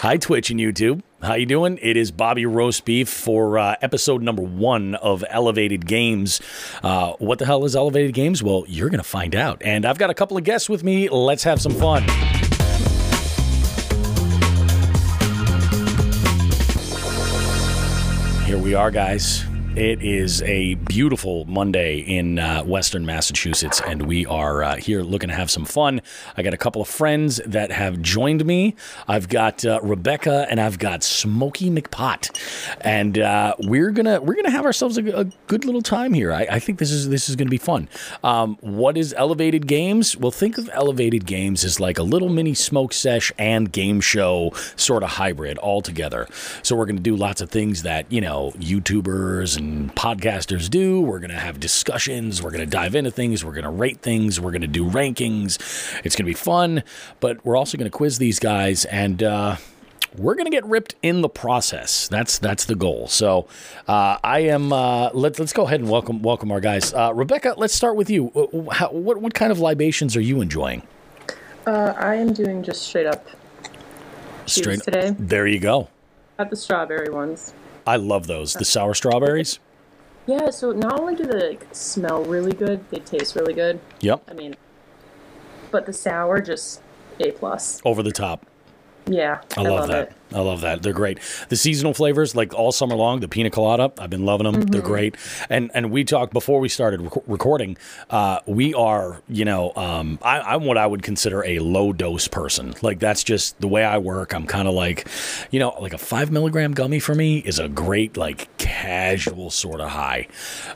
Hi, 0.00 0.16
Twitch 0.16 0.48
and 0.50 0.60
YouTube. 0.60 1.02
How 1.20 1.34
you 1.34 1.44
doing? 1.44 1.76
It 1.82 1.96
is 1.96 2.12
Bobby 2.12 2.46
Roast 2.46 2.84
Beef 2.84 3.08
for 3.08 3.58
uh, 3.58 3.74
episode 3.82 4.22
number 4.22 4.42
one 4.42 4.94
of 4.94 5.24
Elevated 5.28 5.88
Games. 5.88 6.40
Uh, 6.84 7.14
what 7.14 7.40
the 7.40 7.46
hell 7.46 7.64
is 7.64 7.74
Elevated 7.74 8.14
Games? 8.14 8.40
Well, 8.40 8.64
you're 8.68 8.90
going 8.90 9.00
to 9.00 9.04
find 9.04 9.34
out. 9.34 9.60
And 9.64 9.84
I've 9.84 9.98
got 9.98 10.08
a 10.08 10.14
couple 10.14 10.36
of 10.36 10.44
guests 10.44 10.68
with 10.68 10.84
me. 10.84 11.08
Let's 11.08 11.42
have 11.42 11.60
some 11.60 11.72
fun. 11.72 12.04
Here 18.44 18.56
we 18.56 18.74
are, 18.74 18.92
guys. 18.92 19.47
It 19.78 20.02
is 20.02 20.42
a 20.42 20.74
beautiful 20.74 21.44
Monday 21.44 21.98
in 21.98 22.40
uh, 22.40 22.64
Western 22.64 23.06
Massachusetts, 23.06 23.80
and 23.86 24.08
we 24.08 24.26
are 24.26 24.64
uh, 24.64 24.74
here 24.74 25.02
looking 25.02 25.28
to 25.28 25.36
have 25.36 25.52
some 25.52 25.64
fun. 25.64 26.02
I 26.36 26.42
got 26.42 26.52
a 26.52 26.56
couple 26.56 26.82
of 26.82 26.88
friends 26.88 27.40
that 27.46 27.70
have 27.70 28.02
joined 28.02 28.44
me. 28.44 28.74
I've 29.06 29.28
got 29.28 29.64
uh, 29.64 29.78
Rebecca 29.80 30.48
and 30.50 30.60
I've 30.60 30.80
got 30.80 31.04
Smokey 31.04 31.70
McPot, 31.70 32.36
and 32.80 33.20
uh, 33.20 33.54
we're 33.60 33.92
gonna 33.92 34.20
we're 34.20 34.34
gonna 34.34 34.50
have 34.50 34.64
ourselves 34.64 34.98
a, 34.98 35.16
a 35.16 35.24
good 35.46 35.64
little 35.64 35.80
time 35.80 36.12
here. 36.12 36.32
I, 36.32 36.48
I, 36.50 36.58
think 36.58 36.80
this 36.80 36.90
is 36.90 37.08
this 37.08 37.28
is 37.28 37.36
gonna 37.36 37.48
be 37.48 37.56
fun. 37.56 37.88
Um, 38.24 38.58
what 38.60 38.96
is 38.96 39.14
Elevated 39.16 39.68
Games? 39.68 40.16
Well, 40.16 40.32
think 40.32 40.58
of 40.58 40.68
Elevated 40.72 41.24
Games 41.24 41.62
as 41.62 41.78
like 41.78 41.98
a 41.98 42.02
little 42.02 42.30
mini 42.30 42.54
smoke 42.54 42.92
sesh 42.92 43.30
and 43.38 43.70
game 43.70 44.00
show 44.00 44.50
sort 44.74 45.04
of 45.04 45.10
hybrid 45.10 45.56
all 45.58 45.82
together. 45.82 46.26
So 46.64 46.74
we're 46.74 46.86
gonna 46.86 46.98
do 46.98 47.14
lots 47.14 47.40
of 47.40 47.48
things 47.48 47.84
that 47.84 48.10
you 48.10 48.20
know 48.20 48.50
YouTubers 48.56 49.56
and 49.56 49.67
podcasters 49.90 50.68
do. 50.68 51.00
We're 51.00 51.18
going 51.18 51.30
to 51.30 51.38
have 51.38 51.60
discussions. 51.60 52.42
We're 52.42 52.50
going 52.50 52.64
to 52.64 52.70
dive 52.70 52.94
into 52.94 53.10
things. 53.10 53.44
We're 53.44 53.52
going 53.52 53.64
to 53.64 53.70
rate 53.70 54.00
things. 54.00 54.40
We're 54.40 54.50
going 54.50 54.62
to 54.62 54.66
do 54.66 54.84
rankings. 54.88 55.56
It's 56.04 56.16
going 56.16 56.24
to 56.24 56.30
be 56.30 56.34
fun, 56.34 56.82
but 57.20 57.44
we're 57.44 57.56
also 57.56 57.78
going 57.78 57.90
to 57.90 57.96
quiz 57.96 58.18
these 58.18 58.38
guys 58.38 58.84
and, 58.86 59.22
uh, 59.22 59.56
we're 60.16 60.34
going 60.34 60.46
to 60.46 60.50
get 60.50 60.64
ripped 60.64 60.94
in 61.02 61.20
the 61.20 61.28
process. 61.28 62.08
That's 62.08 62.38
that's 62.38 62.64
the 62.64 62.74
goal. 62.74 63.08
So 63.08 63.46
uh, 63.86 64.18
I 64.24 64.40
am. 64.40 64.72
Uh, 64.72 65.10
let's 65.12 65.38
let's 65.38 65.52
go 65.52 65.66
ahead 65.66 65.80
and 65.80 65.90
welcome 65.90 66.22
welcome 66.22 66.50
our 66.50 66.60
guys. 66.60 66.94
Uh, 66.94 67.12
Rebecca, 67.14 67.54
let's 67.56 67.74
start 67.74 67.96
with 67.96 68.08
you. 68.08 68.30
How, 68.72 68.90
what 68.90 69.20
what 69.20 69.34
kind 69.34 69.52
of 69.52 69.60
libations 69.60 70.16
are 70.16 70.20
you 70.20 70.40
enjoying? 70.40 70.82
Uh, 71.66 71.92
I 71.96 72.14
am 72.14 72.32
doing 72.32 72.62
just 72.62 72.82
straight 72.82 73.06
up. 73.06 73.26
Straight 74.46 74.82
today. 74.82 75.14
There 75.18 75.46
you 75.46 75.60
go. 75.60 75.88
At 76.38 76.50
the 76.50 76.56
strawberry 76.56 77.10
ones. 77.10 77.52
I 77.88 77.96
love 77.96 78.26
those. 78.26 78.52
The 78.52 78.66
sour 78.66 78.92
strawberries. 78.92 79.60
Yeah, 80.26 80.50
so 80.50 80.72
not 80.72 81.00
only 81.00 81.14
do 81.14 81.24
they 81.24 81.48
like, 81.48 81.66
smell 81.72 82.22
really 82.22 82.52
good, 82.52 82.84
they 82.90 82.98
taste 82.98 83.34
really 83.34 83.54
good. 83.54 83.80
Yep. 84.00 84.24
I 84.28 84.34
mean, 84.34 84.56
but 85.70 85.86
the 85.86 85.94
sour 85.94 86.42
just 86.42 86.82
a 87.18 87.30
plus. 87.30 87.80
Over 87.86 88.02
the 88.02 88.12
top. 88.12 88.44
Yeah, 89.08 89.40
I, 89.56 89.60
I 89.60 89.64
love, 89.64 89.72
love, 89.72 89.88
that. 89.88 90.08
It. 90.08 90.14
I 90.34 90.40
love 90.40 90.60
that. 90.60 90.82
They're 90.82 90.92
great. 90.92 91.18
The 91.48 91.56
seasonal 91.56 91.94
flavors, 91.94 92.36
like 92.36 92.52
all 92.52 92.72
summer 92.72 92.94
long, 92.94 93.20
the 93.20 93.28
pina 93.28 93.50
colada, 93.50 93.90
I've 93.98 94.10
been 94.10 94.24
loving 94.24 94.44
them. 94.44 94.56
Mm-hmm. 94.56 94.70
They're 94.70 94.82
great. 94.82 95.16
And 95.48 95.70
and 95.74 95.90
we 95.90 96.04
talked 96.04 96.32
before 96.32 96.60
we 96.60 96.68
started 96.68 97.00
rec- 97.00 97.24
recording. 97.26 97.76
Uh, 98.10 98.40
we 98.46 98.74
are, 98.74 99.22
you 99.28 99.44
know, 99.44 99.72
um, 99.76 100.18
I, 100.22 100.54
am 100.54 100.64
what 100.64 100.76
I 100.76 100.86
would 100.86 101.02
consider 101.02 101.44
a 101.44 101.58
low 101.60 101.92
dose 101.92 102.28
person. 102.28 102.74
Like 102.82 102.98
that's 102.98 103.24
just 103.24 103.58
the 103.60 103.68
way 103.68 103.84
I 103.84 103.98
work. 103.98 104.34
I'm 104.34 104.46
kind 104.46 104.68
of 104.68 104.74
like, 104.74 105.08
you 105.50 105.58
know, 105.58 105.74
like 105.80 105.94
a 105.94 105.98
five 105.98 106.30
milligram 106.30 106.72
gummy 106.72 107.00
for 107.00 107.14
me 107.14 107.38
is 107.38 107.58
a 107.58 107.68
great 107.68 108.16
like 108.16 108.54
casual 108.58 109.50
sort 109.50 109.80
of 109.80 109.88
high. 109.90 110.28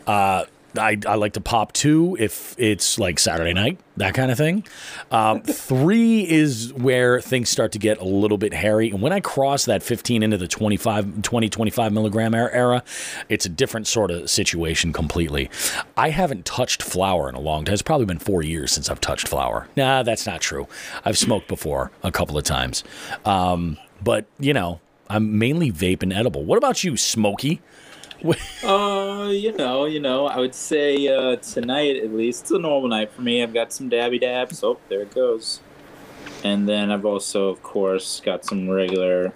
Uh, 0.07 0.45
I, 0.79 0.99
I 1.07 1.17
like 1.17 1.35
to 1.35 1.41
pop 1.41 1.73
two 1.73 2.17
if 2.19 2.55
it's 2.59 2.99
like 2.99 3.19
Saturday 3.19 3.53
night, 3.53 3.79
that 3.97 4.15
kind 4.15 4.31
of 4.31 4.39
thing. 4.39 4.65
Um, 5.11 5.43
three 5.43 6.29
is 6.29 6.73
where 6.73 7.21
things 7.21 7.51
start 7.51 7.73
to 7.73 7.79
get 7.79 7.99
a 7.99 8.05
little 8.05 8.39
bit 8.39 8.55
hairy. 8.55 8.91
And 8.91 9.03
when 9.03 9.13
I 9.13 9.21
cross 9.21 9.67
that 9.67 9.83
15 9.83 10.23
into 10.23 10.37
the 10.37 10.49
25, 10.49 11.23
20, 11.23 11.49
25 11.49 11.93
milligram 11.93 12.35
era, 12.35 12.83
it's 13.29 13.45
a 13.47 13.49
different 13.49 13.87
sort 13.87 14.11
of 14.11 14.31
situation 14.31 14.93
completely. 14.93 15.51
I 15.97 16.11
haven't 16.11 16.45
touched 16.45 16.83
flower 16.83 17.29
in 17.29 17.35
a 17.35 17.41
long 17.41 17.65
time. 17.65 17.75
It's 17.75 17.83
probably 17.83 18.07
been 18.07 18.19
four 18.19 18.43
years 18.43 18.73
since 18.73 18.89
I've 18.89 19.01
touched 19.01 19.29
flower. 19.29 19.69
Nah, 19.77 20.03
that's 20.03 20.27
not 20.27 20.41
true. 20.41 20.69
I've 21.05 21.19
smoked 21.19 21.49
before 21.49 21.91
a 22.03 22.11
couple 22.11 22.39
of 22.39 22.45
times. 22.45 22.83
Um, 23.25 23.79
but, 24.03 24.27
you 24.39 24.55
know, 24.55 24.81
I'm 25.09 25.39
mainly 25.39 25.71
vape 25.71 26.03
and 26.03 26.13
edible. 26.13 26.45
What 26.45 26.57
about 26.57 26.83
you, 26.83 26.97
Smokey? 26.97 27.61
uh, 28.65 29.29
you 29.31 29.53
know, 29.53 29.85
you 29.85 30.01
know, 30.01 30.27
I 30.27 30.39
would 30.39 30.55
say 30.55 31.09
uh, 31.09 31.37
tonight 31.37 31.97
at 31.97 32.13
least 32.13 32.43
it's 32.43 32.51
a 32.53 32.59
normal 32.59 32.89
night 32.89 33.13
for 33.13 33.23
me. 33.23 33.43
I've 33.43 33.55
got 33.55 33.73
some 33.73 33.89
dabby 33.89 34.19
dabs. 34.19 34.63
Oh, 34.63 34.79
there 34.89 35.03
it 35.03 35.15
goes. 35.15 35.61
And 36.45 36.69
then 36.69 36.91
I've 36.91 37.05
also, 37.05 37.49
of 37.49 37.63
course, 37.63 38.21
got 38.21 38.45
some 38.45 38.69
regular 38.69 39.33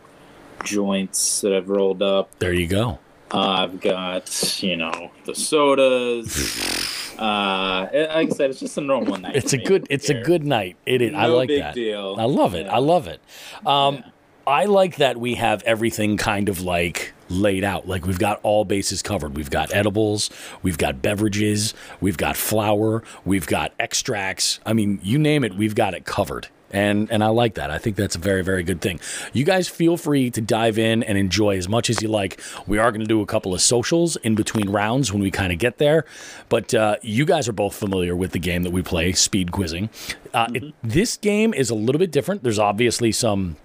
joints 0.64 1.40
that 1.40 1.52
I've 1.52 1.68
rolled 1.68 2.02
up. 2.02 2.38
There 2.38 2.52
you 2.52 2.66
go. 2.66 2.98
Uh, 3.32 3.64
I've 3.64 3.80
got, 3.80 4.62
you 4.62 4.76
know, 4.76 5.10
the 5.24 5.34
sodas. 5.34 7.14
uh, 7.18 7.88
like 7.92 7.92
I 7.92 8.28
said, 8.28 8.50
it's 8.50 8.60
just 8.60 8.78
a 8.78 8.80
normal 8.80 9.16
night. 9.16 9.36
It's 9.36 9.52
a 9.52 9.58
good. 9.58 9.86
It's 9.90 10.08
a 10.10 10.14
good 10.14 10.44
night. 10.44 10.76
It 10.86 11.02
is. 11.02 11.12
No 11.12 11.18
I 11.18 11.26
like 11.26 11.48
big 11.48 11.62
that. 11.62 11.74
Deal. 11.74 12.16
I 12.18 12.24
love 12.24 12.54
it. 12.54 12.66
Yeah. 12.66 12.74
I 12.74 12.78
love 12.78 13.08
it. 13.08 13.20
Um, 13.64 13.96
yeah. 13.96 14.10
I 14.46 14.64
like 14.66 14.96
that 14.96 15.16
we 15.16 15.34
have 15.34 15.62
everything 15.64 16.16
kind 16.16 16.48
of 16.48 16.60
like 16.60 17.14
laid 17.28 17.64
out. 17.64 17.88
Like 17.88 18.06
we've 18.06 18.18
got 18.18 18.40
all 18.42 18.64
bases 18.64 19.02
covered. 19.02 19.36
We've 19.36 19.50
got 19.50 19.72
edibles, 19.72 20.30
we've 20.62 20.78
got 20.78 21.02
beverages, 21.02 21.74
we've 22.00 22.16
got 22.16 22.36
flower, 22.36 23.02
we've 23.24 23.46
got 23.46 23.72
extracts. 23.78 24.60
I 24.64 24.72
mean, 24.72 25.00
you 25.02 25.18
name 25.18 25.44
it, 25.44 25.54
we've 25.54 25.74
got 25.74 25.94
it 25.94 26.04
covered. 26.04 26.48
And 26.72 27.10
and 27.12 27.22
I 27.22 27.28
like 27.28 27.54
that. 27.54 27.70
I 27.70 27.78
think 27.78 27.94
that's 27.96 28.16
a 28.16 28.18
very 28.18 28.42
very 28.42 28.64
good 28.64 28.80
thing. 28.80 28.98
You 29.32 29.44
guys 29.44 29.68
feel 29.68 29.96
free 29.96 30.30
to 30.32 30.40
dive 30.40 30.78
in 30.78 31.04
and 31.04 31.16
enjoy 31.16 31.56
as 31.56 31.68
much 31.68 31.88
as 31.88 32.02
you 32.02 32.08
like. 32.08 32.40
We 32.66 32.78
are 32.78 32.90
going 32.90 33.02
to 33.02 33.06
do 33.06 33.22
a 33.22 33.26
couple 33.26 33.54
of 33.54 33.60
socials 33.60 34.16
in 34.16 34.34
between 34.34 34.68
rounds 34.68 35.12
when 35.12 35.22
we 35.22 35.30
kind 35.30 35.52
of 35.52 35.60
get 35.60 35.78
there. 35.78 36.04
But 36.48 36.74
uh, 36.74 36.96
you 37.02 37.24
guys 37.24 37.48
are 37.48 37.52
both 37.52 37.74
familiar 37.76 38.16
with 38.16 38.32
the 38.32 38.40
game 38.40 38.64
that 38.64 38.72
we 38.72 38.82
play, 38.82 39.12
speed 39.12 39.52
quizzing. 39.52 39.90
Uh, 40.34 40.46
mm-hmm. 40.46 40.56
it, 40.56 40.74
this 40.82 41.16
game 41.16 41.54
is 41.54 41.70
a 41.70 41.74
little 41.76 42.00
bit 42.00 42.10
different. 42.10 42.42
There's 42.42 42.58
obviously 42.58 43.12
some 43.12 43.56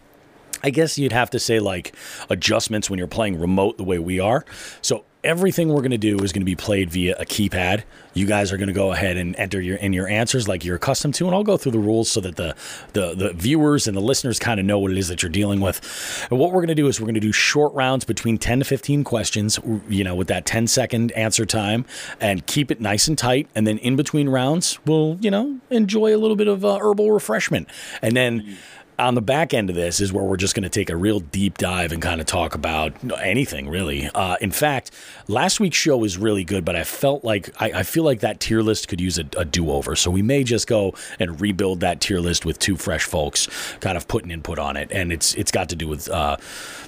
I 0.63 0.69
guess 0.69 0.97
you'd 0.97 1.11
have 1.11 1.29
to 1.31 1.39
say 1.39 1.59
like 1.59 1.93
adjustments 2.29 2.89
when 2.89 2.97
you're 2.97 3.07
playing 3.07 3.39
remote 3.39 3.77
the 3.77 3.83
way 3.83 3.99
we 3.99 4.19
are. 4.19 4.45
So 4.81 5.05
everything 5.23 5.69
we're 5.69 5.81
going 5.81 5.91
to 5.91 5.97
do 5.97 6.17
is 6.19 6.31
going 6.31 6.41
to 6.41 6.45
be 6.45 6.55
played 6.55 6.89
via 6.89 7.15
a 7.19 7.25
keypad. 7.25 7.83
You 8.13 8.25
guys 8.25 8.51
are 8.51 8.57
going 8.57 8.67
to 8.67 8.73
go 8.73 8.91
ahead 8.91 9.17
and 9.17 9.35
enter 9.37 9.61
your 9.61 9.77
in 9.77 9.93
your 9.93 10.07
answers 10.07 10.47
like 10.47 10.65
you're 10.65 10.75
accustomed 10.75 11.13
to, 11.15 11.25
and 11.27 11.35
I'll 11.35 11.43
go 11.43 11.57
through 11.57 11.71
the 11.73 11.79
rules 11.79 12.11
so 12.11 12.19
that 12.21 12.35
the 12.35 12.55
the, 12.93 13.15
the 13.15 13.33
viewers 13.33 13.87
and 13.87 13.95
the 13.95 14.01
listeners 14.01 14.39
kind 14.39 14.59
of 14.59 14.65
know 14.65 14.79
what 14.79 14.91
it 14.91 14.97
is 14.97 15.07
that 15.07 15.21
you're 15.21 15.31
dealing 15.31 15.61
with. 15.61 16.27
And 16.29 16.39
what 16.39 16.49
we're 16.49 16.59
going 16.59 16.67
to 16.67 16.75
do 16.75 16.87
is 16.87 16.99
we're 16.99 17.05
going 17.05 17.15
to 17.15 17.21
do 17.21 17.31
short 17.31 17.73
rounds 17.73 18.03
between 18.03 18.37
10 18.37 18.59
to 18.59 18.65
15 18.65 19.03
questions, 19.03 19.59
you 19.87 20.03
know, 20.03 20.15
with 20.15 20.27
that 20.27 20.45
10 20.45 20.67
second 20.67 21.11
answer 21.13 21.45
time, 21.45 21.85
and 22.19 22.45
keep 22.47 22.71
it 22.71 22.81
nice 22.81 23.07
and 23.07 23.17
tight. 23.17 23.47
And 23.55 23.65
then 23.65 23.77
in 23.77 23.95
between 23.95 24.27
rounds, 24.29 24.79
we'll 24.85 25.17
you 25.21 25.31
know 25.31 25.59
enjoy 25.69 26.15
a 26.15 26.17
little 26.17 26.35
bit 26.35 26.47
of 26.47 26.65
uh, 26.65 26.79
herbal 26.79 27.11
refreshment, 27.11 27.69
and 28.01 28.15
then 28.15 28.57
on 28.99 29.15
the 29.15 29.21
back 29.21 29.53
end 29.53 29.69
of 29.69 29.75
this 29.75 29.99
is 29.99 30.13
where 30.13 30.23
we're 30.23 30.37
just 30.37 30.55
going 30.55 30.63
to 30.63 30.69
take 30.69 30.89
a 30.89 30.95
real 30.95 31.19
deep 31.19 31.57
dive 31.57 31.91
and 31.91 32.01
kind 32.01 32.21
of 32.21 32.27
talk 32.27 32.55
about 32.55 32.93
anything 33.21 33.69
really. 33.69 34.07
Uh, 34.07 34.35
in 34.41 34.51
fact, 34.51 34.91
last 35.27 35.59
week's 35.59 35.77
show 35.77 35.97
was 35.97 36.17
really 36.17 36.43
good, 36.43 36.63
but 36.65 36.75
I 36.75 36.83
felt 36.83 37.23
like 37.23 37.49
I, 37.61 37.79
I 37.79 37.83
feel 37.83 38.03
like 38.03 38.19
that 38.21 38.39
tier 38.39 38.61
list 38.61 38.87
could 38.87 39.01
use 39.01 39.17
a, 39.17 39.25
a 39.37 39.45
do 39.45 39.71
over. 39.71 39.95
So 39.95 40.11
we 40.11 40.21
may 40.21 40.43
just 40.43 40.67
go 40.67 40.93
and 41.19 41.39
rebuild 41.41 41.79
that 41.81 42.01
tier 42.01 42.19
list 42.19 42.45
with 42.45 42.59
two 42.59 42.77
fresh 42.77 43.03
folks, 43.03 43.47
kind 43.79 43.97
of 43.97 44.07
putting 44.07 44.31
input 44.31 44.59
on 44.59 44.77
it, 44.77 44.91
and 44.91 45.11
it's 45.11 45.33
it's 45.35 45.51
got 45.51 45.69
to 45.69 45.75
do 45.75 45.87
with 45.87 46.09
uh, 46.09 46.37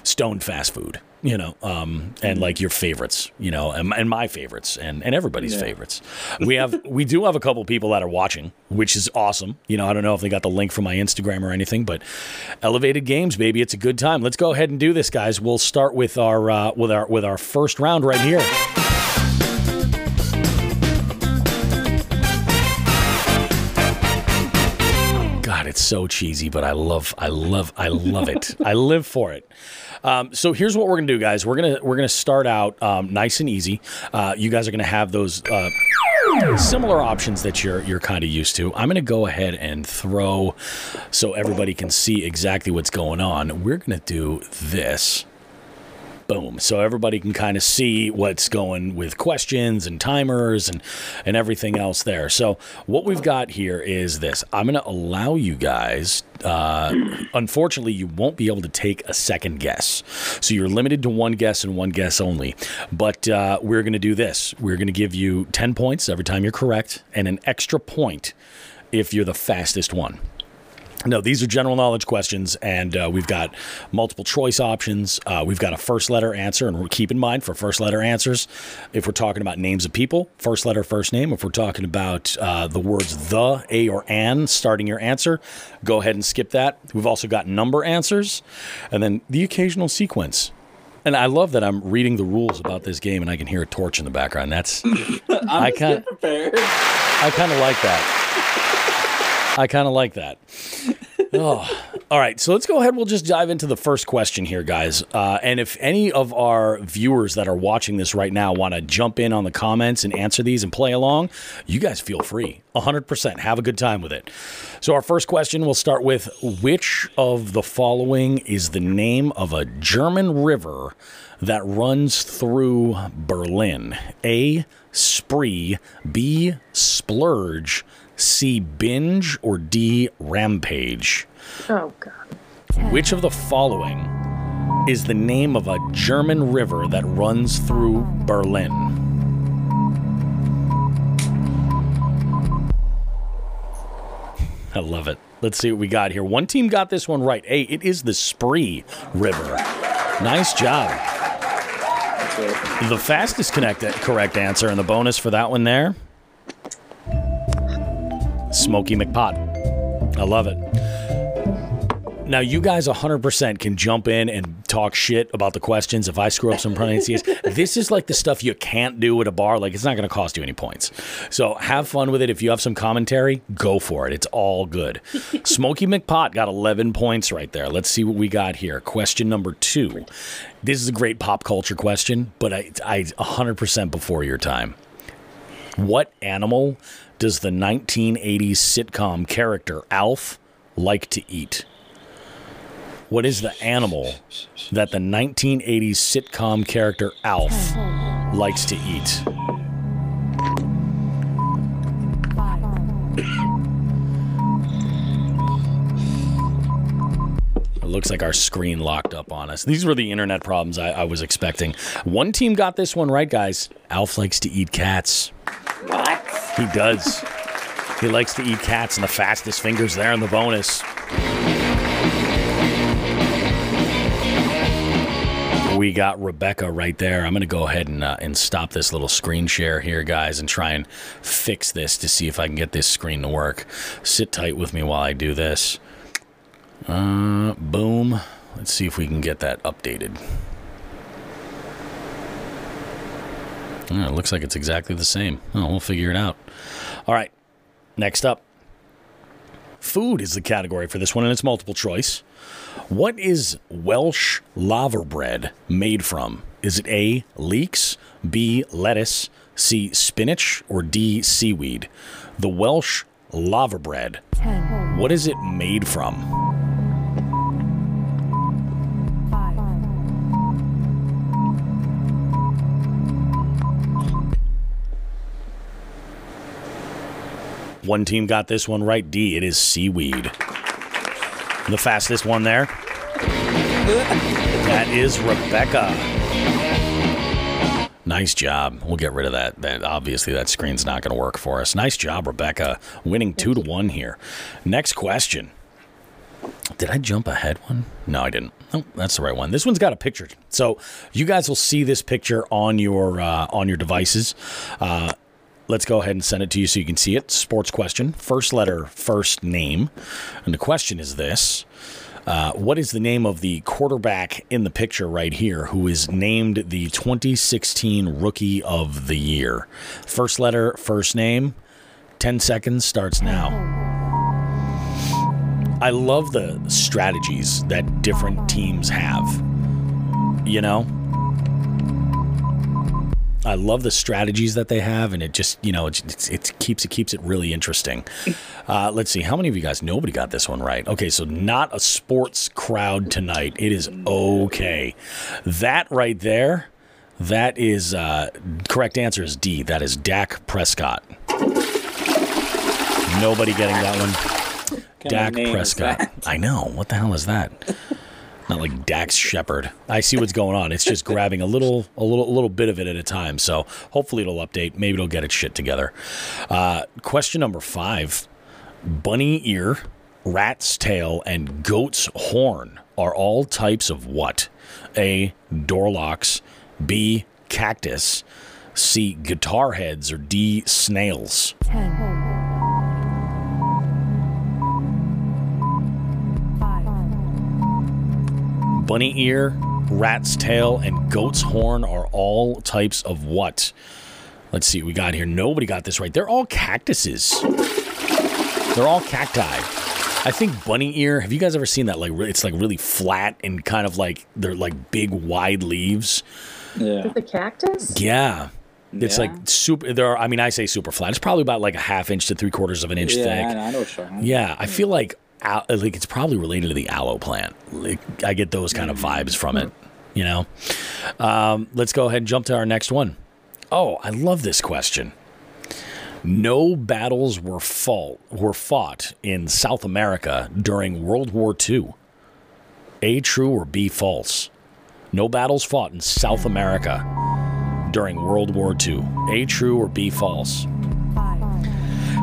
stone 0.02 0.40
fast 0.40 0.74
food 0.74 1.00
you 1.24 1.38
know, 1.38 1.56
um, 1.62 2.14
and 2.22 2.38
like 2.38 2.60
your 2.60 2.68
favorites, 2.68 3.30
you 3.38 3.50
know, 3.50 3.70
and, 3.70 3.94
and 3.94 4.10
my 4.10 4.28
favorites, 4.28 4.76
and, 4.76 5.02
and 5.02 5.14
everybody's 5.14 5.54
yeah. 5.54 5.60
favorites. 5.60 6.02
We 6.38 6.56
have 6.56 6.82
we 6.84 7.06
do 7.06 7.24
have 7.24 7.34
a 7.34 7.40
couple 7.40 7.64
people 7.64 7.90
that 7.90 8.02
are 8.02 8.08
watching, 8.08 8.52
which 8.68 8.94
is 8.94 9.08
awesome. 9.14 9.56
You 9.66 9.78
know, 9.78 9.88
I 9.88 9.94
don't 9.94 10.02
know 10.02 10.14
if 10.14 10.20
they 10.20 10.28
got 10.28 10.42
the 10.42 10.50
link 10.50 10.70
from 10.70 10.84
my 10.84 10.96
Instagram 10.96 11.42
or 11.42 11.50
anything, 11.50 11.86
but 11.86 12.02
Elevated 12.60 13.06
Games, 13.06 13.36
baby, 13.36 13.62
it's 13.62 13.72
a 13.72 13.78
good 13.78 13.98
time. 13.98 14.20
Let's 14.20 14.36
go 14.36 14.52
ahead 14.52 14.68
and 14.68 14.78
do 14.78 14.92
this, 14.92 15.08
guys. 15.08 15.40
We'll 15.40 15.56
start 15.56 15.94
with 15.94 16.18
our 16.18 16.50
uh, 16.50 16.72
with 16.76 16.90
our 16.90 17.06
with 17.06 17.24
our 17.24 17.38
first 17.38 17.80
round 17.80 18.04
right 18.04 18.20
here. 18.20 18.42
God, 25.40 25.66
it's 25.66 25.80
so 25.80 26.06
cheesy, 26.06 26.50
but 26.50 26.64
I 26.64 26.72
love, 26.72 27.14
I 27.16 27.28
love, 27.28 27.72
I 27.78 27.88
love 27.88 28.28
it. 28.28 28.56
I 28.62 28.74
live 28.74 29.06
for 29.06 29.32
it. 29.32 29.50
Um, 30.04 30.32
so 30.32 30.52
here's 30.52 30.76
what 30.76 30.86
we're 30.86 30.96
gonna 30.96 31.08
do, 31.08 31.18
guys. 31.18 31.44
We're 31.44 31.56
gonna 31.56 31.78
we're 31.82 31.96
gonna 31.96 32.08
start 32.08 32.46
out 32.46 32.80
um, 32.82 33.12
nice 33.12 33.40
and 33.40 33.48
easy. 33.48 33.80
Uh, 34.12 34.34
you 34.36 34.50
guys 34.50 34.68
are 34.68 34.70
gonna 34.70 34.84
have 34.84 35.10
those. 35.10 35.42
Uh, 35.44 35.70
similar 36.56 37.00
options 37.00 37.42
that 37.42 37.62
you're 37.62 37.82
you're 37.82 38.00
kind 38.00 38.24
of 38.24 38.30
used 38.30 38.56
to. 38.56 38.74
I'm 38.74 38.88
going 38.88 38.96
to 38.96 39.02
go 39.02 39.26
ahead 39.26 39.54
and 39.54 39.86
throw 39.86 40.54
so 41.10 41.34
everybody 41.34 41.74
can 41.74 41.90
see 41.90 42.24
exactly 42.24 42.72
what's 42.72 42.90
going 42.90 43.20
on. 43.20 43.62
We're 43.62 43.76
going 43.76 44.00
to 44.00 44.04
do 44.04 44.42
this. 44.70 45.26
Boom. 46.26 46.58
So 46.58 46.80
everybody 46.80 47.20
can 47.20 47.34
kind 47.34 47.56
of 47.56 47.62
see 47.62 48.10
what's 48.10 48.48
going 48.48 48.94
with 48.94 49.18
questions 49.18 49.86
and 49.86 50.00
timers 50.00 50.70
and, 50.70 50.82
and 51.26 51.36
everything 51.36 51.78
else 51.78 52.02
there. 52.02 52.30
So 52.30 52.56
what 52.86 53.04
we've 53.04 53.22
got 53.22 53.50
here 53.50 53.78
is 53.78 54.20
this. 54.20 54.42
I'm 54.52 54.66
going 54.66 54.74
to 54.74 54.88
allow 54.88 55.34
you 55.34 55.54
guys. 55.54 56.22
Uh, 56.42 56.94
unfortunately, 57.34 57.92
you 57.92 58.06
won't 58.06 58.36
be 58.36 58.46
able 58.46 58.62
to 58.62 58.68
take 58.68 59.06
a 59.06 59.12
second 59.12 59.60
guess. 59.60 60.02
So 60.40 60.54
you're 60.54 60.68
limited 60.68 61.02
to 61.02 61.10
one 61.10 61.32
guess 61.32 61.62
and 61.62 61.76
one 61.76 61.90
guess 61.90 62.20
only. 62.20 62.56
But 62.90 63.28
uh, 63.28 63.58
we're 63.60 63.82
going 63.82 63.92
to 63.92 63.98
do 63.98 64.14
this. 64.14 64.54
We're 64.58 64.76
going 64.76 64.86
to 64.86 64.92
give 64.92 65.14
you 65.14 65.44
10 65.52 65.74
points 65.74 66.08
every 66.08 66.24
time 66.24 66.42
you're 66.42 66.52
correct 66.52 67.02
and 67.12 67.28
an 67.28 67.38
extra 67.44 67.78
point 67.78 68.32
if 68.92 69.12
you're 69.12 69.24
the 69.24 69.34
fastest 69.34 69.92
one. 69.92 70.20
No, 71.06 71.20
these 71.20 71.42
are 71.42 71.46
general 71.46 71.76
knowledge 71.76 72.06
questions, 72.06 72.56
and 72.56 72.96
uh, 72.96 73.10
we've 73.12 73.26
got 73.26 73.54
multiple 73.92 74.24
choice 74.24 74.58
options. 74.58 75.20
Uh, 75.26 75.44
we've 75.46 75.58
got 75.58 75.74
a 75.74 75.76
first 75.76 76.08
letter 76.08 76.32
answer, 76.32 76.66
and 76.66 76.90
keep 76.90 77.10
in 77.10 77.18
mind 77.18 77.44
for 77.44 77.54
first 77.54 77.78
letter 77.78 78.00
answers, 78.00 78.48
if 78.94 79.06
we're 79.06 79.12
talking 79.12 79.42
about 79.42 79.58
names 79.58 79.84
of 79.84 79.92
people, 79.92 80.30
first 80.38 80.64
letter, 80.64 80.82
first 80.82 81.12
name. 81.12 81.32
If 81.32 81.44
we're 81.44 81.50
talking 81.50 81.84
about 81.84 82.36
uh, 82.38 82.68
the 82.68 82.80
words 82.80 83.28
the, 83.28 83.64
a, 83.70 83.88
or 83.90 84.04
an 84.08 84.46
starting 84.46 84.86
your 84.86 85.00
answer, 85.00 85.40
go 85.84 86.00
ahead 86.00 86.14
and 86.14 86.24
skip 86.24 86.50
that. 86.50 86.78
We've 86.94 87.06
also 87.06 87.28
got 87.28 87.46
number 87.46 87.84
answers, 87.84 88.42
and 88.90 89.02
then 89.02 89.20
the 89.28 89.44
occasional 89.44 89.88
sequence. 89.88 90.52
And 91.04 91.14
I 91.14 91.26
love 91.26 91.52
that 91.52 91.62
I'm 91.62 91.82
reading 91.82 92.16
the 92.16 92.24
rules 92.24 92.58
about 92.60 92.84
this 92.84 92.98
game, 92.98 93.20
and 93.20 93.30
I 93.30 93.36
can 93.36 93.46
hear 93.46 93.60
a 93.60 93.66
torch 93.66 93.98
in 93.98 94.06
the 94.06 94.10
background. 94.10 94.50
That's 94.50 94.82
I 95.48 95.70
kind 95.70 96.04
prepared. 96.06 96.54
I 96.56 97.30
kind 97.36 97.52
of 97.52 97.58
like 97.58 97.80
that. 97.82 98.43
I 99.56 99.66
kind 99.66 99.86
of 99.86 99.94
like 99.94 100.14
that. 100.14 100.38
Oh. 101.36 101.68
All 102.12 102.18
right, 102.20 102.38
so 102.38 102.52
let's 102.52 102.66
go 102.66 102.80
ahead. 102.80 102.94
We'll 102.94 103.06
just 103.06 103.26
dive 103.26 103.50
into 103.50 103.66
the 103.66 103.76
first 103.76 104.06
question 104.06 104.44
here, 104.44 104.62
guys. 104.62 105.02
Uh, 105.12 105.38
and 105.42 105.58
if 105.58 105.76
any 105.80 106.12
of 106.12 106.32
our 106.32 106.78
viewers 106.78 107.34
that 107.34 107.48
are 107.48 107.56
watching 107.56 107.96
this 107.96 108.14
right 108.14 108.32
now 108.32 108.52
want 108.52 108.74
to 108.74 108.80
jump 108.80 109.18
in 109.18 109.32
on 109.32 109.42
the 109.42 109.50
comments 109.50 110.04
and 110.04 110.14
answer 110.14 110.44
these 110.44 110.62
and 110.62 110.72
play 110.72 110.92
along, 110.92 111.30
you 111.66 111.80
guys 111.80 112.00
feel 112.00 112.20
free. 112.20 112.62
100%. 112.76 113.40
Have 113.40 113.58
a 113.58 113.62
good 113.62 113.76
time 113.78 114.00
with 114.00 114.12
it. 114.12 114.30
So, 114.80 114.94
our 114.94 115.02
first 115.02 115.26
question 115.26 115.64
we'll 115.64 115.74
start 115.74 116.04
with 116.04 116.28
Which 116.40 117.08
of 117.18 117.52
the 117.52 117.62
following 117.62 118.38
is 118.38 118.70
the 118.70 118.80
name 118.80 119.32
of 119.32 119.52
a 119.52 119.64
German 119.64 120.44
river 120.44 120.94
that 121.40 121.64
runs 121.64 122.22
through 122.22 122.96
Berlin? 123.16 123.96
A. 124.22 124.66
Spree, 124.92 125.78
B. 126.10 126.54
Splurge, 126.72 127.84
C. 128.16 128.60
Binge, 128.60 129.38
or 129.42 129.58
D. 129.58 130.08
Rampage? 130.18 131.26
Oh 131.68 131.92
god. 132.00 132.12
Which 132.92 133.12
of 133.12 133.22
the 133.22 133.30
following 133.30 133.98
is 134.88 135.04
the 135.04 135.14
name 135.14 135.56
of 135.56 135.68
a 135.68 135.78
German 135.92 136.52
river 136.52 136.86
that 136.88 137.04
runs 137.04 137.58
through 137.58 138.06
Berlin? 138.26 138.72
I 144.74 144.80
love 144.80 145.06
it. 145.06 145.18
Let's 145.40 145.58
see 145.58 145.70
what 145.70 145.78
we 145.78 145.86
got 145.86 146.10
here. 146.10 146.24
One 146.24 146.46
team 146.46 146.68
got 146.68 146.90
this 146.90 147.06
one 147.06 147.22
right. 147.22 147.44
Hey, 147.46 147.62
it 147.62 147.84
is 147.84 148.02
the 148.02 148.14
Spree 148.14 148.84
River. 149.12 149.54
Nice 150.22 150.52
job. 150.52 150.90
The 152.88 152.98
fastest 152.98 153.52
connect- 153.52 153.82
correct 153.82 154.36
answer 154.36 154.68
and 154.68 154.78
the 154.78 154.82
bonus 154.82 155.16
for 155.16 155.30
that 155.30 155.50
one 155.50 155.62
there 155.64 155.94
Smoky 158.54 158.96
McPot. 158.96 160.16
I 160.16 160.22
love 160.22 160.46
it. 160.46 160.58
Now, 162.26 162.40
you 162.40 162.62
guys 162.62 162.88
100% 162.88 163.58
can 163.58 163.76
jump 163.76 164.08
in 164.08 164.30
and 164.30 164.66
talk 164.66 164.94
shit 164.94 165.28
about 165.34 165.52
the 165.52 165.60
questions 165.60 166.08
if 166.08 166.18
I 166.18 166.30
screw 166.30 166.54
up 166.54 166.60
some 166.60 166.74
pronunciations. 166.74 167.38
this 167.44 167.76
is 167.76 167.90
like 167.90 168.06
the 168.06 168.14
stuff 168.14 168.42
you 168.42 168.54
can't 168.54 168.98
do 168.98 169.20
at 169.20 169.26
a 169.26 169.32
bar. 169.32 169.58
Like, 169.58 169.74
it's 169.74 169.84
not 169.84 169.94
going 169.96 170.08
to 170.08 170.14
cost 170.14 170.38
you 170.38 170.42
any 170.42 170.54
points. 170.54 170.90
So, 171.28 171.54
have 171.56 171.86
fun 171.86 172.10
with 172.10 172.22
it. 172.22 172.30
If 172.30 172.40
you 172.40 172.48
have 172.48 172.62
some 172.62 172.74
commentary, 172.74 173.42
go 173.54 173.78
for 173.78 174.06
it. 174.06 174.14
It's 174.14 174.26
all 174.32 174.64
good. 174.64 175.02
Smoky 175.44 175.86
McPot 175.86 176.32
got 176.32 176.48
11 176.48 176.94
points 176.94 177.30
right 177.30 177.52
there. 177.52 177.68
Let's 177.68 177.90
see 177.90 178.04
what 178.04 178.14
we 178.14 178.28
got 178.28 178.56
here. 178.56 178.80
Question 178.80 179.28
number 179.28 179.52
two. 179.52 180.06
This 180.62 180.80
is 180.80 180.88
a 180.88 180.92
great 180.92 181.18
pop 181.18 181.44
culture 181.44 181.76
question, 181.76 182.32
but 182.38 182.54
I, 182.54 182.70
I 182.86 183.02
100% 183.02 183.90
before 183.90 184.24
your 184.24 184.38
time. 184.38 184.76
What 185.76 186.12
animal 186.22 186.78
does 187.18 187.40
the 187.40 187.50
1980s 187.50 188.52
sitcom 188.52 189.26
character 189.26 189.82
Alf 189.90 190.38
like 190.76 191.08
to 191.10 191.22
eat? 191.30 191.64
What 193.08 193.24
is 193.24 193.40
the 193.40 193.54
animal 193.62 194.14
that 194.72 194.90
the 194.90 194.98
1980s 194.98 195.92
sitcom 195.92 196.66
character 196.66 197.12
Alf 197.22 197.76
likes 198.34 198.64
to 198.66 198.76
eat? 198.76 199.22
It 207.76 207.86
looks 207.86 208.10
like 208.10 208.24
our 208.24 208.32
screen 208.32 208.80
locked 208.80 209.14
up 209.14 209.30
on 209.30 209.50
us. 209.50 209.64
These 209.64 209.84
were 209.84 209.94
the 209.94 210.10
internet 210.10 210.42
problems 210.42 210.78
I, 210.78 210.90
I 210.90 211.04
was 211.04 211.22
expecting. 211.22 211.76
One 212.02 212.32
team 212.32 212.54
got 212.54 212.74
this 212.74 212.96
one 212.96 213.10
right, 213.10 213.30
guys. 213.30 213.68
Alf 213.90 214.18
likes 214.18 214.40
to 214.40 214.50
eat 214.50 214.72
cats. 214.72 215.28
What? 215.86 216.43
He 216.56 216.66
does. 216.66 217.24
He 218.00 218.08
likes 218.08 218.34
to 218.34 218.42
eat 218.42 218.58
cats, 218.60 218.96
and 218.96 219.04
the 219.04 219.08
fastest 219.08 219.60
fingers 219.60 219.94
there 219.94 220.12
in 220.12 220.20
the 220.20 220.28
bonus. 220.28 220.82
We 225.76 225.92
got 225.92 226.22
Rebecca 226.22 226.70
right 226.70 226.96
there. 226.96 227.26
I'm 227.26 227.32
going 227.32 227.40
to 227.40 227.46
go 227.46 227.66
ahead 227.66 227.88
and, 227.88 228.04
uh, 228.04 228.16
and 228.20 228.36
stop 228.36 228.70
this 228.70 228.92
little 228.92 229.08
screen 229.08 229.48
share 229.48 229.80
here, 229.80 230.04
guys, 230.04 230.38
and 230.38 230.48
try 230.48 230.70
and 230.72 230.86
fix 230.86 231.72
this 231.72 231.98
to 231.98 232.08
see 232.08 232.28
if 232.28 232.38
I 232.38 232.46
can 232.46 232.54
get 232.54 232.72
this 232.72 232.86
screen 232.86 233.22
to 233.22 233.28
work. 233.28 233.66
Sit 234.04 234.30
tight 234.30 234.56
with 234.56 234.72
me 234.72 234.82
while 234.84 235.02
I 235.02 235.12
do 235.12 235.34
this. 235.34 235.80
Uh, 236.86 237.54
boom. 237.54 238.20
Let's 238.56 238.72
see 238.72 238.86
if 238.86 238.96
we 238.96 239.08
can 239.08 239.20
get 239.20 239.40
that 239.40 239.60
updated. 239.64 240.20
It 243.90 244.12
looks 244.12 244.32
like 244.32 244.42
it's 244.42 244.56
exactly 244.56 244.94
the 244.94 245.04
same. 245.04 245.40
Oh, 245.54 245.66
we'll 245.66 245.80
figure 245.80 246.10
it 246.10 246.16
out. 246.16 246.36
All 247.06 247.14
right. 247.14 247.30
Next 247.96 248.24
up. 248.24 248.42
Food 249.78 250.20
is 250.22 250.32
the 250.32 250.40
category 250.40 250.86
for 250.86 250.98
this 250.98 251.14
one, 251.14 251.24
and 251.24 251.32
it's 251.32 251.44
multiple 251.44 251.74
choice. 251.74 252.22
What 252.88 253.18
is 253.18 253.58
Welsh 253.68 254.40
lava 254.56 254.96
laverbread 254.96 255.52
made 255.68 256.04
from? 256.04 256.42
Is 256.62 256.78
it 256.78 256.88
A, 256.88 257.24
leeks, 257.36 257.98
B, 258.28 258.64
lettuce, 258.72 259.28
C, 259.54 259.92
spinach, 259.92 260.62
or 260.68 260.82
D, 260.82 261.20
seaweed? 261.20 261.88
The 262.38 262.48
Welsh 262.48 263.04
lava 263.30 263.76
laverbread. 263.76 264.20
What 264.96 265.12
is 265.12 265.26
it 265.26 265.36
made 265.42 265.86
from? 265.86 266.63
One 277.84 278.04
team 278.04 278.26
got 278.26 278.48
this 278.48 278.66
one 278.66 278.82
right. 278.82 279.08
D, 279.10 279.36
it 279.36 279.42
is 279.42 279.58
seaweed. 279.58 280.24
The 281.68 281.78
fastest 281.78 282.24
one 282.24 282.42
there. 282.42 282.66
That 284.66 284.88
is 284.88 285.18
Rebecca. 285.20 285.94
Nice 288.06 288.34
job. 288.34 288.82
We'll 288.84 288.96
get 288.96 289.12
rid 289.12 289.26
of 289.26 289.32
that. 289.32 289.60
That 289.60 289.82
obviously 289.82 290.32
that 290.34 290.48
screen's 290.48 290.84
not 290.86 291.02
going 291.02 291.14
to 291.14 291.20
work 291.20 291.38
for 291.38 291.60
us. 291.60 291.74
Nice 291.74 291.96
job, 291.96 292.26
Rebecca. 292.26 292.78
Winning 293.04 293.34
two 293.34 293.54
to 293.54 293.60
one 293.60 293.90
here. 293.90 294.18
Next 294.64 294.94
question. 294.94 295.50
Did 296.78 296.90
I 296.90 296.98
jump 296.98 297.26
ahead 297.26 297.58
one? 297.68 297.86
No, 298.06 298.22
I 298.22 298.30
didn't. 298.30 298.52
Oh, 298.72 298.84
that's 298.94 299.16
the 299.16 299.22
right 299.22 299.36
one. 299.36 299.50
This 299.50 299.64
one's 299.64 299.78
got 299.78 299.92
a 299.92 299.96
picture, 299.96 300.28
so 300.48 300.78
you 301.12 301.24
guys 301.24 301.48
will 301.48 301.56
see 301.56 301.84
this 301.84 302.02
picture 302.02 302.44
on 302.50 302.78
your 302.78 303.20
uh, 303.20 303.46
on 303.50 303.68
your 303.68 303.76
devices. 303.76 304.34
Uh, 304.80 305.12
let's 305.68 305.84
go 305.84 306.02
ahead 306.02 306.12
and 306.12 306.24
send 306.24 306.42
it 306.42 306.50
to 306.50 306.60
you 306.60 306.66
so 306.66 306.78
you 306.78 306.86
can 306.86 306.96
see 306.96 307.16
it. 307.16 307.30
Sports 307.30 307.70
question. 307.70 308.12
First 308.12 308.52
letter, 308.52 308.86
first 308.86 309.42
name. 309.42 309.90
And 310.44 310.52
the 310.52 310.58
question 310.58 311.00
is 311.00 311.16
this 311.16 311.64
uh, 312.26 312.52
What 312.52 312.78
is 312.78 312.90
the 312.90 313.00
name 313.00 313.26
of 313.26 313.40
the 313.40 313.60
quarterback 313.60 314.44
in 314.50 314.64
the 314.64 314.70
picture 314.70 315.08
right 315.08 315.32
here 315.32 315.66
who 315.66 315.88
is 315.88 316.10
named 316.10 316.64
the 316.68 316.88
2016 316.90 318.20
Rookie 318.20 318.62
of 318.62 319.06
the 319.06 319.16
Year? 319.16 319.66
First 320.06 320.38
letter, 320.38 320.74
first 320.76 321.14
name. 321.14 321.54
10 322.18 322.40
seconds 322.40 322.84
starts 322.84 323.20
now. 323.20 323.48
I 325.82 325.90
love 325.90 326.32
the 326.32 326.58
strategies 326.68 327.62
that 327.64 328.00
different 328.02 328.48
teams 328.48 328.88
have. 328.88 329.42
You 330.46 330.62
know? 330.62 330.86
I 333.44 333.54
love 333.54 333.82
the 333.82 333.90
strategies 333.90 334.54
that 334.54 334.68
they 334.68 334.80
have, 334.80 335.12
and 335.12 335.22
it 335.22 335.32
just 335.32 335.64
you 335.64 335.72
know 335.72 335.86
it, 335.86 336.30
it, 336.30 336.52
keeps 336.58 336.84
it 336.84 336.88
keeps 336.88 337.14
it 337.14 337.20
really 337.22 337.52
interesting. 337.52 338.04
Uh, 338.66 338.90
let's 338.90 339.10
see, 339.10 339.20
how 339.20 339.36
many 339.36 339.46
of 339.50 339.54
you 339.54 339.60
guys? 339.60 339.82
Nobody 339.82 340.10
got 340.10 340.30
this 340.30 340.48
one 340.48 340.62
right. 340.62 340.88
Okay, 340.88 341.10
so 341.10 341.24
not 341.24 341.68
a 341.76 341.78
sports 341.78 342.48
crowd 342.48 343.10
tonight. 343.10 343.54
It 343.58 343.72
is 343.72 343.90
okay. 344.06 344.94
That 345.44 345.86
right 345.90 346.18
there, 346.18 346.70
that 347.20 347.58
is 347.58 347.92
uh, 347.92 348.30
correct 348.70 348.96
answer 348.96 349.22
is 349.22 349.36
D. 349.36 349.62
That 349.64 349.82
is 349.82 349.98
Dak 349.98 350.46
Prescott. 350.46 351.04
Nobody 353.20 353.52
getting 353.52 353.76
that 353.76 353.98
one. 353.98 354.80
Dak 355.08 355.10
kind 355.10 355.14
of 355.14 355.34
name 355.34 355.46
is 355.48 355.52
Prescott. 355.52 356.10
I 356.24 356.38
know. 356.38 356.70
What 356.74 356.88
the 356.88 356.94
hell 356.94 357.12
is 357.12 357.26
that? 357.26 357.76
Not 358.48 358.60
like 358.60 358.84
Dax 358.84 359.14
Shepard. 359.14 359.70
I 359.88 360.00
see 360.00 360.16
what's 360.16 360.32
going 360.32 360.56
on. 360.56 360.72
It's 360.72 360.84
just 360.84 361.04
grabbing 361.06 361.40
a 361.40 361.46
little, 361.46 361.86
a 361.96 362.04
little, 362.04 362.28
a 362.28 362.32
little 362.32 362.50
bit 362.50 362.68
of 362.68 362.78
it 362.78 362.86
at 362.86 362.96
a 362.96 363.02
time. 363.02 363.38
So 363.38 363.66
hopefully 363.90 364.22
it'll 364.22 364.46
update. 364.46 364.76
Maybe 364.76 364.94
it'll 364.94 365.08
get 365.08 365.24
its 365.24 365.34
shit 365.34 365.54
together. 365.54 365.92
Uh, 366.50 366.82
question 367.02 367.40
number 367.40 367.60
five: 367.60 368.28
Bunny 368.84 369.40
ear, 369.48 369.78
rat's 370.24 370.76
tail, 370.76 371.22
and 371.26 371.62
goat's 371.62 372.08
horn 372.14 372.80
are 372.96 373.14
all 373.14 373.44
types 373.44 373.90
of 373.90 374.06
what? 374.06 374.48
A. 374.96 375.34
Door 375.66 375.90
locks. 375.92 376.42
B. 376.84 377.24
Cactus. 377.48 378.24
C. 378.74 379.14
Guitar 379.14 379.72
heads. 379.72 380.12
Or 380.12 380.18
D. 380.18 380.62
Snails. 380.66 381.54
10, 381.62 381.96
Bunny 388.86 389.18
ear, 389.22 389.50
rat's 389.90 390.36
tail, 390.36 390.78
and 390.78 391.10
goat's 391.10 391.40
horn 391.42 391.84
are 391.84 392.06
all 392.12 392.60
types 392.60 393.02
of 393.02 393.24
what? 393.24 393.72
Let's 394.52 394.66
see 394.66 394.82
what 394.82 394.86
we 394.88 394.92
got 394.92 395.14
here. 395.14 395.26
Nobody 395.26 395.66
got 395.66 395.84
this 395.84 395.98
right. 396.00 396.12
They're 396.12 396.28
all 396.28 396.46
cactuses. 396.46 397.34
They're 398.74 398.86
all 398.86 399.00
cacti. 399.00 399.40
I 400.26 400.30
think 400.30 400.64
bunny 400.64 400.98
ear. 401.00 401.20
Have 401.20 401.32
you 401.32 401.38
guys 401.38 401.54
ever 401.56 401.66
seen 401.66 401.86
that? 401.86 401.98
Like, 401.98 402.12
it's 402.12 402.44
like 402.44 402.54
really 402.54 402.76
flat 402.76 403.36
and 403.44 403.64
kind 403.64 403.86
of 403.86 403.98
like 403.98 404.26
they're 404.36 404.54
like 404.54 404.90
big, 404.90 405.10
wide 405.10 405.62
leaves. 405.62 406.22
Yeah. 406.78 407.08
The 407.08 407.22
cactus? 407.22 408.00
Yeah, 408.00 408.48
it's 408.92 409.18
Yeah. 409.18 409.24
like 409.26 409.32
super. 409.44 409.92
There 409.92 410.06
are. 410.06 410.18
I 410.18 410.26
mean, 410.28 410.40
I 410.40 410.48
say 410.48 410.66
super 410.66 410.90
flat. 410.92 411.10
It's 411.10 411.18
probably 411.18 411.42
about 411.42 411.60
like 411.60 411.74
a 411.74 411.80
half 411.80 412.10
inch 412.10 412.26
to 412.26 412.34
three 412.34 412.50
quarters 412.50 412.84
of 412.84 412.90
an 412.90 412.98
inch 412.98 413.14
Yeah, 413.14 413.24
thick. 413.24 413.56
I, 413.56 413.66
I 413.68 413.70
know 413.70 413.78
what 413.80 413.96
you're 413.96 414.04
talking 414.06 414.18
about. 414.18 414.24
Yeah, 414.24 414.56
I 414.58 414.66
feel 414.66 414.88
like 414.88 415.14
al- 415.14 415.23
like 415.68 415.96
it's 415.96 416.06
probably 416.06 416.36
related 416.36 416.68
to 416.68 416.74
the 416.74 416.88
aloe 416.88 417.18
plant. 417.18 417.54
Like 417.72 418.00
I 418.24 418.34
get 418.34 418.50
those 418.50 418.72
kind 418.72 418.90
of 418.90 418.98
vibes 418.98 419.36
from 419.36 419.56
it. 419.56 419.70
You 420.14 420.24
know. 420.24 420.46
Um, 421.18 421.68
let's 421.74 421.92
go 421.92 422.08
ahead 422.08 422.18
and 422.18 422.26
jump 422.26 422.46
to 422.46 422.54
our 422.54 422.66
next 422.66 422.92
one. 422.92 423.16
Oh, 423.72 423.96
I 424.02 424.10
love 424.10 424.42
this 424.42 424.60
question. 424.60 425.12
No 426.22 426.74
battles 426.74 427.38
were 427.40 427.60
fought 427.60 428.18
were 428.30 428.54
fought 428.54 429.12
in 429.22 429.46
South 429.48 429.84
America 429.84 430.50
during 430.56 431.04
World 431.04 431.32
War 431.32 431.54
II. 431.68 431.94
A 433.02 433.20
true 433.20 433.50
or 433.50 433.66
B 433.66 433.88
false? 433.88 434.48
No 435.12 435.28
battles 435.28 435.64
fought 435.64 435.92
in 435.92 436.00
South 436.00 436.46
America 436.46 437.04
during 437.92 438.16
World 438.16 438.54
War 438.54 438.74
II. 438.74 439.04
A 439.30 439.44
true 439.44 439.76
or 439.76 439.88
B 439.88 440.08
false? 440.08 440.66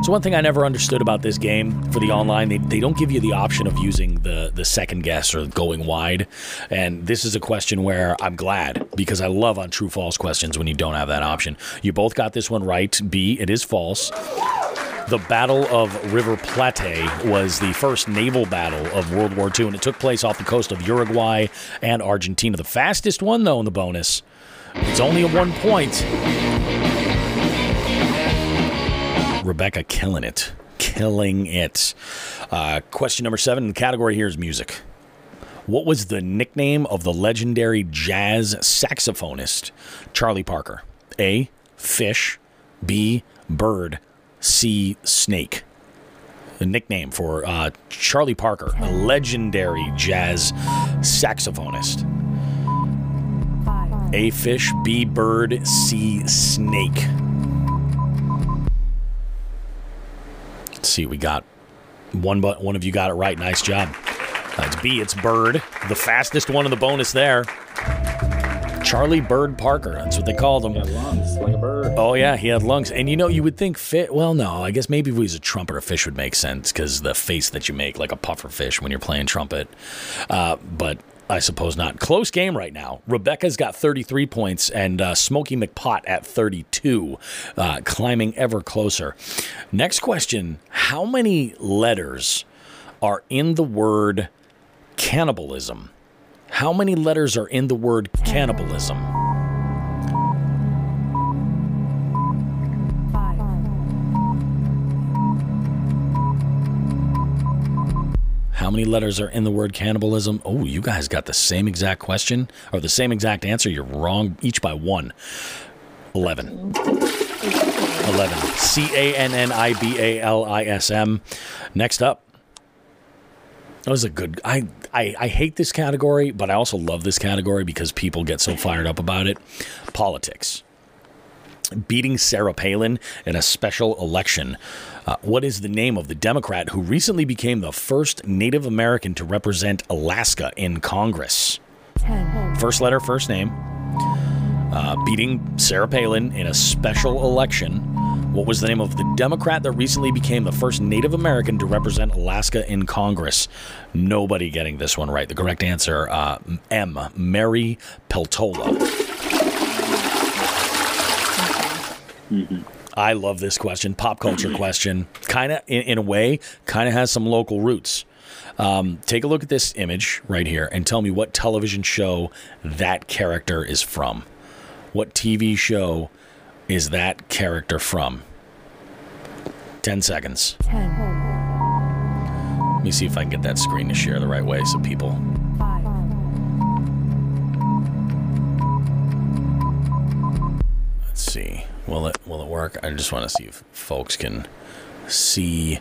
5, 0.02 0.06
So 0.06 0.12
one 0.12 0.20
thing 0.22 0.34
I 0.34 0.40
never 0.40 0.66
understood 0.66 1.00
about 1.00 1.22
this 1.22 1.38
game 1.38 1.80
for 1.92 2.00
the 2.00 2.10
online, 2.10 2.48
they, 2.48 2.58
they 2.58 2.80
don't 2.80 2.96
give 2.96 3.12
you 3.12 3.20
the 3.20 3.32
option 3.32 3.66
of 3.66 3.78
using 3.78 4.16
the 4.22 4.50
the 4.52 4.64
second 4.64 5.02
guess 5.02 5.34
or 5.34 5.46
going 5.46 5.86
wide. 5.86 6.26
And 6.70 7.06
this 7.06 7.24
is 7.24 7.36
a 7.36 7.40
question 7.40 7.84
where 7.84 8.16
I'm 8.20 8.36
glad 8.36 8.86
because 8.96 9.20
I 9.20 9.28
love 9.28 9.58
on 9.58 9.70
true 9.70 9.88
false 9.88 10.16
questions 10.16 10.58
when 10.58 10.66
you 10.66 10.74
don't 10.74 10.94
have 10.94 11.08
that 11.08 11.22
option. 11.22 11.56
You 11.82 11.92
both 11.92 12.14
got 12.14 12.32
this 12.32 12.50
one 12.50 12.64
right. 12.64 13.00
B, 13.08 13.38
it 13.40 13.48
is 13.48 13.62
false. 13.62 14.10
The 15.08 15.24
Battle 15.28 15.66
of 15.66 16.12
River 16.12 16.36
Plate 16.36 17.24
was 17.24 17.58
the 17.58 17.72
first 17.72 18.08
naval 18.08 18.46
battle 18.46 18.86
of 18.98 19.14
World 19.14 19.34
War 19.34 19.50
II, 19.56 19.66
and 19.66 19.74
it 19.74 19.82
took 19.82 19.98
place 19.98 20.24
off 20.24 20.38
the 20.38 20.44
coast 20.44 20.72
of 20.72 20.86
Uruguay 20.86 21.48
and 21.82 22.00
Argentina. 22.00 22.56
The 22.56 22.64
fastest 22.64 23.22
one, 23.22 23.44
though, 23.44 23.58
in 23.58 23.64
the 23.64 23.70
bonus, 23.70 24.22
it's 24.74 25.00
only 25.00 25.22
a 25.22 25.28
one 25.28 25.52
point. 25.54 26.02
Rebecca 29.52 29.82
killing 29.82 30.24
it. 30.24 30.50
Killing 30.78 31.44
it. 31.44 31.92
Uh, 32.50 32.80
question 32.90 33.24
number 33.24 33.36
seven. 33.36 33.64
in 33.64 33.68
The 33.68 33.74
category 33.74 34.14
here 34.14 34.26
is 34.26 34.38
music. 34.38 34.80
What 35.66 35.84
was 35.84 36.06
the 36.06 36.22
nickname 36.22 36.86
of 36.86 37.02
the 37.02 37.12
legendary 37.12 37.82
jazz 37.84 38.54
saxophonist 38.60 39.70
Charlie 40.14 40.42
Parker? 40.42 40.84
A. 41.18 41.50
Fish. 41.76 42.40
B. 42.84 43.24
Bird. 43.50 43.98
C. 44.40 44.96
Snake. 45.02 45.64
The 46.56 46.64
nickname 46.64 47.10
for 47.10 47.46
uh, 47.46 47.72
Charlie 47.90 48.34
Parker, 48.34 48.72
a 48.78 48.90
legendary 48.90 49.92
jazz 49.96 50.52
saxophonist. 51.02 52.08
5, 53.66 54.14
A. 54.14 54.30
Fish. 54.30 54.72
B. 54.82 55.04
Bird. 55.04 55.66
C. 55.66 56.26
Snake. 56.26 57.06
Let's 60.82 60.90
see, 60.90 61.06
we 61.06 61.16
got 61.16 61.44
one, 62.10 62.40
but 62.40 62.60
one 62.60 62.74
of 62.74 62.82
you 62.82 62.90
got 62.90 63.08
it 63.08 63.14
right. 63.14 63.38
Nice 63.38 63.62
job. 63.62 63.94
It's 64.58 64.74
B. 64.82 65.00
It's 65.00 65.14
Bird, 65.14 65.62
the 65.88 65.94
fastest 65.94 66.50
one 66.50 66.64
in 66.66 66.72
the 66.72 66.76
bonus 66.76 67.12
there. 67.12 67.44
Charlie 68.82 69.20
Bird 69.20 69.56
Parker. 69.56 69.92
That's 69.92 70.16
what 70.16 70.26
they 70.26 70.34
called 70.34 70.64
him. 70.64 70.74
Like 70.74 71.54
a 71.54 71.56
bird. 71.56 71.94
Oh 71.96 72.14
yeah, 72.14 72.36
he 72.36 72.48
had 72.48 72.64
lungs, 72.64 72.90
and 72.90 73.08
you 73.08 73.16
know 73.16 73.28
you 73.28 73.44
would 73.44 73.56
think 73.56 73.78
fit. 73.78 74.12
Well, 74.12 74.34
no, 74.34 74.64
I 74.64 74.72
guess 74.72 74.88
maybe 74.88 75.12
if 75.12 75.16
he 75.16 75.22
was 75.22 75.36
a 75.36 75.38
trumpeter, 75.38 75.80
fish 75.80 76.04
would 76.04 76.16
make 76.16 76.34
sense 76.34 76.72
because 76.72 77.02
the 77.02 77.14
face 77.14 77.50
that 77.50 77.68
you 77.68 77.76
make 77.76 78.00
like 78.00 78.10
a 78.10 78.16
puffer 78.16 78.48
fish 78.48 78.82
when 78.82 78.90
you're 78.90 78.98
playing 78.98 79.26
trumpet. 79.26 79.68
Uh, 80.28 80.56
but 80.56 80.98
I 81.32 81.38
suppose 81.38 81.78
not. 81.78 81.98
Close 81.98 82.30
game 82.30 82.54
right 82.54 82.74
now. 82.74 83.00
Rebecca's 83.08 83.56
got 83.56 83.74
33 83.74 84.26
points, 84.26 84.68
and 84.68 85.00
uh, 85.00 85.14
Smokey 85.14 85.56
McPot 85.56 86.02
at 86.06 86.26
32, 86.26 87.18
uh, 87.56 87.80
climbing 87.86 88.36
ever 88.36 88.60
closer. 88.60 89.16
Next 89.72 90.00
question: 90.00 90.58
How 90.68 91.06
many 91.06 91.54
letters 91.58 92.44
are 93.00 93.24
in 93.30 93.54
the 93.54 93.62
word 93.62 94.28
cannibalism? 94.96 95.88
How 96.50 96.70
many 96.70 96.94
letters 96.94 97.34
are 97.38 97.46
in 97.46 97.68
the 97.68 97.76
word 97.76 98.10
cannibalism? 98.26 99.21
How 108.62 108.70
many 108.70 108.84
letters 108.84 109.18
are 109.18 109.28
in 109.28 109.42
the 109.42 109.50
word 109.50 109.72
cannibalism? 109.72 110.40
Oh, 110.44 110.64
you 110.64 110.80
guys 110.80 111.08
got 111.08 111.26
the 111.26 111.34
same 111.34 111.66
exact 111.66 111.98
question 111.98 112.48
or 112.72 112.78
the 112.78 112.88
same 112.88 113.10
exact 113.10 113.44
answer. 113.44 113.68
You're 113.68 113.82
wrong 113.82 114.38
each 114.40 114.62
by 114.62 114.72
one. 114.72 115.12
11. 116.14 116.72
11. 116.76 118.38
C 118.54 118.88
A 118.94 119.16
N 119.16 119.34
N 119.34 119.50
I 119.50 119.72
B 119.80 119.98
A 119.98 120.20
L 120.20 120.44
I 120.44 120.62
S 120.62 120.92
M. 120.92 121.22
Next 121.74 122.04
up. 122.04 122.22
That 123.82 123.90
was 123.90 124.04
a 124.04 124.10
good. 124.10 124.40
I, 124.44 124.68
I 124.94 125.16
I 125.18 125.26
hate 125.26 125.56
this 125.56 125.72
category, 125.72 126.30
but 126.30 126.48
I 126.48 126.54
also 126.54 126.76
love 126.76 127.02
this 127.02 127.18
category 127.18 127.64
because 127.64 127.90
people 127.90 128.22
get 128.22 128.40
so 128.40 128.54
fired 128.54 128.86
up 128.86 129.00
about 129.00 129.26
it. 129.26 129.38
Politics 129.92 130.62
beating 131.88 132.18
Sarah 132.18 132.54
Palin 132.54 132.98
in 133.26 133.36
a 133.36 133.42
special 133.42 133.98
election. 134.00 134.56
Uh, 135.04 135.16
what 135.22 135.42
is 135.42 135.60
the 135.60 135.68
name 135.68 135.98
of 135.98 136.06
the 136.06 136.14
Democrat 136.14 136.68
who 136.68 136.80
recently 136.80 137.24
became 137.24 137.60
the 137.60 137.72
first 137.72 138.24
Native 138.24 138.66
American 138.66 139.14
to 139.14 139.24
represent 139.24 139.82
Alaska 139.90 140.52
in 140.56 140.78
Congress? 140.78 141.58
First 142.58 142.80
letter, 142.80 143.00
first 143.00 143.28
name. 143.28 143.50
Uh, 144.72 144.96
beating 145.04 145.58
Sarah 145.58 145.88
Palin 145.88 146.32
in 146.32 146.46
a 146.46 146.54
special 146.54 147.24
election. 147.24 147.80
What 148.32 148.46
was 148.46 148.60
the 148.60 148.68
name 148.68 148.80
of 148.80 148.96
the 148.96 149.14
Democrat 149.16 149.62
that 149.64 149.72
recently 149.72 150.12
became 150.12 150.44
the 150.44 150.52
first 150.52 150.80
Native 150.80 151.14
American 151.14 151.58
to 151.58 151.66
represent 151.66 152.14
Alaska 152.14 152.66
in 152.70 152.86
Congress? 152.86 153.48
Nobody 153.92 154.50
getting 154.50 154.78
this 154.78 154.96
one 154.96 155.10
right. 155.10 155.28
The 155.28 155.34
correct 155.34 155.62
answer, 155.62 156.08
uh, 156.08 156.38
M. 156.70 156.98
Mary 157.14 157.78
Peltola. 158.08 158.78
I 162.94 163.14
love 163.14 163.40
this 163.40 163.58
question, 163.58 163.94
pop 163.94 164.20
culture 164.20 164.52
question. 164.54 165.06
Kind 165.22 165.52
of, 165.52 165.60
in, 165.66 165.82
in 165.82 165.98
a 165.98 166.02
way, 166.02 166.40
kind 166.66 166.88
of 166.88 166.94
has 166.94 167.10
some 167.10 167.26
local 167.26 167.60
roots. 167.60 168.04
Um, 168.58 168.98
take 169.06 169.24
a 169.24 169.26
look 169.26 169.42
at 169.42 169.48
this 169.48 169.72
image 169.76 170.20
right 170.28 170.46
here 170.46 170.68
and 170.72 170.86
tell 170.86 171.00
me 171.02 171.10
what 171.10 171.32
television 171.32 171.82
show 171.82 172.30
that 172.62 173.08
character 173.08 173.64
is 173.64 173.82
from. 173.82 174.24
What 174.92 175.14
TV 175.14 175.56
show 175.56 176.10
is 176.68 176.90
that 176.90 177.28
character 177.28 177.78
from? 177.78 178.22
10 179.82 180.02
seconds. 180.02 180.56
10, 180.62 180.98
Let 182.76 182.84
me 182.84 182.90
see 182.90 183.06
if 183.06 183.16
I 183.16 183.22
can 183.22 183.30
get 183.30 183.42
that 183.42 183.58
screen 183.58 183.88
to 183.88 183.94
share 183.94 184.20
the 184.20 184.28
right 184.28 184.44
way 184.44 184.62
so 184.64 184.78
people. 184.78 185.12
5, 185.58 185.84
Let's 191.06 191.22
Will 191.92 192.06
it 192.06 192.16
will 192.26 192.40
it 192.40 192.48
work? 192.48 192.78
I 192.82 192.88
just 192.88 193.12
want 193.12 193.24
to 193.24 193.28
see 193.28 193.44
if 193.44 193.62
folks 193.70 194.16
can 194.16 194.48
see 195.08 195.78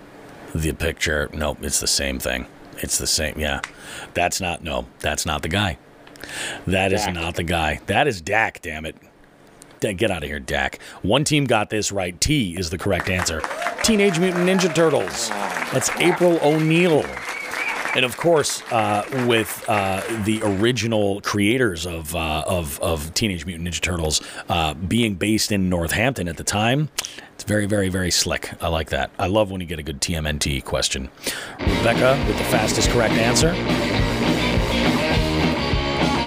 the 0.54 0.74
picture. 0.74 1.30
Nope, 1.32 1.60
it's 1.62 1.80
the 1.80 1.88
same 1.88 2.20
thing. 2.20 2.48
It's 2.80 2.98
the 2.98 3.08
same. 3.08 3.40
Yeah, 3.40 3.62
that's 4.14 4.42
not. 4.42 4.62
No, 4.62 4.88
that's 5.00 5.26
not 5.26 5.42
the 5.42 5.48
guy. 5.48 5.78
That 6.68 6.92
is 6.92 7.06
Dak. 7.06 7.14
not 7.14 7.36
the 7.36 7.44
guy. 7.44 7.80
That 7.86 8.08
is 8.08 8.20
Dak. 8.20 8.62
Damn 8.62 8.86
it. 8.86 8.98
Get 9.80 10.12
out 10.12 10.22
of 10.24 10.28
here, 10.28 10.42
Dak. 10.42 10.80
One 11.02 11.24
team 11.24 11.46
got 11.46 11.70
this 11.70 11.94
right. 11.94 12.20
T 12.20 12.58
is 12.58 12.72
the 12.72 12.78
correct 12.78 13.10
answer. 13.10 13.42
Teenage 13.82 14.20
Mutant 14.20 14.50
Ninja 14.50 14.76
Turtles. 14.76 15.30
That's 15.30 15.90
April 15.92 16.40
O'Neil. 16.44 17.06
And 17.94 18.06
of 18.06 18.16
course, 18.16 18.62
uh, 18.72 19.06
with 19.28 19.66
uh, 19.68 20.02
the 20.24 20.42
original 20.44 21.20
creators 21.22 21.86
of, 21.86 22.16
uh, 22.16 22.44
of 22.48 22.80
of 22.80 23.14
Teenage 23.14 23.46
Mutant 23.46 23.68
Ninja 23.68 23.82
Turtles 23.82 24.22
uh, 24.48 24.74
being 24.74 25.16
based 25.16 25.52
in 25.52 25.70
Northampton 25.70 26.30
at 26.30 26.38
the 26.38 26.44
time, 26.44 26.90
it's 27.34 27.44
very, 27.44 27.66
very, 27.66 27.90
very 27.90 28.10
slick. 28.12 28.54
I 28.62 28.70
like 28.70 28.92
that. 28.92 29.12
I 29.20 29.28
love 29.28 29.52
when 29.52 29.60
you 29.60 29.68
get 29.68 29.80
a 29.80 29.84
good 29.84 30.00
TMNT 30.00 30.64
question. 30.64 31.10
Rebecca 31.60 32.24
with 32.28 32.38
the 32.38 32.44
fastest 32.46 32.90
correct 32.92 33.14
answer. 33.16 33.54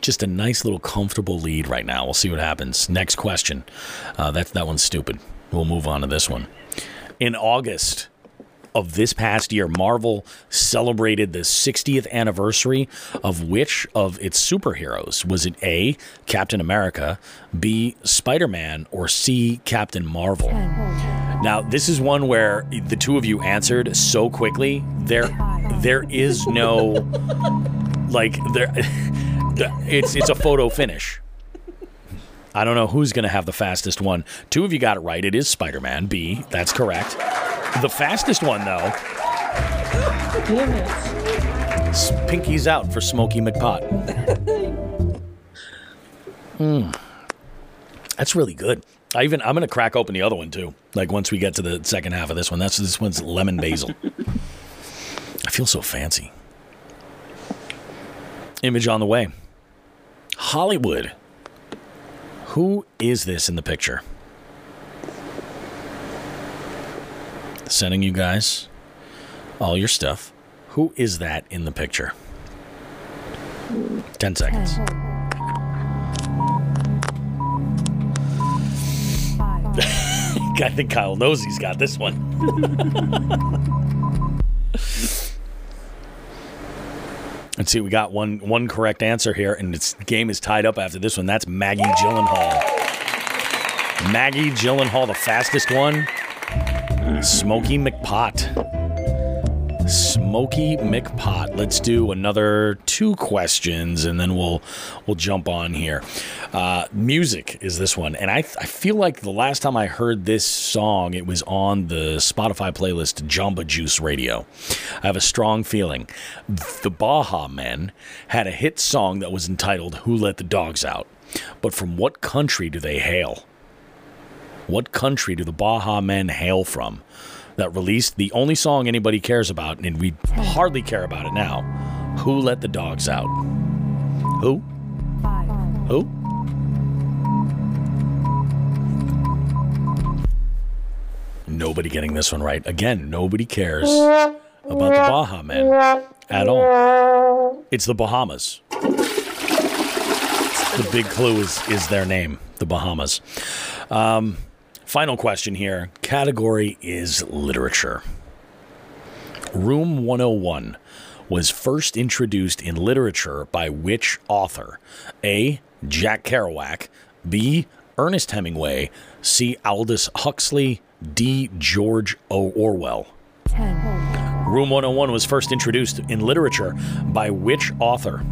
Just 0.02 0.22
a 0.22 0.26
nice 0.26 0.66
little 0.66 0.80
comfortable 0.80 1.38
lead 1.38 1.66
right 1.66 1.86
now. 1.86 2.04
We'll 2.04 2.12
see 2.12 2.28
what 2.28 2.40
happens. 2.40 2.90
Next 2.90 3.16
question. 3.16 3.64
Uh, 4.18 4.30
that 4.32 4.48
that 4.48 4.66
one's 4.66 4.82
stupid. 4.82 5.18
We'll 5.50 5.64
move 5.64 5.86
on 5.86 6.02
to 6.02 6.06
this 6.06 6.28
one. 6.28 6.46
In 7.18 7.34
August 7.34 8.08
of 8.74 8.94
this 8.94 9.12
past 9.12 9.52
year, 9.52 9.68
Marvel 9.68 10.26
celebrated 10.50 11.32
the 11.32 11.40
60th 11.40 12.10
anniversary 12.10 12.88
of 13.22 13.44
which 13.44 13.86
of 13.94 14.20
its 14.20 14.40
superheroes? 14.40 15.24
Was 15.24 15.46
it 15.46 15.54
A, 15.62 15.96
Captain 16.26 16.60
America, 16.60 17.18
B, 17.58 17.96
Spider 18.02 18.48
Man, 18.48 18.86
or 18.90 19.06
C, 19.08 19.60
Captain 19.64 20.04
Marvel? 20.06 20.50
Now, 20.50 21.60
this 21.60 21.88
is 21.88 22.00
one 22.00 22.26
where 22.26 22.66
the 22.88 22.96
two 22.96 23.16
of 23.16 23.24
you 23.24 23.40
answered 23.42 23.96
so 23.96 24.30
quickly. 24.30 24.82
There, 25.00 25.28
there 25.80 26.04
is 26.10 26.46
no 26.46 27.06
like 28.08 28.36
there. 28.54 28.72
It's 29.86 30.16
it's 30.16 30.30
a 30.30 30.34
photo 30.34 30.68
finish. 30.68 31.20
I 32.54 32.64
don't 32.64 32.76
know 32.76 32.86
who's 32.86 33.12
going 33.12 33.24
to 33.24 33.28
have 33.28 33.46
the 33.46 33.52
fastest 33.52 34.00
one. 34.00 34.24
Two 34.48 34.64
of 34.64 34.72
you 34.72 34.78
got 34.78 34.96
it 34.96 35.00
right. 35.00 35.24
It 35.24 35.34
is 35.34 35.48
Spider 35.48 35.80
Man. 35.80 36.06
B. 36.06 36.44
That's 36.50 36.72
correct. 36.72 37.16
The 37.80 37.88
fastest 37.88 38.42
one, 38.42 38.64
though, 38.64 38.92
Damn 40.46 40.70
it. 40.72 42.28
Pinky's 42.28 42.66
out 42.66 42.92
for 42.92 43.00
Smokey 43.00 43.40
McPot. 43.40 43.82
Mm. 46.58 46.96
That's 48.16 48.36
really 48.36 48.54
good. 48.54 48.84
I 49.12 49.24
even 49.24 49.42
I'm 49.42 49.54
gonna 49.54 49.66
crack 49.66 49.96
open 49.96 50.14
the 50.14 50.22
other 50.22 50.36
one 50.36 50.52
too. 50.52 50.72
Like 50.94 51.10
once 51.10 51.32
we 51.32 51.38
get 51.38 51.54
to 51.54 51.62
the 51.62 51.82
second 51.82 52.12
half 52.12 52.30
of 52.30 52.36
this 52.36 52.48
one. 52.48 52.60
That's 52.60 52.76
this 52.76 53.00
one's 53.00 53.20
lemon 53.20 53.56
basil. 53.56 53.90
I 55.46 55.50
feel 55.50 55.66
so 55.66 55.82
fancy. 55.82 56.30
Image 58.62 58.86
on 58.86 59.00
the 59.00 59.06
way. 59.06 59.28
Hollywood. 60.36 61.10
Who 62.46 62.86
is 63.00 63.24
this 63.24 63.48
in 63.48 63.56
the 63.56 63.62
picture? 63.62 64.02
Sending 67.74 68.04
you 68.04 68.12
guys 68.12 68.68
all 69.58 69.76
your 69.76 69.88
stuff. 69.88 70.32
Who 70.68 70.94
is 70.94 71.18
that 71.18 71.44
in 71.50 71.64
the 71.64 71.72
picture? 71.72 72.12
10 74.20 74.36
seconds. 74.36 74.78
I 80.62 80.70
think 80.72 80.88
Kyle 80.88 81.16
knows 81.16 81.42
he's 81.42 81.58
got 81.58 81.80
this 81.80 81.98
one. 81.98 82.14
Let's 87.58 87.72
see, 87.72 87.80
we 87.80 87.90
got 87.90 88.12
one 88.12 88.38
one 88.38 88.68
correct 88.68 89.02
answer 89.02 89.32
here, 89.32 89.52
and 89.52 89.74
this 89.74 89.94
game 90.06 90.30
is 90.30 90.38
tied 90.38 90.64
up 90.64 90.78
after 90.78 91.00
this 91.00 91.16
one. 91.16 91.26
That's 91.26 91.48
Maggie 91.48 91.82
Gyllenhaal. 91.82 92.52
Maggie 94.12 94.52
Gyllenhaal, 94.52 95.08
the 95.08 95.14
fastest 95.14 95.72
one. 95.72 96.06
Smokey 97.04 97.78
McPot. 97.78 98.40
Smokey 99.88 100.78
McPot. 100.78 101.54
Let's 101.54 101.78
do 101.78 102.12
another 102.12 102.78
two 102.86 103.14
questions, 103.16 104.06
and 104.06 104.18
then 104.18 104.34
we'll 104.34 104.62
we'll 105.06 105.14
jump 105.14 105.46
on 105.46 105.74
here. 105.74 106.02
Uh, 106.54 106.86
music 106.92 107.58
is 107.60 107.78
this 107.78 107.94
one, 107.94 108.16
and 108.16 108.30
I 108.30 108.38
I 108.38 108.64
feel 108.64 108.94
like 108.94 109.20
the 109.20 109.30
last 109.30 109.60
time 109.60 109.76
I 109.76 109.86
heard 109.86 110.24
this 110.24 110.46
song, 110.46 111.12
it 111.12 111.26
was 111.26 111.42
on 111.42 111.88
the 111.88 112.16
Spotify 112.16 112.72
playlist 112.72 113.26
Jamba 113.28 113.66
Juice 113.66 114.00
Radio. 114.00 114.46
I 115.02 115.06
have 115.06 115.16
a 115.16 115.20
strong 115.20 115.62
feeling 115.62 116.08
the 116.82 116.90
Baha 116.90 117.50
Men 117.50 117.92
had 118.28 118.46
a 118.46 118.50
hit 118.50 118.78
song 118.78 119.18
that 119.18 119.30
was 119.30 119.46
entitled 119.46 119.96
"Who 119.96 120.16
Let 120.16 120.38
the 120.38 120.44
Dogs 120.44 120.86
Out," 120.86 121.06
but 121.60 121.74
from 121.74 121.98
what 121.98 122.22
country 122.22 122.70
do 122.70 122.80
they 122.80 122.98
hail? 122.98 123.44
What 124.66 124.92
country 124.92 125.34
do 125.34 125.44
the 125.44 125.52
Baha 125.52 126.00
Men 126.00 126.30
hail 126.30 126.64
from? 126.64 127.02
That 127.56 127.70
released 127.70 128.16
the 128.16 128.32
only 128.32 128.56
song 128.56 128.88
anybody 128.88 129.20
cares 129.20 129.48
about, 129.48 129.78
and 129.78 130.00
we 130.00 130.14
hardly 130.34 130.82
care 130.82 131.04
about 131.04 131.26
it 131.26 131.32
now. 131.32 131.62
Who 132.18 132.40
let 132.40 132.60
the 132.60 132.68
dogs 132.68 133.08
out? 133.08 133.26
Who? 134.40 134.62
Who? 135.86 136.08
Nobody 141.46 141.88
getting 141.88 142.14
this 142.14 142.32
one 142.32 142.42
right. 142.42 142.66
Again, 142.66 143.08
nobody 143.10 143.46
cares 143.46 143.88
about 143.88 144.34
the 144.64 145.04
Baha 145.08 145.42
Men 145.44 146.02
at 146.28 146.48
all. 146.48 147.64
It's 147.70 147.84
the 147.84 147.94
Bahamas. 147.94 148.60
The 150.76 150.88
big 150.90 151.04
clue 151.06 151.36
is 151.36 151.60
is 151.68 151.86
their 151.86 152.04
name, 152.04 152.40
the 152.56 152.66
Bahamas. 152.66 153.20
Um, 153.90 154.38
final 154.94 155.16
question 155.16 155.56
here. 155.56 155.90
Category 156.02 156.78
is 156.80 157.24
literature. 157.24 158.00
Room 159.52 160.04
101 160.04 160.76
was 161.28 161.50
first 161.50 161.96
introduced 161.96 162.62
in 162.62 162.76
literature 162.76 163.48
by 163.50 163.68
which 163.68 164.20
author? 164.28 164.78
A. 165.24 165.60
Jack 165.88 166.22
Kerouac, 166.22 166.86
B. 167.28 167.66
Ernest 167.98 168.30
Hemingway, 168.30 168.88
C. 169.20 169.56
Aldous 169.64 170.10
Huxley, 170.14 170.80
D. 171.12 171.50
George 171.58 172.16
O. 172.30 172.50
Orwell. 172.50 173.08
Room 174.46 174.70
101 174.70 175.10
was 175.10 175.24
first 175.24 175.50
introduced 175.50 175.98
in 176.08 176.20
literature 176.20 176.72
by 177.06 177.30
which 177.30 177.72
author? 177.80 178.24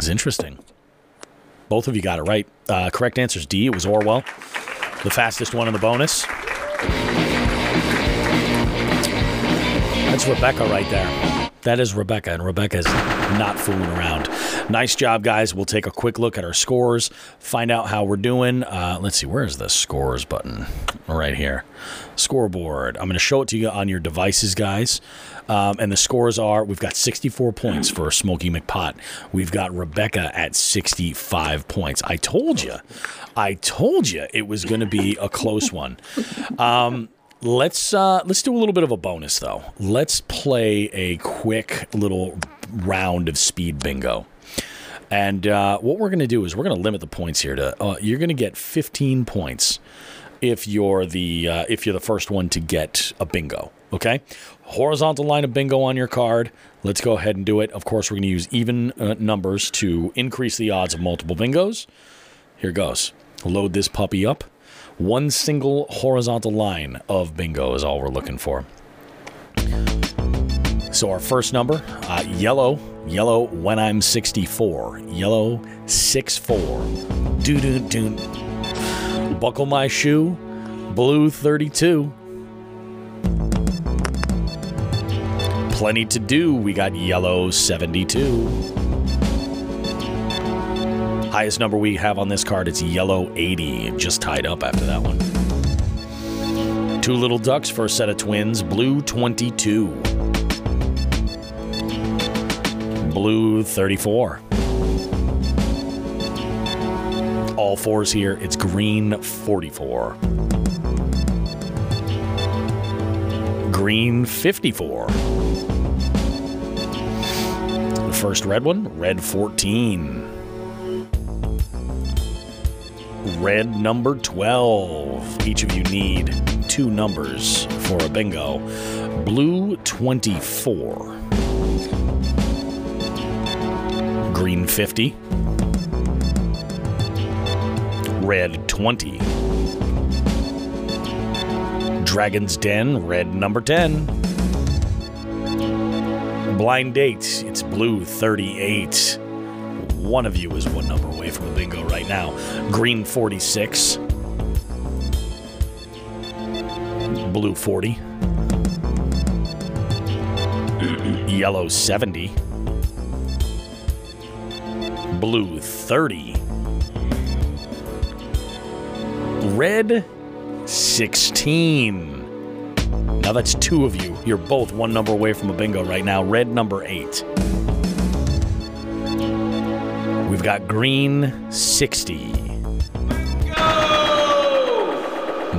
It's 0.00 0.08
interesting. 0.08 0.58
Both 1.68 1.86
of 1.86 1.94
you 1.94 2.00
got 2.00 2.18
it 2.18 2.22
right. 2.22 2.48
Uh, 2.70 2.88
correct 2.88 3.18
answer 3.18 3.38
is 3.38 3.44
D. 3.44 3.66
It 3.66 3.74
was 3.74 3.84
Orwell. 3.84 4.22
The 5.02 5.10
fastest 5.10 5.52
one 5.52 5.66
in 5.66 5.74
the 5.74 5.78
bonus. 5.78 6.24
That's 10.06 10.26
Rebecca 10.26 10.64
right 10.64 10.88
there. 10.88 11.39
That 11.62 11.78
is 11.78 11.94
Rebecca, 11.94 12.32
and 12.32 12.42
Rebecca's 12.44 12.86
not 12.86 13.58
fooling 13.58 13.82
around. 13.90 14.28
Nice 14.70 14.94
job, 14.94 15.22
guys. 15.22 15.54
We'll 15.54 15.66
take 15.66 15.86
a 15.86 15.90
quick 15.90 16.18
look 16.18 16.38
at 16.38 16.44
our 16.44 16.54
scores, 16.54 17.10
find 17.38 17.70
out 17.70 17.88
how 17.88 18.04
we're 18.04 18.16
doing. 18.16 18.64
Uh, 18.64 18.98
let's 19.00 19.18
see, 19.18 19.26
where's 19.26 19.58
the 19.58 19.68
scores 19.68 20.24
button? 20.24 20.64
Right 21.06 21.34
here. 21.34 21.64
Scoreboard. 22.16 22.96
I'm 22.96 23.04
going 23.04 23.12
to 23.12 23.18
show 23.18 23.42
it 23.42 23.48
to 23.48 23.58
you 23.58 23.68
on 23.68 23.88
your 23.88 24.00
devices, 24.00 24.54
guys. 24.54 25.00
Um, 25.48 25.76
and 25.80 25.90
the 25.90 25.96
scores 25.96 26.38
are 26.38 26.64
we've 26.64 26.78
got 26.78 26.94
64 26.94 27.52
points 27.52 27.90
for 27.90 28.10
Smokey 28.10 28.50
McPot. 28.50 28.94
We've 29.32 29.50
got 29.50 29.74
Rebecca 29.74 30.30
at 30.38 30.54
65 30.54 31.66
points. 31.68 32.02
I 32.04 32.16
told 32.16 32.62
you. 32.62 32.76
I 33.36 33.54
told 33.54 34.08
you 34.08 34.26
it 34.32 34.46
was 34.46 34.64
going 34.64 34.80
to 34.80 34.86
be 34.86 35.16
a 35.20 35.28
close 35.28 35.72
one. 35.72 35.98
Um, 36.58 37.08
let's 37.42 37.94
uh, 37.94 38.20
let's 38.24 38.42
do 38.42 38.54
a 38.54 38.58
little 38.58 38.72
bit 38.72 38.84
of 38.84 38.90
a 38.90 38.96
bonus 38.96 39.38
though. 39.38 39.64
Let's 39.78 40.20
play 40.22 40.84
a 40.92 41.16
quick 41.18 41.88
little 41.94 42.38
round 42.70 43.28
of 43.28 43.38
speed 43.38 43.78
bingo. 43.78 44.26
And 45.10 45.46
uh, 45.46 45.78
what 45.78 45.98
we're 45.98 46.08
going 46.08 46.20
to 46.20 46.28
do 46.28 46.44
is 46.44 46.54
we're 46.54 46.64
going 46.64 46.76
to 46.76 46.82
limit 46.82 47.00
the 47.00 47.06
points 47.06 47.40
here 47.40 47.56
to 47.56 47.82
uh, 47.82 47.96
you're 48.00 48.18
going 48.18 48.28
to 48.28 48.34
get 48.34 48.56
15 48.56 49.24
points 49.24 49.80
if 50.40 50.68
you're 50.68 51.04
the 51.04 51.48
uh, 51.48 51.64
if 51.68 51.84
you're 51.84 51.92
the 51.92 52.00
first 52.00 52.30
one 52.30 52.48
to 52.50 52.60
get 52.60 53.12
a 53.18 53.26
bingo. 53.26 53.72
Okay, 53.92 54.22
horizontal 54.62 55.24
line 55.24 55.42
of 55.42 55.52
bingo 55.52 55.80
on 55.82 55.96
your 55.96 56.06
card. 56.06 56.52
Let's 56.84 57.00
go 57.00 57.18
ahead 57.18 57.36
and 57.36 57.44
do 57.44 57.60
it. 57.60 57.72
Of 57.72 57.84
course, 57.84 58.10
we're 58.10 58.16
going 58.16 58.22
to 58.22 58.28
use 58.28 58.48
even 58.50 58.92
uh, 58.92 59.16
numbers 59.18 59.70
to 59.72 60.12
increase 60.14 60.56
the 60.56 60.70
odds 60.70 60.94
of 60.94 61.00
multiple 61.00 61.34
bingos. 61.34 61.86
Here 62.56 62.72
goes. 62.72 63.12
Load 63.44 63.72
this 63.72 63.88
puppy 63.88 64.24
up. 64.24 64.44
One 65.00 65.30
single 65.30 65.86
horizontal 65.88 66.52
line 66.52 67.00
of 67.08 67.34
bingo 67.34 67.74
is 67.74 67.82
all 67.82 68.02
we're 68.02 68.08
looking 68.08 68.36
for. 68.36 68.66
So 70.92 71.10
our 71.10 71.18
first 71.18 71.54
number, 71.54 71.82
uh, 72.02 72.22
yellow, 72.28 72.78
yellow 73.06 73.44
when 73.44 73.78
I'm 73.78 74.02
64. 74.02 74.98
Yellow 75.08 75.58
64. 75.86 76.84
Doo 77.40 77.58
doo 77.62 77.78
doo. 77.88 78.10
Buckle 79.40 79.64
my 79.64 79.88
shoe, 79.88 80.36
blue 80.94 81.30
32. 81.30 82.12
Plenty 85.70 86.04
to 86.04 86.18
do. 86.18 86.54
We 86.54 86.74
got 86.74 86.94
yellow 86.94 87.50
72. 87.50 88.89
Highest 91.30 91.60
number 91.60 91.76
we 91.76 91.94
have 91.94 92.18
on 92.18 92.28
this 92.28 92.42
card, 92.42 92.66
it's 92.66 92.82
yellow 92.82 93.32
80. 93.36 93.92
Just 93.92 94.20
tied 94.20 94.46
up 94.46 94.64
after 94.64 94.84
that 94.86 95.00
one. 95.00 95.16
Two 97.00 97.14
little 97.14 97.38
ducks 97.38 97.70
for 97.70 97.84
a 97.84 97.88
set 97.88 98.08
of 98.08 98.16
twins, 98.16 98.64
blue 98.64 99.00
22. 99.00 99.86
Blue 103.12 103.62
34. 103.62 104.40
All 107.56 107.76
fours 107.76 108.10
here, 108.10 108.36
it's 108.40 108.56
green 108.56 109.22
44. 109.22 110.16
Green 113.70 114.24
54. 114.24 115.06
The 118.06 118.18
first 118.20 118.44
red 118.44 118.64
one, 118.64 118.98
red 118.98 119.22
14. 119.22 120.29
Red 123.38 123.76
number 123.76 124.16
12. 124.16 125.46
Each 125.46 125.62
of 125.62 125.72
you 125.72 125.82
need 125.84 126.34
two 126.68 126.90
numbers 126.90 127.66
for 127.86 128.02
a 128.02 128.08
bingo. 128.08 128.58
Blue 129.24 129.76
24. 129.76 131.18
Green 134.32 134.66
50. 134.66 135.14
Red 138.22 138.66
20. 138.68 139.18
Dragon's 142.04 142.56
Den, 142.56 143.06
red 143.06 143.34
number 143.34 143.60
10. 143.60 144.06
Blind 146.56 146.94
date, 146.94 147.44
it's 147.46 147.62
blue 147.62 148.04
38. 148.04 149.18
One 150.00 150.24
of 150.24 150.34
you 150.34 150.50
is 150.52 150.66
one 150.66 150.88
number 150.88 151.08
away 151.08 151.30
from 151.30 151.48
a 151.48 151.54
bingo 151.54 151.84
right 151.84 152.08
now. 152.08 152.30
Green 152.70 153.04
46. 153.04 153.98
Blue 157.32 157.54
40. 157.54 157.98
Yellow 161.30 161.68
70. 161.68 162.28
Blue 165.20 165.60
30. 165.60 166.34
Red 169.54 170.04
16. 170.64 173.20
Now 173.20 173.32
that's 173.32 173.54
two 173.56 173.84
of 173.84 174.02
you. 174.02 174.16
You're 174.24 174.38
both 174.38 174.72
one 174.72 174.94
number 174.94 175.12
away 175.12 175.34
from 175.34 175.50
a 175.50 175.52
bingo 175.52 175.84
right 175.84 176.04
now. 176.04 176.22
Red 176.22 176.48
number 176.48 176.84
eight. 176.84 177.22
We've 180.40 180.46
got 180.46 180.66
green 180.66 181.52
60. 181.52 182.32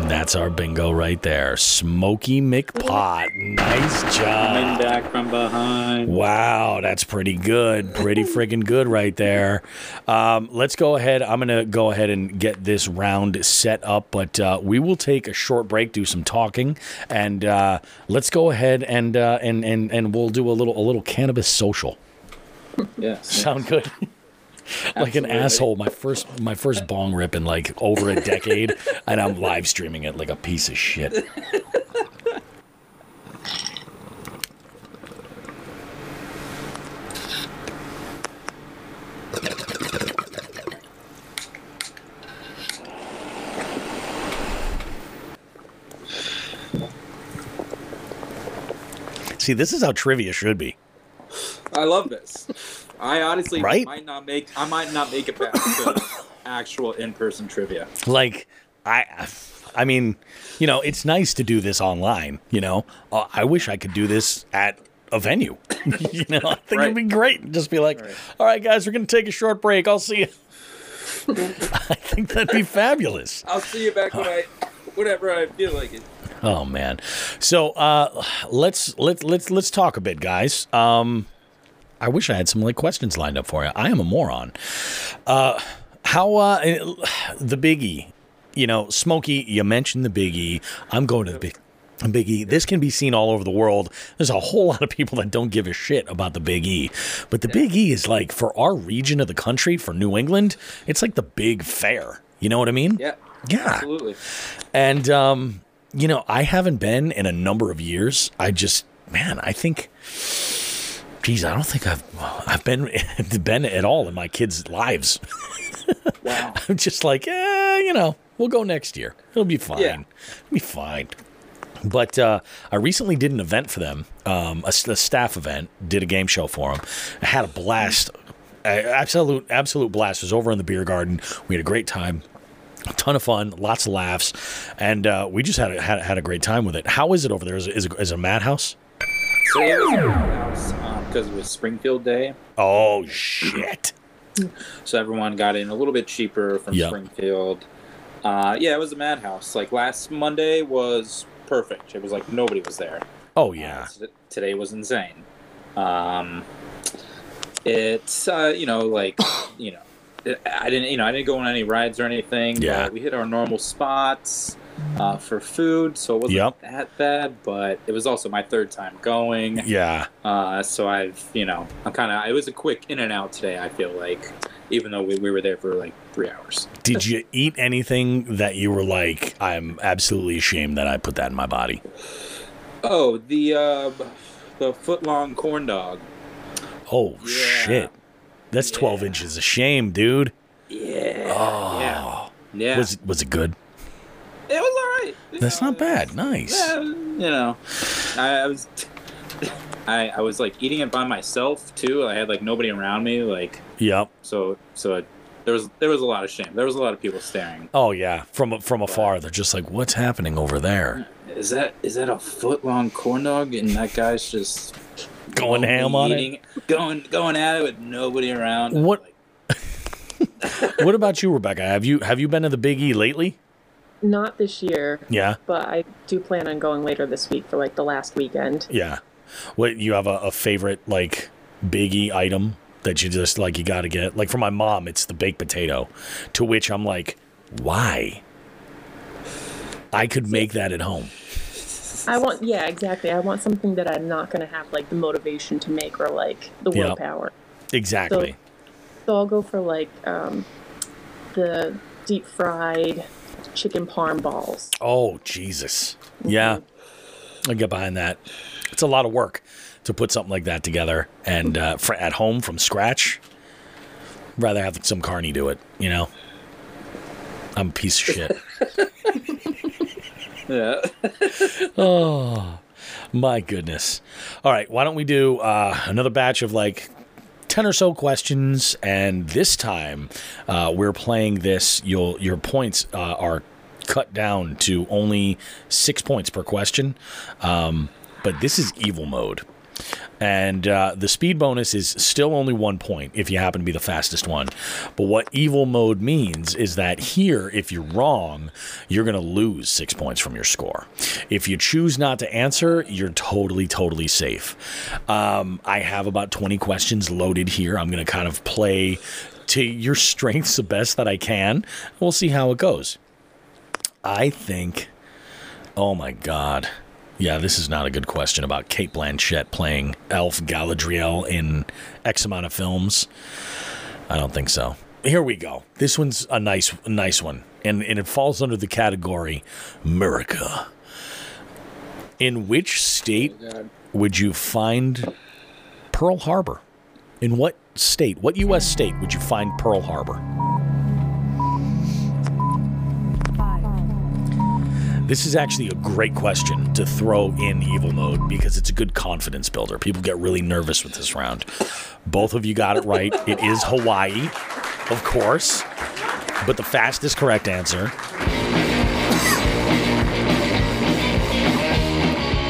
That's 0.10 0.34
our 0.34 0.50
bingo 0.50 0.90
right 0.90 1.22
there. 1.22 1.56
Smoky 1.56 2.42
McPot. 2.42 3.28
Nice 3.36 4.02
Coming 4.02 4.16
job. 4.16 4.82
back 4.82 5.12
from 5.12 5.30
behind. 5.30 6.08
Wow, 6.08 6.80
that's 6.82 7.04
pretty 7.04 7.36
good. 7.36 7.94
Pretty 7.94 8.24
friggin' 8.36 8.66
good 8.66 8.88
right 8.88 9.16
there. 9.16 9.62
Um, 10.08 10.50
let's 10.52 10.76
go 10.76 10.96
ahead. 10.96 11.22
I'm 11.22 11.38
going 11.38 11.60
to 11.60 11.64
go 11.64 11.92
ahead 11.92 12.10
and 12.10 12.40
get 12.40 12.64
this 12.64 12.88
round 12.88 13.46
set 13.46 13.84
up, 13.84 14.08
but 14.10 14.40
uh, 14.40 14.60
we 14.64 14.80
will 14.80 14.96
take 14.96 15.28
a 15.28 15.34
short 15.34 15.68
break, 15.68 15.92
do 15.92 16.06
some 16.06 16.24
talking, 16.24 16.76
and 17.08 17.46
uh, 17.46 17.82
let's 18.08 18.32
go 18.32 18.50
ahead 18.50 18.82
and, 18.82 19.16
uh, 19.16 19.38
and, 19.44 19.64
and, 19.64 19.92
and 19.92 20.16
we'll 20.16 20.30
do 20.30 20.50
a 20.50 20.54
little, 20.54 20.76
a 20.76 20.82
little 20.82 21.04
cannabis 21.04 21.48
social. 21.48 22.00
Yeah. 22.98 23.22
Sound 23.22 23.68
good? 23.68 23.92
Like 24.96 25.16
an 25.16 25.26
asshole. 25.26 25.76
My 25.76 25.90
first 25.90 26.40
my 26.42 26.56
first 26.56 26.88
bong 26.88 27.14
rip 27.14 27.36
in 27.36 27.46
like 27.46 27.74
over 27.82 28.10
a 28.10 28.16
decade, 28.16 28.76
and 29.08 29.22
I'm 29.22 29.40
live 29.40 29.68
streaming 29.68 30.04
it 30.04 30.18
like 30.18 30.30
a 30.30 30.36
piece 30.36 30.70
of 30.70 30.78
shit. 30.78 31.26
See, 49.38 49.54
this 49.54 49.74
is 49.74 49.82
how 49.82 49.92
trivia 49.92 50.34
should 50.34 50.60
be. 50.60 50.76
I 51.74 51.86
love 51.86 52.10
this. 52.10 52.48
I 53.02 53.22
honestly 53.24 53.62
Right? 53.62 53.86
might 53.86 54.06
not 54.06 54.26
make. 54.26 54.48
I 54.56 54.68
might 54.68 54.94
not 54.94 55.12
make 55.12 55.28
it 55.28 55.38
back 55.40 55.54
to 55.54 56.02
actual 56.46 56.94
in-person 56.94 57.48
trivia. 57.48 57.88
like 58.08 58.48
i 58.86 59.28
i 59.76 59.86
mean 59.86 60.16
you 60.58 60.66
know 60.66 60.82
it's 60.82 61.06
nice 61.06 61.36
to 61.36 61.44
do 61.44 61.62
this 61.62 61.80
online 61.80 62.40
you 62.50 62.60
know 62.60 62.84
uh, 63.12 63.26
i 63.32 63.44
wish 63.44 63.70
i 63.70 63.78
could 63.78 63.94
do 63.94 64.08
this 64.08 64.44
at 64.52 64.80
a 65.12 65.20
venue 65.20 65.56
you 66.12 66.26
know 66.30 66.40
i 66.44 66.56
think 66.56 66.82
it'd 66.82 66.96
be 66.96 67.04
great 67.04 67.52
just 67.52 67.70
be 67.70 67.78
like 67.78 68.02
Right. 68.02 68.16
all 68.40 68.46
right 68.48 68.62
guys 68.64 68.88
we're 68.88 68.92
gonna 68.92 69.06
take 69.06 69.28
a 69.28 69.32
short 69.32 69.62
break 69.62 69.88
i'll 69.88 70.00
see 70.00 70.22
you 70.22 70.28
i 71.28 71.94
think 71.96 72.30
that'd 72.30 72.50
be 72.50 72.64
fabulous 72.64 73.44
I'll 73.48 73.62
see 73.62 73.86
you 73.86 73.92
back 73.92 74.16
when 74.16 74.26
I, 74.26 74.46
whenever 74.96 75.32
I 75.32 75.46
feel 75.46 75.74
like 75.76 75.94
it. 75.94 76.02
oh 76.42 76.66
man 76.66 77.00
so 77.40 77.70
uh 77.72 78.24
let's 78.50 78.98
let's 78.98 79.22
let's 79.24 79.52
let's 79.52 79.70
talk 79.70 79.96
a 79.96 80.02
bit 80.02 80.20
guys 80.20 80.68
um 80.74 81.28
i 82.02 82.10
wish 82.10 82.30
i 82.30 82.34
had 82.34 82.50
some 82.50 82.62
like 82.62 82.76
questions 82.76 83.18
lined 83.18 83.38
up 83.38 83.48
for 83.48 83.64
you 83.64 83.72
i 83.76 83.90
am 83.90 84.00
a 84.00 84.04
moron 84.04 84.52
uh 85.28 85.60
how 86.04 86.36
uh 86.36 86.60
the 87.40 87.58
biggie 87.58 88.12
you 88.54 88.68
know 88.68 88.90
smokey 88.90 89.46
you 89.48 89.64
mentioned 89.64 90.04
the 90.04 90.10
biggie 90.10 90.62
i'm 90.92 91.06
going 91.06 91.26
to 91.26 91.32
the 91.32 91.40
big 91.40 91.56
Big 92.10 92.30
E. 92.30 92.44
This 92.44 92.66
can 92.66 92.80
be 92.80 92.90
seen 92.90 93.14
all 93.14 93.30
over 93.30 93.44
the 93.44 93.52
world. 93.52 93.94
There's 94.18 94.32
a 94.32 94.40
whole 94.40 94.68
lot 94.68 94.82
of 94.82 94.90
people 94.90 95.18
that 95.20 95.30
don't 95.30 95.50
give 95.50 95.68
a 95.68 95.74
shit 95.74 96.10
about 96.10 96.34
the 96.34 96.40
Big 96.40 96.66
E. 96.66 96.90
But 97.30 97.42
the 97.42 97.48
Big 97.48 97.76
E 97.76 97.92
is 97.92 98.08
like, 98.08 98.32
for 98.32 98.58
our 98.58 98.74
region 98.74 99.20
of 99.20 99.28
the 99.28 99.36
country, 99.36 99.78
for 99.78 99.94
New 99.94 100.18
England, 100.18 100.56
it's 100.88 101.04
like 101.04 101.14
the 101.14 101.22
big 101.22 101.62
fair. 101.64 102.22
You 102.40 102.50
know 102.50 102.58
what 102.58 102.70
I 102.70 102.72
mean? 102.72 102.98
Yeah. 103.00 103.16
Yeah. 103.48 103.68
Absolutely. 103.68 104.16
And 104.74 105.10
um, 105.10 105.62
you 105.94 106.08
know, 106.08 106.24
I 106.28 106.44
haven't 106.44 106.78
been 106.78 107.12
in 107.12 107.26
a 107.26 107.32
number 107.32 107.72
of 107.72 107.82
years. 107.82 108.32
I 108.40 108.52
just, 108.52 108.86
man, 109.12 109.40
I 109.42 109.52
think, 109.52 109.90
geez, 111.24 111.46
I 111.46 111.54
don't 111.54 111.66
think 111.66 111.88
I've 111.88 112.04
I've 112.48 112.64
been 112.64 112.90
been 113.44 113.66
at 113.66 113.86
all 113.86 114.08
in 114.08 114.14
my 114.14 114.28
kids' 114.28 114.68
lives. 114.68 115.20
Wow. 116.24 116.54
I'm 116.70 116.78
just 116.78 117.04
like, 117.04 117.28
eh, 117.28 117.78
you 117.80 117.94
know, 117.94 118.16
we'll 118.38 118.48
go 118.48 118.64
next 118.64 118.96
year. 118.98 119.16
It'll 119.32 119.46
be 119.46 119.58
fine. 119.58 119.80
Yeah. 119.82 120.00
It'll 120.00 120.54
be 120.54 120.60
fine. 120.60 121.10
But 121.84 122.20
uh, 122.20 122.42
I 122.72 122.76
recently 122.76 123.16
did 123.16 123.32
an 123.32 123.40
event 123.40 123.72
for 123.72 123.80
them, 123.80 124.06
um, 124.26 124.64
a, 124.66 124.70
a 124.70 124.96
staff 124.96 125.36
event. 125.36 125.70
Did 125.86 126.04
a 126.04 126.06
game 126.06 126.28
show 126.28 126.48
for 126.48 126.76
them. 126.76 126.86
I 127.22 127.26
had 127.26 127.46
a 127.46 127.48
blast, 127.48 128.12
a- 128.64 128.90
absolute 128.92 129.48
absolute 129.50 129.92
blast. 129.92 130.22
It 130.22 130.28
was 130.28 130.34
over 130.34 130.52
in 130.52 130.58
the 130.60 130.64
beer 130.64 130.84
garden. 130.84 131.20
We 131.48 131.56
had 131.56 131.60
a 131.62 131.64
great 131.68 131.88
time. 131.88 132.22
A 132.88 132.94
ton 132.94 133.16
of 133.16 133.22
fun, 133.24 133.52
lots 133.52 133.86
of 133.86 133.94
laughs, 133.94 134.34
and 134.80 135.06
uh, 135.06 135.28
we 135.32 135.44
just 135.44 135.60
had 135.60 135.76
a, 135.76 135.80
had, 135.82 136.02
had 136.02 136.18
a 136.18 136.22
great 136.22 136.42
time 136.42 136.66
with 136.66 136.76
it. 136.76 136.88
How 136.88 137.14
is 137.14 137.26
it 137.26 137.32
over 137.32 137.46
there? 137.46 137.56
Is 137.56 137.68
it, 137.68 137.76
is 137.76 137.86
it, 137.86 137.94
is 138.00 138.12
it 138.12 138.16
a 138.16 138.18
madhouse? 138.18 138.76
Today 139.54 139.78
was 139.78 139.94
at 139.94 140.08
my 140.08 140.26
house 140.26 140.91
because 141.12 141.28
it 141.28 141.34
was 141.34 141.50
Springfield 141.50 142.04
Day, 142.06 142.34
Oh 142.58 143.06
shit! 143.06 143.92
so 144.86 144.98
everyone 145.00 145.36
got 145.36 145.56
in 145.58 145.70
a 145.70 145.76
little 145.76 145.94
bit 145.94 146.08
cheaper 146.08 146.58
from 146.60 146.74
Yeah. 146.74 146.88
Springfield. 146.88 147.66
Uh, 148.24 148.56
yeah, 148.60 148.74
it 148.76 148.80
was 148.80 148.94
a 148.94 148.96
madhouse. 148.96 149.56
Like 149.56 149.72
last 149.72 150.10
Monday 150.12 150.62
was 150.62 151.26
perfect. 151.48 151.96
It 151.96 152.02
was 152.02 152.12
like 152.12 152.32
nobody 152.32 152.62
was 152.62 152.78
there. 152.78 153.02
Oh 153.36 153.52
yeah. 153.52 153.88
Uh, 154.02 154.06
today 154.30 154.54
was 154.54 154.72
insane. 154.74 155.24
Um, 155.76 156.44
it's 157.66 158.28
uh, 158.28 158.54
you 158.56 158.66
know 158.66 158.80
like 158.82 159.20
you 159.58 159.72
know 159.72 159.82
I 160.46 160.70
didn't 160.70 160.92
you 160.92 160.98
know 160.98 161.06
I 161.06 161.12
didn't 161.12 161.28
go 161.28 161.40
on 161.40 161.48
any 161.48 161.64
rides 161.64 162.00
or 162.00 162.06
anything. 162.06 162.62
Yeah. 162.62 162.88
we 162.90 163.02
hit 163.02 163.14
our 163.14 163.26
normal 163.26 163.58
spots 163.58 164.56
uh, 164.98 165.18
for 165.18 165.40
food, 165.40 165.98
so 165.98 166.16
it 166.18 166.22
wasn't 166.24 166.38
Yep. 166.38 166.62
that 166.62 166.98
bad. 166.98 167.44
But 167.44 167.80
it 167.88 167.92
was 167.92 168.06
also 168.08 168.30
my 168.30 168.42
third 168.44 168.72
time 168.72 168.98
going, 169.02 169.62
Yeah. 169.66 170.08
uh, 170.24 170.64
so 170.64 170.88
I've 170.88 171.24
you 171.34 171.46
know 171.46 171.68
I'm 171.86 171.94
kind 171.94 172.12
of 172.12 172.30
it 172.30 172.34
was 172.34 172.48
a 172.48 172.52
quick 172.52 172.86
in 172.90 173.00
and 173.00 173.12
out 173.12 173.32
today. 173.34 173.60
I 173.60 173.70
feel 173.70 173.92
like 173.92 174.32
even 174.70 174.92
though 174.92 175.04
we, 175.04 175.16
we 175.18 175.30
were 175.32 175.42
there 175.42 175.58
for 175.58 175.76
like 175.76 175.94
three 176.14 176.30
hours. 176.30 176.68
Did 176.84 177.06
you 177.06 177.24
eat 177.34 177.54
anything 177.58 178.38
that 178.38 178.56
you 178.56 178.72
were 178.72 178.84
like, 178.86 179.36
I'm 179.42 179.78
absolutely 179.84 180.38
ashamed 180.38 180.78
that 180.78 180.88
I 180.88 180.96
put 180.98 181.16
that 181.16 181.30
in 181.30 181.36
my 181.36 181.46
body? 181.46 181.82
Oh, 182.84 183.18
the 183.18 183.54
uh, 183.54 183.92
the 184.60 184.74
foot 184.74 185.04
long 185.04 185.36
corn 185.36 185.66
dog. 185.66 186.00
Oh 186.92 187.18
Yeah. 187.22 187.28
shit. 187.66 187.90
That's 188.52 188.70
12 188.72 189.04
inches 189.04 189.38
of 189.38 189.44
shame, 189.44 189.92
dude. 189.92 190.34
Yeah. 190.68 191.34
Oh. 191.38 191.80
Yeah. 191.80 192.28
Yeah. 192.54 192.78
Was 192.78 192.98
was 193.06 193.22
it 193.22 193.30
good? 193.30 193.56
It 194.52 194.62
was 194.62 194.76
all 195.04 195.06
right. 195.06 195.14
That's 195.42 195.62
know, 195.62 195.70
not 195.70 195.78
bad. 195.80 196.16
Nice. 196.16 196.58
Yeah, 196.60 196.80
you 196.82 197.18
know, 197.20 197.58
I, 198.18 198.28
I 198.40 198.48
was, 198.48 198.68
I, 199.88 200.10
I 200.10 200.22
was 200.22 200.40
like 200.40 200.62
eating 200.62 200.80
it 200.80 200.92
by 200.92 201.06
myself 201.06 201.74
too. 201.76 202.06
I 202.08 202.14
had 202.16 202.30
like 202.30 202.42
nobody 202.42 202.70
around 202.70 203.04
me, 203.04 203.24
like 203.24 203.62
Yep. 203.80 204.10
so. 204.22 204.58
So 204.76 204.96
it, 204.96 205.08
there 205.46 205.54
was 205.56 205.70
there 205.80 205.90
was 205.90 206.02
a 206.02 206.06
lot 206.06 206.24
of 206.24 206.30
shame. 206.30 206.52
There 206.54 206.66
was 206.66 206.76
a 206.76 206.82
lot 206.82 206.94
of 206.94 207.02
people 207.02 207.20
staring. 207.20 207.68
Oh 207.74 207.92
yeah. 207.92 208.24
From 208.32 208.60
from 208.62 208.82
afar, 208.84 209.20
they're 209.20 209.32
just 209.32 209.54
like, 209.56 209.72
"What's 209.72 209.94
happening 209.94 210.38
over 210.38 210.60
there?" 210.60 211.08
Is 211.36 211.50
that 211.50 211.74
is 211.82 211.96
that 211.96 212.10
a 212.10 212.20
foot 212.20 212.64
long 212.64 212.92
corn 212.92 213.24
dog? 213.24 213.56
And 213.56 213.70
that 213.72 213.94
guy's 213.94 214.30
just 214.30 214.76
Going 215.34 215.64
ham 215.64 215.96
on 215.96 216.12
it. 216.12 216.42
going 216.68 217.06
going 217.10 217.36
at 217.38 217.58
it 217.58 217.64
with 217.64 217.80
nobody 217.80 218.32
around. 218.32 218.74
What- 218.84 219.02
Like, 219.50 219.58
What 220.84 220.94
about 220.96 221.24
you, 221.24 221.32
Rebecca? 221.32 221.64
Have 221.64 221.86
you 221.86 222.00
have 222.00 222.20
you 222.20 222.28
been 222.28 222.44
to 222.44 222.50
the 222.50 222.58
Big 222.58 222.80
E 222.80 222.94
lately? 222.94 223.38
Not 224.02 224.38
this 224.38 224.64
year, 224.64 225.00
Yeah. 225.10 225.36
but 225.46 225.68
I 225.68 225.84
do 226.08 226.20
plan 226.20 226.48
on 226.48 226.58
going 226.60 226.84
later 226.84 227.06
this 227.06 227.30
week 227.30 227.48
for 227.48 227.58
like 227.58 227.76
the 227.76 227.84
last 227.84 228.16
weekend. 228.16 228.68
Yeah. 228.70 229.00
What 229.56 229.78
you 229.78 229.94
have 229.94 230.08
a, 230.08 230.18
a 230.18 230.32
favorite 230.32 230.80
like 230.88 231.30
biggie 231.66 232.12
item 232.12 232.58
that 232.84 233.04
you 233.04 233.10
just 233.10 233.38
like 233.38 233.58
you 233.60 233.64
got 233.64 233.82
to 233.82 233.90
get? 233.90 234.18
Like 234.18 234.30
for 234.30 234.40
my 234.40 234.50
mom, 234.50 234.88
it's 234.88 235.06
the 235.06 235.14
baked 235.14 235.38
potato. 235.38 235.88
To 236.34 236.44
which 236.44 236.72
I'm 236.72 236.84
like, 236.84 237.18
why? 237.62 238.24
I 239.94 240.08
could 240.08 240.28
make 240.28 240.54
that 240.54 240.72
at 240.72 240.82
home. 240.82 241.10
I 242.08 242.18
want, 242.18 242.42
yeah, 242.42 242.66
exactly. 242.66 243.12
I 243.12 243.20
want 243.20 243.42
something 243.42 243.76
that 243.76 243.90
I'm 243.90 244.08
not 244.08 244.32
going 244.32 244.40
to 244.40 244.52
have 244.52 244.72
like 244.74 244.90
the 244.90 244.96
motivation 244.96 245.60
to 245.60 245.70
make 245.70 246.00
or 246.00 246.08
like 246.10 246.50
the 246.64 246.72
Yep. 246.72 246.86
willpower. 246.88 247.32
Exactly. 247.72 248.36
So 249.06 249.16
I'll 249.16 249.26
go 249.28 249.42
for 249.42 249.60
like 249.60 249.90
um, 250.08 250.46
the 251.34 251.78
deep 252.06 252.26
fried 252.26 253.04
chicken 253.54 253.86
parm 253.86 254.22
balls. 254.22 254.70
Oh 254.80 255.20
Jesus. 255.24 255.96
Yeah. 256.24 256.60
I 257.50 257.54
get 257.56 257.70
behind 257.70 257.98
that. 257.98 258.18
It's 258.72 258.82
a 258.82 258.88
lot 258.88 259.06
of 259.06 259.12
work 259.12 259.44
to 259.84 259.94
put 259.94 260.12
something 260.12 260.30
like 260.30 260.44
that 260.44 260.64
together 260.64 261.08
and 261.26 261.58
uh, 261.58 261.78
for, 261.78 261.96
at 261.96 262.14
home 262.14 262.40
from 262.42 262.58
scratch. 262.58 263.20
Rather 264.38 264.64
have 264.64 264.86
some 264.86 265.02
carny 265.02 265.32
do 265.32 265.50
it, 265.50 265.60
you 265.80 265.90
know. 265.90 266.08
I'm 267.58 267.70
a 267.70 267.74
piece 267.74 268.00
of 268.08 268.16
shit. 268.16 268.38
yeah. 270.48 270.82
Oh, 271.78 272.60
my 273.14 273.40
goodness. 273.42 274.02
All 274.44 274.52
right, 274.52 274.70
why 274.70 274.84
don't 274.84 274.96
we 274.96 275.04
do 275.04 275.38
uh, 275.40 275.78
another 275.86 276.10
batch 276.10 276.42
of 276.42 276.54
like 276.54 276.90
10 277.52 277.66
or 277.66 277.74
so 277.74 277.94
questions 277.94 278.78
and 278.82 279.28
this 279.32 279.58
time 279.58 280.10
uh, 280.48 280.72
we're 280.74 280.94
playing 280.94 281.40
this 281.40 281.82
you'll 281.84 282.18
your 282.22 282.38
points 282.38 282.88
uh, 282.94 282.98
are 283.16 283.44
cut 283.88 284.14
down 284.14 284.56
to 284.56 284.88
only 284.90 285.38
6 285.68 286.02
points 286.04 286.30
per 286.30 286.44
question. 286.44 286.96
Um, 287.42 287.90
but 288.24 288.40
this 288.40 288.58
is 288.58 288.72
evil 288.78 289.06
mode. 289.06 289.42
And 290.20 290.68
uh, 290.68 290.94
the 290.96 291.08
speed 291.08 291.40
bonus 291.40 291.74
is 291.74 291.90
still 291.90 292.36
only 292.36 292.54
one 292.54 292.78
point 292.78 293.14
if 293.16 293.32
you 293.32 293.40
happen 293.40 293.62
to 293.62 293.66
be 293.66 293.72
the 293.72 293.80
fastest 293.80 294.28
one. 294.28 294.50
But 294.96 295.06
what 295.06 295.28
evil 295.32 295.66
mode 295.66 296.00
means 296.00 296.54
is 296.54 296.76
that 296.76 297.00
here, 297.00 297.50
if 297.50 297.72
you're 297.72 297.82
wrong, 297.82 298.52
you're 298.88 299.04
going 299.04 299.16
to 299.16 299.20
lose 299.20 299.70
six 299.70 299.94
points 299.94 300.22
from 300.22 300.36
your 300.36 300.44
score. 300.44 300.86
If 301.32 301.48
you 301.48 301.58
choose 301.58 301.98
not 301.98 302.20
to 302.20 302.32
answer, 302.32 302.86
you're 302.88 303.10
totally, 303.10 303.68
totally 303.68 304.08
safe. 304.08 304.56
Um, 305.10 305.60
I 305.66 305.80
have 305.80 306.06
about 306.06 306.30
20 306.30 306.60
questions 306.60 307.10
loaded 307.10 307.50
here. 307.50 307.80
I'm 307.80 307.90
going 307.90 308.06
to 308.06 308.12
kind 308.12 308.28
of 308.28 308.44
play 308.44 309.00
to 309.48 309.64
your 309.64 309.96
strengths 310.12 310.56
the 310.56 310.64
best 310.64 310.98
that 310.98 311.08
I 311.08 311.18
can. 311.18 311.66
We'll 312.00 312.12
see 312.12 312.30
how 312.30 312.52
it 312.52 312.60
goes. 312.60 313.00
I 314.04 314.30
think, 314.30 314.90
oh 315.76 315.96
my 315.96 316.12
God. 316.12 316.70
Yeah, 317.22 317.38
this 317.38 317.60
is 317.60 317.70
not 317.70 317.86
a 317.86 317.92
good 317.92 318.08
question 318.08 318.44
about 318.44 318.68
Cate 318.68 318.94
Blanchett 318.94 319.52
playing 319.52 319.96
Elf 320.10 320.42
Galadriel 320.42 321.28
in 321.28 321.66
X 322.04 322.26
amount 322.26 322.48
of 322.48 322.52
films. 322.52 323.08
I 324.10 324.18
don't 324.18 324.34
think 324.34 324.50
so. 324.50 324.76
Here 325.04 325.22
we 325.22 325.36
go. 325.36 325.64
This 325.76 326.00
one's 326.00 326.26
a 326.32 326.40
nice, 326.40 326.74
nice 326.88 327.22
one, 327.22 327.44
and 327.64 327.84
and 327.84 328.00
it 328.00 328.08
falls 328.08 328.42
under 328.42 328.58
the 328.58 328.66
category 328.66 329.44
America. 329.86 330.66
In 332.18 332.48
which 332.48 332.82
state 332.82 333.36
would 333.94 334.18
you 334.18 334.34
find 334.34 335.14
Pearl 335.92 336.18
Harbor? 336.18 336.60
In 337.22 337.38
what 337.38 337.56
state? 337.76 338.18
What 338.18 338.36
U.S. 338.38 338.68
state 338.68 339.00
would 339.00 339.14
you 339.14 339.20
find 339.20 339.56
Pearl 339.60 339.82
Harbor? 339.82 340.51
This 345.12 345.26
is 345.26 345.36
actually 345.36 345.68
a 345.68 345.76
great 345.76 346.16
question 346.16 346.74
to 346.74 346.86
throw 346.86 347.34
in 347.34 347.62
evil 347.64 347.92
mode 347.92 348.30
because 348.30 348.56
it's 348.56 348.70
a 348.70 348.74
good 348.74 348.94
confidence 348.94 349.50
builder. 349.50 349.78
People 349.78 350.02
get 350.02 350.18
really 350.18 350.42
nervous 350.42 350.86
with 350.86 350.94
this 350.94 351.16
round. 351.16 351.44
Both 352.06 352.34
of 352.34 352.46
you 352.46 352.54
got 352.54 352.78
it 352.78 352.86
right. 352.86 353.14
It 353.28 353.44
is 353.44 353.62
Hawaii, 353.62 354.28
of 354.90 355.04
course, 355.04 355.64
but 356.48 356.56
the 356.56 356.64
fastest 356.64 357.18
correct 357.18 357.50
answer. 357.50 357.88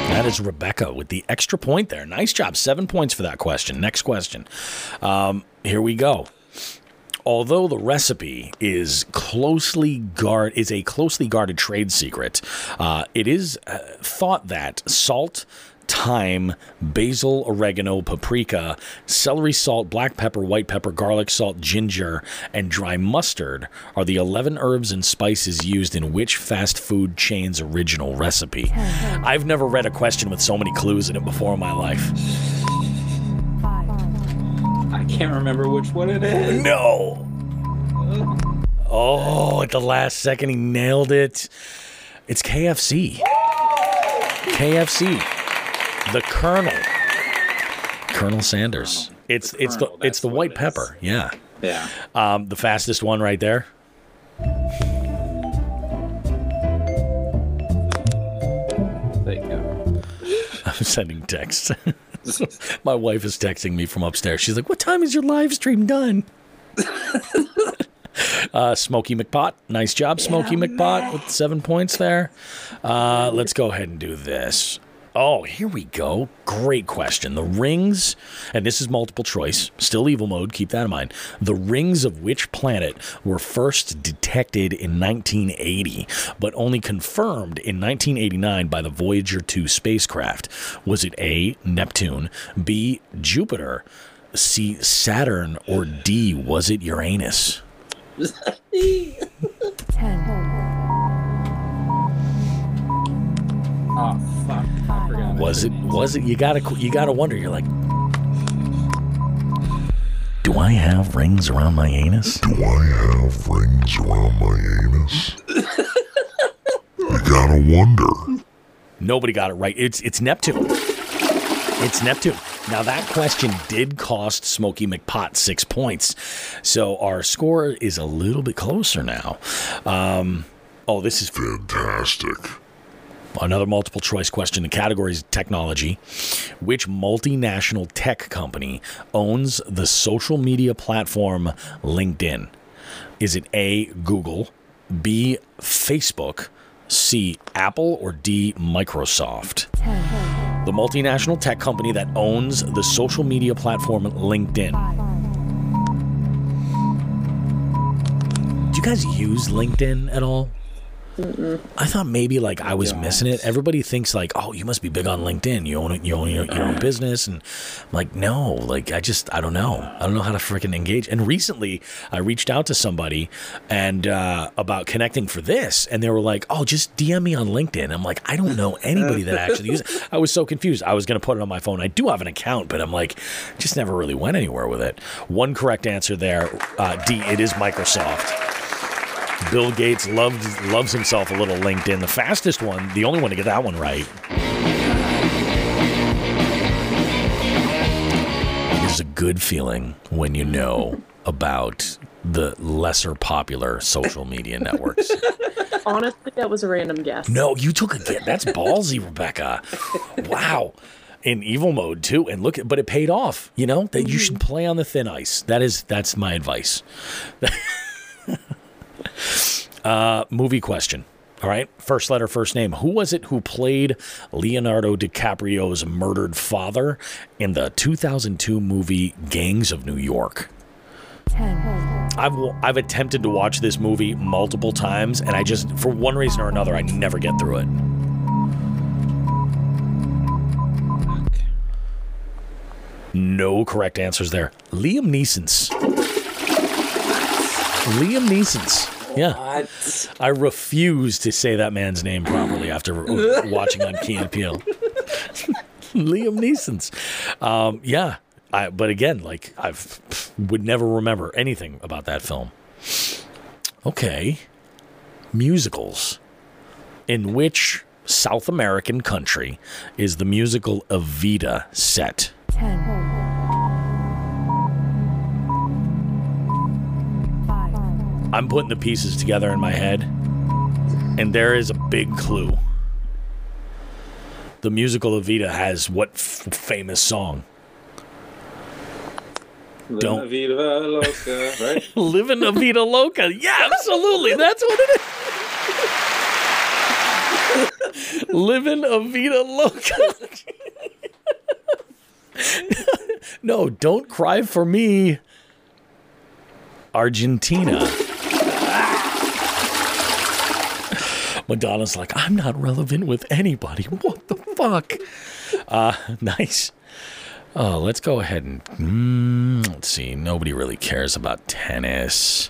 That 0.09 0.27
is 0.27 0.39
Rebecca 0.39 0.93
with 0.93 1.07
the 1.07 1.25
extra 1.27 1.57
point 1.57 1.89
there. 1.89 2.05
Nice 2.05 2.31
job. 2.31 2.55
Seven 2.55 2.85
points 2.85 3.15
for 3.15 3.23
that 3.23 3.39
question. 3.39 3.81
Next 3.81 4.03
question. 4.03 4.47
Um, 5.01 5.45
here 5.63 5.81
we 5.81 5.95
go 5.95 6.27
although 7.25 7.67
the 7.67 7.77
recipe 7.77 8.53
is 8.59 9.05
closely 9.11 9.99
guard 9.99 10.53
is 10.55 10.71
a 10.71 10.83
closely 10.83 11.27
guarded 11.27 11.57
trade 11.57 11.91
secret, 11.91 12.41
uh, 12.79 13.05
it 13.13 13.27
is 13.27 13.59
uh, 13.67 13.77
thought 14.01 14.47
that 14.47 14.83
salt. 14.89 15.45
Thyme, 15.87 16.55
basil, 16.81 17.43
oregano, 17.45 18.01
paprika, 18.01 18.77
celery 19.05 19.51
salt, 19.51 19.89
black 19.89 20.15
pepper, 20.15 20.39
white 20.39 20.67
pepper, 20.67 20.89
garlic 20.89 21.29
salt, 21.29 21.59
ginger, 21.59 22.23
and 22.53 22.71
dry 22.71 22.95
mustard 22.95 23.67
are 23.97 24.05
the 24.05 24.15
11 24.15 24.57
herbs 24.57 24.93
and 24.93 25.03
spices 25.03 25.65
used 25.65 25.93
in 25.93 26.13
which 26.13 26.37
fast 26.37 26.79
food 26.79 27.17
chain's 27.17 27.59
original 27.59 28.15
recipe. 28.15 28.71
I've 28.71 29.45
never 29.45 29.67
read 29.67 29.85
a 29.85 29.91
question 29.91 30.29
with 30.29 30.39
so 30.39 30.57
many 30.57 30.73
clues 30.75 31.09
in 31.09 31.17
it 31.17 31.25
before 31.25 31.55
in 31.55 31.59
my 31.59 31.73
life. 31.73 32.09
I 35.01 35.05
can't 35.05 35.33
remember 35.33 35.67
which 35.67 35.89
one 35.93 36.11
it 36.11 36.21
is. 36.23 36.63
No. 36.63 37.27
Oh, 38.87 39.63
at 39.63 39.71
the 39.71 39.81
last 39.81 40.19
second, 40.19 40.49
he 40.49 40.55
nailed 40.55 41.11
it. 41.11 41.49
It's 42.27 42.43
KFC. 42.43 43.17
KFC. 44.43 46.13
The 46.13 46.21
Colonel. 46.21 46.71
Colonel 48.09 48.43
Sanders. 48.43 49.09
It's 49.27 49.55
it's 49.57 49.75
the 49.77 49.87
Colonel, 49.87 50.03
it's 50.03 50.19
the 50.19 50.27
white 50.27 50.51
it 50.51 50.53
is. 50.53 50.59
pepper. 50.59 50.97
Yeah. 51.01 51.31
Yeah. 51.63 51.87
Um, 52.13 52.45
the 52.45 52.55
fastest 52.55 53.01
one 53.01 53.21
right 53.21 53.39
there. 53.39 53.65
There 59.25 59.33
you 59.33 59.41
go. 59.41 60.01
I'm 60.67 60.73
sending 60.75 61.23
texts. 61.23 61.71
My 62.83 62.95
wife 62.95 63.25
is 63.25 63.37
texting 63.37 63.73
me 63.73 63.85
from 63.85 64.03
upstairs. 64.03 64.41
She's 64.41 64.55
like, 64.55 64.69
"What 64.69 64.79
time 64.79 65.03
is 65.03 65.13
your 65.13 65.23
live 65.23 65.53
stream 65.53 65.85
done?" 65.85 66.23
uh, 68.53 68.75
Smoky 68.75 69.15
McPot, 69.15 69.53
nice 69.69 69.93
job, 69.93 70.19
Smoky 70.19 70.55
McPot, 70.55 71.13
with 71.13 71.29
seven 71.29 71.61
points 71.61 71.97
there. 71.97 72.31
Uh, 72.83 73.31
let's 73.33 73.53
go 73.53 73.71
ahead 73.71 73.89
and 73.89 73.99
do 73.99 74.15
this. 74.15 74.79
Oh, 75.13 75.43
here 75.43 75.67
we 75.67 75.83
go. 75.85 76.29
Great 76.45 76.87
question. 76.87 77.35
The 77.35 77.43
rings, 77.43 78.15
and 78.53 78.65
this 78.65 78.79
is 78.79 78.87
multiple 78.87 79.25
choice, 79.25 79.69
still 79.77 80.07
evil 80.07 80.25
mode, 80.25 80.53
keep 80.53 80.69
that 80.69 80.85
in 80.85 80.89
mind. 80.89 81.13
The 81.41 81.53
rings 81.53 82.05
of 82.05 82.21
which 82.21 82.49
planet 82.53 82.95
were 83.25 83.39
first 83.39 84.01
detected 84.01 84.71
in 84.71 85.01
1980, 85.01 86.07
but 86.39 86.53
only 86.55 86.79
confirmed 86.79 87.59
in 87.59 87.81
1989 87.81 88.69
by 88.69 88.81
the 88.81 88.89
Voyager 88.89 89.41
2 89.41 89.67
spacecraft? 89.67 90.47
Was 90.85 91.03
it 91.03 91.13
A, 91.17 91.57
Neptune, 91.65 92.29
B, 92.63 93.01
Jupiter, 93.19 93.83
C, 94.33 94.75
Saturn, 94.75 95.57
or 95.67 95.83
D, 95.83 96.33
was 96.33 96.69
it 96.69 96.81
Uranus? 96.81 97.61
Oh 103.93 104.17
fuck! 104.47 104.65
I 104.89 105.07
forgot. 105.07 105.35
Was 105.35 105.63
it? 105.63 105.71
Was 105.71 106.15
it? 106.15 106.23
You 106.23 106.35
gotta. 106.35 106.61
You 106.77 106.91
gotta 106.91 107.11
wonder. 107.11 107.35
You're 107.35 107.51
like, 107.51 107.65
do 110.43 110.57
I 110.57 110.71
have 110.71 111.15
rings 111.15 111.49
around 111.49 111.75
my 111.75 111.87
anus? 111.87 112.39
Do 112.39 112.63
I 112.63 112.85
have 112.85 113.47
rings 113.47 113.97
around 113.97 114.39
my 114.39 114.57
anus? 114.83 115.35
you 116.97 117.19
gotta 117.29 117.63
wonder. 117.67 118.43
Nobody 118.99 119.33
got 119.33 119.51
it 119.51 119.55
right. 119.55 119.75
It's 119.77 119.99
it's 120.01 120.21
Neptune. 120.21 120.67
It's 121.83 122.03
Neptune. 122.03 122.37
Now, 122.69 122.83
that 122.83 123.07
question 123.07 123.51
did 123.67 123.97
cost 123.97 124.45
Smokey 124.45 124.85
McPot 124.85 125.35
six 125.35 125.63
points. 125.63 126.15
So 126.61 126.97
our 126.97 127.23
score 127.23 127.71
is 127.71 127.97
a 127.97 128.05
little 128.05 128.43
bit 128.43 128.55
closer 128.55 129.01
now. 129.01 129.39
Um, 129.85 130.45
oh, 130.87 131.01
this 131.01 131.21
is 131.23 131.29
Fantastic. 131.29 132.37
Another 133.39 133.65
multiple 133.65 134.01
choice 134.01 134.29
question. 134.29 134.63
The 134.63 134.69
category 134.69 135.13
is 135.13 135.23
technology. 135.31 135.97
Which 136.59 136.87
multinational 136.87 137.89
tech 137.93 138.29
company 138.29 138.81
owns 139.13 139.61
the 139.67 139.87
social 139.87 140.37
media 140.37 140.75
platform 140.75 141.51
LinkedIn? 141.83 142.49
Is 143.19 143.35
it 143.35 143.45
A, 143.53 143.85
Google, 144.03 144.49
B, 145.01 145.37
Facebook, 145.59 146.49
C, 146.87 147.37
Apple, 147.55 147.97
or 148.01 148.11
D, 148.11 148.53
Microsoft? 148.57 149.71
The 150.65 150.71
multinational 150.71 151.39
tech 151.39 151.59
company 151.59 151.91
that 151.93 152.07
owns 152.15 152.63
the 152.63 152.83
social 152.83 153.23
media 153.23 153.55
platform 153.55 154.03
LinkedIn. 154.03 154.73
Do 158.71 158.77
you 158.77 158.83
guys 158.83 159.05
use 159.17 159.47
LinkedIn 159.47 160.13
at 160.13 160.21
all? 160.21 160.49
I 161.77 161.85
thought 161.85 162.07
maybe 162.07 162.39
like 162.39 162.61
I 162.61 162.73
was 162.73 162.93
missing 162.93 163.27
it. 163.27 163.41
Everybody 163.43 163.81
thinks 163.81 164.13
like, 164.13 164.31
oh, 164.35 164.53
you 164.53 164.65
must 164.65 164.81
be 164.81 164.89
big 164.89 165.07
on 165.07 165.21
LinkedIn. 165.21 165.65
You 165.67 165.79
own 165.79 165.91
it. 165.91 166.03
You 166.03 166.15
own 166.15 166.29
your, 166.29 166.45
your 166.45 166.63
own 166.63 166.79
business, 166.79 167.27
and 167.27 167.37
I'm 167.37 167.89
like, 167.91 168.15
no, 168.15 168.53
like 168.53 168.91
I 168.91 168.99
just 168.99 169.33
I 169.33 169.41
don't 169.41 169.53
know. 169.53 169.81
I 169.99 169.99
don't 169.99 170.13
know 170.13 170.21
how 170.21 170.31
to 170.31 170.37
freaking 170.37 170.75
engage. 170.75 171.07
And 171.07 171.27
recently, 171.27 171.81
I 172.11 172.17
reached 172.19 172.49
out 172.49 172.65
to 172.67 172.73
somebody 172.73 173.29
and 173.69 174.07
uh, 174.07 174.51
about 174.57 174.85
connecting 174.85 175.27
for 175.27 175.41
this, 175.41 175.85
and 175.87 176.01
they 176.01 176.09
were 176.09 176.21
like, 176.21 176.45
oh, 176.49 176.65
just 176.65 176.95
DM 176.97 177.23
me 177.23 177.35
on 177.35 177.47
LinkedIn. 177.47 177.93
I'm 177.93 178.03
like, 178.03 178.21
I 178.29 178.35
don't 178.35 178.55
know 178.55 178.77
anybody 178.83 179.23
that 179.23 179.37
actually 179.37 179.69
uses. 179.69 179.97
it. 179.97 180.07
I 180.11 180.17
was 180.17 180.31
so 180.31 180.45
confused. 180.45 180.83
I 180.83 180.93
was 180.93 181.05
gonna 181.05 181.19
put 181.19 181.37
it 181.37 181.41
on 181.41 181.49
my 181.49 181.59
phone. 181.59 181.81
I 181.81 181.87
do 181.87 182.09
have 182.09 182.21
an 182.21 182.27
account, 182.27 182.67
but 182.69 182.81
I'm 182.81 182.91
like, 182.91 183.17
just 183.57 183.77
never 183.77 183.95
really 183.95 184.15
went 184.15 184.37
anywhere 184.37 184.67
with 184.67 184.81
it. 184.81 184.99
One 185.27 185.53
correct 185.53 185.85
answer 185.87 186.15
there. 186.15 186.49
Uh, 186.77 186.95
D. 187.05 187.19
It 187.21 187.39
is 187.39 187.53
Microsoft. 187.53 188.80
Bill 189.49 189.71
Gates 189.71 190.07
loves 190.07 190.61
loves 190.67 190.91
himself 190.91 191.31
a 191.31 191.33
little 191.33 191.55
LinkedIn. 191.57 191.99
The 191.99 192.07
fastest 192.07 192.61
one, 192.61 192.93
the 192.93 193.05
only 193.05 193.21
one 193.21 193.29
to 193.31 193.35
get 193.35 193.45
that 193.45 193.63
one 193.63 193.77
right. 193.77 194.07
It 198.73 198.83
is 198.91 198.99
a 198.99 199.03
good 199.03 199.41
feeling 199.41 199.95
when 200.09 200.35
you 200.35 200.45
know 200.45 201.01
about 201.25 201.97
the 202.23 202.55
lesser 202.61 203.15
popular 203.15 203.79
social 203.79 204.25
media 204.25 204.59
networks. 204.59 205.11
Honestly, 205.85 206.31
that 206.35 206.49
was 206.49 206.63
a 206.63 206.67
random 206.67 206.97
guess. 206.97 207.27
No, 207.27 207.55
you 207.55 207.71
took 207.71 207.95
a 207.95 207.99
guess. 207.99 208.25
That's 208.25 208.45
ballsy, 208.45 209.03
Rebecca. 209.03 209.61
Wow. 210.29 210.73
In 211.23 211.43
evil 211.43 211.71
mode 211.71 212.01
too, 212.01 212.27
and 212.27 212.41
look, 212.41 212.57
at, 212.57 212.67
but 212.67 212.79
it 212.79 212.87
paid 212.87 213.09
off. 213.09 213.51
You 213.55 213.67
know 213.67 213.85
that 213.91 214.03
you 214.03 214.07
mm-hmm. 214.07 214.17
should 214.17 214.39
play 214.39 214.65
on 214.65 214.77
the 214.77 214.85
thin 214.85 215.07
ice. 215.07 215.43
That 215.43 215.61
is, 215.61 215.83
that's 215.83 216.17
my 216.17 216.33
advice. 216.33 216.81
uh, 219.83 220.25
movie 220.29 220.61
question. 220.61 221.05
All 221.43 221.49
right, 221.49 221.67
first 221.79 222.11
letter, 222.11 222.27
first 222.27 222.53
name. 222.53 222.73
Who 222.73 222.91
was 222.91 223.13
it 223.13 223.25
who 223.25 223.41
played 223.41 223.95
Leonardo 224.31 224.95
DiCaprio's 224.95 225.83
murdered 225.85 226.35
father 226.35 226.99
in 227.39 227.53
the 227.53 227.71
2002 227.71 228.61
movie 228.61 229.15
Gangs 229.27 229.71
of 229.71 229.85
New 229.85 229.97
York? 229.97 230.51
I've 231.35 232.33
I've 232.61 232.77
attempted 232.77 233.23
to 233.23 233.29
watch 233.29 233.61
this 233.61 233.79
movie 233.79 234.13
multiple 234.13 234.71
times, 234.71 235.21
and 235.21 235.31
I 235.31 235.41
just, 235.41 235.71
for 235.79 235.89
one 235.89 236.15
reason 236.15 236.41
or 236.41 236.49
another, 236.49 236.75
I 236.75 236.81
never 236.81 237.17
get 237.17 237.39
through 237.39 237.57
it. 237.57 237.67
No 243.13 243.65
correct 243.65 243.97
answers 243.97 244.31
there. 244.31 244.51
Liam 244.71 245.07
Neeson's. 245.07 245.69
Liam 247.97 248.27
Neeson's. 248.27 249.00
Yeah. 249.15 249.37
What? 249.37 250.15
I 250.19 250.27
refuse 250.29 251.19
to 251.19 251.31
say 251.31 251.55
that 251.57 251.73
man's 251.73 252.03
name 252.03 252.23
properly 252.23 252.71
after 252.71 253.03
watching 253.45 253.83
on 253.83 253.95
Key 254.03 254.15
and 254.15 254.31
Peele. 254.31 254.57
Liam 255.93 256.39
Neeson's. 256.39 256.91
Um, 257.41 257.81
yeah. 257.83 258.17
I, 258.53 258.69
but 258.69 258.89
again, 258.89 259.19
like 259.19 259.53
I 259.57 259.73
would 260.37 260.63
never 260.63 260.87
remember 260.87 261.33
anything 261.35 261.79
about 261.81 262.05
that 262.05 262.21
film. 262.21 262.51
Okay. 263.85 264.39
Musicals. 265.33 266.19
In 267.07 267.33
which 267.33 267.83
South 268.05 268.47
American 268.49 269.01
country 269.01 269.59
is 269.97 270.17
the 270.17 270.25
musical 270.25 270.85
Evita 270.89 271.73
set? 271.75 272.31
I'm 278.33 278.47
putting 278.47 278.69
the 278.69 278.75
pieces 278.75 279.15
together 279.17 279.51
in 279.51 279.59
my 279.59 279.71
head, 279.71 280.03
and 281.19 281.33
there 281.35 281.53
is 281.53 281.69
a 281.69 281.73
big 281.73 282.15
clue. 282.17 282.57
The 284.61 284.69
musical 284.69 285.19
Evita 285.19 285.49
has 285.49 285.89
what 285.89 286.11
f- 286.13 286.47
famous 286.53 287.01
song? 287.01 287.43
Don't- 289.99 290.29
Living 290.29 290.55
la 290.55 290.79
vida 290.79 290.87
loca, 290.87 291.53
right? 291.61 291.83
Living 291.97 292.43
a 292.43 292.51
Vida 292.53 292.83
Loca. 292.83 293.33
Yeah, 293.33 293.69
absolutely. 293.69 294.35
That's 294.35 294.63
what 294.63 294.79
it 294.79 295.01
is. 298.21 298.29
Living 298.29 298.85
a 298.85 298.99
Vida 299.01 299.41
Loca. 299.41 299.95
no, 303.43 303.69
don't 303.69 304.07
cry 304.07 304.43
for 304.43 304.63
me. 304.63 305.19
Argentina. 306.95 307.85
Madonna's 311.51 311.97
like, 311.97 312.13
I'm 312.15 312.37
not 312.37 312.59
relevant 312.59 313.05
with 313.05 313.25
anybody. 313.29 313.83
What 314.01 314.29
the 314.29 314.35
fuck? 314.35 314.93
Uh, 315.67 315.93
nice. 316.21 316.71
Oh, 317.53 317.77
let's 317.79 317.99
go 317.99 318.21
ahead 318.21 318.43
and 318.45 318.63
mm, 318.63 319.67
let's 319.67 319.89
see. 319.89 320.15
Nobody 320.15 320.53
really 320.53 320.77
cares 320.77 321.17
about 321.17 321.45
tennis. 321.49 322.49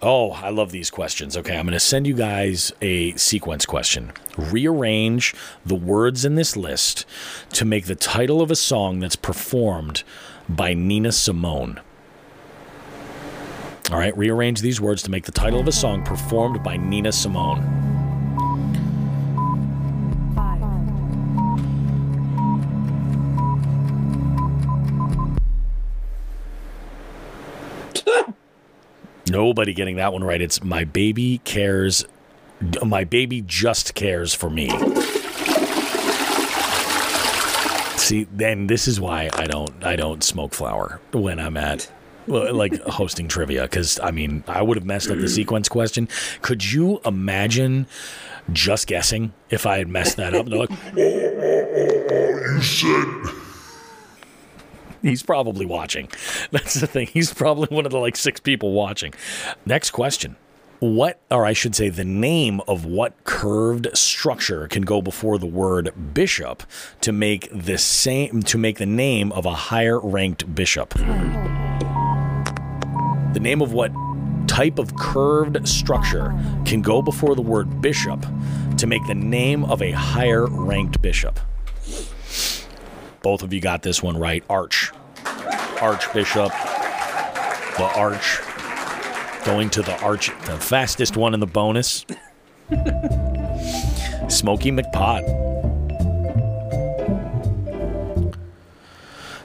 Oh, 0.00 0.32
I 0.32 0.48
love 0.48 0.70
these 0.70 0.90
questions. 0.90 1.36
Okay, 1.36 1.58
I'm 1.58 1.66
going 1.66 1.74
to 1.74 1.80
send 1.80 2.06
you 2.06 2.14
guys 2.14 2.72
a 2.80 3.12
sequence 3.16 3.66
question. 3.66 4.12
Rearrange 4.38 5.34
the 5.66 5.74
words 5.74 6.24
in 6.24 6.36
this 6.36 6.56
list 6.56 7.04
to 7.52 7.66
make 7.66 7.84
the 7.84 7.94
title 7.94 8.40
of 8.40 8.50
a 8.50 8.56
song 8.56 9.00
that's 9.00 9.16
performed 9.16 10.04
by 10.48 10.72
Nina 10.72 11.12
Simone. 11.12 11.80
All 13.90 13.98
right, 13.98 14.16
rearrange 14.16 14.60
these 14.60 14.80
words 14.80 15.02
to 15.02 15.10
make 15.10 15.24
the 15.24 15.32
title 15.32 15.60
of 15.60 15.68
a 15.68 15.72
song 15.72 16.02
performed 16.02 16.62
by 16.62 16.76
Nina 16.76 17.12
Simone. 17.12 17.84
Nobody 29.28 29.74
getting 29.74 29.96
that 29.96 30.12
one 30.12 30.22
right. 30.24 30.40
It's 30.40 30.62
my 30.62 30.84
baby 30.84 31.40
cares. 31.44 32.06
My 32.84 33.04
baby 33.04 33.42
just 33.42 33.94
cares 33.94 34.32
for 34.32 34.48
me. 34.48 34.68
See, 37.98 38.28
then 38.32 38.66
this 38.66 38.86
is 38.86 39.00
why 39.00 39.30
I 39.34 39.46
don't 39.46 39.84
I 39.84 39.96
don't 39.96 40.22
smoke 40.22 40.54
flower 40.54 41.00
when 41.12 41.40
I'm 41.40 41.56
at 41.56 41.90
like 42.26 42.80
hosting 42.82 43.28
trivia 43.28 43.62
because 43.62 44.00
I 44.00 44.10
mean 44.10 44.44
I 44.46 44.62
would 44.62 44.76
have 44.76 44.86
messed 44.86 45.10
up 45.10 45.18
the 45.18 45.28
sequence 45.28 45.68
question. 45.68 46.08
Could 46.42 46.72
you 46.72 47.00
imagine 47.04 47.86
just 48.52 48.86
guessing 48.86 49.32
if 49.50 49.66
I 49.66 49.78
had 49.78 49.88
messed 49.88 50.16
that 50.16 50.34
up? 50.34 50.46
And 50.46 50.52
they're 50.52 50.60
like, 50.60 50.70
oh, 50.72 50.76
oh, 50.96 52.06
oh, 52.10 52.54
You 52.56 52.62
said 52.62 53.44
He's 55.04 55.22
probably 55.22 55.66
watching. 55.66 56.08
That's 56.50 56.74
the 56.74 56.86
thing. 56.86 57.08
He's 57.08 57.32
probably 57.32 57.68
one 57.74 57.84
of 57.84 57.92
the 57.92 57.98
like 57.98 58.16
six 58.16 58.40
people 58.40 58.72
watching. 58.72 59.12
Next 59.66 59.90
question. 59.90 60.36
What, 60.80 61.20
or 61.30 61.46
I 61.46 61.52
should 61.52 61.74
say, 61.74 61.88
the 61.88 62.04
name 62.04 62.60
of 62.66 62.84
what 62.84 63.22
curved 63.24 63.88
structure 63.96 64.66
can 64.68 64.82
go 64.82 65.00
before 65.00 65.38
the 65.38 65.46
word 65.46 65.92
bishop 66.12 66.62
to 67.00 67.12
make 67.12 67.48
the 67.52 67.78
same 67.78 68.42
to 68.42 68.58
make 68.58 68.78
the 68.78 68.86
name 68.86 69.30
of 69.32 69.46
a 69.46 69.54
higher 69.54 70.00
ranked 70.00 70.54
bishop? 70.54 70.94
The 73.34 73.40
name 73.40 73.60
of 73.60 73.72
what 73.72 73.92
type 74.46 74.78
of 74.78 74.94
curved 74.94 75.66
structure 75.66 76.32
can 76.64 76.82
go 76.82 77.02
before 77.02 77.34
the 77.34 77.42
word 77.42 77.80
bishop 77.82 78.24
to 78.78 78.86
make 78.86 79.04
the 79.08 79.14
name 79.14 79.64
of 79.64 79.82
a 79.82 79.90
higher 79.90 80.46
ranked 80.46 81.02
bishop? 81.02 81.40
Both 83.22 83.42
of 83.42 83.52
you 83.52 83.60
got 83.60 83.82
this 83.82 84.00
one 84.04 84.16
right. 84.16 84.44
Arch. 84.48 84.92
Archbishop. 85.80 86.52
The 87.76 87.90
arch. 87.96 88.38
Going 89.44 89.68
to 89.70 89.82
the 89.82 90.00
arch. 90.00 90.28
The 90.46 90.56
fastest 90.60 91.16
one 91.16 91.34
in 91.34 91.40
the 91.40 91.46
bonus. 91.46 92.06
Smoky 94.28 94.70
McPot. 94.70 95.24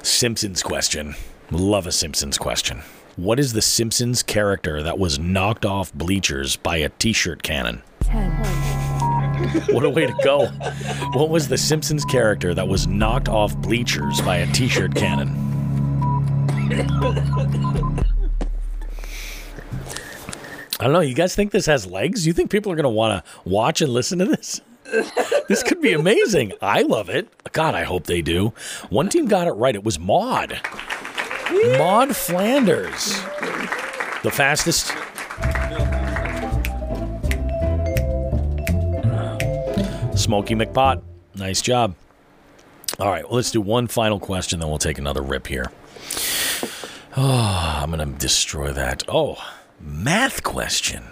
Simpsons 0.05 0.61
question. 0.61 1.15
Love 1.49 1.87
a 1.87 1.91
Simpsons 1.91 2.37
question. 2.37 2.83
What 3.19 3.37
is 3.37 3.51
the 3.51 3.61
Simpsons 3.61 4.23
character 4.23 4.81
that 4.81 4.97
was 4.97 5.19
knocked 5.19 5.65
off 5.65 5.93
bleachers 5.93 6.55
by 6.55 6.77
a 6.77 6.87
t-shirt 6.87 7.43
cannon? 7.43 7.83
What 9.71 9.83
a 9.83 9.89
way 9.89 10.05
to 10.05 10.15
go. 10.23 10.45
What 11.11 11.29
was 11.29 11.49
the 11.49 11.57
Simpsons 11.57 12.05
character 12.05 12.53
that 12.53 12.69
was 12.69 12.87
knocked 12.87 13.27
off 13.27 13.57
bleachers 13.57 14.21
by 14.21 14.37
a 14.37 14.49
t-shirt 14.53 14.95
cannon? 14.95 15.27
I 20.79 20.85
don't 20.85 20.93
know. 20.93 21.01
You 21.01 21.13
guys 21.13 21.35
think 21.35 21.51
this 21.51 21.65
has 21.65 21.85
legs? 21.85 22.25
You 22.25 22.31
think 22.31 22.49
people 22.49 22.71
are 22.71 22.77
going 22.77 22.83
to 22.83 22.89
want 22.89 23.25
to 23.25 23.31
watch 23.43 23.81
and 23.81 23.91
listen 23.91 24.19
to 24.19 24.25
this? 24.25 24.61
this 25.49 25.61
could 25.61 25.81
be 25.81 25.91
amazing. 25.91 26.53
I 26.61 26.83
love 26.83 27.09
it. 27.09 27.27
God, 27.51 27.75
I 27.75 27.83
hope 27.83 28.05
they 28.05 28.21
do. 28.21 28.53
One 28.89 29.09
team 29.09 29.27
got 29.27 29.47
it 29.47 29.51
right. 29.51 29.75
It 29.75 29.83
was 29.83 29.99
Maud. 29.99 30.61
Maud 31.51 32.15
Flanders. 32.15 33.13
The 34.23 34.31
fastest. 34.31 34.87
Smoky 40.17 40.55
McPot. 40.55 41.01
Nice 41.35 41.61
job. 41.61 41.95
All 42.99 43.09
right, 43.09 43.23
well, 43.23 43.35
let's 43.37 43.51
do 43.51 43.61
one 43.61 43.87
final 43.87 44.19
question, 44.19 44.59
then 44.59 44.67
we'll 44.67 44.77
take 44.77 44.97
another 44.97 45.21
rip 45.21 45.47
here. 45.47 45.71
Oh, 47.15 47.79
I'm 47.81 47.91
going 47.91 48.07
to 48.13 48.17
destroy 48.19 48.73
that. 48.73 49.03
Oh, 49.07 49.37
math 49.79 50.43
question. 50.43 51.03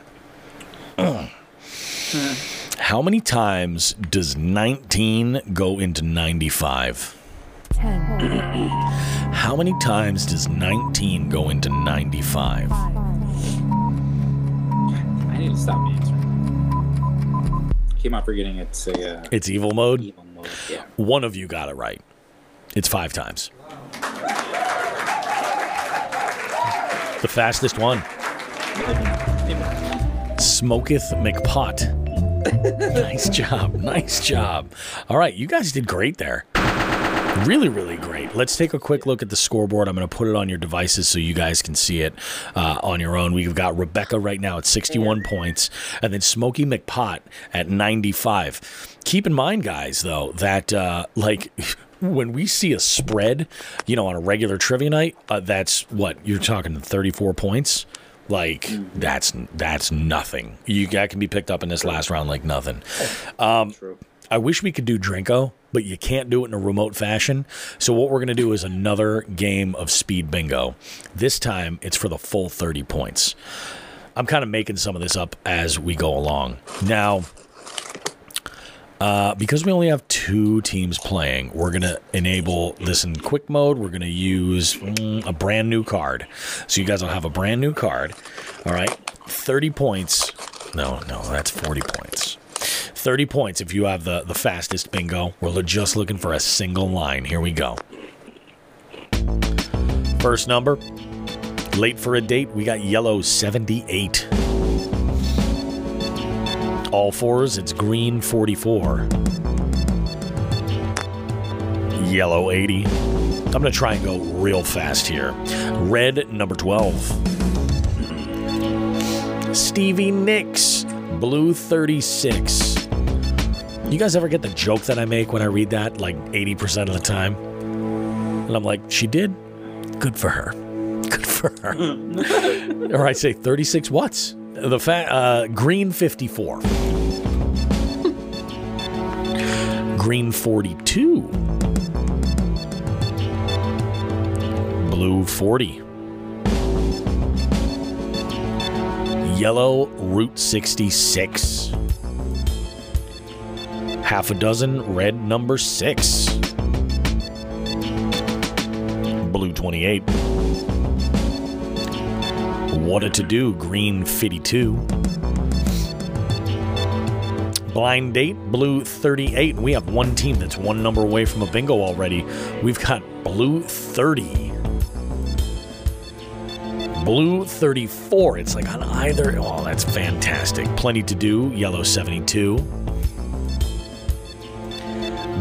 How 2.77 3.01
many 3.01 3.21
times 3.21 3.93
does 3.93 4.35
19 4.35 5.53
go 5.53 5.79
into 5.79 6.01
95? 6.03 7.15
How 9.37 9.55
many 9.55 9.73
times 9.79 10.25
does 10.25 10.49
19 10.49 11.29
go 11.29 11.49
into 11.51 11.69
95? 11.69 12.71
I 12.71 12.89
need 15.37 15.51
to 15.51 15.57
stop 15.57 15.77
answering. 15.87 17.73
Keep 17.99 18.13
on 18.13 18.23
forgetting 18.23 18.57
it's 18.57 18.87
a 18.87 19.19
uh, 19.19 19.27
It's 19.31 19.47
evil 19.47 19.71
mode. 19.75 20.01
evil 20.01 20.25
mode. 20.35 20.49
Yeah. 20.69 20.83
One 20.97 21.23
of 21.23 21.35
you 21.35 21.47
got 21.47 21.69
it 21.69 21.75
right. 21.75 22.01
It's 22.75 22.87
five 22.87 23.13
times. 23.13 23.51
The 27.21 27.27
fastest 27.29 27.77
one. 27.77 27.99
Smoketh 30.39 31.13
McPot. 31.21 31.93
nice 33.01 33.29
job. 33.29 33.75
Nice 33.75 34.25
job. 34.25 34.71
All 35.07 35.17
right, 35.17 35.33
you 35.35 35.45
guys 35.47 35.71
did 35.71 35.87
great 35.87 36.17
there. 36.17 36.45
Really, 37.45 37.69
really 37.69 37.97
great. 37.97 38.35
Let's 38.35 38.57
take 38.57 38.73
a 38.73 38.79
quick 38.79 39.05
look 39.05 39.21
at 39.21 39.29
the 39.29 39.35
scoreboard. 39.35 39.87
I'm 39.87 39.95
going 39.95 40.07
to 40.07 40.13
put 40.15 40.27
it 40.27 40.35
on 40.35 40.49
your 40.49 40.57
devices 40.57 41.07
so 41.07 41.19
you 41.19 41.33
guys 41.33 41.61
can 41.61 41.75
see 41.75 42.01
it 42.01 42.13
uh, 42.55 42.79
on 42.83 42.99
your 42.99 43.15
own. 43.15 43.33
We've 43.33 43.55
got 43.55 43.77
Rebecca 43.77 44.19
right 44.19 44.41
now 44.41 44.57
at 44.57 44.65
61 44.65 45.23
points, 45.23 45.69
and 46.01 46.13
then 46.13 46.21
Smokey 46.21 46.65
McPot 46.65 47.19
at 47.53 47.69
95. 47.69 48.97
Keep 49.05 49.27
in 49.27 49.33
mind, 49.33 49.63
guys, 49.63 50.01
though, 50.01 50.31
that 50.33 50.73
uh, 50.73 51.05
like 51.15 51.51
when 52.01 52.33
we 52.33 52.47
see 52.47 52.73
a 52.73 52.79
spread, 52.79 53.47
you 53.85 53.95
know, 53.95 54.07
on 54.07 54.15
a 54.15 54.19
regular 54.19 54.57
trivia 54.57 54.89
night, 54.89 55.15
uh, 55.29 55.39
that's 55.39 55.89
what 55.91 56.17
you're 56.25 56.39
talking 56.39 56.79
34 56.79 57.33
points. 57.33 57.85
Like 58.29 58.67
that's 58.93 59.31
that's 59.53 59.91
nothing. 59.91 60.57
You 60.65 60.87
that 60.87 61.11
can 61.11 61.19
be 61.19 61.27
picked 61.27 61.49
up 61.49 61.63
in 61.63 61.69
this 61.69 61.85
last 61.85 62.09
round 62.09 62.27
like 62.27 62.43
nothing. 62.43 62.83
True. 63.71 63.97
I 64.29 64.37
wish 64.37 64.61
we 64.61 64.73
could 64.73 64.83
do 64.83 64.99
Drinko, 64.99 65.53
but 65.73 65.83
you 65.83 65.97
can't 65.97 66.29
do 66.29 66.43
it 66.43 66.49
in 66.49 66.53
a 66.53 66.59
remote 66.59 66.95
fashion. 66.95 67.45
So 67.79 67.93
what 67.93 68.09
we're 68.09 68.19
going 68.19 68.27
to 68.27 68.33
do 68.33 68.53
is 68.53 68.63
another 68.63 69.21
game 69.21 69.75
of 69.75 69.91
speed 69.91 70.31
bingo. 70.31 70.75
This 71.15 71.39
time 71.39 71.79
it's 71.81 71.97
for 71.97 72.09
the 72.09 72.17
full 72.17 72.49
30 72.49 72.83
points. 72.83 73.35
I'm 74.15 74.25
kind 74.25 74.43
of 74.43 74.49
making 74.49 74.77
some 74.77 74.95
of 74.95 75.01
this 75.01 75.15
up 75.15 75.35
as 75.45 75.77
we 75.77 75.95
go 75.95 76.17
along. 76.17 76.57
Now, 76.83 77.25
uh, 78.99 79.35
because 79.35 79.63
we 79.63 79.71
only 79.71 79.89
have 79.89 80.07
two 80.07 80.61
teams 80.61 80.97
playing, 80.97 81.51
we're 81.53 81.69
going 81.69 81.83
to 81.83 82.01
enable 82.13 82.73
this 82.73 83.03
in 83.03 83.15
quick 83.15 83.47
mode. 83.49 83.77
We're 83.77 83.89
going 83.89 84.01
to 84.01 84.07
use 84.07 84.75
mm, 84.75 85.23
a 85.25 85.33
brand 85.33 85.69
new 85.69 85.83
card. 85.83 86.25
So 86.65 86.81
you 86.81 86.87
guys 86.87 87.03
will 87.03 87.09
have 87.09 87.25
a 87.25 87.29
brand 87.29 87.61
new 87.61 87.73
card. 87.73 88.15
All 88.65 88.73
right. 88.73 88.89
30 89.27 89.69
points. 89.71 90.31
No, 90.73 90.99
no, 91.07 91.21
that's 91.29 91.51
40 91.51 91.81
points. 91.81 92.37
30 93.07 93.25
points 93.27 93.61
if 93.61 93.73
you 93.73 93.85
have 93.85 94.03
the, 94.03 94.23
the 94.23 94.33
fastest 94.33 94.91
bingo. 94.91 95.33
We're 95.39 95.61
just 95.61 95.95
looking 95.95 96.17
for 96.17 96.33
a 96.33 96.41
single 96.41 96.89
line. 96.89 97.23
Here 97.23 97.39
we 97.39 97.53
go. 97.53 97.77
First 100.19 100.49
number. 100.49 100.75
Late 101.77 101.97
for 101.97 102.15
a 102.15 102.21
date, 102.21 102.49
we 102.49 102.65
got 102.65 102.83
yellow 102.83 103.21
78. 103.21 104.27
All 106.91 107.13
fours, 107.13 107.57
it's 107.57 107.71
green 107.71 108.19
44. 108.19 109.07
Yellow 112.07 112.51
80. 112.51 112.83
I'm 112.83 113.51
going 113.51 113.63
to 113.63 113.71
try 113.71 113.93
and 113.93 114.03
go 114.03 114.19
real 114.19 114.65
fast 114.65 115.07
here. 115.07 115.31
Red 115.75 116.27
number 116.33 116.55
12. 116.55 116.93
Stevie 119.55 120.11
Nicks, 120.11 120.83
blue 121.21 121.53
36. 121.53 122.86
You 123.89 123.97
guys 123.97 124.17
ever 124.17 124.27
get 124.27 124.41
the 124.41 124.49
joke 124.49 124.81
that 124.81 124.99
I 124.99 125.05
make 125.05 125.31
when 125.31 125.41
I 125.41 125.45
read 125.45 125.69
that 125.69 126.01
like 126.01 126.17
80% 126.33 126.89
of 126.89 126.93
the 126.93 126.99
time? 126.99 127.35
And 127.35 128.53
I'm 128.53 128.63
like, 128.63 128.81
she 128.89 129.07
did? 129.07 129.33
Good 129.99 130.19
for 130.19 130.27
her. 130.29 130.51
Good 131.09 131.25
for 131.25 131.53
her. 131.61 132.91
or 132.93 133.07
I 133.07 133.13
say 133.13 133.31
36 133.31 133.89
watts. 133.89 134.35
The 134.53 134.77
fa- 134.77 135.09
uh, 135.09 135.47
green 135.47 135.93
54. 135.93 136.59
green 139.97 140.33
42. 140.33 141.21
Blue 144.91 145.23
40. 145.25 145.81
Yellow 149.39 149.87
Route 149.87 150.37
66. 150.37 151.71
Half 154.07 154.31
a 154.31 154.35
dozen 154.35 154.95
red 154.95 155.15
number 155.21 155.57
6. 155.57 156.29
Blue 159.33 159.51
28. 159.51 159.99
What 162.79 163.03
a 163.03 163.09
to 163.09 163.21
do, 163.21 163.53
green 163.55 164.05
52. 164.05 164.75
Blind 167.73 168.13
date, 168.13 168.37
blue 168.49 168.85
38. 168.85 169.57
We 169.57 169.73
have 169.73 169.89
one 169.89 170.15
team 170.15 170.37
that's 170.37 170.55
one 170.55 170.81
number 170.81 171.01
away 171.01 171.25
from 171.25 171.41
a 171.41 171.51
bingo 171.51 171.73
already. 171.73 172.25
We've 172.63 172.79
got 172.79 173.03
blue 173.25 173.61
30. 173.61 174.53
Blue 177.03 177.43
34. 177.43 178.37
It's 178.37 178.55
like 178.55 178.69
on 178.69 178.83
either. 178.83 179.37
Oh, 179.37 179.65
that's 179.65 179.83
fantastic. 179.83 180.65
Plenty 180.77 181.03
to 181.03 181.13
do. 181.13 181.51
Yellow 181.53 181.83
72. 181.83 182.55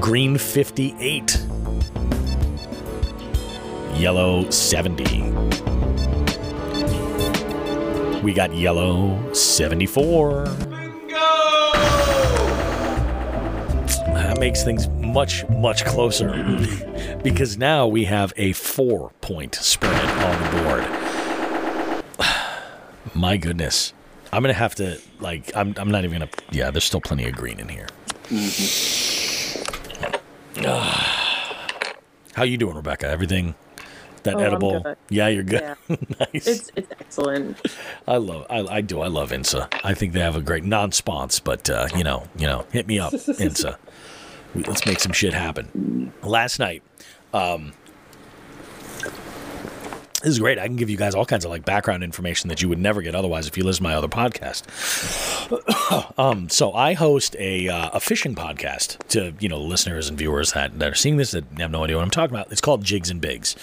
Green 0.06 0.38
58. 0.38 1.44
Yellow 3.96 4.48
70. 4.50 5.32
We 8.22 8.32
got 8.32 8.54
yellow 8.54 9.32
74. 9.32 10.44
That 14.14 14.36
makes 14.38 14.62
things 14.62 14.86
much, 14.90 15.44
much 15.48 15.84
closer 15.84 16.30
because 17.24 17.58
now 17.58 17.88
we 17.88 18.04
have 18.04 18.32
a 18.36 18.52
four 18.52 19.10
point 19.22 19.56
spread 19.56 20.08
on 20.08 20.40
the 20.44 20.50
board. 20.62 22.30
My 23.16 23.36
goodness. 23.36 23.92
I'm 24.32 24.44
going 24.44 24.54
to 24.54 24.58
have 24.58 24.76
to, 24.76 25.00
like, 25.18 25.50
I'm, 25.56 25.74
I'm 25.76 25.90
not 25.90 26.04
even 26.04 26.20
going 26.20 26.30
to, 26.30 26.44
yeah, 26.52 26.70
there's 26.70 26.84
still 26.84 27.00
plenty 27.00 27.26
of 27.28 27.34
green 27.34 27.58
in 27.58 27.68
here. 27.68 27.88
Mm-hmm. 28.28 29.05
How 32.34 32.42
you 32.44 32.56
doing, 32.56 32.76
Rebecca? 32.76 33.06
Everything 33.06 33.54
that 34.22 34.36
Oh, 34.36 34.38
edible? 34.38 34.96
Yeah, 35.10 35.28
you're 35.28 35.42
good. 35.42 35.60
Yeah. 35.60 35.74
nice. 36.18 36.46
It's 36.46 36.70
it's 36.74 36.90
excellent. 36.92 37.58
I 38.08 38.16
love 38.16 38.46
I, 38.48 38.60
I 38.60 38.80
do 38.80 39.00
I 39.00 39.08
love 39.08 39.30
INSA. 39.30 39.68
I 39.84 39.94
think 39.94 40.12
they 40.14 40.20
have 40.20 40.36
a 40.36 40.40
great 40.40 40.64
non-spons, 40.64 41.40
but 41.40 41.68
uh, 41.68 41.88
you 41.94 42.04
know 42.04 42.26
you 42.36 42.46
know 42.46 42.66
hit 42.72 42.86
me 42.86 42.98
up 42.98 43.12
INSA. 43.38 43.76
Let's 44.54 44.86
make 44.86 45.00
some 45.00 45.12
shit 45.12 45.34
happen. 45.34 46.12
Last 46.22 46.58
night, 46.58 46.82
um, 47.34 47.74
This 50.26 50.34
is 50.34 50.40
great. 50.40 50.58
I 50.58 50.66
can 50.66 50.74
give 50.74 50.90
you 50.90 50.96
guys 50.96 51.14
all 51.14 51.24
kinds 51.24 51.44
of 51.44 51.52
like 51.52 51.64
background 51.64 52.02
information 52.02 52.48
that 52.48 52.60
you 52.60 52.68
would 52.68 52.80
never 52.80 53.00
get 53.00 53.14
otherwise 53.14 53.46
if 53.46 53.56
you 53.56 53.62
listen 53.62 53.84
to 53.84 53.88
my 53.90 53.94
other 53.94 54.08
podcast. 54.08 54.64
um, 56.18 56.48
so 56.48 56.72
I 56.72 56.94
host 56.94 57.36
a 57.38 57.68
uh, 57.68 57.90
a 57.92 58.00
fishing 58.00 58.34
podcast 58.34 58.98
to 59.10 59.34
you 59.38 59.48
know 59.48 59.60
listeners 59.60 60.08
and 60.08 60.18
viewers 60.18 60.52
that, 60.54 60.80
that 60.80 60.90
are 60.90 60.96
seeing 60.96 61.16
this 61.16 61.30
that 61.30 61.44
have 61.58 61.70
no 61.70 61.84
idea 61.84 61.94
what 61.94 62.02
I'm 62.02 62.10
talking 62.10 62.34
about. 62.34 62.50
It's 62.50 62.60
called 62.60 62.82
Jigs 62.82 63.08
and 63.08 63.20
Bigs. 63.20 63.54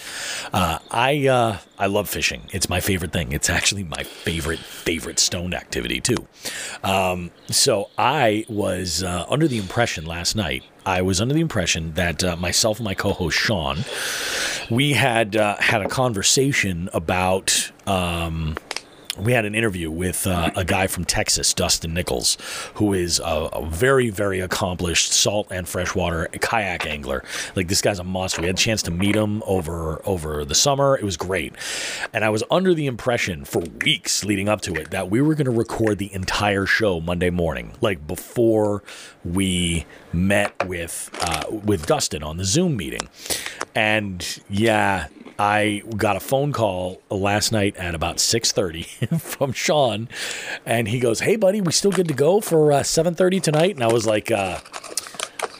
Uh, 0.54 0.78
I 0.90 1.28
uh, 1.28 1.58
I 1.78 1.84
love 1.84 2.08
fishing. 2.08 2.44
It's 2.50 2.70
my 2.70 2.80
favorite 2.80 3.12
thing. 3.12 3.32
It's 3.32 3.50
actually 3.50 3.84
my 3.84 4.02
favorite 4.02 4.60
favorite 4.60 5.18
stoned 5.18 5.52
activity 5.52 6.00
too. 6.00 6.26
Um, 6.82 7.30
so 7.50 7.90
I 7.98 8.46
was 8.48 9.02
uh, 9.02 9.26
under 9.28 9.46
the 9.46 9.58
impression 9.58 10.06
last 10.06 10.34
night. 10.34 10.64
I 10.86 11.02
was 11.02 11.20
under 11.20 11.34
the 11.34 11.40
impression 11.40 11.94
that 11.94 12.22
uh, 12.22 12.36
myself 12.36 12.78
and 12.78 12.84
my 12.84 12.94
co-host 12.94 13.36
Sean, 13.36 13.84
we 14.70 14.92
had 14.92 15.36
uh, 15.36 15.56
had 15.56 15.82
a 15.82 15.88
conversation 15.88 16.88
about. 16.92 17.70
Um, 17.86 18.56
we 19.18 19.32
had 19.32 19.44
an 19.44 19.54
interview 19.54 19.90
with 19.90 20.26
uh, 20.26 20.50
a 20.56 20.64
guy 20.64 20.86
from 20.86 21.04
Texas, 21.04 21.54
Dustin 21.54 21.94
Nichols, 21.94 22.36
who 22.74 22.92
is 22.92 23.20
a, 23.20 23.48
a 23.52 23.66
very, 23.66 24.10
very 24.10 24.40
accomplished 24.40 25.12
salt 25.12 25.48
and 25.50 25.68
freshwater 25.68 26.28
kayak 26.40 26.86
angler. 26.86 27.24
Like 27.54 27.68
this 27.68 27.80
guy's 27.80 27.98
a 27.98 28.04
monster. 28.04 28.42
We 28.42 28.48
had 28.48 28.56
a 28.56 28.58
chance 28.58 28.82
to 28.84 28.90
meet 28.90 29.14
him 29.14 29.42
over 29.46 30.02
over 30.04 30.44
the 30.44 30.54
summer. 30.54 30.96
It 30.96 31.04
was 31.04 31.16
great, 31.16 31.54
and 32.12 32.24
I 32.24 32.30
was 32.30 32.42
under 32.50 32.74
the 32.74 32.86
impression 32.86 33.44
for 33.44 33.60
weeks 33.84 34.24
leading 34.24 34.48
up 34.48 34.60
to 34.62 34.74
it 34.74 34.90
that 34.90 35.10
we 35.10 35.20
were 35.20 35.34
going 35.34 35.46
to 35.46 35.50
record 35.50 35.98
the 35.98 36.12
entire 36.12 36.66
show 36.66 37.00
Monday 37.00 37.30
morning, 37.30 37.72
like 37.80 38.06
before 38.06 38.82
we 39.24 39.86
met 40.12 40.66
with 40.66 41.10
uh, 41.20 41.44
with 41.50 41.86
Dustin 41.86 42.22
on 42.22 42.36
the 42.36 42.44
Zoom 42.44 42.76
meeting. 42.76 43.08
And 43.74 44.42
yeah, 44.48 45.08
I 45.38 45.82
got 45.96 46.16
a 46.16 46.20
phone 46.20 46.52
call 46.52 47.00
last 47.10 47.52
night 47.52 47.76
at 47.76 47.94
about 47.94 48.16
6:30 48.16 49.20
from 49.20 49.52
Sean, 49.52 50.08
and 50.64 50.88
he 50.88 51.00
goes, 51.00 51.20
"Hey, 51.20 51.36
buddy, 51.36 51.60
we 51.60 51.72
still 51.72 51.90
good 51.90 52.08
to 52.08 52.14
go 52.14 52.40
for 52.40 52.72
uh, 52.72 52.80
7:30 52.82 53.42
tonight?" 53.42 53.74
And 53.74 53.82
I 53.82 53.92
was 53.92 54.06
like, 54.06 54.30
uh, 54.30 54.60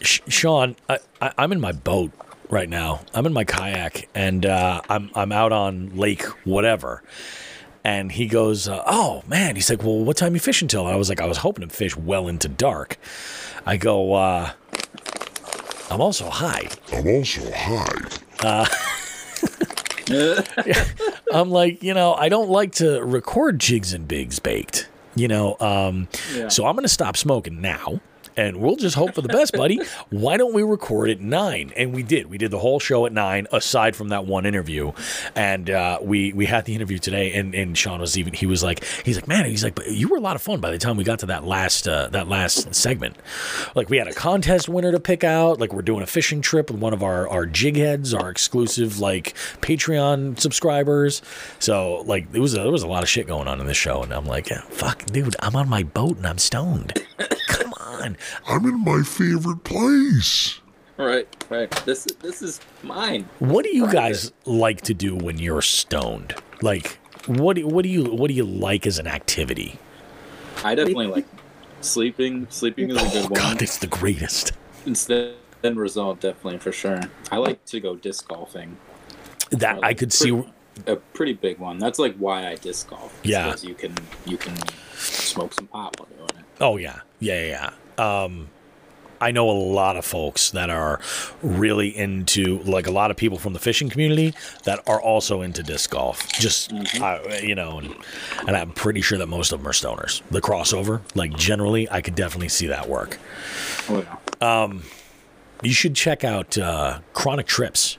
"Sean, 0.03 0.77
I, 0.89 0.99
I, 1.21 1.33
I'm 1.39 1.53
in 1.53 1.61
my 1.61 1.73
boat 1.73 2.13
right 2.51 2.69
now. 2.69 3.01
I'm 3.15 3.27
in 3.27 3.33
my 3.33 3.45
kayak, 3.45 4.09
and 4.15 4.47
uh, 4.47 4.81
I'm 4.89 5.11
I'm 5.15 5.33
out 5.33 5.53
on 5.53 5.97
Lake 5.97 6.25
whatever." 6.45 7.03
And 7.83 8.13
he 8.13 8.27
goes, 8.27 8.69
uh, 8.69 8.83
"Oh 8.87 9.23
man," 9.27 9.57
he's 9.57 9.69
like, 9.69 9.83
"Well, 9.83 10.05
what 10.05 10.17
time 10.17 10.35
you 10.35 10.41
fishing 10.41 10.69
till?" 10.69 10.87
And 10.87 10.95
I 10.95 10.97
was 10.97 11.09
like, 11.09 11.21
"I 11.21 11.27
was 11.27 11.39
hoping 11.39 11.69
to 11.69 11.75
fish 11.75 11.97
well 11.97 12.29
into 12.29 12.49
dark." 12.49 12.97
I 13.67 13.77
go, 13.77 14.15
uh, 14.15 14.53
"I'm 15.91 16.01
also 16.01 16.31
high." 16.31 16.69
I'm 16.93 17.07
also 17.09 17.51
high. 17.51 18.09
I'm 21.33 21.51
like, 21.51 21.83
you 21.83 21.95
know, 21.95 22.15
I 22.15 22.29
don't 22.29 22.51
like 22.51 22.73
to 22.77 23.03
record 23.03 23.59
jigs 23.59 23.93
and 23.93 24.07
bigs 24.07 24.39
baked, 24.39 24.89
you 25.15 25.29
know. 25.29 25.57
Um, 25.61 26.09
Yeah. 26.35 26.49
So 26.49 26.67
I'm 26.67 26.75
going 26.75 26.85
to 26.85 26.89
stop 26.89 27.17
smoking 27.17 27.61
now. 27.61 28.01
And 28.37 28.57
we'll 28.59 28.77
just 28.77 28.97
hope 28.97 29.15
for 29.15 29.23
the 29.23 29.29
best, 29.29 29.53
buddy. 29.53 29.81
Why 30.11 30.37
don't 30.37 30.55
we 30.55 30.63
record 30.63 31.11
at 31.11 31.21
nine? 31.21 31.73
And 31.77 31.95
we 31.95 32.03
did. 32.03 32.31
We 32.31 32.39
did 32.39 32.51
the 32.51 32.59
whole 32.59 32.81
show 32.81 33.07
at 33.07 33.13
nine, 33.13 33.47
aside 33.53 33.95
from 33.97 34.09
that 34.09 34.27
one 34.27 34.47
interview. 34.47 34.93
And 35.35 35.71
uh, 35.71 35.99
we 36.03 36.33
we 36.33 36.47
had 36.47 36.65
the 36.65 36.75
interview 36.75 36.99
today. 36.99 37.33
And, 37.33 37.55
and 37.55 37.77
Sean 37.77 38.01
was 38.01 38.19
even 38.19 38.33
he 38.33 38.47
was 38.47 38.63
like 38.63 38.85
he's 39.05 39.17
like 39.17 39.29
man 39.29 39.45
he's 39.45 39.63
like 39.63 39.75
but 39.75 39.91
you 39.91 40.09
were 40.09 40.17
a 40.17 40.21
lot 40.21 40.37
of 40.37 40.43
fun 40.43 40.61
by 40.61 40.71
the 40.71 40.79
time 40.79 40.97
we 40.97 41.05
got 41.05 41.21
to 41.21 41.27
that 41.27 41.45
last 41.45 41.87
uh, 41.89 42.09
that 42.09 42.29
last 42.29 42.75
segment. 42.75 43.17
Like 43.75 43.91
we 43.91 43.97
had 43.97 44.09
a 44.09 44.15
contest 44.15 44.69
winner 44.69 44.93
to 44.93 45.01
pick 45.01 45.25
out. 45.25 45.61
Like 45.61 45.73
we're 45.73 45.83
doing 45.83 46.03
a 46.03 46.07
fishing 46.07 46.41
trip 46.41 46.71
with 46.71 46.81
one 46.81 46.93
of 46.93 47.03
our 47.03 47.29
our 47.29 47.47
jig 47.47 47.77
heads, 47.77 48.15
our 48.15 48.31
exclusive 48.31 48.99
like 48.99 49.35
Patreon 49.61 50.39
subscribers. 50.39 51.23
So 51.59 52.03
like 52.07 52.31
there 52.33 52.43
was 52.43 52.55
a, 52.55 52.59
there 52.59 52.73
was 52.73 52.83
a 52.83 52.89
lot 52.89 53.03
of 53.03 53.09
shit 53.09 53.27
going 53.27 53.49
on 53.49 53.61
in 53.61 53.67
this 53.67 53.77
show, 53.77 54.03
and 54.03 54.13
I'm 54.13 54.27
like, 54.27 54.49
fuck, 54.71 55.05
dude, 55.07 55.37
I'm 55.41 55.57
on 55.57 55.69
my 55.69 55.83
boat 55.83 56.17
and 56.17 56.27
I'm 56.27 56.39
stoned. 56.39 56.95
Come 57.49 57.74
on, 58.03 58.17
I'm 58.47 58.65
in 58.67 58.83
my 58.85 59.03
favorite 59.03 59.65
place. 59.65 60.61
Right, 60.97 61.27
right. 61.51 61.71
This 61.85 62.07
is 62.07 62.17
this 62.17 62.41
is 62.43 62.61
mine. 62.83 63.29
what 63.41 63.65
do 63.65 63.75
you 63.77 63.91
guys 63.91 64.33
like 64.45 64.83
to 64.83 64.95
do 64.95 65.17
when 65.17 65.39
you're 65.39 65.63
stoned? 65.63 66.35
Like, 66.63 66.99
what 67.27 67.57
do, 67.57 67.67
what 67.67 67.83
do 67.83 67.89
you 67.89 68.05
what 68.05 68.29
do 68.29 68.35
you 68.35 68.45
like 68.45 68.87
as 68.87 68.99
an 69.01 69.07
activity? 69.09 69.79
I 70.63 70.75
definitely 70.77 71.09
like 71.09 71.27
sleeping. 71.81 72.47
Sleeping 72.51 72.91
is 72.91 72.97
a 72.97 73.01
Oh 73.01 73.11
good 73.11 73.31
one. 73.31 73.41
God, 73.41 73.63
it's 73.63 73.79
the 73.79 73.89
greatest. 73.89 74.53
Instead, 74.87 75.35
end 75.65 75.77
result 75.79 76.21
definitely 76.21 76.59
for 76.61 76.71
sure. 76.71 77.01
I 77.33 77.39
like 77.39 77.65
to 77.67 77.81
go 77.81 77.97
disc 77.97 78.29
golfing. 78.29 78.77
That 79.51 79.83
I 79.83 79.95
could 79.95 80.13
see. 80.13 80.45
A 80.87 80.97
pretty 80.97 81.33
big 81.35 81.59
one. 81.59 81.79
That's 81.79 81.99
like 81.99 82.17
why 82.19 82.49
I 82.49 82.55
disc 82.55 82.89
golf. 82.89 83.19
Yeah, 83.25 83.47
Yeah. 83.47 83.51
'cause 83.51 83.65
you 83.65 83.75
can 83.75 83.95
you 84.27 84.37
can 84.37 84.55
smoke 84.97 85.55
some 85.55 85.67
pot 85.67 85.99
while 85.99 86.09
doing 86.17 86.41
it. 86.41 86.45
Oh 86.61 86.77
yeah, 86.77 87.01
yeah, 87.19 87.45
yeah. 87.45 87.71
Um, 87.99 88.51
I 89.21 89.31
know 89.31 89.49
a 89.49 89.53
lot 89.53 89.97
of 89.97 90.05
folks 90.05 90.51
that 90.51 90.69
are 90.69 91.01
really 91.43 91.97
into, 91.97 92.59
like 92.65 92.87
a 92.87 92.91
lot 92.91 93.11
of 93.11 93.17
people 93.17 93.39
from 93.39 93.53
the 93.53 93.59
fishing 93.59 93.89
community 93.89 94.35
that 94.65 94.87
are 94.87 95.01
also 95.01 95.41
into 95.41 95.63
disc 95.63 95.91
golf. 95.91 96.31
Just 96.33 96.73
uh, 97.01 97.21
you 97.43 97.55
know, 97.55 97.79
and, 97.79 97.95
and 98.47 98.57
I'm 98.57 98.73
pretty 98.73 99.01
sure 99.01 99.17
that 99.19 99.29
most 99.29 99.53
of 99.53 99.61
them 99.61 99.69
are 99.69 99.73
stoners. 99.73 100.21
The 100.31 100.43
crossover, 100.43 101.01
like 101.15 101.35
generally, 101.37 101.89
I 101.91 102.03
could 102.03 102.15
definitely 102.15 102.49
see 102.51 102.67
that 102.67 102.89
work. 102.89 103.19
Oh 103.89 104.05
yeah. 104.43 104.69
You 105.63 105.73
should 105.73 105.95
check 105.95 106.25
out 106.25 106.59
uh, 106.59 106.99
Chronic 107.15 107.47
Trips. 107.47 107.97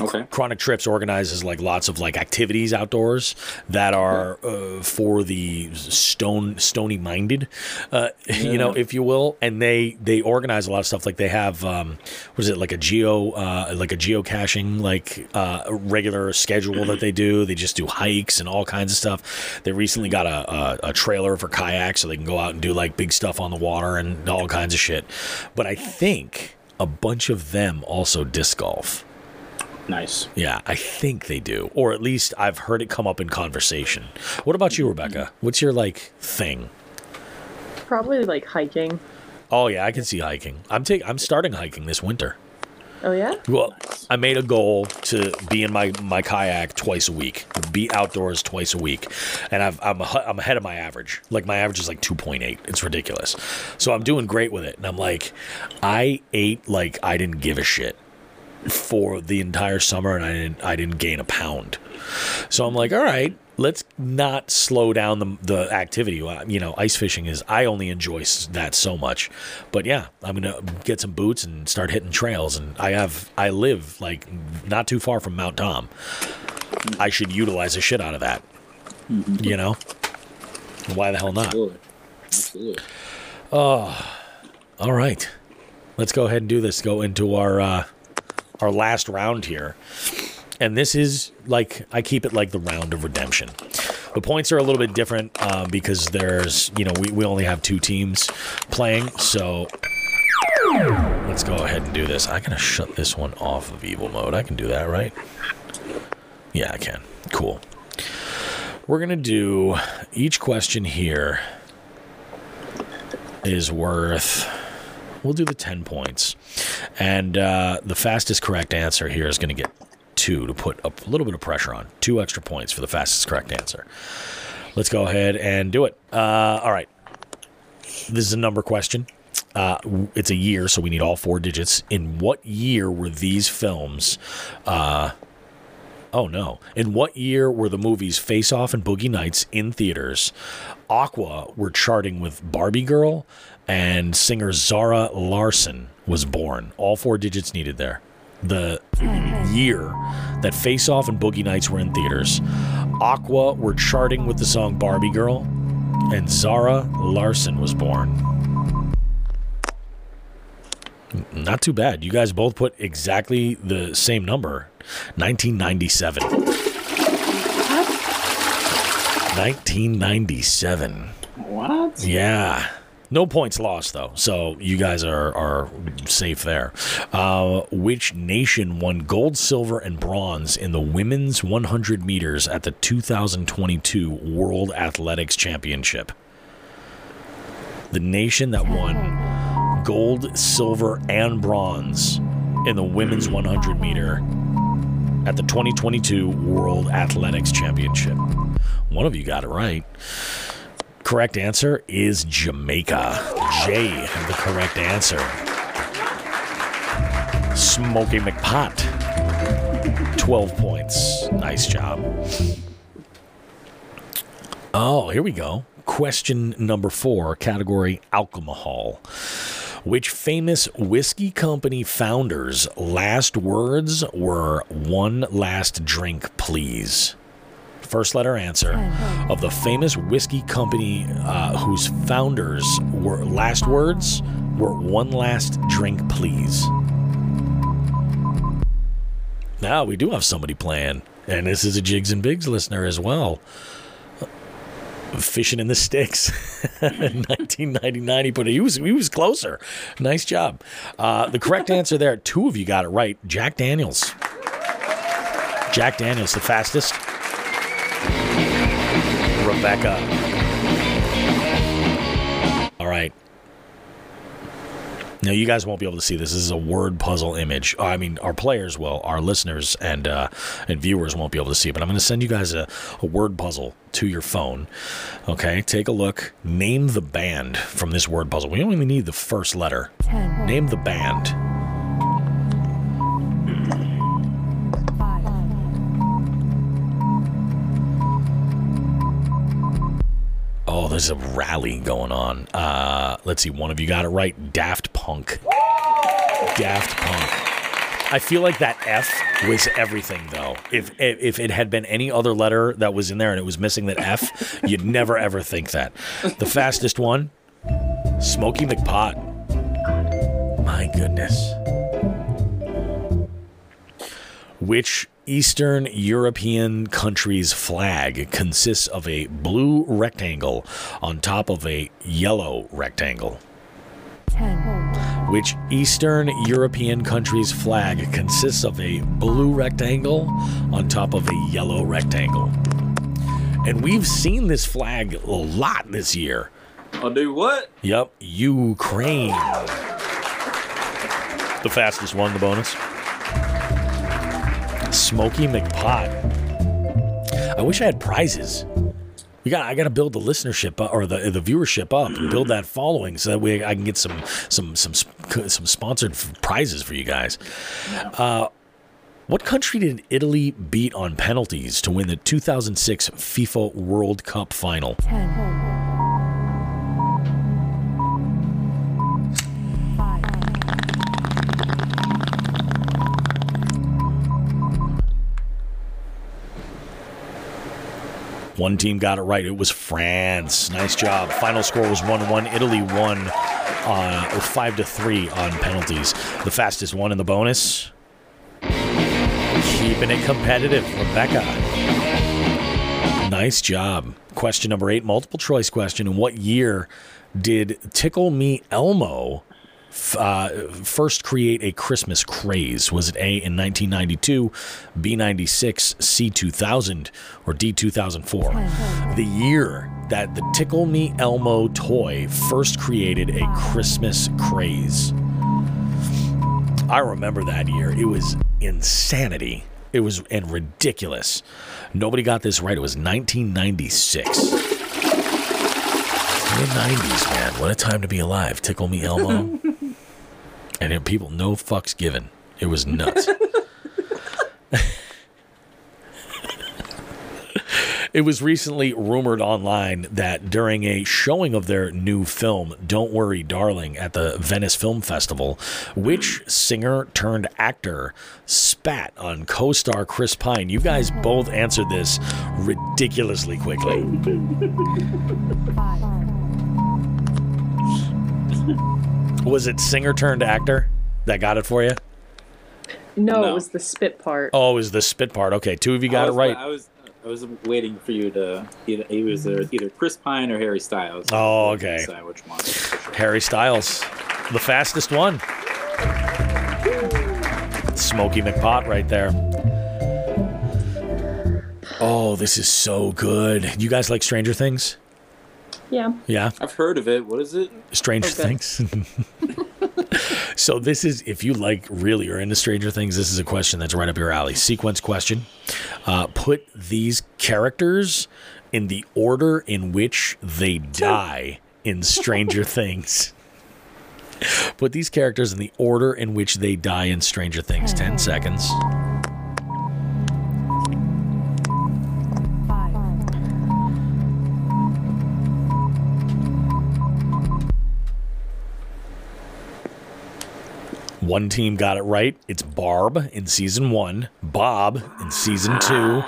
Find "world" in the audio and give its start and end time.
184.10-184.72, 196.28-196.88, 363.74-364.24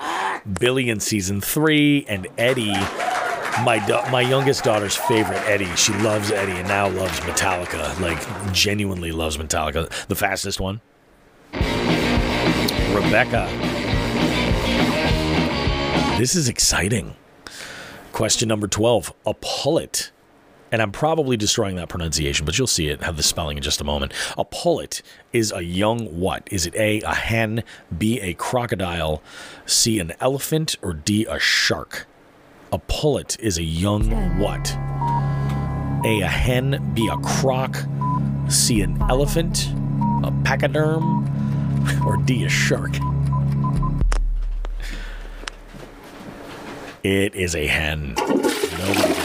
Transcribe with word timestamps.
Billy 0.58 0.90
in 0.90 0.98
season 0.98 1.40
three, 1.40 2.04
and 2.08 2.26
Eddie, 2.36 2.72
my 3.62 3.78
my 4.10 4.22
youngest 4.22 4.64
daughter's 4.64 4.96
favorite, 4.96 5.38
Eddie. 5.46 5.72
She 5.76 5.92
loves 5.98 6.32
Eddie 6.32 6.50
and 6.50 6.66
now 6.66 6.88
loves 6.88 7.20
Metallica. 7.20 8.00
Like 8.00 8.52
genuinely 8.52 9.12
loves 9.12 9.36
Metallica. 9.36 9.88
The 10.08 10.16
fastest 10.16 10.58
one, 10.58 10.80
Rebecca. 12.92 13.46
This 16.18 16.34
is 16.34 16.48
exciting. 16.48 17.14
Question 18.10 18.48
number 18.48 18.66
twelve: 18.66 19.14
A 19.24 19.34
pullet 19.34 20.10
and 20.70 20.82
I'm 20.82 20.92
probably 20.92 21.36
destroying 21.36 21.76
that 21.76 21.88
pronunciation, 21.88 22.44
but 22.44 22.58
you'll 22.58 22.66
see 22.66 22.88
it, 22.88 23.02
have 23.02 23.16
the 23.16 23.22
spelling 23.22 23.56
in 23.56 23.62
just 23.62 23.80
a 23.80 23.84
moment. 23.84 24.12
A 24.36 24.44
pullet 24.44 25.02
is 25.32 25.52
a 25.52 25.64
young 25.64 26.06
what? 26.18 26.48
Is 26.50 26.66
it 26.66 26.74
A, 26.74 27.00
a 27.02 27.14
hen, 27.14 27.62
B, 27.96 28.20
a 28.20 28.34
crocodile, 28.34 29.22
C, 29.66 29.98
an 29.98 30.12
elephant, 30.20 30.76
or 30.82 30.92
D, 30.92 31.26
a 31.28 31.38
shark? 31.38 32.06
A 32.72 32.78
pullet 32.78 33.38
is 33.40 33.56
a 33.58 33.62
young 33.62 34.10
what? 34.38 34.70
A, 36.04 36.20
a 36.20 36.28
hen, 36.28 36.92
B, 36.94 37.08
a 37.08 37.16
croc, 37.18 37.76
C, 38.48 38.82
an 38.82 39.00
elephant, 39.08 39.68
a 40.22 40.32
pachyderm, 40.44 41.24
or 42.06 42.16
D, 42.18 42.44
a 42.44 42.48
shark? 42.48 42.94
It 47.02 47.34
is 47.34 47.54
a 47.54 47.66
hen. 47.66 48.14
Nobody. 48.16 49.17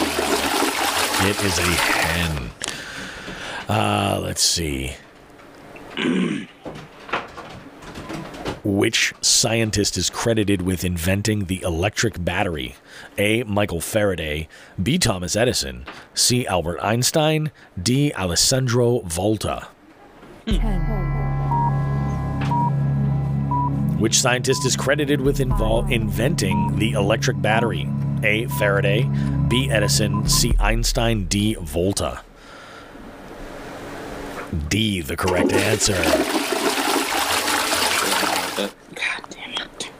It 1.26 1.42
is 1.42 1.58
a 1.58 1.62
hen. 1.62 2.50
Uh, 3.66 4.20
let's 4.22 4.42
see. 4.42 4.94
Which 8.62 9.14
scientist 9.22 9.96
is 9.96 10.10
credited 10.10 10.60
with 10.60 10.84
inventing 10.84 11.46
the 11.46 11.62
electric 11.62 12.22
battery? 12.22 12.76
A. 13.16 13.42
Michael 13.44 13.80
Faraday, 13.80 14.48
B. 14.82 14.98
Thomas 14.98 15.34
Edison, 15.34 15.86
C. 16.12 16.46
Albert 16.46 16.78
Einstein, 16.80 17.50
D. 17.82 18.12
Alessandro 18.12 19.00
Volta. 19.00 19.68
Which 24.04 24.20
scientist 24.20 24.66
is 24.66 24.76
credited 24.76 25.22
with 25.22 25.38
invol- 25.38 25.90
inventing 25.90 26.78
the 26.78 26.92
electric 26.92 27.40
battery? 27.40 27.88
A. 28.22 28.44
Faraday, 28.58 29.04
B. 29.48 29.70
Edison, 29.70 30.28
C. 30.28 30.52
Einstein, 30.60 31.24
D. 31.24 31.54
Volta. 31.54 32.20
D. 34.68 35.00
The 35.00 35.16
correct 35.16 35.54
answer. 35.54 35.94
That, 38.54 38.74
God 38.94 39.30
damn 39.30 39.52
it. 39.54 39.90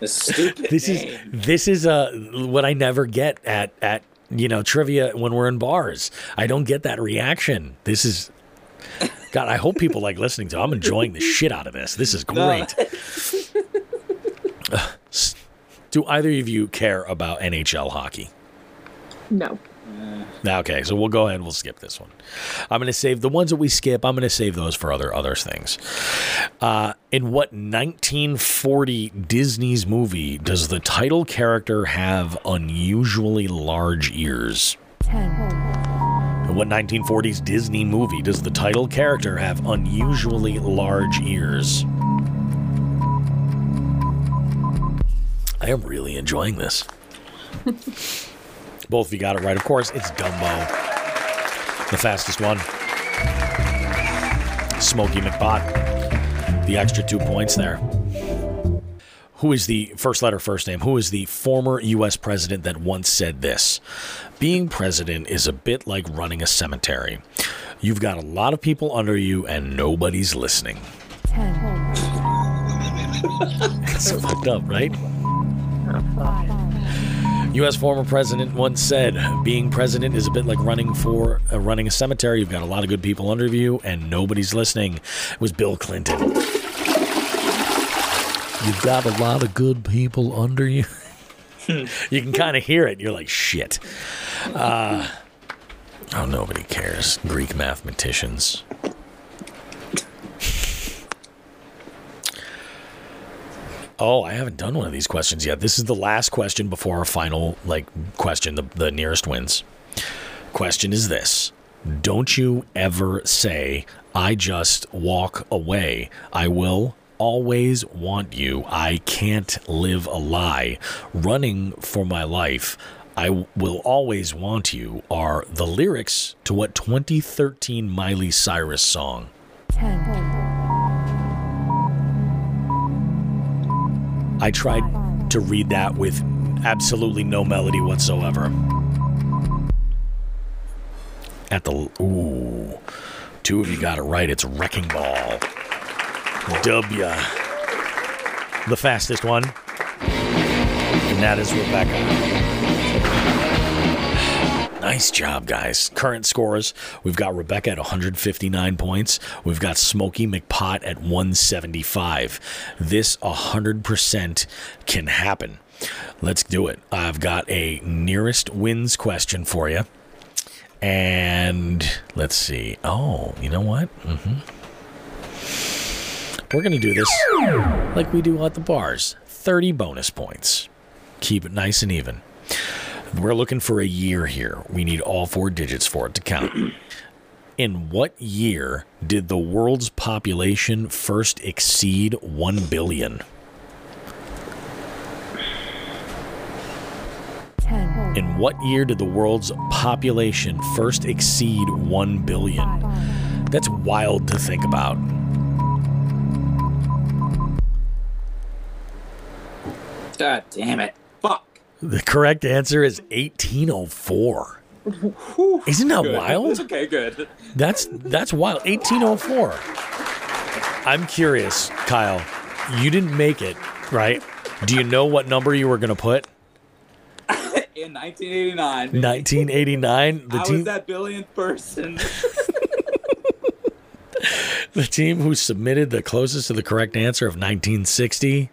the 0.00 0.08
stupid 0.08 0.70
This 0.70 0.88
is 0.88 1.04
this 1.30 1.68
is 1.68 1.86
uh 1.86 2.10
what 2.32 2.64
I 2.64 2.72
never 2.72 3.04
get 3.04 3.38
at 3.44 3.74
at 3.82 4.02
you 4.30 4.48
know 4.48 4.62
trivia 4.62 5.14
when 5.14 5.34
we're 5.34 5.48
in 5.48 5.58
bars. 5.58 6.10
I 6.38 6.46
don't 6.46 6.64
get 6.64 6.84
that 6.84 7.02
reaction. 7.02 7.76
This 7.84 8.06
is 8.06 8.30
God. 9.32 9.48
I 9.48 9.56
hope 9.56 9.76
people 9.76 10.00
like 10.00 10.18
listening 10.18 10.48
to. 10.48 10.60
I'm 10.60 10.72
enjoying 10.72 11.12
the 11.12 11.20
shit 11.20 11.52
out 11.52 11.66
of 11.66 11.72
this. 11.72 11.94
This 11.94 12.14
is 12.14 12.24
great. 12.24 12.74
Uh, 14.72 14.88
Do 15.90 16.04
either 16.06 16.28
of 16.30 16.48
you 16.48 16.68
care 16.68 17.04
about 17.04 17.40
NHL 17.40 17.90
hockey? 17.90 18.30
No. 19.30 19.58
Okay, 20.46 20.82
so 20.82 20.94
we'll 20.94 21.08
go 21.08 21.26
ahead 21.26 21.36
and 21.36 21.44
we'll 21.44 21.52
skip 21.52 21.80
this 21.80 22.00
one. 22.00 22.10
I'm 22.70 22.78
going 22.78 22.86
to 22.86 22.92
save 22.92 23.20
the 23.20 23.28
ones 23.28 23.50
that 23.50 23.56
we 23.56 23.68
skip. 23.68 24.04
I'm 24.04 24.14
going 24.14 24.22
to 24.22 24.30
save 24.30 24.54
those 24.54 24.74
for 24.74 24.92
other 24.92 25.12
other 25.12 25.34
things. 25.34 25.78
Uh, 26.60 26.92
in 27.10 27.30
what 27.30 27.52
1940 27.52 29.10
Disney's 29.10 29.86
movie 29.86 30.38
does 30.38 30.68
the 30.68 30.80
title 30.80 31.24
character 31.24 31.86
have 31.86 32.38
unusually 32.44 33.48
large 33.48 34.12
ears? 34.12 34.76
In 36.48 36.54
what 36.54 36.68
1940s 36.68 37.44
Disney 37.44 37.84
movie 37.84 38.22
does 38.22 38.40
the 38.40 38.50
title 38.50 38.86
character 38.86 39.36
have 39.36 39.66
unusually 39.66 40.60
large 40.60 41.20
ears? 41.20 41.84
I 45.60 45.70
am 45.70 45.80
really 45.82 46.16
enjoying 46.16 46.56
this. 46.56 46.84
Both 48.88 49.08
of 49.08 49.12
you 49.12 49.18
got 49.18 49.34
it 49.34 49.42
right. 49.42 49.56
Of 49.56 49.64
course, 49.64 49.90
it's 49.90 50.12
Dumbo. 50.12 50.86
The 51.90 51.96
fastest 51.96 52.40
one. 52.40 52.58
Smokey 54.80 55.20
McBot. 55.20 56.66
The 56.66 56.76
extra 56.76 57.02
two 57.02 57.18
points 57.18 57.56
there. 57.56 57.80
Who 59.38 59.52
is 59.52 59.66
the 59.66 59.92
first 59.96 60.22
letter, 60.22 60.38
first 60.38 60.66
name? 60.66 60.80
Who 60.80 60.96
is 60.96 61.10
the 61.10 61.26
former 61.26 61.78
U.S. 61.80 62.16
president 62.16 62.62
that 62.64 62.78
once 62.78 63.10
said 63.10 63.42
this? 63.42 63.80
Being 64.38 64.68
president 64.68 65.28
is 65.28 65.46
a 65.46 65.52
bit 65.52 65.86
like 65.86 66.08
running 66.08 66.42
a 66.42 66.46
cemetery. 66.46 67.20
You've 67.82 68.00
got 68.00 68.16
a 68.16 68.22
lot 68.22 68.54
of 68.54 68.62
people 68.62 68.96
under 68.96 69.14
you 69.14 69.46
and 69.46 69.76
nobody's 69.76 70.34
listening. 70.34 70.78
It's 73.88 74.10
fucked 74.22 74.48
up, 74.48 74.62
right? 74.66 74.94
U.S. 77.54 77.76
former 77.76 78.04
president 78.04 78.54
once 78.54 78.80
said, 78.80 79.18
"Being 79.44 79.70
president 79.70 80.14
is 80.14 80.26
a 80.26 80.30
bit 80.30 80.46
like 80.46 80.58
running 80.60 80.94
for 80.94 81.42
uh, 81.52 81.60
running 81.60 81.86
a 81.86 81.90
cemetery. 81.90 82.38
You've 82.40 82.50
got 82.50 82.62
a 82.62 82.66
lot 82.66 82.84
of 82.84 82.88
good 82.88 83.02
people 83.02 83.30
under 83.30 83.46
you, 83.46 83.80
and 83.84 84.08
nobody's 84.10 84.54
listening." 84.54 84.96
It 84.96 85.40
was 85.40 85.52
Bill 85.52 85.76
Clinton. 85.76 86.34
You've 88.64 88.80
got 88.82 89.04
a 89.04 89.22
lot 89.22 89.42
of 89.42 89.54
good 89.54 89.84
people 89.84 90.40
under 90.40 90.66
you. 90.66 90.84
you 91.68 92.22
can 92.22 92.32
kind 92.32 92.56
of 92.56 92.64
hear 92.64 92.86
it. 92.86 93.00
You're 93.00 93.12
like, 93.12 93.28
"Shit." 93.28 93.78
Uh, 94.54 95.08
oh, 96.14 96.26
nobody 96.26 96.62
cares. 96.62 97.18
Greek 97.26 97.54
mathematicians. 97.54 98.64
Oh, 103.98 104.22
I 104.24 104.32
haven't 104.32 104.58
done 104.58 104.74
one 104.74 104.86
of 104.86 104.92
these 104.92 105.06
questions 105.06 105.46
yet. 105.46 105.60
This 105.60 105.78
is 105.78 105.84
the 105.84 105.94
last 105.94 106.28
question 106.28 106.68
before 106.68 106.98
our 106.98 107.04
final 107.04 107.56
like 107.64 107.86
question. 108.16 108.54
The 108.54 108.64
the 108.74 108.90
nearest 108.90 109.26
wins. 109.26 109.64
Question 110.52 110.92
is 110.92 111.08
this: 111.08 111.52
Don't 112.02 112.36
you 112.36 112.64
ever 112.74 113.22
say 113.24 113.86
I 114.14 114.34
just 114.34 114.92
walk 114.92 115.46
away. 115.50 116.10
I 116.32 116.48
will 116.48 116.94
always 117.18 117.84
want 117.86 118.36
you. 118.36 118.64
I 118.66 118.98
can't 119.06 119.56
live 119.68 120.06
a 120.06 120.18
lie. 120.18 120.78
Running 121.12 121.72
for 121.72 122.04
my 122.04 122.24
life. 122.24 122.76
I 123.16 123.46
will 123.56 123.78
always 123.78 124.34
want 124.34 124.74
you 124.74 125.02
are 125.10 125.46
the 125.50 125.66
lyrics 125.66 126.34
to 126.44 126.52
what 126.52 126.74
2013 126.74 127.88
Miley 127.88 128.30
Cyrus 128.30 128.82
song? 128.82 129.30
10, 129.68 130.36
I 134.38 134.50
tried 134.50 135.30
to 135.30 135.40
read 135.40 135.70
that 135.70 135.96
with 135.96 136.22
absolutely 136.64 137.24
no 137.24 137.42
melody 137.42 137.80
whatsoever. 137.80 138.52
At 141.50 141.64
the 141.64 141.90
ooh, 142.00 142.78
two 143.42 143.60
of 143.60 143.70
you 143.70 143.80
got 143.80 143.98
it 143.98 144.02
right. 144.02 144.28
It's 144.28 144.44
Wrecking 144.44 144.88
Ball. 144.88 145.38
W. 146.46 146.98
The 148.68 148.76
fastest 148.76 149.24
one, 149.24 149.42
and 149.42 151.22
that 151.22 151.38
is 151.40 151.52
Rebecca. 151.52 151.90
Nice 154.80 155.10
job, 155.10 155.46
guys. 155.46 155.90
Current 155.94 156.24
scores 156.24 156.72
we've 157.02 157.16
got 157.16 157.34
Rebecca 157.34 157.70
at 157.70 157.78
159 157.78 158.76
points. 158.76 159.18
We've 159.42 159.58
got 159.58 159.76
Smokey 159.76 160.28
McPot 160.28 160.86
at 160.86 161.00
175. 161.00 162.40
This 162.78 163.16
100% 163.16 164.46
can 164.86 165.06
happen. 165.08 165.58
Let's 166.22 166.44
do 166.44 166.68
it. 166.68 166.78
I've 166.92 167.18
got 167.18 167.50
a 167.50 167.80
nearest 167.80 168.50
wins 168.50 168.96
question 168.96 169.44
for 169.44 169.68
you. 169.68 169.84
And 170.80 171.84
let's 172.14 172.36
see. 172.36 172.76
Oh, 172.84 173.34
you 173.40 173.50
know 173.50 173.60
what? 173.60 173.88
hmm 174.04 174.38
We're 176.52 176.62
going 176.62 176.72
to 176.72 176.78
do 176.78 176.94
this 176.94 177.08
like 177.96 178.12
we 178.12 178.22
do 178.22 178.44
at 178.44 178.54
the 178.54 178.60
bars 178.60 179.16
30 179.26 179.72
bonus 179.72 180.10
points. 180.10 180.68
Keep 181.20 181.44
it 181.44 181.52
nice 181.52 181.82
and 181.82 181.90
even. 181.90 182.20
We're 183.18 183.34
looking 183.34 183.60
for 183.60 183.80
a 183.80 183.86
year 183.86 184.26
here. 184.26 184.62
We 184.68 184.84
need 184.84 185.00
all 185.00 185.26
four 185.26 185.50
digits 185.50 185.86
for 185.86 186.06
it 186.06 186.14
to 186.14 186.20
count. 186.20 186.52
In 187.58 187.88
what 187.90 188.20
year 188.20 188.84
did 189.04 189.28
the 189.28 189.38
world's 189.38 189.88
population 189.88 190.88
first 190.88 191.40
exceed 191.40 192.14
1 192.20 192.66
billion? 192.66 193.22
10, 197.58 198.16
In 198.16 198.38
what 198.38 198.62
year 198.62 198.84
did 198.84 198.98
the 198.98 199.04
world's 199.04 199.50
population 199.70 200.60
first 200.76 201.06
exceed 201.06 201.68
1 201.68 202.18
billion? 202.18 203.44
That's 203.50 203.68
wild 203.70 204.28
to 204.28 204.38
think 204.38 204.64
about. 204.64 204.98
God 210.16 210.44
damn 210.50 210.80
it. 210.80 210.94
Fuck. 211.20 211.60
The 211.82 212.02
correct 212.02 212.44
answer 212.44 212.82
is 212.82 213.00
1804. 213.10 214.62
Isn't 215.66 215.88
that 215.88 216.02
Good. 216.04 216.16
wild? 216.16 216.60
okay, 216.60 216.86
good. 216.86 217.28
That's 217.56 217.88
that's 217.90 218.32
wild. 218.32 218.64
1804. 218.64 219.54
I'm 220.88 221.06
curious, 221.08 221.70
Kyle. 221.70 222.22
You 222.80 222.90
didn't 222.90 223.16
make 223.16 223.42
it, 223.42 223.56
right? 223.90 224.22
Do 224.64 224.76
you 224.76 224.84
know 224.84 225.04
what 225.04 225.26
number 225.26 225.54
you 225.54 225.66
were 225.68 225.78
going 225.78 225.88
to 225.88 225.96
put? 225.96 226.26
In 227.74 227.92
1989. 227.94 229.02
1989. 229.02 230.28
The 230.28 230.36
I 230.36 230.38
was 230.38 230.48
team 230.48 230.64
that 230.64 230.86
billionth 230.86 231.34
person. 231.34 231.96
the 234.72 234.84
team 234.84 235.20
who 235.20 235.34
submitted 235.34 235.90
the 235.90 236.02
closest 236.02 236.46
to 236.46 236.52
the 236.54 236.62
correct 236.62 236.96
answer 236.96 237.26
of 237.26 237.34
1960. 237.34 238.50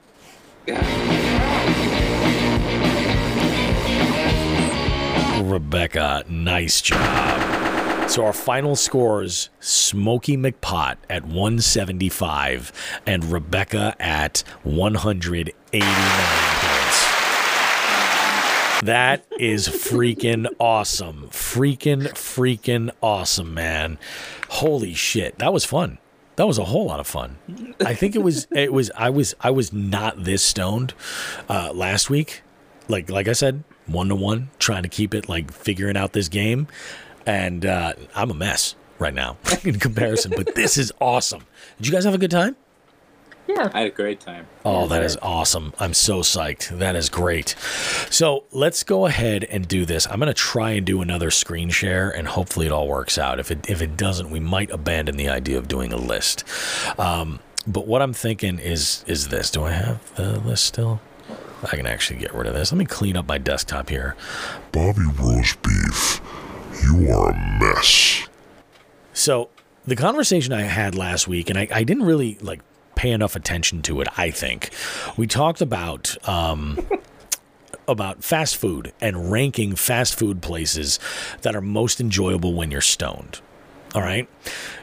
Rebecca, 5.54 6.24
nice 6.28 6.82
job. 6.82 8.10
So 8.10 8.26
our 8.26 8.34
final 8.34 8.76
scores 8.76 9.52
Smokey 9.60 10.36
McPot 10.36 10.98
at 11.12 11.26
175 11.26 12.72
and 13.06 13.24
Rebecca 13.26 13.96
at 14.00 14.44
189 14.64 15.54
points. 15.84 17.06
That 18.82 19.24
is 19.40 19.68
freaking 19.68 20.48
awesome. 20.60 21.30
Freaking, 21.30 22.10
freaking 22.14 22.90
awesome, 23.04 23.54
man. 23.54 24.00
Holy 24.50 24.96
shit. 24.96 25.38
That 25.38 25.54
was 25.54 25.66
fun. 25.66 26.00
That 26.38 26.48
was 26.48 26.58
a 26.58 26.66
whole 26.66 26.88
lot 26.88 27.00
of 27.00 27.06
fun. 27.06 27.38
I 27.80 27.94
think 27.94 28.16
it 28.16 28.24
was 28.24 28.48
it 28.50 28.74
was 28.74 28.90
I 28.96 29.12
was 29.12 29.36
I 29.40 29.52
was 29.52 29.72
not 29.72 30.24
this 30.24 30.42
stoned 30.44 30.96
uh 31.48 31.72
last 31.76 32.10
week. 32.10 32.42
Like 32.88 33.12
like 33.12 33.28
I 33.28 33.34
said, 33.34 33.64
one 33.88 34.10
to 34.10 34.16
one, 34.16 34.50
trying 34.60 34.84
to 34.84 34.90
keep 34.90 35.14
it 35.14 35.28
like 35.30 35.52
figuring 35.52 35.98
out 35.98 36.14
this 36.14 36.30
game. 36.30 36.68
And 37.26 37.66
uh 37.66 37.94
I'm 38.16 38.32
a 38.32 38.36
mess 38.36 38.76
right 39.00 39.14
now 39.14 39.38
in 39.64 39.80
comparison. 39.80 40.34
but 40.36 40.56
this 40.56 40.78
is 40.78 40.92
awesome. 41.02 41.44
Did 41.78 41.88
you 41.88 41.94
guys 41.94 42.06
have 42.06 42.14
a 42.14 42.18
good 42.20 42.32
time? 42.32 42.56
Yeah. 43.48 43.70
I 43.74 43.80
had 43.80 43.88
a 43.88 43.92
great 43.92 44.22
time. 44.22 44.48
Oh, 44.64 44.88
that 44.88 45.04
is 45.04 45.18
awesome. 45.22 45.74
I'm 45.78 45.94
so 45.94 46.22
psyched. 46.22 46.70
That 46.80 46.96
is 46.96 47.10
great. 47.10 47.56
So 48.10 48.46
let's 48.54 48.84
go 48.84 49.06
ahead 49.06 49.44
and 49.44 49.68
do 49.68 49.86
this. 49.86 50.08
I'm 50.08 50.20
going 50.20 50.28
to 50.28 50.34
try 50.34 50.72
and 50.72 50.86
do 50.86 51.02
another 51.02 51.30
screen 51.30 51.70
share 51.70 52.10
and 52.10 52.28
hopefully 52.30 52.68
it 52.68 52.72
all 52.72 52.88
works 52.88 53.18
out. 53.18 53.40
If 53.42 53.52
it, 53.52 53.70
if 53.70 53.82
it 53.82 53.98
doesn't, 53.98 54.30
we 54.30 54.40
might 54.40 54.72
abandon 54.72 55.18
the 55.18 55.28
idea 55.28 55.58
of 55.58 55.68
doing 55.68 55.92
a 55.92 55.98
list. 55.98 56.46
Um, 56.98 57.40
but 57.68 57.86
what 57.86 58.02
I'm 58.02 58.14
thinking 58.14 58.60
is, 58.60 59.04
is 59.08 59.28
this. 59.28 59.52
Do 59.52 59.64
I 59.64 59.72
have 59.72 60.16
the 60.16 60.40
list 60.40 60.64
still? 60.64 61.02
I 61.72 61.76
can 61.76 61.86
actually 61.86 62.20
get 62.20 62.34
rid 62.34 62.48
of 62.48 62.54
this. 62.54 62.72
Let 62.72 62.78
me 62.78 62.86
clean 62.86 63.16
up 63.16 63.28
my 63.28 63.38
desktop 63.38 63.90
here. 63.90 64.16
Bobby 64.72 65.04
Roast 65.20 65.62
Beef, 65.62 66.22
you 66.84 67.10
are 67.10 67.32
a 67.32 67.60
mess. 67.60 68.28
So 69.14 69.50
the 69.86 69.96
conversation 69.96 70.54
I 70.54 70.62
had 70.62 70.96
last 70.96 71.28
week, 71.28 71.50
and 71.50 71.58
I, 71.58 71.68
I 71.72 71.84
didn't 71.84 72.04
really 72.04 72.38
like 72.42 72.62
pay 72.96 73.12
enough 73.12 73.36
attention 73.36 73.82
to 73.84 74.02
it. 74.02 74.08
I 74.18 74.32
think 74.32 74.72
we 75.18 75.28
talked 75.28 75.62
about 75.62 76.16
um, 76.28 76.80
about 77.88 78.24
fast 78.24 78.58
food 78.58 78.94
and 79.02 79.32
ranking 79.32 79.76
fast 79.76 80.18
food 80.18 80.42
places 80.42 81.00
that 81.42 81.56
are 81.56 81.62
most 81.62 82.00
enjoyable 82.00 82.54
when 82.54 82.72
you're 82.72 82.82
stoned. 82.82 83.42
All 83.94 84.02
right. 84.02 84.28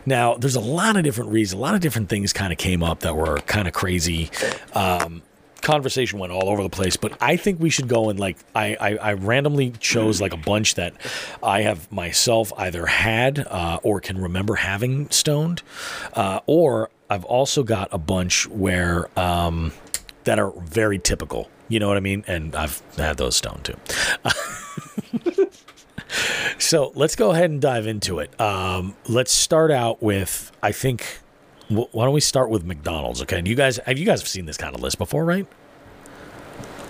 Now, 0.06 0.34
there's 0.34 0.54
a 0.54 0.60
lot 0.60 0.96
of 0.96 1.02
different 1.02 1.30
reasons, 1.30 1.58
a 1.58 1.62
lot 1.62 1.74
of 1.74 1.80
different 1.80 2.08
things 2.08 2.32
kind 2.32 2.52
of 2.52 2.58
came 2.58 2.82
up 2.82 3.00
that 3.00 3.16
were 3.16 3.38
kind 3.38 3.66
of 3.66 3.74
crazy. 3.74 4.30
Um, 4.72 5.22
conversation 5.62 6.18
went 6.18 6.32
all 6.32 6.48
over 6.48 6.62
the 6.62 6.70
place, 6.70 6.96
but 6.96 7.16
I 7.20 7.36
think 7.36 7.60
we 7.60 7.70
should 7.70 7.88
go 7.88 8.10
and 8.10 8.18
like 8.18 8.36
I, 8.54 8.76
I, 8.80 8.96
I 8.96 9.12
randomly 9.14 9.70
chose 9.72 10.20
like 10.20 10.32
a 10.32 10.36
bunch 10.36 10.74
that 10.74 10.94
I 11.42 11.62
have 11.62 11.90
myself 11.92 12.52
either 12.56 12.86
had 12.86 13.38
uh, 13.40 13.78
or 13.82 14.00
can 14.00 14.20
remember 14.20 14.56
having 14.56 15.10
stoned, 15.10 15.62
uh, 16.14 16.40
or 16.46 16.90
I've 17.08 17.24
also 17.24 17.62
got 17.62 17.88
a 17.92 17.98
bunch 17.98 18.48
where 18.48 19.08
um, 19.18 19.72
that 20.24 20.38
are 20.38 20.52
very 20.60 20.98
typical. 20.98 21.50
You 21.68 21.78
know 21.80 21.88
what 21.88 21.96
I 21.96 22.00
mean? 22.00 22.24
And 22.26 22.54
I've 22.54 22.82
had 22.96 23.16
those 23.16 23.36
stoned 23.36 23.64
too. 23.64 23.76
so 26.58 26.92
let's 26.94 27.16
go 27.16 27.30
ahead 27.30 27.50
and 27.50 27.60
dive 27.60 27.86
into 27.86 28.18
it. 28.18 28.38
Um, 28.40 28.96
let's 29.08 29.32
start 29.32 29.70
out 29.70 30.02
with 30.02 30.52
I 30.62 30.72
think. 30.72 31.18
Wh- 31.70 31.94
Why 31.94 32.04
don't 32.04 32.12
we 32.14 32.20
start 32.20 32.50
with 32.50 32.64
McDonald's? 32.64 33.22
Okay, 33.22 33.38
and 33.38 33.48
you 33.48 33.54
guys 33.54 33.78
have 33.86 33.98
you 33.98 34.04
guys 34.04 34.22
seen 34.28 34.44
this 34.46 34.56
kind 34.58 34.74
of 34.74 34.82
list 34.82 34.98
before, 34.98 35.24
right? 35.24 35.46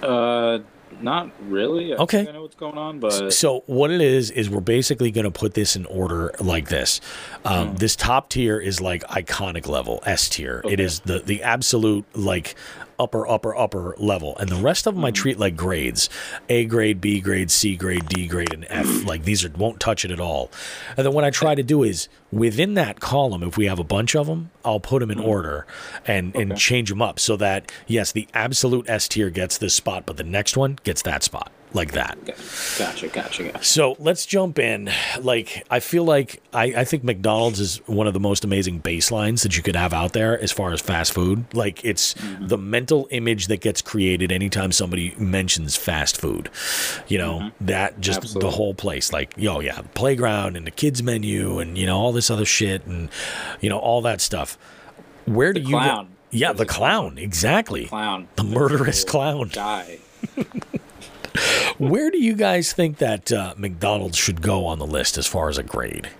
Uh, 0.02 0.58
not 1.00 1.30
really. 1.48 1.92
I 1.94 1.96
Okay. 1.98 2.26
I 2.28 2.32
know 2.32 2.42
what's 2.42 2.56
going 2.56 2.76
on, 2.76 2.98
but 3.00 3.32
So 3.32 3.62
what 3.66 3.90
it 3.90 4.00
is 4.00 4.30
is 4.30 4.50
we're 4.50 4.60
basically 4.60 5.10
going 5.10 5.24
to 5.24 5.30
put 5.30 5.54
this 5.54 5.76
in 5.76 5.86
order 5.86 6.32
like 6.40 6.68
this. 6.68 7.00
Um, 7.44 7.76
This 7.76 7.96
top 7.96 8.28
tier 8.28 8.58
is 8.58 8.80
like 8.80 9.02
iconic 9.04 9.66
level 9.68 10.02
S 10.04 10.28
tier. 10.28 10.60
It 10.64 10.72
Okay. 10.74 10.82
is 10.82 11.00
the 11.00 11.20
the 11.20 11.42
absolute 11.42 12.04
like 12.14 12.54
upper 13.00 13.26
upper 13.26 13.56
upper 13.56 13.94
level, 13.98 14.36
and 14.38 14.48
the 14.48 14.62
rest 14.62 14.86
of 14.86 14.94
them 14.94 15.04
I 15.04 15.10
treat 15.10 15.38
like 15.38 15.56
grades: 15.56 16.08
A 16.48 16.64
grade, 16.64 17.00
B 17.00 17.20
grade, 17.20 17.50
C 17.50 17.76
grade, 17.76 18.08
D 18.08 18.26
grade, 18.26 18.52
and 18.52 18.66
F. 18.68 19.04
Like 19.04 19.24
these 19.24 19.44
are 19.44 19.50
won't 19.50 19.80
touch 19.80 20.04
it 20.04 20.10
at 20.10 20.20
all. 20.20 20.50
And 20.96 21.06
then 21.06 21.14
what 21.14 21.24
I 21.24 21.30
try 21.30 21.54
to 21.54 21.62
do 21.62 21.82
is 21.82 22.08
within 22.30 22.74
that 22.74 23.00
column, 23.00 23.42
if 23.42 23.56
we 23.56 23.66
have 23.66 23.78
a 23.78 23.84
bunch 23.84 24.14
of 24.14 24.26
them, 24.26 24.50
I'll 24.64 24.80
put 24.80 25.00
them 25.00 25.10
in 25.10 25.18
mm-hmm. 25.18 25.28
order 25.28 25.66
and 26.06 26.34
and 26.36 26.56
change 26.56 26.90
them 26.90 27.02
up 27.02 27.18
so 27.18 27.36
that 27.36 27.72
yes, 27.86 28.12
the 28.12 28.28
absolute 28.34 28.88
S 28.88 29.08
tier 29.08 29.30
gets 29.30 29.58
this 29.58 29.74
spot, 29.74 30.04
but 30.06 30.16
the 30.16 30.24
next 30.24 30.56
one 30.56 30.78
gets 30.84 31.02
that 31.02 31.22
spot. 31.22 31.50
Like 31.72 31.92
that. 31.92 32.18
Gotcha, 32.78 33.08
gotcha, 33.08 33.44
gotcha. 33.44 33.64
So 33.64 33.96
let's 33.98 34.26
jump 34.26 34.58
in. 34.58 34.90
Like, 35.20 35.64
I 35.70 35.80
feel 35.80 36.04
like 36.04 36.42
I, 36.52 36.64
I 36.64 36.84
think 36.84 37.04
McDonald's 37.04 37.60
is 37.60 37.78
one 37.86 38.06
of 38.06 38.14
the 38.14 38.20
most 38.20 38.44
amazing 38.44 38.80
baselines 38.80 39.42
that 39.42 39.56
you 39.56 39.62
could 39.62 39.76
have 39.76 39.92
out 39.92 40.12
there 40.12 40.40
as 40.40 40.52
far 40.52 40.72
as 40.72 40.80
fast 40.80 41.12
food. 41.12 41.44
Like, 41.54 41.84
it's 41.84 42.14
mm-hmm. 42.14 42.48
the 42.48 42.58
mental 42.58 43.06
image 43.10 43.46
that 43.46 43.60
gets 43.60 43.82
created 43.82 44.32
anytime 44.32 44.72
somebody 44.72 45.14
mentions 45.18 45.76
fast 45.76 46.20
food. 46.20 46.50
You 47.08 47.18
know, 47.18 47.38
mm-hmm. 47.38 47.66
that 47.66 48.00
just 48.00 48.18
Absolutely. 48.18 48.50
the 48.50 48.56
whole 48.56 48.74
place. 48.74 49.12
Like, 49.12 49.34
yo, 49.36 49.60
yeah, 49.60 49.80
the 49.80 49.88
playground 49.90 50.56
and 50.56 50.66
the 50.66 50.72
kids' 50.72 51.02
menu 51.02 51.58
and, 51.58 51.78
you 51.78 51.86
know, 51.86 51.96
all 51.96 52.12
this 52.12 52.30
other 52.30 52.44
shit 52.44 52.84
and, 52.86 53.08
you 53.60 53.68
know, 53.68 53.78
all 53.78 54.02
that 54.02 54.20
stuff. 54.20 54.58
Where 55.26 55.52
do 55.52 55.60
you. 55.60 55.68
clown. 55.68 56.08
yeah, 56.30 56.52
the 56.52 56.66
clown. 56.66 57.10
clown. 57.10 57.18
Exactly. 57.18 57.86
Clown. 57.86 58.28
The 58.36 58.44
murderous 58.44 59.04
clown. 59.04 59.50
Die. 59.52 59.98
Where 61.78 62.10
do 62.10 62.18
you 62.18 62.34
guys 62.34 62.72
think 62.72 62.98
that 62.98 63.32
uh, 63.32 63.54
McDonald's 63.56 64.16
should 64.18 64.42
go 64.42 64.66
on 64.66 64.78
the 64.78 64.86
list 64.86 65.16
as 65.16 65.26
far 65.26 65.48
as 65.48 65.58
a 65.58 65.62
grade? 65.62 66.10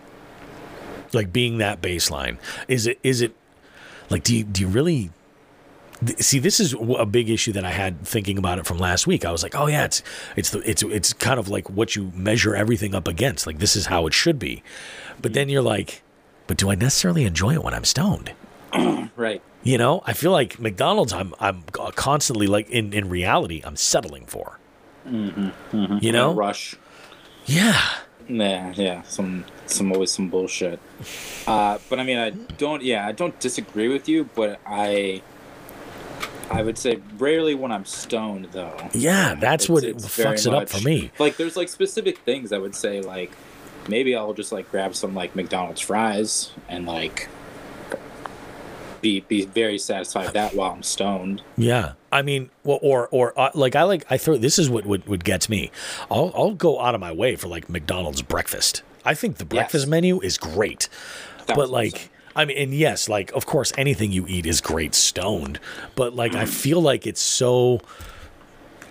Like 1.13 1.33
being 1.33 1.59
that 1.59 1.83
baseline, 1.83 2.39
is 2.69 2.87
it 2.87 2.99
is 3.03 3.21
it 3.21 3.35
like 4.09 4.23
do 4.23 4.37
you 4.37 4.45
do 4.45 4.61
you 4.61 4.69
really 4.69 5.11
see? 6.19 6.39
This 6.39 6.61
is 6.61 6.73
a 6.97 7.05
big 7.05 7.29
issue 7.29 7.53
that 7.53 7.65
I 7.65 7.71
had 7.71 8.03
thinking 8.07 8.39
about 8.39 8.61
it 8.61 8.67
from 8.67 8.79
last 8.79 9.09
week. 9.09 9.25
I 9.25 9.33
was 9.33 9.43
like, 9.43 9.57
oh 9.57 9.67
yeah, 9.67 9.85
it's 9.85 10.05
it's 10.37 10.51
the 10.51 10.61
it's 10.71 10.85
it's 10.85 11.13
kind 11.13 11.41
of 11.41 11.49
like 11.49 11.69
what 11.69 11.97
you 11.97 12.13
measure 12.15 12.55
everything 12.55 12.95
up 12.95 13.09
against. 13.09 13.45
Like 13.45 13.59
this 13.59 13.75
is 13.75 13.87
how 13.87 14.07
it 14.07 14.15
should 14.15 14.39
be, 14.39 14.63
but 15.21 15.33
then 15.33 15.49
you're 15.49 15.63
like, 15.63 16.03
but 16.47 16.57
do 16.57 16.71
I 16.71 16.77
necessarily 16.77 17.25
enjoy 17.25 17.55
it 17.55 17.65
when 17.65 17.75
I'm 17.75 17.85
stoned? 17.85 18.33
Right. 19.17 19.43
You 19.63 19.77
know, 19.77 20.03
I 20.07 20.15
feel 20.15 20.31
like 20.31 20.59
McDonald's. 20.59 21.13
I'm 21.13 21.35
I'm 21.39 21.65
constantly 21.65 22.47
like 22.47 22.71
in 22.71 22.95
in 22.95 23.11
reality, 23.11 23.61
I'm 23.65 23.77
settling 23.77 24.25
for. 24.25 24.60
You 25.07 26.13
know, 26.13 26.35
Rush. 26.35 26.77
yeah. 27.47 27.81
Yeah, 28.29 28.73
yeah. 28.77 29.03
Some 29.03 29.45
some 29.67 29.93
always 29.93 30.11
some 30.13 30.29
bullshit. 30.29 30.79
Uh, 31.47 31.79
but 31.89 31.99
I 31.99 32.05
mean, 32.05 32.19
I 32.19 32.31
don't. 32.31 32.83
Yeah, 32.83 33.07
I 33.07 33.13
don't 33.13 33.39
disagree 33.41 33.89
with 33.89 34.09
you, 34.09 34.29
but 34.35 34.61
I. 34.67 35.23
I 36.51 36.63
would 36.63 36.79
say 36.79 36.99
rarely 37.17 37.55
when 37.55 37.71
I'm 37.71 37.85
stoned, 37.85 38.49
though. 38.53 38.77
Yeah, 38.93 39.37
that's 39.37 39.69
what 39.69 39.85
it 39.85 39.97
fucks 39.99 40.49
it 40.49 40.55
up 40.55 40.69
for 40.69 40.81
me. 40.81 41.13
Like, 41.21 41.37
there's 41.37 41.57
like 41.57 41.69
specific 41.69 42.19
things 42.19 42.53
I 42.53 42.59
would 42.59 42.75
say, 42.75 43.01
like 43.01 43.31
maybe 43.89 44.15
I'll 44.15 44.35
just 44.35 44.53
like 44.53 44.71
grab 44.71 44.95
some 44.95 45.15
like 45.15 45.35
McDonald's 45.35 45.81
fries 45.81 46.51
and 46.69 46.87
like 46.87 47.29
be 49.01 49.21
be 49.21 49.47
very 49.47 49.79
satisfied 49.79 50.25
with 50.27 50.35
that 50.35 50.55
while 50.55 50.73
I'm 50.73 50.83
stoned. 50.83 51.43
Yeah, 51.57 51.93
I 52.13 52.23
mean, 52.23 52.51
well, 52.65 52.79
or 52.83 53.09
or 53.11 53.39
uh, 53.39 53.51
like 53.55 53.77
I 53.77 53.85
like 53.85 54.05
I 54.11 54.19
throw 54.19 54.37
this 54.37 54.59
is 54.59 54.69
what 54.69 54.85
would, 54.87 55.07
what 55.07 55.23
gets 55.25 55.49
me. 55.49 55.71
I'll 56.11 56.33
I'll 56.35 56.55
go 56.55 56.81
out 56.81 56.95
of 56.95 57.01
my 57.01 57.13
way 57.13 57.37
for 57.37 57.49
like 57.49 57.69
McDonald's 57.69 58.23
breakfast. 58.23 58.83
I 59.05 59.15
think 59.15 59.37
the 59.39 59.45
breakfast 59.45 59.85
Yes. 59.87 59.91
menu 59.91 60.21
is 60.21 60.39
great, 60.39 60.89
but 61.47 61.69
like. 61.71 62.11
I 62.37 62.45
mean, 62.45 62.57
and 62.59 62.73
yes, 62.73 63.09
like 63.09 63.33
of 63.33 63.45
course, 63.45 63.73
anything 63.77 64.13
you 64.13 64.25
eat 64.29 64.47
is 64.47 64.61
great 64.61 64.95
stoned, 64.95 65.59
but 65.97 66.15
like 66.15 66.33
I 66.35 66.45
feel 66.45 66.81
like 66.81 67.05
it's 67.05 67.21
so. 67.21 67.81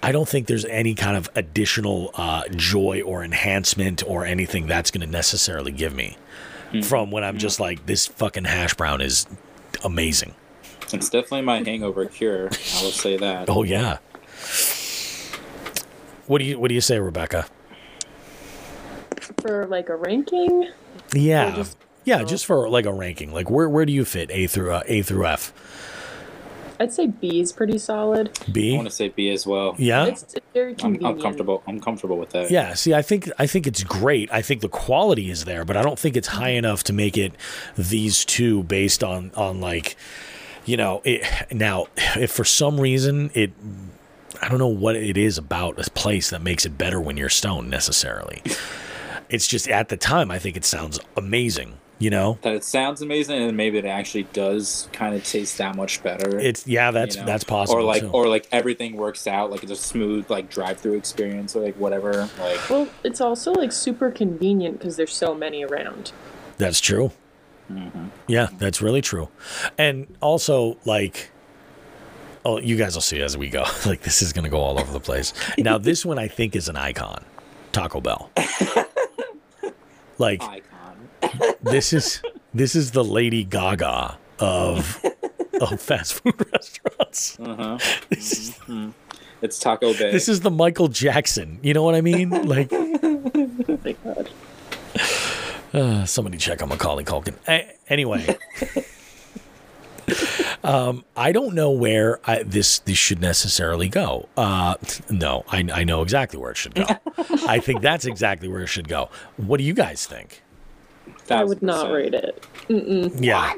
I 0.04 0.12
don't 0.12 0.28
think 0.28 0.48
there's 0.48 0.66
any 0.66 0.94
kind 0.94 1.16
of 1.16 1.30
additional 1.36 2.12
uh, 2.16 2.44
joy 2.52 3.02
or 3.02 3.24
enhancement 3.24 4.04
or 4.06 4.26
anything 4.26 4.68
that's 4.68 4.92
going 4.92 5.06
to 5.06 5.12
necessarily 5.12 5.72
give 5.72 5.96
me 5.96 6.18
from 6.84 7.12
when 7.12 7.24
I'm 7.24 7.38
just 7.38 7.60
like 7.62 7.86
this 7.86 8.08
fucking 8.08 8.44
hash 8.44 8.74
brown 8.76 9.00
is 9.02 9.26
amazing. 9.86 10.36
It's 10.94 11.10
definitely 11.10 11.42
my 11.42 11.64
hangover 11.64 12.06
cure. 12.06 12.48
I 12.48 12.84
will 12.84 12.92
say 12.92 13.18
that. 13.18 13.50
Oh 13.50 13.64
yeah. 13.64 13.98
What 16.28 16.40
do 16.40 16.46
you 16.46 16.60
What 16.60 16.70
do 16.70 16.76
you 16.76 16.82
say, 16.82 17.00
Rebecca? 17.00 17.46
For 19.42 19.66
like 19.68 19.90
a 19.90 19.96
ranking, 19.96 20.70
Yeah, 21.14 21.56
just- 21.56 21.78
yeah, 22.04 22.24
just 22.24 22.46
for 22.46 22.68
like 22.70 22.86
a 22.86 22.94
ranking, 22.94 23.32
like 23.34 23.50
where 23.50 23.70
where 23.70 23.86
do 23.86 23.94
you 23.94 24.04
fit 24.06 24.30
A 24.32 24.48
through 24.48 24.72
uh, 24.72 24.84
A 24.86 25.02
through 25.02 25.26
F? 25.28 25.54
I'd 26.82 26.94
say 26.94 27.08
B 27.08 27.42
is 27.42 27.52
pretty 27.52 27.78
solid. 27.78 28.40
B. 28.54 28.74
I 28.74 28.78
want 28.78 28.88
to 28.88 28.96
say 28.96 29.10
B 29.10 29.30
as 29.32 29.46
well. 29.46 29.76
Yeah. 29.78 30.06
It's, 30.06 30.24
it's 30.24 30.46
very 30.54 30.72
I'm, 30.72 30.78
convenient. 30.78 31.16
I'm 31.18 31.22
comfortable. 31.22 31.62
I'm 31.68 31.82
comfortable 31.82 32.18
with 32.18 32.30
that. 32.30 32.50
Yeah, 32.50 32.74
see, 32.74 32.94
I 32.94 33.02
think 33.02 33.30
I 33.38 33.48
think 33.48 33.68
it's 33.68 33.84
great. 33.84 34.32
I 34.32 34.42
think 34.42 34.62
the 34.62 34.70
quality 34.70 35.30
is 35.30 35.44
there, 35.46 35.66
but 35.66 35.76
I 35.76 35.82
don't 35.82 36.00
think 36.00 36.16
it's 36.16 36.30
high 36.30 36.52
enough 36.52 36.84
to 36.86 36.94
make 36.94 37.18
it 37.18 37.34
these 37.78 38.24
two 38.24 38.64
based 38.64 39.04
on 39.04 39.32
on 39.36 39.60
like, 39.60 39.98
you 40.70 40.78
know, 40.78 41.02
it. 41.04 41.26
Now, 41.52 41.88
if 42.16 42.32
for 42.32 42.46
some 42.46 42.80
reason 42.80 43.32
it, 43.34 43.52
I 44.40 44.50
don't 44.50 44.60
know 44.60 44.68
what 44.68 44.96
it 44.96 45.18
is 45.18 45.40
about 45.40 45.78
this 45.78 45.90
place 45.90 46.30
that 46.30 46.44
makes 46.44 46.64
it 46.66 46.78
better 46.78 47.02
when 47.02 47.18
you're 47.18 47.28
stoned 47.30 47.72
necessarily. 47.72 48.44
It's 49.30 49.48
just 49.48 49.68
at 49.68 49.90
the 49.90 49.98
time, 49.98 50.30
I 50.30 50.38
think 50.38 50.56
it 50.56 50.66
sounds 50.66 51.00
amazing. 51.18 51.74
You 51.98 52.10
know, 52.10 52.38
That 52.44 52.54
it 52.54 52.64
sounds 52.64 53.02
amazing, 53.02 53.42
and 53.42 53.58
maybe 53.58 53.78
it 53.78 53.84
actually 53.84 54.24
does 54.24 54.88
kind 54.94 55.14
of 55.16 55.26
taste 55.26 55.58
that 55.58 55.76
much 55.76 56.02
better. 56.02 56.40
it's 56.40 56.66
yeah, 56.66 56.92
that's 56.92 57.16
you 57.18 57.22
know? 57.24 57.28
that's 57.28 57.44
possible. 57.44 57.80
Or 57.80 57.84
like, 57.84 58.04
too. 58.04 58.10
or 58.12 58.30
like 58.30 58.48
everything 58.54 58.96
works 58.96 59.28
out. 59.28 59.52
Like 59.52 59.64
it's 59.64 59.72
a 59.72 59.76
smooth, 59.76 60.30
like 60.30 60.50
drive-through 60.50 60.94
experience, 60.94 61.58
or 61.58 61.62
like 61.62 61.76
whatever. 61.76 62.30
Like 62.40 62.70
Well, 62.70 62.88
it's 63.04 63.20
also 63.20 63.52
like 63.52 63.74
super 63.74 64.12
convenient 64.12 64.80
because 64.80 64.96
there's 64.96 65.14
so 65.14 65.36
many 65.36 65.66
around. 65.66 66.14
That's 66.58 66.80
true. 66.80 67.12
Mm-hmm. 67.72 68.08
Yeah, 68.28 68.48
that's 68.58 68.82
really 68.82 69.02
true. 69.02 69.30
And 69.78 70.08
also, 70.22 70.78
like, 70.86 71.32
oh, 72.46 72.60
you 72.60 72.76
guys 72.76 72.96
will 72.96 73.02
see 73.02 73.22
as 73.22 73.38
we 73.38 73.50
go. 73.50 73.64
like, 73.86 74.02
this 74.02 74.22
is 74.22 74.34
going 74.34 74.44
to 74.44 74.50
go 74.50 74.60
all 74.60 74.80
over 74.80 74.92
the 74.92 75.00
place. 75.00 75.34
Now, 75.58 75.78
this 75.90 76.06
one 76.06 76.18
I 76.20 76.28
think 76.28 76.56
is 76.56 76.68
an 76.70 76.76
icon 76.76 77.24
Taco 77.72 78.02
Bell. 78.02 78.32
like, 80.18 80.42
icon. 80.44 81.54
this 81.62 81.94
is 81.94 82.22
this 82.54 82.76
is 82.76 82.92
the 82.92 83.04
Lady 83.04 83.44
Gaga 83.44 84.18
of 84.40 85.04
of 85.62 85.80
fast 85.82 86.14
food 86.16 86.36
restaurants. 86.52 87.40
Uh-huh. 87.40 87.78
This 88.10 88.32
is, 88.32 88.50
mm-hmm. 88.52 88.72
Mm-hmm. 88.74 88.92
It's 89.42 89.60
Taco 89.60 89.94
Bell. 89.94 90.12
this 90.12 90.28
is 90.28 90.42
the 90.42 90.52
Michael 90.52 90.88
Jackson. 90.88 91.60
You 91.62 91.74
know 91.74 91.84
what 91.84 91.96
I 91.96 92.02
mean? 92.02 92.30
Like, 92.48 92.70
Oh 93.70 93.80
my 93.84 93.92
god. 94.04 94.30
Uh, 95.74 96.06
somebody 96.06 96.38
check 96.38 96.62
on 96.64 96.70
Macaulay 96.70 97.04
Culkin. 97.04 97.36
A- 97.48 97.70
anyway, 97.90 98.38
um, 100.64 101.04
I 101.16 101.32
don't 101.32 101.54
know 101.54 101.72
where 101.72 102.20
I, 102.26 102.44
this 102.44 102.80
this 102.80 102.98
should 102.98 103.22
necessarily 103.22 103.90
go. 103.90 104.28
Uh, 104.36 104.76
no, 105.10 105.44
I, 105.50 105.68
I 105.74 105.84
know 105.84 106.02
exactly 106.02 106.40
where 106.40 106.52
it 106.52 106.58
should 106.58 106.76
go. 106.76 106.86
I 107.48 107.60
think 107.60 107.82
that's 107.82 108.06
exactly 108.06 108.48
where 108.48 108.62
it 108.62 108.68
should 108.68 108.88
go. 108.88 109.10
What 109.38 109.58
do 109.58 109.64
you 109.64 109.74
guys 109.74 110.06
think? 110.06 110.42
I 111.30 111.44
would 111.44 111.62
not 111.62 111.88
1000%. 111.88 111.94
rate 111.94 112.14
it. 112.16 113.16
Yeah, 113.22 113.54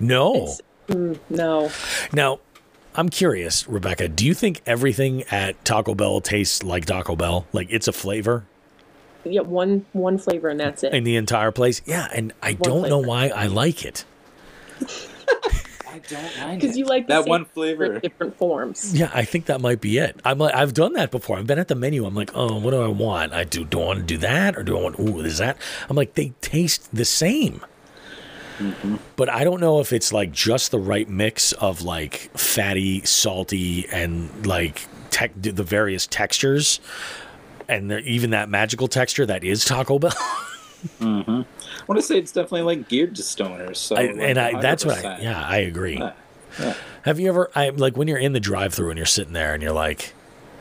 no. 0.00 0.34
It's- 0.88 1.18
No. 1.30 1.70
Now, 2.12 2.40
I'm 2.94 3.08
curious, 3.08 3.66
Rebecca. 3.68 4.08
Do 4.08 4.24
you 4.26 4.34
think 4.34 4.60
everything 4.66 5.22
at 5.30 5.62
Taco 5.64 5.94
Bell 5.94 6.20
tastes 6.20 6.62
like 6.62 6.84
Taco 6.86 7.16
Bell? 7.16 7.46
Like 7.52 7.68
it's 7.70 7.88
a 7.88 7.92
flavor 7.92 8.46
Yeah, 9.24 9.42
one 9.42 9.86
one 9.92 10.18
flavor 10.18 10.48
and 10.48 10.60
that's 10.60 10.82
it. 10.82 10.92
in 10.92 11.04
the 11.04 11.16
entire 11.16 11.52
place? 11.52 11.82
Yeah, 11.86 12.08
and 12.14 12.32
I 12.42 12.54
don't 12.54 12.88
know 12.88 12.98
why 12.98 13.28
I 13.28 13.46
like 13.46 13.84
it. 13.84 14.04
I 14.80 15.98
don't 16.08 16.38
mind 16.38 16.60
Because 16.60 16.76
you 16.76 16.84
like 16.84 17.06
the 17.06 17.14
that 17.14 17.24
same 17.24 17.30
one 17.30 17.44
flavor 17.44 17.84
in 17.84 18.00
different 18.00 18.36
forms. 18.36 18.98
Yeah, 18.98 19.10
I 19.14 19.24
think 19.24 19.46
that 19.46 19.60
might 19.60 19.80
be 19.80 19.98
it. 19.98 20.20
I'm 20.24 20.38
like, 20.38 20.54
I've 20.54 20.74
done 20.74 20.94
that 20.94 21.10
before. 21.10 21.38
I've 21.38 21.46
been 21.46 21.58
at 21.58 21.68
the 21.68 21.74
menu. 21.74 22.04
I'm 22.04 22.14
like, 22.14 22.30
oh, 22.34 22.58
what 22.58 22.72
do 22.72 22.82
I 22.82 22.88
want? 22.88 23.32
I 23.32 23.44
do. 23.44 23.64
Do 23.64 23.80
I 23.80 23.86
want 23.86 23.98
to 24.00 24.04
do 24.04 24.18
that, 24.18 24.56
or 24.56 24.62
do 24.62 24.76
I 24.76 24.82
want? 24.82 24.98
Ooh, 24.98 25.20
is 25.20 25.38
that? 25.38 25.56
I'm 25.88 25.96
like, 25.96 26.14
they 26.14 26.32
taste 26.40 26.94
the 26.94 27.04
same. 27.04 27.64
Mm-hmm. 28.58 28.96
But 29.16 29.28
I 29.28 29.42
don't 29.44 29.60
know 29.60 29.80
if 29.80 29.92
it's 29.92 30.12
like 30.12 30.30
just 30.30 30.70
the 30.70 30.78
right 30.78 31.08
mix 31.08 31.52
of 31.52 31.82
like 31.82 32.30
fatty, 32.36 33.04
salty, 33.04 33.88
and 33.88 34.46
like 34.46 34.86
tech, 35.10 35.32
the 35.36 35.62
various 35.62 36.06
textures, 36.06 36.80
and 37.68 37.90
there, 37.90 38.00
even 38.00 38.30
that 38.30 38.48
magical 38.48 38.88
texture 38.88 39.26
that 39.26 39.44
is 39.44 39.64
Taco 39.64 39.98
Bell. 39.98 40.12
Mm-hmm. 41.00 41.30
I 41.30 41.84
want 41.86 41.98
to 41.98 42.02
say 42.02 42.18
it's 42.18 42.32
definitely 42.32 42.62
like 42.62 42.88
geared 42.88 43.16
to 43.16 43.22
stoners. 43.22 43.76
So 43.76 43.96
I, 43.96 44.06
like, 44.06 44.16
and 44.18 44.38
I, 44.38 44.60
that's 44.60 44.84
what 44.84 45.02
I. 45.04 45.18
Yeah, 45.20 45.42
I 45.42 45.58
agree. 45.58 45.96
Yeah. 45.98 46.12
Yeah. 46.60 46.74
Have 47.02 47.18
you 47.18 47.28
ever, 47.28 47.50
I 47.54 47.70
like 47.70 47.96
when 47.96 48.06
you're 48.06 48.18
in 48.18 48.32
the 48.32 48.40
drive-through 48.40 48.90
and 48.90 48.96
you're 48.96 49.06
sitting 49.06 49.32
there 49.32 49.54
and 49.54 49.62
you're 49.62 49.72
like 49.72 50.14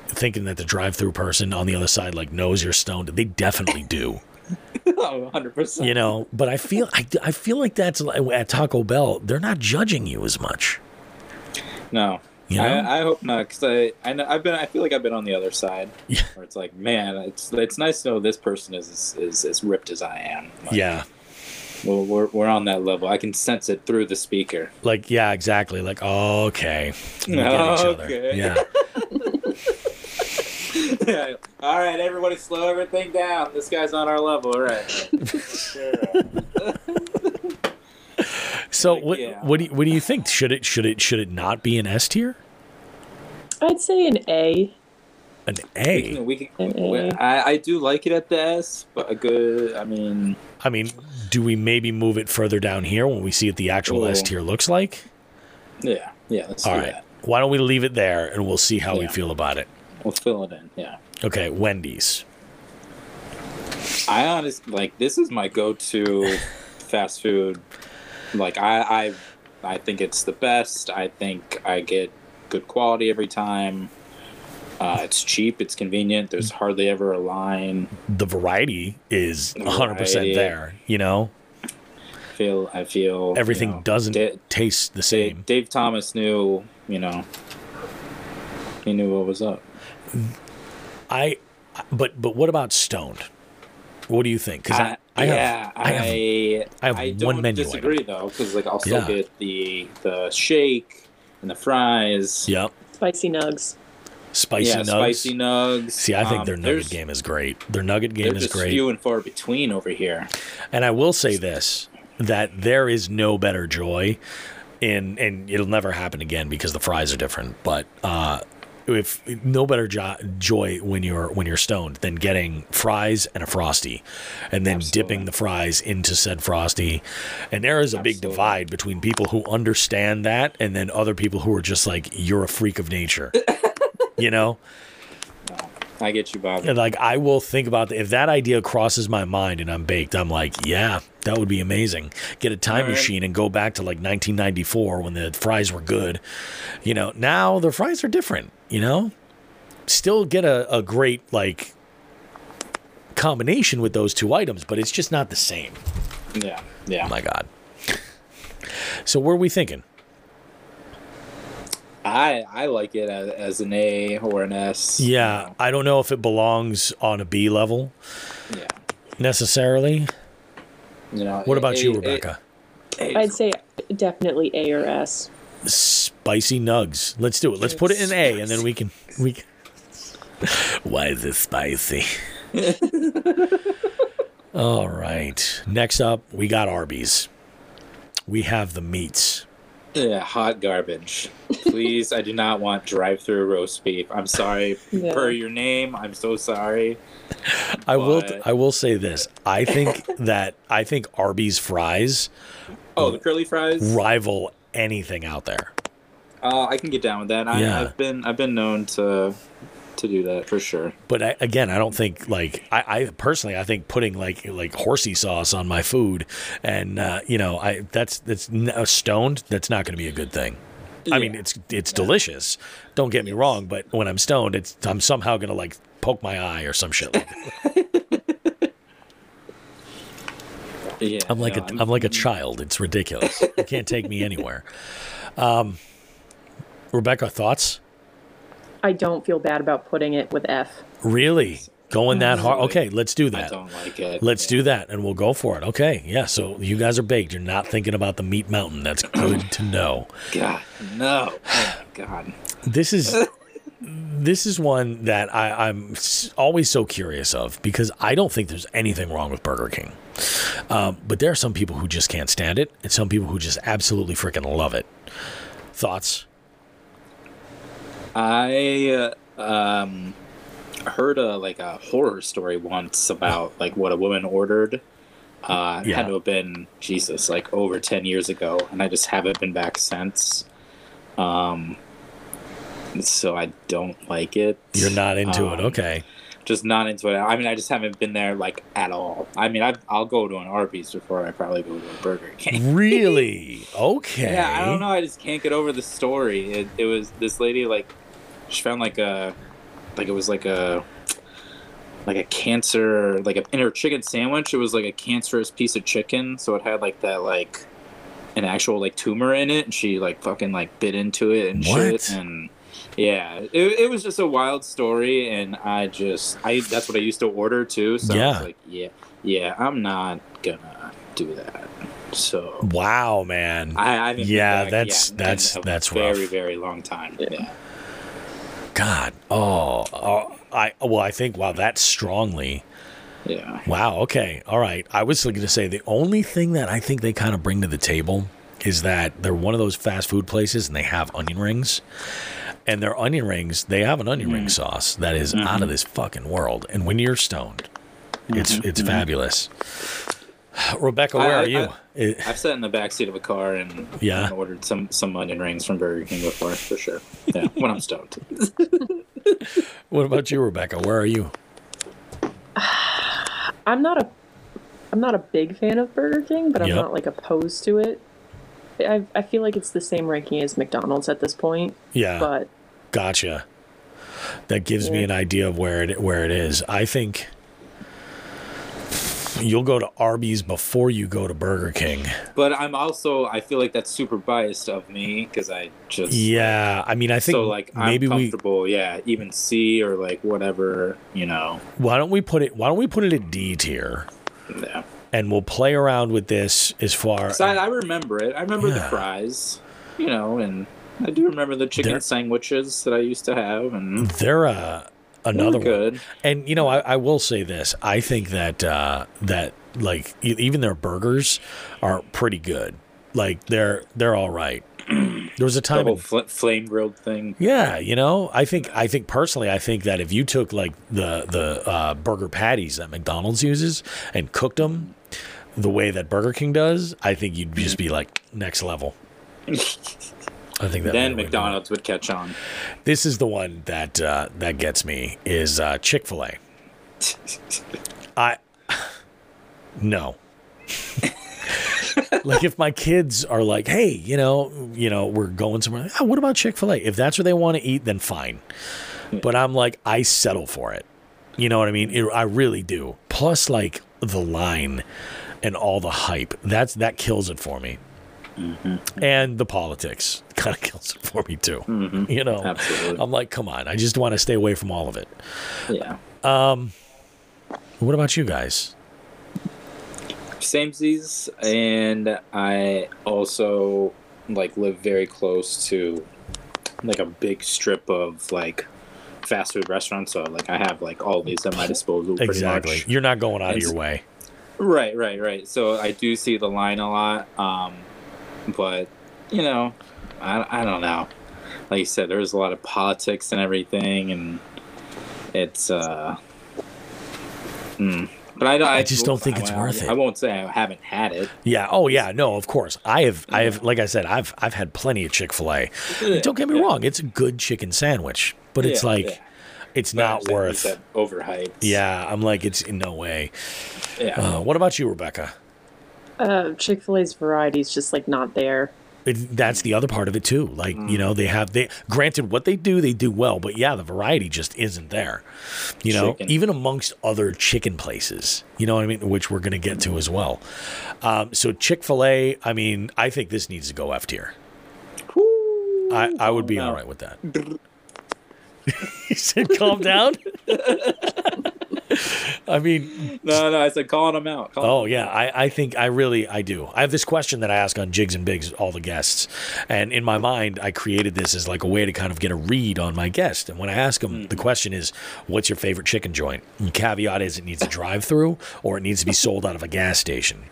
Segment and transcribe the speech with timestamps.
[0.08, 3.10] thinking that the drive-through person on the other side like knows you're stoned?
[3.10, 4.20] They definitely do,
[4.88, 5.86] Oh, 100%.
[5.86, 6.28] you know.
[6.34, 9.20] But I feel, I, I feel like that's like at Taco Bell.
[9.20, 10.80] They're not judging you as much.
[11.92, 12.20] No.
[12.54, 12.68] You know?
[12.90, 15.14] I, I hope not, because I, I know, I've been, I feel like I've been
[15.14, 16.22] on the other side, Yeah.
[16.36, 19.90] where it's like, man, it's it's nice to know this person is is as ripped
[19.90, 20.52] as I am.
[20.66, 21.04] Like, Yeah,
[21.86, 23.08] well, we're we're on that level.
[23.08, 24.72] I can sense it through the speaker.
[24.84, 25.82] like yeah, exactly.
[25.82, 26.94] Like okay,
[27.28, 28.04] we get each other.
[28.06, 28.38] Okay.
[28.38, 28.56] Yeah,
[31.62, 33.52] All right, everybody, slow everything down.
[33.54, 34.54] This guy's on our level.
[34.56, 34.90] All right.
[34.90, 35.94] Sure.
[38.72, 39.40] So Like, what yeah.
[39.44, 40.28] what do you, what do you think?
[40.28, 42.36] Should it should it should it not be an S tier?
[43.64, 44.74] I'd say an A.
[45.46, 46.14] An We A?
[46.14, 46.90] can, we can, An A.
[46.90, 49.76] we- I, I do like it at the S, but a good.
[49.76, 50.92] I mean, I mean,
[51.30, 54.22] do we maybe move it further down here when we see what the actual S
[54.22, 54.26] Ooh.
[54.26, 55.04] tier looks like?
[55.82, 56.46] yeah, yeah.
[56.48, 56.94] Let's All do right.
[56.94, 57.04] that.
[57.24, 59.68] Why don't we leave it there and we'll see how we feel about it.
[60.04, 60.70] We'll fill it in.
[60.76, 60.98] Yeah.
[61.24, 62.24] Okay, Wendy's.
[64.08, 66.38] I honestly like this is my go-to
[66.78, 67.60] fast food.
[68.34, 69.14] Like I, I,
[69.64, 70.90] I think it's the best.
[70.90, 72.12] I think I get
[72.54, 73.90] good quality every time.
[74.80, 75.62] Uh, it's cheap.
[75.62, 76.30] It's convenient.
[76.30, 77.88] There's hardly ever a line.
[78.10, 81.30] The variety is 100% there, you know?
[82.36, 85.44] Feel I feel Everything you know, doesn't Da- taste the Dave, same.
[85.46, 86.64] Dave Thomas knew.
[86.88, 87.24] You know,
[88.84, 89.62] he knew what was up.
[91.10, 91.38] I
[91.92, 93.20] but but what about stoned?
[94.08, 94.64] What do you think?
[94.66, 97.96] Cuz I, I have yeah, I have I, I have I one don't menu disagree
[98.00, 98.08] item.
[98.08, 99.08] though, because like I'll still Yeah.
[99.08, 101.03] get the the shake
[101.44, 102.48] and the fries.
[102.50, 102.72] Yep.
[102.94, 103.76] Spicy nugs.
[104.32, 104.88] Spicy yeah, nugs.
[104.88, 105.92] spicy nugs.
[105.92, 107.60] See, I think Um, their nugget game is great.
[107.72, 108.72] Their nugget game is just great.
[108.72, 110.28] few and far between over here.
[110.72, 111.88] And I will say this
[112.18, 114.18] that there is no better joy
[114.82, 118.40] in and it'll never happen again because the fries are different, but uh
[118.88, 123.48] if no better jo- joy when you're when you're stoned than getting fries and a
[123.48, 124.04] frosty
[124.52, 125.02] and then Absolutely.
[125.02, 127.02] dipping the fries into said frosty
[127.52, 131.42] and there is a big divide between people who understand that and then other people
[131.42, 133.32] who are just like you're a freak of nature
[134.18, 134.58] you know
[136.02, 136.66] I get you, Bob.
[136.66, 139.86] and like I will think about the, if that idea crosses my mind and I'm
[139.86, 142.12] baked, I'm like, yeah, that would be amazing.
[142.40, 142.90] Get a time right.
[142.92, 146.20] machine and go back to like 1994 when the fries were good.
[146.84, 148.52] You know, now the fries are different.
[148.74, 149.12] You know,
[149.86, 151.76] still get a, a great like
[153.14, 155.74] combination with those two items, but it's just not the same.
[156.34, 157.06] Yeah, yeah.
[157.06, 157.48] Oh my god.
[159.06, 159.84] So where are we thinking?
[162.04, 165.00] I I like it as, as an A or an S.
[165.00, 165.56] you Yeah, know.
[165.60, 167.94] I don't know if it belongs on a B level
[168.58, 168.66] yeah.
[169.20, 170.08] necessarily.
[171.14, 171.44] You know.
[171.46, 172.40] What about A- you, Rebecca?
[173.00, 173.52] A- I'd say
[173.96, 175.30] definitely A or S.
[175.68, 177.16] spicy nugs.
[177.20, 177.60] Let's do it.
[177.60, 179.34] Let's put it in A, and then we can we.
[179.34, 179.44] Can...
[180.84, 182.04] Why is it spicy?
[184.54, 185.64] All right.
[185.66, 187.28] Next up, we got Arby's.
[188.28, 189.46] We have the meats.
[189.94, 191.30] Yeah, hot garbage.
[191.62, 194.08] Please, I do not want drive-through roast beef.
[194.12, 194.78] I'm sorry.
[194.92, 195.14] Yeah.
[195.14, 196.98] Per your name, I'm so sorry.
[197.88, 198.22] I will.
[198.22, 199.28] But- I will say this.
[199.46, 202.30] I think that I think Arby's fries
[202.96, 203.82] Oh, the curly fries.
[203.94, 205.72] rival anything out there.
[206.42, 207.48] Uh, I can get down with that.
[207.48, 207.82] I, Yeah.
[207.82, 209.34] I've been I've been known to
[209.96, 210.92] to do that for sure.
[211.08, 214.74] But I, again, I don't think like I, I personally I think putting like like
[214.76, 216.26] horsey sauce on my food
[216.64, 219.44] and uh, you know I that's that's uh, stoned.
[219.48, 220.58] That's not going to be a good thing.
[221.12, 221.40] I mean, Yeah.
[221.42, 222.58] it's it's delicious.
[222.96, 226.22] Don't get me wrong, but when I'm stoned, it's I'm somehow going to like poke
[226.24, 227.14] my eye or some shit.
[227.14, 227.30] Like
[227.64, 228.74] that.
[231.04, 232.62] Yeah, I'm like no, a I'm like a child.
[232.62, 233.42] It's ridiculous.
[233.58, 234.64] You can't take me anywhere.
[235.38, 235.78] Um,
[236.92, 237.80] Rebecca, thoughts?
[238.84, 240.84] I don't feel bad about putting it with F.
[241.04, 242.60] Really going that hard?
[242.66, 243.50] Okay, let's do I that.
[243.52, 244.22] don't like it.
[244.24, 244.58] Let's Yeah.
[244.58, 245.64] do that, and we'll go for it.
[245.64, 246.26] Okay, yeah.
[246.26, 247.34] So you guys are baked.
[247.34, 248.84] You're not thinking about the meat mountain.
[248.84, 250.08] That's good to know.
[250.32, 250.62] God,
[250.96, 251.34] no.
[251.54, 252.34] Oh God.
[252.66, 253.16] This is
[253.82, 255.96] this is one that I, I'm
[256.38, 259.92] always so curious of because I don't think there's anything wrong with Burger King,
[260.70, 263.40] um, but there are some people who just can't stand it, and some people who
[263.40, 264.86] just absolutely freaking love it.
[265.74, 266.26] Thoughts?
[268.16, 270.14] I uh, um
[270.86, 274.82] heard a like a horror story once about like what a woman ordered.
[275.44, 275.98] Uh, Yeah.
[275.98, 279.52] had to have been Jesus, like over ten years ago, and I just haven't been
[279.52, 280.46] back since.
[281.18, 281.76] Um,
[283.02, 284.58] so I don't like it.
[284.74, 286.04] You're not into it, Um, okay?
[286.46, 287.16] Just not into it.
[287.18, 289.28] I mean, I just haven't been there like at all.
[289.38, 292.32] I mean, I, I'll go to an Arby's before I probably go to a Burger
[292.38, 292.76] King.
[292.76, 293.66] Really?
[293.78, 294.34] Okay.
[294.34, 294.88] Yeah, I don't know.
[294.90, 296.52] I just can't get over the story.
[296.52, 297.94] It, it was this lady like
[298.50, 299.34] she found like a
[299.96, 300.84] like it was like a
[302.06, 304.54] like a cancer like a, in her chicken sandwich.
[304.54, 307.66] It was like a cancerous piece of chicken, so it had like that like
[308.36, 311.64] an actual like tumor in it, and she like fucking like bit into it and
[311.66, 312.02] What?
[312.02, 312.50] shit and.
[312.98, 317.02] Yeah, it, it was just a wild story, and I just I that's what I
[317.02, 317.98] used to order too.
[317.98, 318.28] So I Yeah.
[318.30, 318.88] was like, yeah,
[319.24, 321.68] yeah, I'm not gonna do that.
[322.12, 323.74] So Wow, man.
[323.76, 326.30] I, I haven't Yeah, back that's- yet in that's- a that's very rough.
[326.30, 327.18] very long time.
[327.20, 327.52] Yeah.
[328.74, 329.14] God.
[329.30, 332.64] Oh, oh, I well, I think wow, that's strongly.
[333.26, 333.62] Yeah.
[333.68, 334.00] Wow.
[334.02, 334.42] Okay.
[334.48, 334.86] All right.
[334.92, 337.62] I was going to say the only thing that I think they kind of bring
[337.62, 338.28] to the table
[338.66, 341.82] is that they're one of those fast food places and they have onion rings.
[342.66, 344.52] And their onion rings, they have an onion ring mm.
[344.52, 345.70] sauce that is out of mm-hmm.
[345.70, 346.66] this fucking world.
[346.70, 347.68] And when you're stoned,
[348.30, 348.68] it's mm-hmm.
[348.68, 348.88] it's mm-hmm.
[348.88, 349.50] fabulous.
[350.80, 351.60] Rebecca, where I- are you?
[351.60, 354.26] I- I- I've sat in the back seat of a car and, Yeah.
[354.26, 357.02] and ordered some some onion rings from Burger King before, for sure.
[357.28, 358.18] Yeah, when I'm stoned.
[359.90, 360.80] what about you, Rebecca?
[360.80, 361.32] Where are you?
[363.68, 364.10] I'm not a
[364.92, 366.76] I'm not a big fan of Burger King, but I'm Yep.
[366.78, 368.00] not like opposed to it.
[368.86, 372.20] I I feel like it's the same ranking as McDonald's at this point, Yeah.
[372.20, 372.48] but
[372.92, 373.46] Gotcha.
[374.48, 376.64] That gives me an idea of where it where it is.
[376.70, 377.28] I think
[379.42, 382.06] you'll go to Arby's before you go to Burger King.
[382.36, 386.84] But I'm also I feel like that's super biased of me because I just Yeah,
[386.88, 388.68] I mean, I think so like I'm maybe we comfortable.
[388.68, 391.60] Yeah, even C or like whatever you know.
[391.78, 394.08] why don't we put it why don't we put it at D tier
[394.56, 394.84] Yeah.
[395.14, 397.32] And we'll play around with this as far.
[397.32, 398.36] So I, I remember it.
[398.36, 399.62] I remember the fries,
[399.98, 400.66] you know, and
[401.00, 404.88] I do remember the chicken They're- sandwiches that I used to have, and They're uh,
[405.24, 405.64] another one.
[405.66, 406.02] good.
[406.24, 410.62] And you know, I, I will say this: I think that uh, that like even
[410.62, 411.40] their burgers
[411.82, 412.76] are pretty good.
[413.14, 414.64] Like they're they're all right.
[415.36, 417.36] There was a The time whole in fl- flame grilled thing.
[417.40, 420.74] Yeah, you know, I think I think personally, I think that if you took like
[420.92, 423.82] the the uh, burger patties that McDonald's uses
[424.14, 424.94] and cooked them
[425.56, 428.96] the way that Burger King does, I think you'd just be like next level.
[429.48, 432.36] I think that then McDonald's would catch on.
[432.84, 436.38] This is the one that uh, that gets me is uh, Chick Fil A.
[438.16, 438.38] I
[439.82, 440.16] no.
[442.24, 445.90] like if my kids are like, hey, you know, you know, we're going somewhere.
[446.00, 446.78] Oh, what about Chick Fil A?
[446.78, 448.40] If that's where they want to eat, then fine.
[449.22, 450.86] But I'm like, I settle for it.
[451.36, 451.90] You know what I mean?
[451.90, 452.96] It, I really do.
[453.10, 454.84] Plus, like the line
[455.44, 456.34] and all the hype.
[456.44, 457.78] That's that kills it for me.
[459.00, 461.64] And the politics kind of kills it for me too.
[462.10, 463.00] You know, Absolutely.
[463.00, 463.68] I'm like, come on.
[463.68, 465.08] I just want to stay away from all of it.
[465.70, 465.98] Yeah.
[466.24, 466.72] Um,
[467.80, 468.76] What about you guys?
[470.40, 473.94] Same Samesies, and I also
[474.30, 476.06] like live very close to
[476.84, 478.66] like a big strip of like
[479.26, 480.12] fast food restaurants.
[480.14, 482.20] So like I have like all these at my disposal.
[482.22, 482.84] Exactly.
[482.88, 484.04] You're not going out of your way.
[484.58, 485.48] Right, right, right.
[485.48, 487.74] So I do see the line a lot, um,
[488.56, 488.88] but
[489.32, 489.74] you know,
[490.22, 491.08] I, I don't know.
[491.70, 494.40] Like you said, there's a lot of politics and everything, and
[495.34, 495.70] it's.
[495.72, 496.18] uh
[497.78, 498.06] hmm.
[498.36, 499.90] But I, don't- I just don't think it's I- worth it.
[499.90, 501.30] I won't say I haven't had it.
[501.44, 501.68] Yeah.
[501.70, 502.12] Oh, yeah.
[502.12, 502.78] No, of course.
[502.84, 503.26] I have.
[503.30, 503.64] I have.
[503.64, 504.34] Like I said, I've.
[504.40, 505.70] I've had plenty of Chick Fil A.
[506.22, 506.62] Don't get me Yeah.
[506.64, 506.84] wrong.
[506.84, 509.18] It's a good chicken sandwich, but it's like, yeah.
[509.76, 510.58] It's But not worth.
[510.60, 511.52] said overhyped.
[511.62, 512.06] Yeah.
[512.08, 513.32] I'm like, it's in no way.
[514.00, 514.20] yeah.
[514.38, 515.34] Uh, what about you, Rebecca?
[516.20, 518.72] uh, Chick Fil A's variety is just like not there.
[519.06, 520.48] It, that's the other part of it too.
[520.48, 521.68] Like you know, they have they.
[521.90, 525.24] Granted, what they do, they do well, but yeah, the variety just isn't there.
[525.84, 526.32] You know, Chicken.
[526.32, 528.46] even amongst other chicken places.
[528.58, 529.02] You know what I mean?
[529.10, 530.40] Which we're gonna get to as well.
[531.02, 532.38] Um, so Chick Fil A.
[532.46, 534.36] I mean, I think this needs to go F tier.
[535.92, 536.68] I, I would be no.
[536.68, 537.18] all right with that.
[539.08, 540.14] he said, "Calm down."
[542.48, 544.54] I mean, no, no, I said calling them out.
[544.56, 546.70] Oh yeah, I, I think I really I do.
[546.74, 549.28] I have this question that I ask on Jigs and Bigs all the guests,
[549.70, 552.32] and in my mind I created this as like a way to kind of get
[552.32, 553.50] a read on my guest.
[553.50, 554.40] And when I ask them, the mm.
[554.40, 554.92] question is,
[555.28, 559.02] "What's your favorite chicken joint?" And caveat is it needs a drive-through or it needs
[559.02, 560.44] to be sold out of a gas station,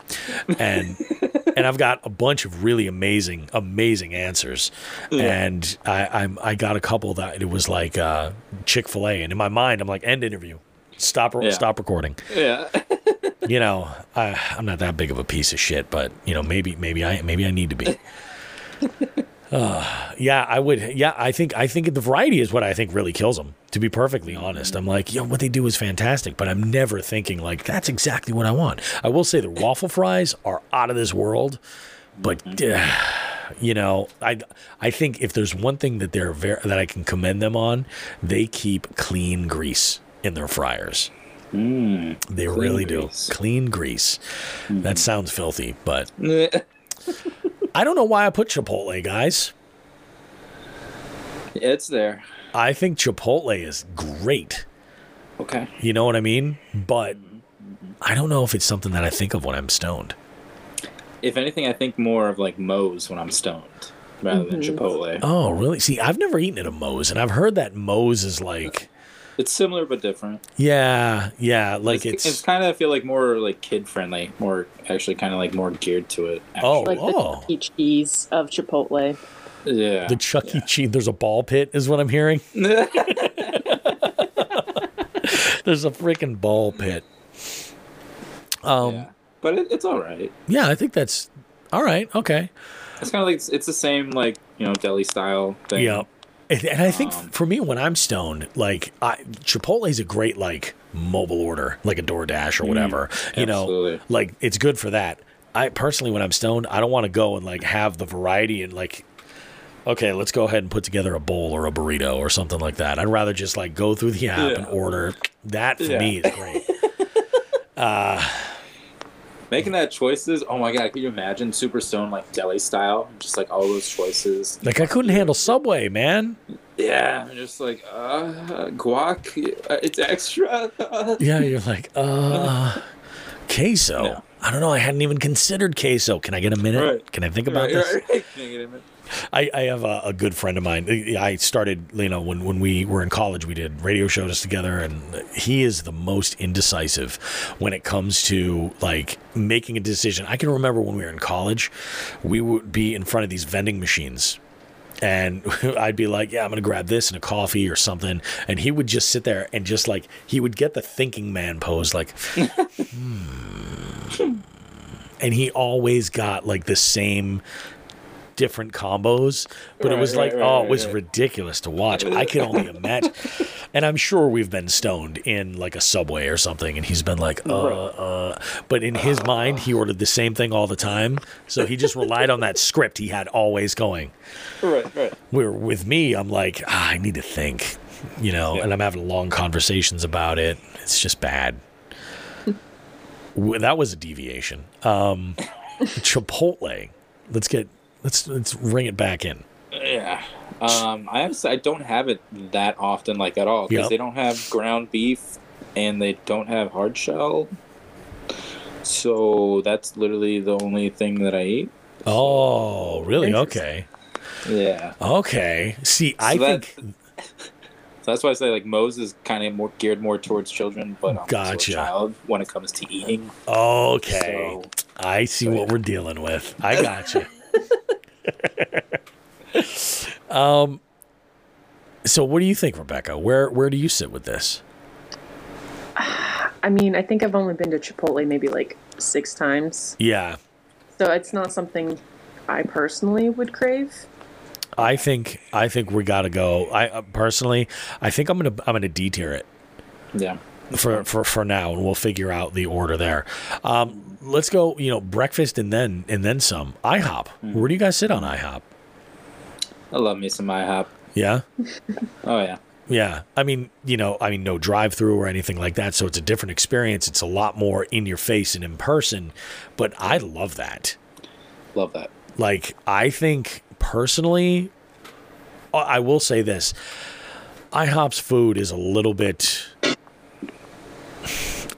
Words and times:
and 0.59 0.97
and 1.55 1.67
I've 1.67 1.77
got 1.77 1.99
a 2.03 2.09
bunch 2.09 2.45
of 2.45 2.63
really 2.63 2.87
amazing 2.87 3.49
amazing 3.53 4.13
answers, 4.13 4.71
and 5.11 5.77
I 5.85 6.07
I'm 6.23 6.37
I 6.41 6.55
got 6.55 6.75
a 6.75 6.79
couple 6.81 7.13
that 7.15 7.41
it 7.41 7.49
was 7.49 7.67
like 7.69 7.97
uh, 7.97 8.31
Chick 8.65 8.87
Fil 8.89 9.07
A, 9.07 9.21
and 9.23 9.31
in 9.31 9.37
my 9.37 9.49
mind 9.49 9.81
I'm 9.81 9.87
like 9.87 10.03
end 10.03 10.23
interview. 10.23 10.59
Stop, 10.97 11.33
Yeah. 11.41 11.49
stop 11.49 11.79
recording 11.79 12.15
Yeah. 12.35 12.67
you 13.47 13.59
know, 13.59 13.89
I, 14.15 14.39
I'm 14.55 14.65
not 14.65 14.77
that 14.79 14.97
big 14.97 15.09
of 15.09 15.17
a 15.17 15.23
piece 15.23 15.51
of 15.51 15.59
shit, 15.59 15.89
but 15.89 16.11
you 16.25 16.33
know, 16.35 16.43
maybe, 16.43 16.75
maybe 16.75 17.03
I, 17.03 17.23
maybe 17.23 17.43
I 17.43 17.49
need 17.49 17.71
to 17.71 17.75
be. 17.75 17.97
Uh, 19.51 20.13
yeah, 20.17 20.45
I 20.47 20.59
would. 20.59 20.97
Yeah, 20.97 21.13
I 21.17 21.31
think, 21.31 21.55
I 21.57 21.67
think 21.67 21.93
the 21.93 22.01
variety 22.01 22.39
is 22.39 22.53
what 22.53 22.63
I 22.63 22.73
think 22.73 22.93
really 22.93 23.11
kills 23.11 23.37
them. 23.37 23.55
To 23.71 23.79
be 23.79 23.89
perfectly 23.89 24.35
honest, 24.35 24.75
I'm 24.75 24.87
like, 24.87 25.13
yo, 25.13 25.23
what 25.23 25.39
they 25.39 25.49
do 25.49 25.65
is 25.65 25.75
fantastic, 25.75 26.37
but 26.37 26.47
I'm 26.47 26.71
never 26.71 27.01
thinking 27.01 27.39
like 27.39 27.63
that's 27.63 27.89
exactly 27.89 28.33
what 28.33 28.45
I 28.45 28.51
want. 28.51 28.81
I 29.03 29.09
will 29.09 29.23
say 29.23 29.39
the 29.41 29.49
waffle 29.49 29.89
fries 29.89 30.35
are 30.45 30.61
out 30.71 30.89
of 30.89 30.95
this 30.95 31.13
world, 31.13 31.59
but. 32.19 32.61
uh, 32.61 32.85
you 33.59 33.73
know, 33.73 34.07
I 34.21 34.39
I 34.79 34.91
think 34.91 35.21
if 35.21 35.33
there's 35.33 35.53
one 35.53 35.75
thing 35.77 35.97
that 35.97 36.13
they're 36.13 36.31
very 36.31 36.61
that 36.63 36.79
I 36.79 36.85
can 36.85 37.03
commend 37.03 37.41
them 37.41 37.55
on, 37.55 37.85
they 38.23 38.47
keep 38.47 38.95
clean 38.95 39.47
grease 39.47 39.99
in 40.23 40.35
their 40.35 40.47
fryers. 40.47 41.11
Mm. 41.51 42.23
They 42.29 42.47
really 42.47 42.85
grease. 42.85 43.27
do. 43.27 43.33
Clean 43.33 43.65
grease. 43.65 44.19
That 44.69 44.97
sounds 44.97 45.31
filthy, 45.31 45.75
but 45.83 46.09
I 47.73 47.83
don't 47.83 47.95
know 47.95 48.03
why 48.03 48.25
I 48.25 48.29
put 48.29 48.49
Chipotle, 48.49 49.03
guys. 49.03 49.53
it's 51.55 51.87
there. 51.87 52.23
I 52.53 52.73
think 52.73 52.97
Chipotle 52.97 53.57
is 53.57 53.85
great. 53.95 54.65
Okay. 55.39 55.67
You 55.79 55.93
know 55.93 56.05
what 56.05 56.15
I 56.15 56.21
mean? 56.21 56.57
But 56.73 57.17
I 58.01 58.13
don't 58.13 58.29
know 58.29 58.43
if 58.43 58.53
it's 58.53 58.65
something 58.65 58.91
that 58.91 59.03
I 59.03 59.09
think 59.09 59.33
of 59.33 59.45
when 59.45 59.55
I'm 59.55 59.69
stoned. 59.69 60.15
If 61.21 61.37
anything, 61.37 61.67
I 61.67 61.73
think 61.73 61.97
more 61.97 62.29
of 62.29 62.39
like 62.39 62.59
Moe's 62.59 63.09
when 63.09 63.19
I'm 63.19 63.31
stoned. 63.31 63.91
rather 64.21 64.43
than 64.43 64.61
mm-hmm. 64.61 64.75
Chipotle. 64.75 65.19
Oh, 65.21 65.51
really? 65.51 65.79
See, 65.79 65.99
I've 65.99 66.17
never 66.17 66.39
eaten 66.39 66.59
at 66.59 66.65
a 66.65 66.71
Moe's, 66.71 67.09
and 67.09 67.19
I've 67.19 67.31
heard 67.31 67.55
that 67.55 67.75
Moe's 67.75 68.23
is 68.23 68.41
like, 68.41 68.89
It's 69.37 69.51
similar 69.51 69.85
but 69.85 70.01
different. 70.01 70.45
yeah, 70.57 71.31
yeah, 71.39 71.77
like 71.77 72.05
it's, 72.05 72.25
it's, 72.25 72.25
it's 72.25 72.41
kind 72.41 72.63
of 72.63 72.69
I 72.69 72.73
feel 72.73 72.89
like 72.89 73.05
more 73.05 73.37
like 73.39 73.61
kid 73.61 73.87
friendly, 73.87 74.31
more 74.39 74.67
actually 74.89 75.15
kind 75.15 75.33
of 75.33 75.39
like 75.39 75.53
more 75.53 75.71
geared 75.71 76.09
to 76.09 76.27
it. 76.27 76.41
Oh. 76.61 76.81
Like 76.81 76.99
the 76.99 77.11
Chuck 77.11 77.45
E. 77.49 77.57
Cheese 77.57 78.27
of 78.31 78.49
Chipotle. 78.49 79.17
yeah. 79.65 80.07
the 80.07 80.15
Chuck 80.17 80.53
E. 80.53 80.61
Cheese. 80.67 80.91
There's 80.91 81.07
a 81.07 81.13
ball 81.13 81.43
pit, 81.43 81.71
is 81.73 81.87
what 81.87 81.99
I'm 81.99 82.09
hearing. 82.09 82.41
There's 85.63 85.85
a 85.85 85.91
freaking 85.91 86.39
ball 86.39 86.71
pit. 86.71 87.03
Um, 88.63 88.93
yeah. 88.93 89.09
But 89.41 89.57
it, 89.57 89.67
it's 89.71 89.85
all 89.85 89.99
right. 89.99 90.31
yeah, 90.47 90.67
I 90.67 90.75
think 90.75 90.93
that's 90.93 91.29
all 91.71 91.83
right. 91.83 92.13
Okay. 92.15 92.49
It's 93.01 93.09
kind 93.09 93.21
of 93.21 93.27
like 93.27 93.35
it's, 93.37 93.49
it's 93.49 93.65
the 93.65 93.73
same 93.73 94.11
like 94.11 94.37
you 94.57 94.67
know 94.67 94.73
deli 94.73 95.03
style 95.03 95.55
thing. 95.69 95.83
Yeah. 95.83 96.03
And, 96.51 96.65
and 96.65 96.81
I 96.81 96.91
think 96.91 97.13
Um, 97.13 97.29
for 97.29 97.45
me, 97.45 97.59
when 97.59 97.77
I'm 97.77 97.95
stoned, 97.95 98.47
like 98.55 98.91
I, 99.01 99.15
Chipotle 99.45 99.89
is 99.89 99.99
a 99.99 100.03
great 100.03 100.37
like 100.37 100.75
mobile 100.93 101.41
order, 101.41 101.79
like 101.83 101.97
a 101.97 102.03
DoorDash 102.03 102.59
or 102.61 102.65
whatever. 102.65 103.09
you 103.37 103.45
know, 103.45 103.99
like 104.09 104.33
it's 104.41 104.57
good 104.57 104.77
for 104.77 104.89
that. 104.89 105.19
I 105.55 105.69
personally, 105.69 106.11
when 106.11 106.21
I'm 106.21 106.31
stoned, 106.31 106.67
I 106.67 106.79
don't 106.79 106.91
want 106.91 107.05
to 107.05 107.09
go 107.09 107.37
and 107.37 107.45
like 107.45 107.63
have 107.63 107.97
the 107.97 108.05
variety 108.05 108.63
and 108.63 108.71
like, 108.73 109.05
okay, 109.87 110.11
let's 110.13 110.31
go 110.31 110.43
ahead 110.43 110.63
and 110.63 110.69
put 110.71 110.83
together 110.83 111.15
a 111.15 111.19
bowl 111.19 111.51
or 111.53 111.65
a 111.65 111.71
burrito 111.71 112.17
or 112.17 112.29
something 112.29 112.59
like 112.59 112.75
that. 112.75 112.99
I'd 112.99 113.07
rather 113.07 113.33
just 113.33 113.55
like 113.57 113.73
go 113.73 113.95
through 113.95 114.11
the 114.11 114.29
app 114.29 114.57
and 114.57 114.65
order. 114.67 115.13
That 115.45 115.77
for 115.77 115.83
Yeah. 115.83 115.99
me 115.99 116.17
is 116.17 116.35
great. 116.35 116.63
Making 119.51 119.73
that 119.73 119.91
choices. 119.91 120.45
Oh 120.47 120.57
my 120.57 120.71
god, 120.71 120.93
can 120.93 121.01
you 121.01 121.09
imagine 121.09 121.51
Super 121.51 121.81
Stone 121.81 122.09
like 122.09 122.31
deli 122.31 122.57
style? 122.57 123.09
Just 123.19 123.35
like 123.35 123.51
all 123.51 123.61
those 123.61 123.87
choices. 123.87 124.57
like 124.63 124.79
I 124.79 124.85
couldn't 124.85 125.11
handle 125.11 125.35
Subway, 125.35 125.89
man. 125.89 126.37
Yeah, 126.77 127.27
and 127.27 127.33
just 127.33 127.59
like 127.59 127.83
uh, 127.91 128.69
guac, 128.71 129.27
uh, 129.69 129.77
it's 129.83 129.99
extra. 129.99 130.71
Yeah, 131.19 131.39
you're 131.39 131.59
like, 131.59 131.91
uh, 131.95 132.79
queso. 133.49 134.03
Yeah. 134.05 134.19
I 134.41 134.49
don't 134.51 134.59
know. 134.61 134.71
I 134.71 134.79
hadn't 134.79 135.01
even 135.01 135.17
considered 135.19 135.75
queso. 135.75 136.19
Can 136.19 136.33
I 136.33 136.39
get 136.39 136.51
a 136.53 136.55
minute? 136.57 136.83
Right. 136.83 137.11
Can 137.11 137.23
I 137.23 137.29
think 137.29 137.47
about 137.47 137.63
Right, 137.65 137.73
this? 137.73 137.93
right, 137.93 138.09
right. 138.09 138.25
Can 138.35 138.43
I 138.43 138.47
get 138.49 138.61
a 138.61 138.67
minute? 138.67 138.81
I, 139.33 139.49
I 139.53 139.61
have 139.63 139.83
a, 139.83 140.01
a 140.05 140.13
good 140.13 140.33
friend 140.35 140.57
of 140.57 140.63
mine. 140.63 140.87
Uh, 140.89 141.19
I 141.19 141.35
started, 141.35 141.85
you 141.93 142.07
know, 142.07 142.21
when, 142.21 142.45
when 142.45 142.59
we 142.61 142.85
were 142.85 143.03
in 143.03 143.09
college, 143.09 143.45
we 143.45 143.53
did 143.53 143.81
radio 143.81 144.07
shows 144.07 144.41
together, 144.41 144.79
and 144.79 145.01
he 145.35 145.63
is 145.63 145.83
the 145.83 145.91
most 145.91 146.35
indecisive 146.35 147.17
when 147.59 147.73
it 147.73 147.83
comes 147.83 148.21
to 148.23 148.71
like 148.81 149.17
making 149.35 149.75
a 149.75 149.81
decision. 149.81 150.25
I 150.27 150.37
can 150.37 150.49
remember 150.49 150.79
when 150.81 150.95
we 150.95 151.03
were 151.03 151.09
in 151.09 151.19
college, 151.19 151.69
we 152.23 152.39
would 152.39 152.71
be 152.71 152.95
in 152.95 153.03
front 153.03 153.25
of 153.25 153.29
these 153.29 153.43
vending 153.43 153.79
machines. 153.81 154.39
And 155.01 155.41
I'd 155.63 155.95
be 155.95 156.07
like, 156.07 156.31
yeah, 156.31 156.43
I'm 156.43 156.49
going 156.49 156.57
to 156.57 156.61
grab 156.61 156.87
this 156.87 157.09
and 157.09 157.17
a 157.17 157.19
coffee 157.19 157.69
or 157.69 157.75
something. 157.75 158.21
And 158.47 158.59
he 158.59 158.71
would 158.71 158.87
just 158.87 159.09
sit 159.09 159.23
there 159.23 159.47
and 159.51 159.65
just 159.65 159.87
like, 159.87 160.07
he 160.25 160.39
would 160.39 160.55
get 160.55 160.73
the 160.73 160.81
thinking 160.81 161.33
man 161.33 161.59
pose, 161.59 161.93
like, 161.93 162.17
hmm. 162.37 164.35
And 165.19 165.33
he 165.33 165.51
always 165.51 166.09
got 166.09 166.47
like 166.47 166.65
the 166.65 166.75
same 166.75 167.41
different 168.41 168.73
combos, 168.73 169.45
but 169.79 169.91
it 169.91 169.99
was 169.99 170.15
like, 170.15 170.33
right, 170.33 170.41
oh, 170.41 170.63
it 170.63 170.69
was 170.69 170.87
right. 170.87 170.95
ridiculous 170.95 171.61
to 171.61 171.69
watch. 171.69 172.03
I 172.03 172.25
can 172.25 172.41
only 172.41 172.67
imagine. 172.67 173.13
And 173.73 173.85
I'm 173.85 173.95
sure 173.95 174.27
we've 174.27 174.49
been 174.49 174.67
stoned 174.67 175.19
in 175.19 175.57
like 175.57 175.77
a 175.77 175.79
subway 175.81 176.27
or 176.27 176.35
something, 176.35 176.75
and 176.75 176.85
he's 176.85 177.01
been 177.03 177.19
like, 177.19 177.39
uh, 177.47 177.67
uh. 177.85 178.41
But 178.67 178.83
in 178.83 178.95
his 178.95 179.23
mind, 179.23 179.59
he 179.59 179.73
ordered 179.73 179.97
the 179.97 180.05
same 180.05 180.35
thing 180.35 180.51
all 180.51 180.67
the 180.67 180.75
time, 180.75 181.19
so 181.47 181.65
he 181.65 181.77
just 181.77 181.95
relied 181.95 182.29
on 182.29 182.41
that 182.41 182.57
script 182.57 182.97
he 182.97 183.07
had 183.07 183.29
always 183.29 183.73
going. 183.73 184.11
Right, 184.61 184.93
right. 184.93 185.13
Where 185.29 185.53
with 185.53 185.85
me, 185.85 186.13
I'm 186.15 186.27
like, 186.27 186.61
ah, 186.67 186.89
I 186.89 186.97
need 186.97 187.13
to 187.13 187.21
think, 187.21 187.77
you 188.19 188.33
know, 188.33 188.55
Yeah. 188.55 188.63
and 188.63 188.73
I'm 188.73 188.81
having 188.81 189.07
long 189.07 189.29
conversations 189.29 190.03
about 190.03 190.37
it. 190.37 190.57
It's 190.81 190.99
just 190.99 191.21
bad. 191.21 191.55
That 193.37 193.77
was 193.77 193.93
a 193.93 193.95
deviation. 193.95 194.65
Um, 194.83 195.35
Chipotle. 196.03 196.89
Let's 197.31 197.47
get 197.47 197.69
let's 198.03 198.27
let's 198.27 198.55
ring 198.55 198.85
it 198.85 198.97
back 198.97 199.25
in. 199.25 199.43
Yeah. 199.71 200.23
Um, 200.61 201.09
I 201.11 201.23
honestly 201.23 201.49
I 201.51 201.55
don't 201.55 201.81
have 201.81 202.07
it 202.07 202.21
that 202.51 202.75
often, 202.79 203.17
like 203.17 203.37
at 203.37 203.47
all, 203.47 203.67
because 203.67 203.83
Yep. 203.85 203.89
they 203.89 203.97
don't 203.97 204.15
have 204.15 204.47
ground 204.49 204.91
beef 204.91 205.37
and 205.75 206.01
they 206.01 206.13
don't 206.25 206.47
have 206.47 206.71
hard 206.71 206.97
shell. 206.97 207.47
So 208.83 209.61
that's 209.61 209.95
literally 209.97 210.39
the 210.39 210.57
only 210.59 210.89
thing 210.89 211.23
that 211.23 211.35
I 211.35 211.43
eat. 211.43 211.69
Oh, 212.05 213.01
really? 213.01 213.33
Okay. 213.33 213.85
Yeah. 214.49 214.93
Okay. 215.01 215.75
See, 215.83 216.15
I 216.19 216.37
that- 216.37 216.65
think 216.65 216.95
So 217.17 217.31
that's 218.05 218.23
why 218.23 218.31
I 218.31 218.33
say 218.33 218.49
like 218.49 218.65
Moe's 218.65 218.97
is 218.97 219.13
kind 219.23 219.43
of 219.45 219.53
more 219.53 219.71
geared 219.77 220.01
more 220.01 220.17
towards 220.17 220.51
children, 220.51 220.97
but 220.99 221.15
also 221.17 221.27
Gotcha. 221.27 221.71
a 221.71 221.75
child 221.75 222.15
when 222.27 222.41
it 222.41 222.47
comes 222.49 222.71
to 222.73 222.91
eating. 222.91 223.29
okay. 223.47 224.59
So 224.61 224.69
I 224.97 225.25
see 225.25 225.45
so, 225.45 225.51
what 225.51 225.67
yeah. 225.67 225.71
we're 225.73 225.77
dealing 225.79 226.21
with. 226.21 226.55
I 226.61 226.81
got 226.81 227.13
you. 227.13 227.25
um 230.29 230.79
so 232.05 232.23
what 232.23 232.39
do 232.39 232.45
you 232.45 232.55
think, 232.55 232.77
Rebecca? 232.77 233.17
Where 233.17 233.49
where 233.49 233.69
do 233.69 233.77
you 233.77 233.89
sit 233.89 234.11
with 234.11 234.23
this? 234.23 234.61
I 235.95 236.69
mean, 236.69 236.95
I 236.95 237.01
think 237.01 237.23
I've 237.23 237.35
only 237.35 237.53
been 237.53 237.71
to 237.71 237.79
Chipotle 237.79 238.25
maybe 238.27 238.47
like 238.47 238.77
six 238.97 239.33
times. 239.33 239.95
Yeah. 239.99 240.37
So 240.97 241.11
it's 241.11 241.33
not 241.33 241.51
something 241.51 241.99
I 242.47 242.63
personally 242.63 243.29
would 243.29 243.53
crave. 243.53 244.05
I 244.77 244.95
think 244.95 245.41
I 245.53 245.67
think 245.67 245.91
we 245.91 246.03
got 246.03 246.23
to 246.23 246.29
go. 246.29 246.65
I 246.67 246.87
uh, 246.87 247.01
personally, 247.01 247.67
I 247.99 248.09
think 248.09 248.29
I'm 248.29 248.39
going 248.39 248.55
to 248.55 248.63
I'm 248.67 248.73
going 248.73 248.81
to 248.83 248.89
D-tier 248.89 249.33
it. 249.33 249.45
yeah. 250.13 250.37
for, 250.75 251.03
for 251.03 251.23
for 251.23 251.45
now, 251.45 251.73
and 251.73 251.83
we'll 251.83 251.95
figure 251.95 252.31
out 252.31 252.53
the 252.53 252.65
order 252.65 252.97
there. 252.97 253.25
Um, 253.63 254.10
let's 254.21 254.49
go. 254.49 254.77
You 254.77 254.89
know, 254.91 255.01
breakfast 255.01 255.57
and 255.57 255.71
then 255.71 256.05
and 256.07 256.23
then 256.23 256.39
some. 256.39 256.73
IHOP. 256.83 257.27
Hmm. 257.27 257.53
Where 257.53 257.67
do 257.67 257.73
you 257.73 257.79
guys 257.79 257.97
sit 257.97 258.11
on 258.11 258.23
IHOP? 258.23 258.61
I 259.91 259.97
love 259.97 260.17
me 260.17 260.29
some 260.29 260.45
IHOP. 260.47 260.85
Yeah, 261.13 261.41
Oh 262.23 262.39
yeah. 262.39 262.57
yeah. 262.87 263.23
I 263.35 263.43
mean, 263.43 263.69
you 263.83 263.97
know, 263.97 264.17
I 264.21 264.29
mean, 264.29 264.43
no 264.43 264.57
drive-through 264.57 265.17
or 265.19 265.27
anything 265.27 265.57
like 265.59 265.75
that, 265.75 265.93
so 265.93 266.05
it's 266.07 266.17
a 266.17 266.21
different 266.21 266.51
experience. 266.51 267.09
It's 267.09 267.19
a 267.19 267.25
lot 267.25 267.57
more 267.57 267.83
in 267.91 268.05
your 268.05 268.15
face 268.17 268.55
and 268.55 268.63
in 268.63 268.77
person. 268.77 269.33
But 269.75 269.93
I 269.99 270.17
love 270.17 270.55
that. 270.55 270.95
Love 271.75 271.91
that. 271.93 272.09
Like, 272.37 272.77
I 272.87 273.09
think 273.09 273.61
personally, 273.77 274.71
I- 275.73 275.97
I 275.97 275.99
will 275.99 276.21
say 276.21 276.41
this: 276.41 276.73
IHOP's 277.73 278.19
food 278.19 278.57
is 278.57 278.71
a 278.71 278.77
little 278.77 279.13
bit. 279.13 279.65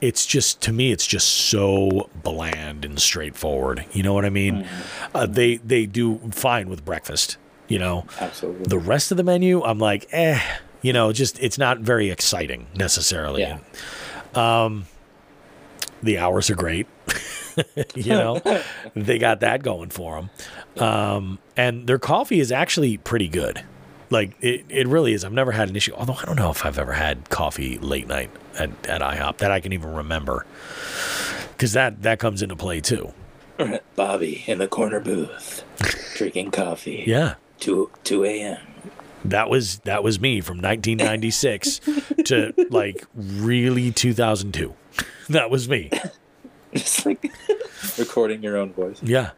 It's 0.04 0.26
just 0.26 0.60
to 0.62 0.72
me, 0.72 0.92
it's 0.92 1.06
just 1.06 1.26
so 1.28 2.10
bland 2.22 2.84
and 2.84 3.00
straightforward. 3.00 3.86
You 3.92 4.02
know 4.02 4.12
what 4.12 4.26
I 4.26 4.30
mean? 4.30 4.66
Uh, 5.14 5.24
they 5.24 5.56
they 5.56 5.86
do 5.86 6.18
fine 6.30 6.68
with 6.68 6.84
breakfast. 6.84 7.38
You 7.68 7.78
know, 7.78 8.04
Absolutely. 8.20 8.64
the 8.64 8.78
rest 8.78 9.10
of 9.10 9.16
the 9.16 9.22
menu, 9.22 9.62
I'm 9.62 9.78
like, 9.78 10.06
eh. 10.12 10.38
You 10.82 10.92
know, 10.92 11.12
just 11.12 11.38
it's 11.40 11.56
not 11.56 11.78
very 11.78 12.10
exciting 12.10 12.66
necessarily. 12.74 13.40
Yeah. 13.40 13.58
um 14.34 14.84
The 16.02 16.18
hours 16.18 16.50
are 16.50 16.54
great. 16.54 16.86
you 17.94 18.12
know, 18.12 18.42
they 18.94 19.18
got 19.18 19.40
that 19.40 19.62
going 19.62 19.88
for 19.88 20.16
them. 20.16 20.30
Um, 20.86 21.38
and 21.56 21.86
their 21.86 21.98
coffee 21.98 22.40
is 22.40 22.52
actually 22.52 22.98
pretty 22.98 23.28
good. 23.28 23.64
Like 24.14 24.36
it, 24.40 24.64
it 24.68 24.86
really 24.86 25.12
is. 25.12 25.24
I've 25.24 25.32
never 25.32 25.50
had 25.50 25.68
an 25.68 25.74
issue. 25.76 25.92
Although 25.94 26.14
I 26.14 26.24
don't 26.24 26.36
know 26.36 26.50
if 26.50 26.64
I've 26.64 26.78
ever 26.78 26.92
had 26.92 27.28
coffee 27.30 27.78
late 27.78 28.06
night 28.06 28.30
at, 28.56 28.70
at 28.86 29.00
IHOP 29.00 29.38
that 29.38 29.50
I 29.50 29.58
can 29.58 29.72
even 29.72 29.92
remember. 29.92 30.46
Because 31.50 31.72
that 31.72 32.02
that 32.02 32.20
comes 32.20 32.40
into 32.40 32.54
play 32.54 32.80
too. 32.80 33.12
Bobby 33.96 34.44
in 34.46 34.58
the 34.58 34.68
corner 34.68 35.00
booth, 35.00 35.64
drinking 36.16 36.52
coffee. 36.52 37.04
Yeah, 37.06 37.34
Two 37.58 37.90
two 38.04 38.24
a.m. 38.24 38.58
that 39.24 39.48
was 39.50 39.78
that 39.80 40.02
was 40.04 40.20
me 40.20 40.40
from 40.40 40.58
1996 40.58 41.80
to 42.26 42.52
like 42.70 43.04
really 43.14 43.90
2002. 43.90 44.74
That 45.28 45.50
was 45.50 45.68
me. 45.68 45.90
Just 46.74 47.06
like 47.06 47.32
recording 47.98 48.42
your 48.42 48.56
own 48.56 48.72
voice. 48.72 49.00
Yeah, 49.02 49.30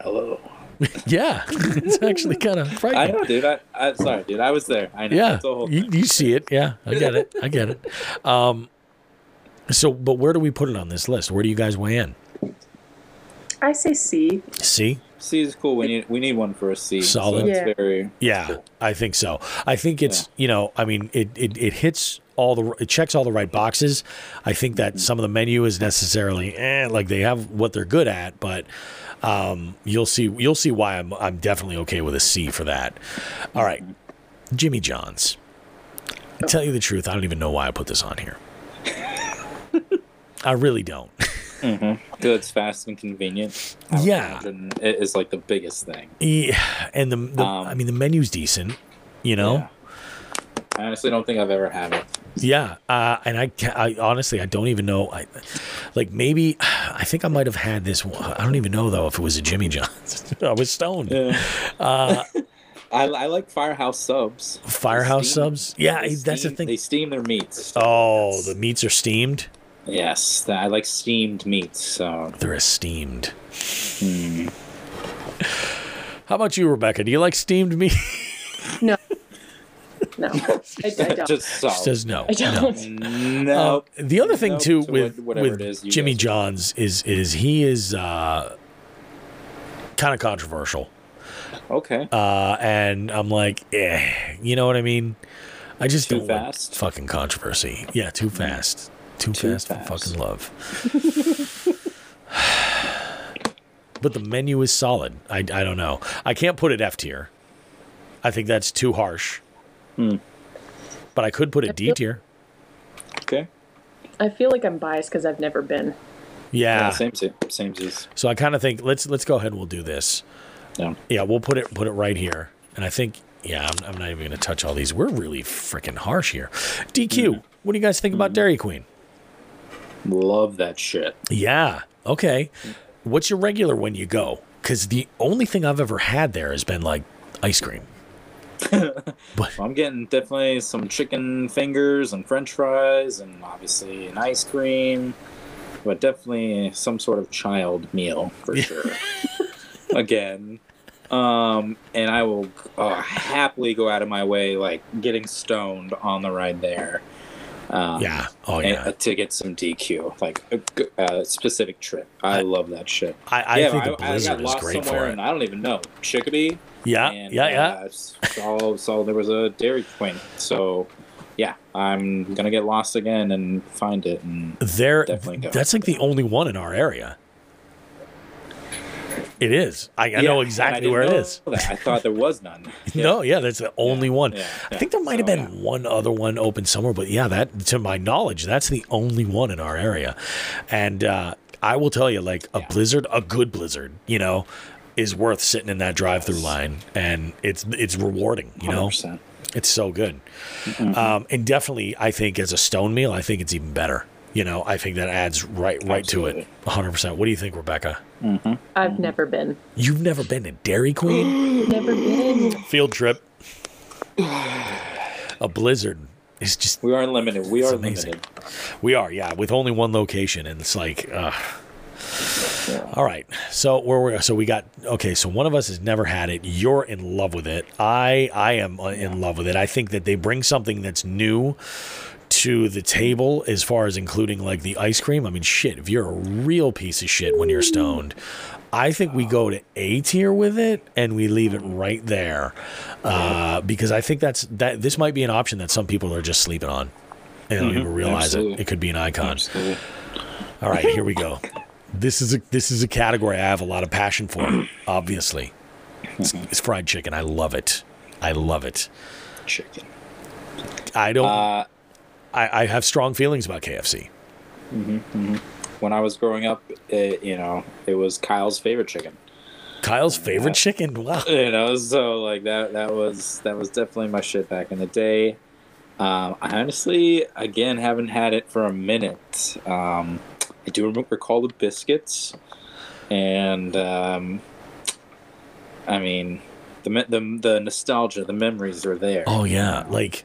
Hello. 0.00 0.38
yeah. 1.06 1.44
it's 1.48 2.02
actually 2.02 2.36
kind 2.36 2.58
of 2.58 2.84
I 2.84 3.06
know, 3.08 3.24
dude. 3.24 3.44
I, 3.44 3.60
I'm 3.74 3.96
sorry, 3.96 4.24
dude. 4.24 4.40
I 4.40 4.50
was 4.50 4.66
there. 4.66 4.90
I 4.94 5.08
know. 5.08 5.16
Yeah, 5.16 5.38
whole 5.38 5.70
you, 5.70 5.88
you 5.90 6.04
see 6.04 6.32
it. 6.34 6.48
Yeah, 6.50 6.74
I 6.86 6.94
get 6.94 7.14
it. 7.14 7.34
I 7.42 7.48
get 7.48 7.70
it. 7.70 7.84
Um, 8.24 8.68
so, 9.70 9.92
but 9.92 10.14
where 10.14 10.32
do 10.32 10.40
we 10.40 10.50
put 10.50 10.68
it 10.68 10.76
on 10.76 10.88
this 10.88 11.08
list? 11.08 11.30
Where 11.30 11.42
do 11.42 11.48
you 11.48 11.54
guys 11.54 11.76
weigh 11.76 11.96
in? 11.96 12.14
I 13.62 13.72
say 13.72 13.94
C. 13.94 14.42
C, 14.60 14.98
C 15.18 15.40
is 15.40 15.54
cool. 15.54 15.76
We 15.76 15.86
need 15.86 16.08
we 16.08 16.20
need 16.20 16.36
one 16.36 16.52
for 16.54 16.70
a 16.70 16.76
C. 16.76 17.00
Solid. 17.00 17.40
So 17.40 17.46
Yeah. 17.46 17.72
very 17.76 18.10
Yeah, 18.20 18.56
I 18.80 18.92
think 18.92 19.14
so. 19.14 19.40
I 19.66 19.76
think 19.76 20.02
it's 20.02 20.28
you 20.36 20.48
know, 20.48 20.72
I 20.76 20.84
mean, 20.84 21.10
it, 21.12 21.30
it 21.34 21.56
it 21.56 21.72
hits 21.72 22.20
all 22.36 22.54
the 22.54 22.70
it 22.78 22.88
checks 22.88 23.14
all 23.14 23.24
the 23.24 23.32
right 23.32 23.50
boxes. 23.50 24.04
I 24.44 24.52
think 24.52 24.76
that 24.76 25.00
some 25.00 25.18
of 25.18 25.22
the 25.22 25.28
menu 25.28 25.64
is 25.64 25.80
necessarily 25.80 26.54
eh, 26.56 26.88
like 26.90 27.08
they 27.08 27.20
have 27.20 27.50
what 27.50 27.72
they're 27.72 27.84
good 27.86 28.08
at, 28.08 28.38
but 28.38 28.66
um, 29.24 29.74
you'll 29.84 30.06
see 30.06 30.24
you'll 30.38 30.54
see 30.54 30.70
why 30.70 30.98
I'm 30.98 31.12
I'm 31.14 31.38
definitely 31.38 31.76
okay 31.78 32.00
with 32.00 32.14
a 32.14 32.20
C 32.20 32.50
for 32.50 32.64
that. 32.64 32.98
All 33.54 33.64
right, 33.64 33.82
Jimmy 34.54 34.80
John's. 34.80 35.36
To 36.40 36.46
tell 36.46 36.64
you 36.64 36.72
the 36.72 36.80
truth, 36.80 37.08
I 37.08 37.14
don't 37.14 37.24
even 37.24 37.38
know 37.38 37.50
why 37.50 37.68
I 37.68 37.70
put 37.70 37.86
this 37.86 38.02
on 38.02 38.18
here. 38.18 38.36
I 40.44 40.52
really 40.52 40.82
don't. 40.82 41.10
good. 41.62 41.98
It's 42.22 42.50
fast 42.50 42.86
and 42.88 42.98
convenient. 42.98 43.76
I 43.90 44.02
Yeah. 44.02 44.40
It 44.44 44.96
is 45.00 45.14
like 45.14 45.30
the 45.30 45.38
biggest 45.38 45.86
thing. 45.86 46.10
Yeah, 46.20 46.90
and 46.92 47.10
the, 47.10 47.16
the 47.16 47.44
Um, 47.44 47.66
I 47.66 47.74
mean 47.74 47.86
the 47.86 47.92
menu's 47.92 48.30
decent, 48.30 48.76
you 49.22 49.36
know. 49.36 49.54
Yeah. 49.54 49.68
I 50.76 50.84
honestly 50.86 51.08
don't 51.08 51.24
think 51.24 51.38
I've 51.38 51.50
ever 51.50 51.70
had 51.70 51.94
it. 51.94 52.04
Yeah, 52.36 52.76
uh, 52.88 53.18
and 53.24 53.38
I, 53.38 53.52
I 53.76 53.96
honestly 54.00 54.40
I 54.40 54.46
don't 54.46 54.66
even 54.68 54.86
know. 54.86 55.08
I 55.10 55.26
like 55.94 56.10
maybe 56.10 56.56
I 56.60 57.04
think 57.04 57.24
I 57.24 57.28
might 57.28 57.46
have 57.46 57.54
had 57.56 57.84
this. 57.84 58.04
I 58.04 58.42
don't 58.42 58.56
even 58.56 58.72
know 58.72 58.90
though 58.90 59.06
if 59.06 59.14
it 59.14 59.22
was 59.22 59.36
a 59.36 59.42
Jimmy 59.42 59.68
John's. 59.68 60.34
I 60.42 60.52
was 60.52 60.70
stoned. 60.70 61.10
I, 61.80 62.24
I 62.92 63.26
like 63.26 63.50
Firehouse 63.50 63.98
subs. 63.98 64.58
Firehouse 64.64 65.28
steam- 65.30 65.44
subs. 65.56 65.74
Yeah, 65.78 66.00
they 66.02 66.14
that's 66.14 66.42
the 66.42 66.50
thing. 66.50 66.66
They 66.66 66.76
steam 66.76 67.10
their 67.10 67.22
meats. 67.22 67.72
Oh, 67.76 68.30
That's- 68.30 68.46
the 68.46 68.54
meats 68.56 68.84
are 68.84 68.90
steamed. 68.90 69.46
yes, 69.86 70.42
that, 70.42 70.58
I 70.62 70.66
like 70.66 70.86
steamed 70.86 71.44
meats. 71.46 71.80
So 71.80 72.32
They're 72.38 72.54
esteemed. 72.54 73.32
How 76.26 76.36
about 76.36 76.56
you, 76.56 76.68
Rebecca? 76.68 77.04
Do 77.04 77.10
you 77.10 77.20
like 77.20 77.34
steamed 77.34 77.76
meat? 77.76 77.94
No. 78.80 78.96
No. 80.18 80.28
I, 80.32 80.60
I 80.86 80.90
don't. 81.14 81.26
just 81.28 81.60
She 81.60 81.70
says 81.70 82.04
no. 82.06 82.26
I 82.28 82.32
don't. 82.32 82.80
No. 83.44 83.84
the 83.96 84.20
other 84.20 84.36
thing 84.36 84.52
Nope 84.52 84.62
too 84.62 84.82
to 84.84 84.92
with 84.92 85.18
whatever 85.20 85.50
with 85.50 85.60
it 85.60 85.66
is 85.66 85.80
Jimmy 85.82 86.14
John's 86.14 86.72
is 86.76 87.02
is 87.02 87.32
he 87.34 87.62
is 87.64 87.94
uh, 87.94 88.56
kind 89.96 90.14
of 90.14 90.20
controversial. 90.20 90.88
okay. 91.70 92.08
uh, 92.12 92.56
and 92.60 93.10
I'm 93.10 93.28
like, 93.28 93.64
eh, 93.72 94.36
you 94.42 94.56
know 94.56 94.66
what 94.66 94.76
I 94.76 94.82
mean? 94.82 95.16
I 95.80 95.88
just 95.88 96.08
Too 96.08 96.18
don't 96.18 96.28
fast? 96.28 96.74
Fucking 96.76 97.06
controversy. 97.06 97.86
Yeah, 97.92 98.10
too 98.10 98.30
fast. 98.30 98.90
Too, 99.18 99.32
Too 99.32 99.52
fast, 99.52 99.68
for 99.68 99.74
fast. 99.74 100.04
fucking 100.04 100.20
love. 100.20 100.50
but 104.00 104.12
the 104.12 104.20
menu 104.20 104.60
is 104.62 104.70
solid. 104.72 105.14
I, 105.30 105.38
I 105.38 105.64
don't 105.64 105.76
know. 105.76 106.00
I 106.24 106.34
can't 106.34 106.56
put 106.56 106.72
it 106.72 106.80
F 106.80 106.96
tier. 106.96 107.30
I 108.22 108.30
think 108.30 108.46
that's 108.48 108.70
too 108.72 108.92
harsh. 108.94 109.40
Hmm. 109.96 110.16
But 111.14 111.24
I 111.24 111.30
could 111.30 111.52
put 111.52 111.64
a 111.64 111.72
D 111.72 111.92
tier. 111.92 112.20
okay. 113.22 113.48
I 114.20 114.28
feel 114.28 114.50
like 114.50 114.64
I'm 114.64 114.78
biased 114.78 115.10
because 115.10 115.24
I've 115.26 115.40
never 115.40 115.62
been. 115.62 115.94
Yeah. 116.52 116.78
Yeah. 116.78 116.90
Same. 116.90 117.14
Same. 117.14 117.34
Same. 117.48 117.74
as- 117.80 118.08
So 118.14 118.28
I 118.28 118.34
kind 118.34 118.54
of 118.54 118.62
think 118.62 118.82
let's 118.82 119.06
let's 119.08 119.24
go 119.24 119.36
ahead 119.36 119.48
and 119.52 119.56
we'll 119.56 119.66
do 119.66 119.82
this. 119.82 120.22
Yeah. 120.78 120.94
Yeah, 121.08 121.22
we'll 121.22 121.40
put 121.40 121.58
it 121.58 121.72
put 121.74 121.86
it 121.86 121.92
right 121.92 122.16
here. 122.16 122.50
And 122.76 122.84
I 122.84 122.90
think 122.90 123.20
yeah, 123.44 123.68
I'm, 123.68 123.84
I'm 123.86 123.98
not 123.98 124.06
even 124.10 124.18
going 124.18 124.30
to 124.30 124.36
touch 124.38 124.64
all 124.64 124.72
these. 124.74 124.94
We're 124.94 125.08
really 125.08 125.42
freaking 125.42 125.96
harsh 125.96 126.32
here. 126.32 126.48
DQ, 126.92 127.08
Mm-hmm. 127.08 127.40
what 127.62 127.72
do 127.72 127.78
you 127.78 127.82
guys 127.82 128.00
think 128.00 128.14
about 128.14 128.32
Dairy 128.32 128.56
Queen? 128.56 128.84
Love 130.06 130.56
that 130.58 130.78
shit. 130.78 131.14
Yeah. 131.30 131.82
Okay. 132.06 132.50
What's 133.04 133.30
your 133.30 133.38
regular 133.38 133.74
when 133.76 133.94
you 133.94 134.06
go? 134.06 134.40
Because 134.62 134.88
the 134.88 135.06
only 135.20 135.44
thing 135.44 135.64
I've 135.64 135.80
ever 135.80 135.98
had 135.98 136.32
there 136.32 136.52
has 136.52 136.64
been 136.64 136.82
like 136.82 137.02
ice 137.42 137.60
cream. 137.60 137.82
But 138.70 139.58
I'm 139.58 139.74
getting 139.74 140.06
definitely 140.06 140.60
some 140.60 140.88
chicken 140.88 141.48
fingers 141.48 142.12
and 142.12 142.26
French 142.26 142.52
fries, 142.52 143.20
and 143.20 143.42
obviously 143.44 144.06
an 144.08 144.18
ice 144.18 144.44
cream, 144.44 145.14
but 145.84 146.00
definitely 146.00 146.70
some 146.72 146.98
sort 146.98 147.18
of 147.18 147.30
child 147.30 147.92
meal 147.94 148.30
for 148.44 148.56
sure. 148.56 148.84
Again, 149.94 150.58
um, 151.10 151.76
and 151.94 152.10
I 152.10 152.22
will 152.24 152.48
uh, 152.78 152.94
happily 153.00 153.74
go 153.74 153.88
out 153.88 154.02
of 154.02 154.08
my 154.08 154.24
way, 154.24 154.56
like 154.56 154.82
getting 155.00 155.26
stoned 155.26 155.92
on 156.02 156.22
the 156.22 156.30
ride 156.30 156.60
there. 156.60 157.02
Um, 157.70 158.00
yeah. 158.02 158.26
Oh 158.46 158.58
and- 158.60 158.68
yeah. 158.70 158.82
uh, 158.84 158.92
to 158.92 159.14
get 159.14 159.32
some 159.32 159.54
DQ, 159.56 160.20
like 160.20 160.42
a, 160.52 161.00
uh, 161.00 161.24
specific 161.24 161.80
trip. 161.80 162.08
I, 162.22 162.38
I- 162.38 162.42
love 162.42 162.70
that 162.70 162.88
shit. 162.88 163.16
I, 163.28 163.42
I 163.42 163.58
yeah, 163.58 163.70
think 163.70 163.84
I, 163.84 163.88
the 163.90 164.02
I 164.02 164.08
Blizzard 164.08 164.30
got 164.32 164.40
is 164.40 164.44
lost 164.44 164.58
great 164.60 164.84
somewhere, 164.84 165.02
for 165.04 165.08
it. 165.08 165.12
and 165.12 165.20
I 165.20 165.30
don't 165.30 165.42
even 165.42 165.62
know 165.62 165.80
Chickadee. 166.02 166.58
Yeah. 166.84 167.10
and, 167.10 167.32
yeah. 167.32 167.48
Yeah. 167.48 167.68
Uh, 167.68 167.88
saw, 167.90 168.76
saw 168.76 169.02
there 169.04 169.14
was 169.14 169.28
a 169.28 169.50
Dairy 169.50 169.84
Queen, 169.98 170.16
so 170.36 170.86
yeah, 171.36 171.54
I'm 171.74 172.34
gonna 172.34 172.50
get 172.50 172.64
lost 172.64 172.94
again 172.96 173.30
and 173.32 173.64
find 173.64 174.04
it. 174.06 174.22
And 174.22 174.56
There. 174.58 175.04
definitely 175.04 175.38
go. 175.38 175.50
That's 175.50 175.72
like 175.72 175.84
the 175.84 175.98
only 175.98 176.22
one 176.22 176.46
in 176.48 176.56
our 176.56 176.72
area. 176.74 177.16
It 179.40 179.52
is. 179.52 179.90
I, 179.98 180.04
I 180.04 180.06
Yeah, 180.06 180.20
know 180.22 180.40
exactly 180.40 180.82
didn't 180.82 180.92
where 180.92 181.02
it 181.02 181.12
is. 181.12 181.40
that. 181.46 181.68
I 181.70 181.74
thought 181.76 182.02
there 182.02 182.12
was 182.12 182.40
none. 182.42 182.70
Yeah. 182.92 183.02
No, 183.04 183.22
yeah, 183.22 183.40
that's 183.40 183.58
the 183.58 183.72
only 183.76 184.08
one. 184.08 184.32
yeah, 184.32 184.46
I 184.70 184.76
think 184.76 184.92
there 184.92 185.02
might 185.02 185.18
have 185.18 185.26
been 185.26 185.40
yeah. 185.40 185.62
one 185.62 185.86
other 185.86 186.10
one 186.10 186.38
open 186.38 186.64
somewhere, 186.64 186.92
but 186.94 187.08
yeah, 187.08 187.26
that 187.28 187.60
to 187.66 187.78
my 187.78 187.98
knowledge, 187.98 188.44
that's 188.44 188.68
the 188.68 188.84
only 188.90 189.24
one 189.24 189.50
in 189.50 189.58
our 189.60 189.76
area. 189.76 190.16
And 190.70 191.02
uh, 191.04 191.34
I 191.62 191.76
will 191.76 191.90
tell 191.90 192.10
you, 192.10 192.20
like 192.22 192.46
a 192.54 192.60
blizzard, 192.60 193.06
a 193.12 193.20
good 193.20 193.50
blizzard, 193.50 193.92
you 194.06 194.18
know, 194.18 194.46
is 194.96 195.14
worth 195.14 195.40
sitting 195.40 195.68
in 195.68 195.78
that 195.78 195.94
drive-through 195.96 196.38
line, 196.40 196.78
and 196.94 197.32
it's 197.42 197.64
it's 197.70 197.96
rewarding. 197.96 198.52
You 198.62 198.70
know, 198.70 198.88
100%. 198.88 199.18
it's 199.54 199.68
so 199.68 199.90
good. 199.92 200.20
Um, 200.78 201.26
and 201.30 201.44
definitely, 201.46 201.94
I 201.98 202.10
think 202.10 202.38
as 202.38 202.52
a 202.52 202.56
stone 202.56 202.94
meal, 202.94 203.12
I 203.12 203.22
think 203.22 203.40
it's 203.40 203.52
even 203.54 203.72
better. 203.72 204.06
You 204.32 204.42
know, 204.44 204.64
I 204.66 204.76
think 204.78 204.96
that 204.96 205.08
adds 205.08 205.44
right 205.44 205.80
right 205.84 206.04
to 206.08 206.26
it, 206.26 206.30
Absolutely. 206.36 206.48
100. 206.64 206.92
percent 206.92 207.16
What 207.16 207.24
do 207.26 207.30
you 207.30 207.36
think, 207.36 207.54
Rebecca? 207.56 207.98
I've 208.74 208.98
never 208.98 209.26
been. 209.26 209.56
You've 209.76 210.00
never 210.00 210.24
been 210.24 210.44
to 210.44 210.52
Dairy 210.52 210.94
Queen? 210.94 211.68
Never 211.68 211.94
been. 211.94 212.52
Field 212.62 212.92
trip. 212.92 213.22
A 214.18 215.48
blizzard 215.48 215.98
is 216.40 216.56
just 216.56 216.82
We 216.82 216.94
are 216.94 217.06
limited. 217.06 217.46
We 217.50 217.64
are 217.64 217.74
amazing. 217.74 218.12
limited. 218.12 218.28
We 218.80 218.94
are, 218.94 219.12
yeah, 219.12 219.34
with 219.34 219.52
only 219.52 219.72
one 219.72 219.92
location, 219.92 220.46
and 220.46 220.60
it's 220.60 220.74
like, 220.74 221.08
uh. 221.12 221.32
Yeah. 222.68 222.88
all 222.94 223.04
right. 223.04 223.26
So 223.50 223.78
where 223.80 224.00
we 224.00 224.18
so 224.18 224.34
we 224.34 224.44
got 224.46 224.64
okay. 224.84 225.14
So 225.14 225.28
one 225.28 225.46
of 225.46 225.54
us 225.54 225.68
has 225.68 225.80
never 225.80 226.04
had 226.04 226.30
it. 226.30 226.42
You're 226.44 226.82
in 226.84 227.16
love 227.16 227.34
with 227.34 227.46
it. 227.46 227.66
I 227.78 228.30
I 228.32 228.52
am 228.54 228.80
uh, 228.80 228.88
in 228.88 229.20
love 229.20 229.38
with 229.38 229.46
it. 229.46 229.56
I 229.56 229.66
think 229.66 229.90
that 229.90 230.04
they 230.04 230.14
bring 230.14 230.42
something 230.42 230.82
that's 230.82 231.04
new 231.04 231.56
to 232.30 232.68
the 232.68 232.82
table 232.82 233.44
as 233.46 233.62
far 233.62 233.86
as 233.86 233.96
including 233.96 234.42
like 234.42 234.62
the 234.62 234.76
ice 234.76 235.00
cream. 235.00 235.26
I 235.26 235.30
mean, 235.30 235.42
shit. 235.42 235.78
If 235.78 235.88
you're 235.88 236.08
a 236.08 236.12
real 236.12 236.72
piece 236.72 237.02
of 237.02 237.10
shit 237.10 237.38
when 237.38 237.48
you're 237.48 237.62
stoned. 237.62 238.14
I 238.72 238.90
think 238.90 239.14
we 239.14 239.24
go 239.24 239.50
to 239.50 239.60
A 239.76 240.00
tier 240.00 240.32
with 240.32 240.58
it 240.58 240.84
and 240.96 241.14
we 241.14 241.28
leave 241.28 241.54
it 241.54 241.60
right 241.60 242.04
there, 242.04 242.52
uh, 243.04 243.60
because 243.60 243.92
I 243.92 244.00
think 244.00 244.20
that's 244.20 244.48
that. 244.50 244.82
This 244.82 244.98
might 244.98 245.14
be 245.14 245.22
an 245.22 245.30
option 245.30 245.58
that 245.58 245.70
some 245.70 245.86
people 245.86 246.12
are 246.12 246.22
just 246.22 246.40
sleeping 246.40 246.68
on, 246.68 246.90
and 247.50 247.60
don't 247.60 247.70
even 247.70 247.94
realize 247.94 248.34
it. 248.34 248.58
It 248.58 248.66
could 248.66 248.80
be 248.80 248.90
an 248.90 248.96
icon. 248.96 249.28
Absolutely. 249.32 249.76
All 250.60 250.70
right, 250.70 250.84
here 250.84 251.04
we 251.04 251.14
go. 251.14 251.38
This 251.98 252.20
is 252.20 252.34
a 252.34 252.38
this 252.50 252.70
is 252.70 252.82
a 252.82 252.88
category 252.88 253.36
I 253.36 253.40
have 253.40 253.60
a 253.60 253.64
lot 253.64 253.82
of 253.82 253.90
passion 253.90 254.28
for. 254.28 254.66
Obviously, 254.86 255.52
it's, 256.18 256.34
it's 256.34 256.60
fried 256.60 256.86
chicken. 256.86 257.14
I 257.14 257.20
love 257.20 257.54
it. 257.54 257.84
I 258.20 258.32
love 258.32 258.64
it. 258.64 258.88
Chicken. 259.46 259.84
I 260.94 261.12
don't. 261.12 261.26
Uh, 261.26 261.64
I, 262.32 262.62
I 262.62 262.66
have 262.66 262.84
strong 262.84 263.14
feelings 263.14 263.46
about 263.46 263.62
KFC. 263.62 264.08
when 265.80 265.92
I 265.92 266.00
was 266.00 266.16
growing 266.16 266.46
up, 266.46 266.62
it, 266.88 267.22
you 267.22 267.36
know, 267.36 267.64
it 267.86 267.94
was 267.94 268.18
Kyle's 268.18 268.58
favorite 268.58 268.88
chicken. 268.88 269.16
Kyle's 269.82 270.16
favorite 270.16 270.54
chicken. 270.54 271.04
Wow. 271.04 271.22
you 271.28 271.50
know 271.50 271.76
so 271.76 272.22
like 272.22 272.44
that 272.44 272.72
that 272.72 272.94
was 272.94 273.40
that 273.40 273.56
was 273.56 273.68
definitely 273.68 274.08
my 274.08 274.22
shit 274.22 274.48
back 274.48 274.72
in 274.72 274.78
the 274.78 274.86
day 274.86 275.36
um, 276.00 276.36
i 276.40 276.58
honestly 276.58 277.26
again 277.36 277.76
haven't 277.76 278.08
had 278.08 278.32
it 278.32 278.48
for 278.48 278.64
a 278.64 278.72
minute 278.72 279.58
um, 279.66 280.18
i 280.66 280.70
do 280.70 280.90
recall 281.10 281.42
the 281.42 281.52
biscuits 281.54 282.34
and 283.10 283.76
um, 283.76 284.40
i 285.86 285.98
mean 285.98 286.40
the, 286.84 286.90
the 287.08 287.38
the 287.40 287.60
nostalgia 287.60 288.24
the 288.24 288.32
memories 288.32 288.84
are 288.84 288.96
there 288.98 289.24
Oh 289.26 289.44
yeah. 289.44 289.84
Like, 289.88 290.24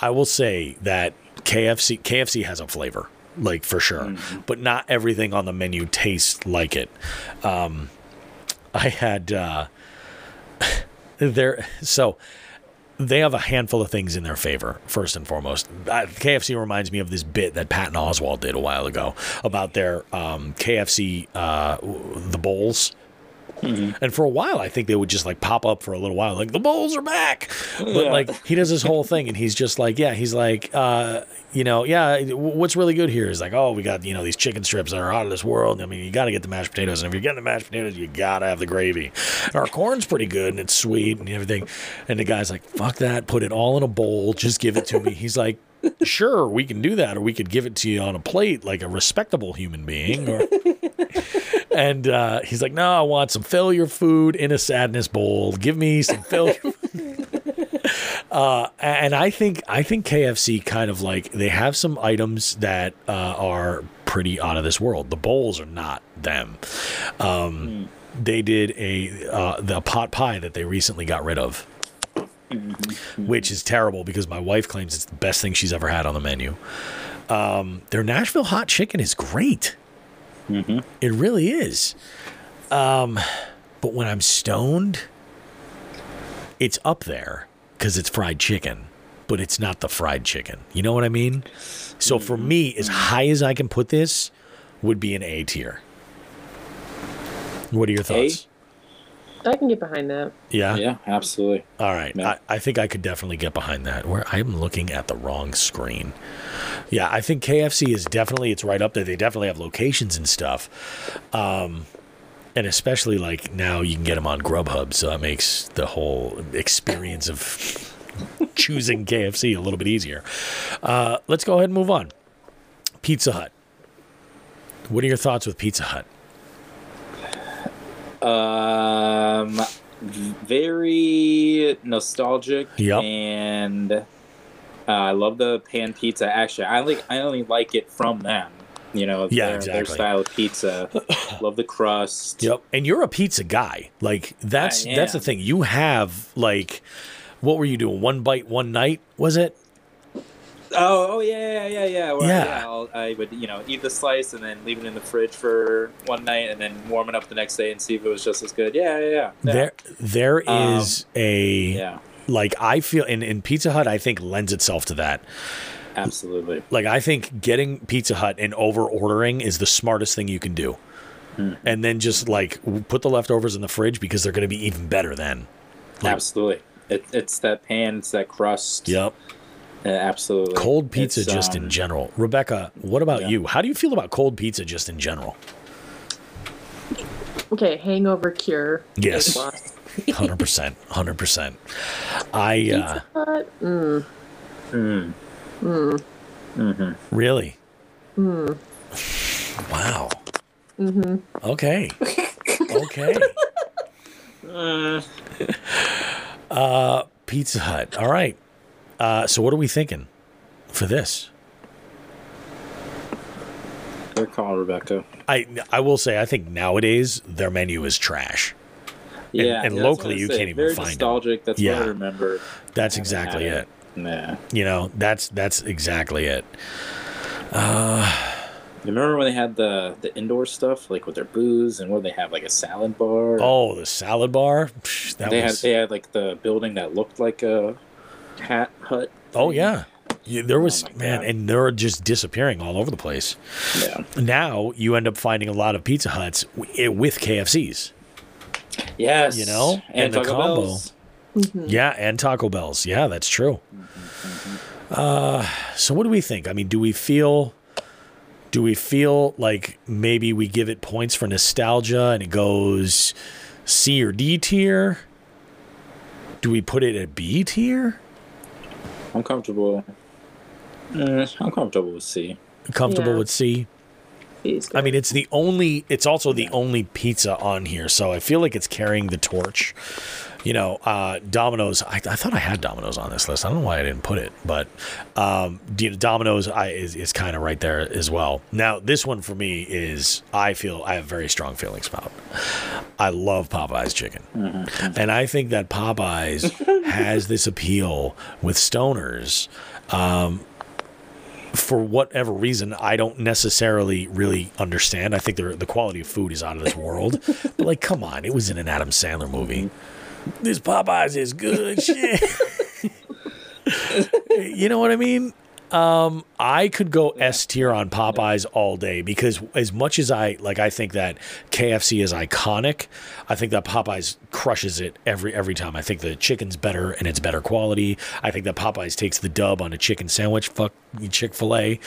I 0.00 0.10
will 0.10 0.24
say 0.24 0.76
that 0.82 1.14
KFC 1.44 2.00
KFC 2.00 2.44
has 2.44 2.60
a 2.60 2.66
flavor, 2.66 3.08
like 3.38 3.64
for 3.64 3.80
sure, 3.80 4.14
but 4.46 4.58
not 4.58 4.84
everything 4.88 5.32
on 5.32 5.44
the 5.44 5.52
menu 5.52 5.86
tastes 5.86 6.44
like 6.44 6.76
it. 6.76 6.90
Um, 7.42 7.88
I 8.74 8.88
had 8.90 9.32
uh, 9.32 9.68
there 11.18 11.66
so 11.80 12.18
they 12.98 13.20
have 13.20 13.34
a 13.34 13.38
handful 13.38 13.82
of 13.82 13.90
things 13.90 14.16
in 14.16 14.22
their 14.22 14.36
favor. 14.36 14.80
First 14.86 15.16
and 15.16 15.26
foremost, 15.26 15.68
KFC 15.84 16.58
reminds 16.58 16.90
me 16.92 16.98
of 16.98 17.10
this 17.10 17.22
bit 17.22 17.54
that 17.54 17.68
Patton 17.68 17.94
Oswalt 17.94 18.40
did 18.40 18.54
a 18.54 18.58
while 18.58 18.86
ago 18.86 19.14
about 19.44 19.74
their 19.74 20.04
um, 20.14 20.54
KFC 20.54 21.28
uh, 21.34 21.78
the 21.82 22.38
bowls. 22.38 22.94
And 23.62 24.12
for 24.14 24.24
a 24.24 24.28
while, 24.28 24.58
I 24.58 24.68
think 24.68 24.88
they 24.88 24.94
would 24.96 25.08
just 25.08 25.26
like 25.26 25.40
pop 25.40 25.64
up 25.66 25.82
for 25.82 25.92
a 25.92 25.98
little 25.98 26.16
while, 26.16 26.34
like 26.34 26.52
the 26.52 26.58
Bulls 26.60 26.96
are 26.96 27.02
back. 27.02 27.50
But 27.78 27.88
Yeah. 28.04 28.12
like 28.12 28.46
he 28.46 28.54
does 28.54 28.70
this 28.70 28.82
whole 28.82 29.04
thing, 29.04 29.28
and 29.28 29.36
he's 29.36 29.54
just 29.54 29.78
like, 29.78 29.98
yeah, 29.98 30.14
he's 30.14 30.34
like, 30.34 30.70
uh, 30.74 31.22
you 31.52 31.64
know, 31.64 31.84
yeah, 31.84 32.20
what's 32.32 32.76
really 32.76 32.94
good 32.94 33.08
here 33.08 33.30
is 33.30 33.40
like, 33.40 33.52
oh, 33.52 33.72
we 33.72 33.82
got 33.82 34.04
you 34.04 34.14
know 34.14 34.22
these 34.22 34.36
chicken 34.36 34.62
strips 34.64 34.90
that 34.90 34.98
are 34.98 35.12
out 35.12 35.24
of 35.24 35.30
this 35.30 35.42
world. 35.44 35.80
I 35.80 35.86
mean, 35.86 36.04
you 36.04 36.10
got 36.10 36.26
to 36.26 36.30
get 36.32 36.42
the 36.42 36.48
mashed 36.48 36.70
potatoes, 36.70 37.02
and 37.02 37.08
if 37.08 37.14
you're 37.14 37.22
getting 37.22 37.36
the 37.36 37.42
mashed 37.42 37.66
potatoes, 37.66 37.96
you 37.96 38.06
gotta 38.08 38.46
have 38.46 38.58
the 38.58 38.66
gravy. 38.66 39.10
And 39.46 39.56
our 39.56 39.66
corn's 39.66 40.06
pretty 40.06 40.26
good, 40.26 40.50
and 40.50 40.60
it's 40.60 40.74
sweet 40.74 41.18
and 41.18 41.28
everything. 41.28 41.66
And 42.08 42.18
the 42.20 42.24
guy's 42.24 42.50
like, 42.50 42.62
fuck 42.62 42.96
that, 42.96 43.26
put 43.26 43.42
it 43.42 43.52
all 43.52 43.76
in 43.76 43.82
a 43.82 43.88
bowl, 43.88 44.32
just 44.34 44.60
give 44.60 44.76
it 44.76 44.86
to 44.86 45.00
me. 45.00 45.12
He's 45.12 45.36
like. 45.36 45.58
Sure, 46.02 46.48
we 46.48 46.64
can 46.64 46.82
do 46.82 46.96
that, 46.96 47.16
or 47.16 47.20
we 47.20 47.32
could 47.32 47.48
give 47.48 47.64
it 47.64 47.76
to 47.76 47.88
you 47.88 48.00
on 48.00 48.16
a 48.16 48.18
plate 48.18 48.64
like 48.64 48.82
a 48.82 48.88
respectable 48.88 49.52
human 49.52 49.84
being. 49.84 50.28
Or 50.28 50.40
and 51.76 52.08
uh, 52.08 52.40
he's 52.42 52.62
like, 52.62 52.72
"No, 52.72 52.98
I 52.98 53.02
want 53.02 53.30
some 53.30 53.42
failure 53.42 53.86
food 53.86 54.34
in 54.34 54.50
a 54.50 54.58
sadness 54.58 55.08
bowl. 55.08 55.52
Give 55.52 55.76
me 55.76 56.02
some 56.02 56.22
failure." 56.22 56.60
uh, 58.30 58.68
and 58.80 59.14
I 59.14 59.30
think 59.30 59.62
I 59.68 59.82
think 59.82 60.06
KFC 60.06 60.64
kind 60.64 60.90
of 60.90 61.02
like 61.02 61.32
they 61.32 61.48
have 61.50 61.76
some 61.76 61.98
items 61.98 62.56
that 62.56 62.94
uh, 63.06 63.12
are 63.12 63.84
pretty 64.06 64.40
out 64.40 64.56
of 64.56 64.64
this 64.64 64.80
world. 64.80 65.10
The 65.10 65.16
bowls 65.16 65.60
are 65.60 65.66
not 65.66 66.02
them. 66.16 66.58
Um, 67.20 67.88
They 68.20 68.40
did 68.40 68.72
a 68.78 69.28
uh, 69.30 69.60
the 69.60 69.80
pot 69.82 70.10
pie 70.10 70.38
that 70.38 70.54
they 70.54 70.64
recently 70.64 71.04
got 71.04 71.24
rid 71.24 71.38
of. 71.38 71.66
Which 73.18 73.50
is 73.50 73.62
terrible 73.64 74.04
because 74.04 74.28
my 74.28 74.38
wife 74.38 74.68
claims 74.68 74.94
it's 74.94 75.04
the 75.04 75.16
best 75.16 75.42
thing 75.42 75.52
she's 75.52 75.72
ever 75.72 75.88
had 75.88 76.06
on 76.06 76.14
the 76.14 76.20
menu. 76.20 76.54
Um, 77.28 77.82
their 77.90 78.04
Nashville 78.04 78.44
hot 78.44 78.68
chicken 78.68 79.00
is 79.00 79.14
great. 79.14 79.76
It 80.48 81.12
really 81.12 81.50
is. 81.50 81.94
Um, 82.70 83.18
but 83.80 83.92
when 83.92 84.06
I'm 84.06 84.20
stoned, 84.20 85.02
it's 86.58 86.78
up 86.84 87.04
there 87.04 87.46
because 87.76 87.98
it's 87.98 88.08
fried 88.08 88.38
chicken, 88.38 88.86
but 89.26 89.40
it's 89.40 89.58
not 89.58 89.80
the 89.80 89.88
fried 89.88 90.24
chicken. 90.24 90.60
You 90.72 90.82
know 90.82 90.92
what 90.92 91.04
I 91.04 91.08
mean? 91.08 91.44
So 91.98 92.18
for 92.18 92.36
me, 92.36 92.74
as 92.76 92.88
high 92.88 93.28
as 93.28 93.42
I 93.42 93.54
can 93.54 93.68
put 93.68 93.88
this, 93.88 94.30
would 94.82 95.00
be 95.00 95.14
an 95.14 95.22
A 95.22 95.44
tier. 95.44 95.80
What 97.70 97.88
are 97.88 97.92
your 97.92 98.02
thoughts? 98.02 98.46
I 99.44 99.56
can 99.56 99.68
get 99.68 99.78
behind 99.78 100.10
that. 100.10 100.32
Yeah? 100.50 100.76
Yeah, 100.76 100.96
absolutely. 101.06 101.64
All 101.78 101.94
right. 101.94 102.14
Yeah. 102.16 102.38
I, 102.48 102.56
I 102.56 102.58
think 102.58 102.78
I 102.78 102.88
could 102.88 103.02
definitely 103.02 103.36
get 103.36 103.54
behind 103.54 103.86
that. 103.86 104.06
Where 104.06 104.24
I'm 104.32 104.56
looking 104.56 104.90
at 104.90 105.06
the 105.08 105.14
wrong 105.14 105.54
screen. 105.54 106.12
Yeah, 106.90 107.08
I 107.10 107.20
think 107.20 107.42
KFC 107.42 107.94
is 107.94 108.04
definitely 108.04 108.52
it's 108.52 108.64
right 108.64 108.80
up 108.80 108.94
there. 108.94 109.04
They 109.04 109.16
definitely 109.16 109.48
have 109.48 109.58
locations 109.58 110.16
and 110.16 110.28
stuff. 110.28 110.68
Um 111.32 111.86
and 112.56 112.66
especially 112.66 113.18
like 113.18 113.52
now 113.52 113.82
you 113.82 113.94
can 113.94 114.04
get 114.04 114.14
them 114.14 114.26
on 114.26 114.40
Grubhub, 114.40 114.94
so 114.94 115.10
that 115.10 115.20
makes 115.20 115.68
the 115.74 115.86
whole 115.86 116.42
experience 116.54 117.28
of 117.28 117.94
choosing 118.54 119.04
KFC 119.04 119.56
a 119.56 119.60
little 119.60 119.76
bit 119.76 119.86
easier. 119.86 120.24
Uh, 120.82 121.18
let's 121.28 121.44
go 121.44 121.54
ahead 121.54 121.64
and 121.64 121.74
move 121.74 121.90
on. 121.90 122.10
Pizza 123.02 123.32
Hut. 123.32 123.52
What 124.88 125.04
are 125.04 125.06
your 125.06 125.18
thoughts 125.18 125.46
with 125.46 125.58
Pizza 125.58 125.82
Hut? 125.82 126.06
Um, 128.26 129.60
very 130.00 131.76
nostalgic. 131.82 132.68
Yep. 132.78 133.02
And 133.02 134.06
uh, 134.88 134.92
I 134.92 135.10
love 135.12 135.38
the 135.38 135.60
pan 135.60 135.92
pizza. 135.92 136.26
Actually, 136.32 136.64
I 136.66 136.80
like 136.80 137.04
I 137.10 137.18
only 137.20 137.42
like 137.42 137.74
it 137.74 137.90
from 137.90 138.20
them. 138.20 138.50
You 138.92 139.04
know, 139.04 139.28
Yeah, 139.30 139.58
their, 139.58 139.60
their 139.60 139.84
style 139.84 140.20
of 140.20 140.26
pizza. 140.34 140.88
love 141.40 141.56
the 141.56 141.64
crust. 141.64 142.42
Yep. 142.42 142.62
And 142.72 142.86
you're 142.86 143.02
a 143.02 143.08
pizza 143.08 143.44
guy. 143.44 143.90
Like 144.00 144.36
that's 144.40 144.84
that's 144.84 145.12
the 145.12 145.20
thing. 145.20 145.38
You 145.40 145.62
have 145.62 146.30
like 146.34 146.82
what 147.40 147.58
were 147.58 147.64
you 147.66 147.76
doing? 147.76 148.00
One 148.00 148.22
bite, 148.22 148.48
one 148.48 148.72
night, 148.72 149.00
was 149.18 149.36
it? 149.36 149.56
Oh, 150.72 151.16
oh 151.16 151.20
yeah, 151.20 151.66
yeah, 151.66 151.68
yeah, 151.68 151.84
yeah. 151.86 152.12
Well, 152.12 152.26
Yeah. 152.28 152.44
yeah. 152.44 152.86
I 152.98 153.14
would, 153.14 153.32
you 153.32 153.46
know, 153.46 153.62
eat 153.68 153.82
the 153.82 153.90
slice 153.90 154.32
and 154.34 154.42
then 154.42 154.58
leave 154.64 154.78
it 154.78 154.84
in 154.84 154.94
the 154.94 155.00
fridge 155.00 155.30
for 155.34 155.90
one 156.06 156.24
night, 156.24 156.50
and 156.50 156.60
then 156.60 156.74
warm 156.88 157.08
it 157.08 157.14
up 157.14 157.28
the 157.28 157.34
next 157.36 157.56
day 157.56 157.70
and 157.70 157.80
see 157.80 157.94
if 157.94 158.04
it 158.04 158.08
was 158.08 158.24
just 158.24 158.42
as 158.42 158.52
good. 158.52 158.74
Yeah, 158.74 158.98
yeah, 158.98 159.08
yeah. 159.10 159.30
yeah. 159.42 159.52
There 159.52 159.72
there 160.00 160.50
Um, 160.50 160.78
is 160.78 161.06
a 161.14 161.46
yeah, 161.72 161.98
like 162.26 162.54
I 162.60 162.80
feel 162.80 163.04
in, 163.04 163.22
in 163.22 163.42
Pizza 163.42 163.72
Hut 163.72 163.86
I 163.86 163.98
think 163.98 164.20
lends 164.20 164.52
itself 164.52 164.84
to 164.86 164.94
that. 164.94 165.22
absolutely. 165.96 166.62
Like 166.70 166.86
I 166.86 167.00
think 167.00 167.40
getting 167.40 167.80
Pizza 167.80 168.16
Hut 168.16 168.36
and 168.38 168.54
over 168.54 168.82
ordering 168.82 169.40
is 169.40 169.58
the 169.58 169.66
smartest 169.66 170.14
thing 170.14 170.28
you 170.28 170.38
can 170.40 170.54
do. 170.54 170.76
Hmm. 171.36 171.54
And 171.64 171.84
then 171.84 172.00
just 172.00 172.28
like 172.28 172.60
put 172.88 173.02
the 173.02 173.10
leftovers 173.10 173.54
in 173.54 173.62
the 173.62 173.68
fridge 173.68 174.00
because 174.00 174.22
they're 174.22 174.32
going 174.32 174.48
to 174.48 174.48
be 174.48 174.64
even 174.66 174.88
better 174.88 175.14
then. 175.14 175.46
Like- 176.02 176.12
absolutely. 176.12 176.62
It, 176.88 177.04
it's 177.12 177.40
that 177.40 177.64
pan, 177.64 177.98
it's 177.98 178.12
that 178.12 178.28
crust. 178.28 178.88
Yep. 178.88 179.12
Uh, 179.84 179.88
absolutely. 179.88 180.54
Cold 180.54 180.90
pizza 180.90 181.20
It's, 181.20 181.32
just 181.32 181.54
in 181.54 181.64
um, 181.64 181.68
general. 181.68 182.12
Rebecca, 182.16 182.72
what 182.80 183.02
about 183.02 183.22
yeah. 183.22 183.28
you? 183.28 183.46
How 183.46 183.60
do 183.60 183.68
you 183.68 183.74
feel 183.74 183.92
about 183.92 184.10
cold 184.10 184.36
pizza 184.36 184.64
just 184.64 184.88
in 184.88 184.98
general? 184.98 185.36
Okay, 187.52 187.76
hangover 187.76 188.30
cure. 188.30 188.84
Yes. 188.96 189.36
A 189.98 190.00
plus. 190.02 190.16
Hundred 190.16 190.38
percent, 190.38 190.76
hundred 190.90 191.18
percent. 191.18 191.56
I 192.34 192.70
uh, 192.70 192.94
Pizza 192.94 193.04
Hut, 193.14 193.60
mm, 193.60 194.04
Mm. 194.72 196.02
Mm-hmm. 196.56 196.92
really. 197.16 197.56
Wow. 199.70 200.08
mm-hmm. 200.78 201.16
Okay. 201.44 201.90
Okay. 202.70 203.16
Uh, 204.48 205.00
Uh, 206.50 207.02
Pizza 207.26 207.58
Hut. 207.58 207.96
All 207.98 208.08
right. 208.10 208.36
Uh, 209.00 209.26
so 209.26 209.42
what 209.42 209.52
are 209.52 209.56
we 209.56 209.66
thinking 209.66 210.06
for 210.68 210.86
this? 210.86 211.28
Good 214.14 214.30
call, 214.32 214.56
Rebecca. 214.56 215.04
I 215.28 215.46
I 215.72 215.80
will 215.80 215.98
say 215.98 216.20
I 216.20 216.24
think 216.24 216.46
nowadays 216.48 217.20
their 217.26 217.50
menu 217.50 217.84
is 217.84 217.98
trash. 217.98 218.54
Yeah, 219.44 219.62
and 219.64 219.76
locally 219.76 220.18
you 220.18 220.26
say. 220.28 220.38
can't 220.38 220.48
even 220.50 220.74
find 220.74 220.88
nostalgic. 220.88 221.44
That's 221.44 221.60
Yeah. 221.60 221.74
what 221.74 221.82
I 221.82 221.86
remember. 221.86 222.40
That's 222.74 222.96
exactly 222.96 223.44
had 223.44 223.58
it. 223.62 223.68
Yeah. 223.96 224.36
You 224.52 224.64
know, 224.64 224.90
that's 224.96 225.28
that's 225.28 225.62
exactly 225.62 226.26
it. 226.26 226.44
Uh, 227.52 228.12
remember 228.84 229.16
when 229.16 229.26
they 229.28 229.32
had 229.32 229.56
the 229.56 229.94
the 230.00 230.14
indoor 230.16 230.46
stuff, 230.46 230.90
like 230.90 231.06
with 231.06 231.14
their 231.14 231.24
booze, 231.24 231.80
and 231.80 231.90
what 231.90 232.02
they 232.02 232.10
have, 232.10 232.32
like 232.32 232.42
a 232.42 232.50
salad 232.50 232.98
bar. 232.98 233.38
Oh, 233.40 233.74
the 233.74 233.86
salad 233.86 234.32
bar. 234.32 234.70
Psh, 234.82 235.16
That 235.16 235.30
they 235.30 235.42
was. 235.42 235.60
had 235.62 235.68
they 235.68 235.74
had 235.74 235.90
like 235.90 236.12
the 236.12 236.38
building 236.42 236.74
that 236.74 236.94
looked 236.94 237.18
like 237.20 237.42
a 237.42 237.76
hat 238.40 238.70
hut. 238.82 239.10
oh 239.34 239.50
yeah. 239.50 239.84
Yeah, 240.28 240.42
there 240.42 240.58
was 240.60 240.82
Oh 240.84 240.88
man, 240.98 241.20
God. 241.20 241.26
and 241.28 241.48
they're 241.48 241.70
just 241.70 242.02
disappearing 242.02 242.60
all 242.60 242.76
over 242.76 242.90
the 242.90 242.96
place. 242.96 243.36
yeah, 243.80 244.02
Now 244.20 244.72
you 244.76 244.96
end 244.96 245.06
up 245.06 245.16
finding 245.16 245.48
a 245.48 245.52
lot 245.52 245.76
of 245.76 245.84
Pizza 245.84 246.10
Huts 246.10 246.44
w- 246.56 246.72
eh, 246.84 246.88
with 246.88 247.20
KFCs. 247.20 247.92
Yes, 248.98 249.36
You 249.38 249.46
know? 249.46 249.80
and, 249.88 250.04
And 250.04 250.14
the 250.14 250.20
Taco 250.20 250.30
combo. 250.32 250.56
Bells. 250.62 250.92
Yeah, 251.54 251.94
and 251.98 252.18
Taco 252.18 252.48
Bells. 252.48 252.86
Yeah, 252.86 253.08
that's 253.08 253.28
true. 253.28 253.60
Uh, 254.90 255.46
so 255.74 255.92
what 255.94 256.04
do 256.04 256.08
we 256.10 256.20
think? 256.20 256.48
I 256.48 256.52
mean, 256.52 256.68
do 256.68 256.78
we 256.78 256.92
feel 256.92 257.52
do 258.52 258.62
we 258.62 258.74
feel 258.74 259.34
like 259.36 259.78
maybe 259.86 260.32
we 260.32 260.48
give 260.48 260.68
it 260.70 260.80
points 260.80 261.14
for 261.14 261.26
nostalgia 261.26 262.10
and 262.10 262.22
it 262.22 262.30
goes 262.30 263.12
C 263.64 264.02
or 264.02 264.12
D 264.12 264.38
tier? 264.38 264.98
Do 266.40 266.50
we 266.50 266.60
put 266.62 266.82
it 266.84 266.94
at 266.96 267.14
B 267.14 267.42
tier? 267.44 268.00
I'm 269.14 269.22
comfortable. 269.22 269.84
Eh, 270.94 271.26
I'm 271.40 271.50
comfortable 271.50 271.92
with 271.92 272.02
C. 272.04 272.38
Comfortable 272.72 273.12
Yeah. 273.12 273.18
with 273.18 273.28
C? 273.30 273.66
He's 274.46 274.74
I 274.74 274.80
mean, 274.80 274.94
it's 274.94 275.10
the 275.10 275.26
only. 275.32 275.84
It's 275.88 276.06
also 276.06 276.32
the 276.32 276.48
only 276.48 276.84
pizza 276.84 277.36
on 277.38 277.66
here, 277.66 277.88
so 277.88 278.12
I 278.12 278.20
feel 278.20 278.40
like 278.40 278.54
it's 278.54 278.66
carrying 278.66 279.08
the 279.08 279.16
torch. 279.16 279.74
You 280.44 280.52
know, 280.52 280.76
uh, 280.84 281.18
Domino's. 281.28 281.82
I, 281.82 281.96
I 281.96 282.14
thought 282.14 282.32
I 282.32 282.38
had 282.38 282.60
Domino's 282.60 282.98
on 282.98 283.10
this 283.10 283.28
list. 283.28 283.44
I 283.44 283.48
don't 283.48 283.58
know 283.58 283.66
why 283.66 283.80
I 283.80 283.82
didn't 283.82 284.04
put 284.04 284.18
it, 284.18 284.32
but 284.44 284.68
um, 285.16 285.58
Domino's 285.74 286.46
I, 286.46 286.68
is 286.68 286.94
is 286.94 287.12
kind 287.12 287.34
of 287.34 287.42
right 287.42 287.58
there 287.58 287.80
as 287.80 288.10
well. 288.10 288.42
Now, 288.52 288.78
this 288.78 289.04
one 289.04 289.22
for 289.22 289.34
me 289.34 289.62
is 289.62 290.22
I 290.32 290.54
feel 290.54 290.82
I 290.86 290.94
have 290.94 291.04
very 291.06 291.28
strong 291.28 291.56
feelings 291.56 291.88
about. 291.88 292.12
I 292.98 293.08
love 293.08 293.48
Popeyes 293.48 293.94
chicken, 293.94 294.22
and 294.96 295.10
I 295.10 295.26
think 295.26 295.50
that 295.50 295.68
Popeyes 295.68 296.84
has 296.84 297.26
this 297.26 297.46
appeal 297.46 298.16
with 298.40 298.56
stoners 298.56 299.48
for 301.56 301.78
whatever 301.78 302.32
reason, 302.32 302.74
I 302.74 302.96
don't 302.96 303.18
necessarily 303.18 304.06
really 304.08 304.50
understand. 304.58 305.14
I 305.14 305.18
think 305.18 305.36
the 305.36 305.66
quality 305.66 306.00
of 306.00 306.06
food 306.06 306.32
is 306.32 306.42
out 306.42 306.56
of 306.56 306.64
this 306.64 306.76
world. 306.76 307.20
but 307.26 307.66
like, 307.66 307.80
come 307.80 308.04
on, 308.04 308.24
it 308.24 308.34
was 308.34 308.50
in 308.50 308.58
an 308.58 308.68
Adam 308.68 308.90
Sandler 308.90 309.30
movie. 309.30 309.70
This 310.42 310.58
Popeyes 310.58 311.16
is 311.16 311.32
good 311.32 311.82
shit. 311.82 312.20
you 314.30 314.68
know 314.68 314.78
what 314.78 314.90
I 314.90 314.96
mean? 314.96 315.32
I 315.72 316.70
could 316.72 316.90
go 316.90 317.10
S 317.10 317.46
tier 317.46 317.72
on 317.72 317.90
Popeyes 317.90 318.46
all 318.52 318.76
day 318.76 319.02
because 319.02 319.40
as 319.54 319.72
much 319.72 319.98
as 319.98 320.10
I 320.10 320.36
like, 320.40 320.58
I 320.58 320.70
think 320.70 320.92
that 320.92 321.18
KFC 321.50 322.02
is 322.02 322.12
iconic. 322.12 322.86
I 323.28 323.34
think 323.34 323.52
that 323.52 323.64
Popeyes 323.64 324.16
crushes 324.30 324.80
it 324.80 324.98
every 325.04 325.34
every 325.34 325.54
time. 325.54 325.76
I 325.76 325.82
think 325.82 326.00
the 326.00 326.16
chicken's 326.16 326.56
better 326.56 326.92
and 326.92 327.06
it's 327.06 327.20
better 327.20 327.40
quality. 327.40 327.98
I 328.22 328.30
think 328.30 328.44
that 328.44 328.56
Popeyes 328.56 328.96
takes 328.96 329.18
the 329.18 329.28
dub 329.28 329.60
on 329.60 329.72
a 329.72 329.78
chicken 329.78 330.08
sandwich. 330.08 330.48
Fuck 330.48 330.72
Chick 331.10 331.34
Fil 331.34 331.56
A. 331.56 331.80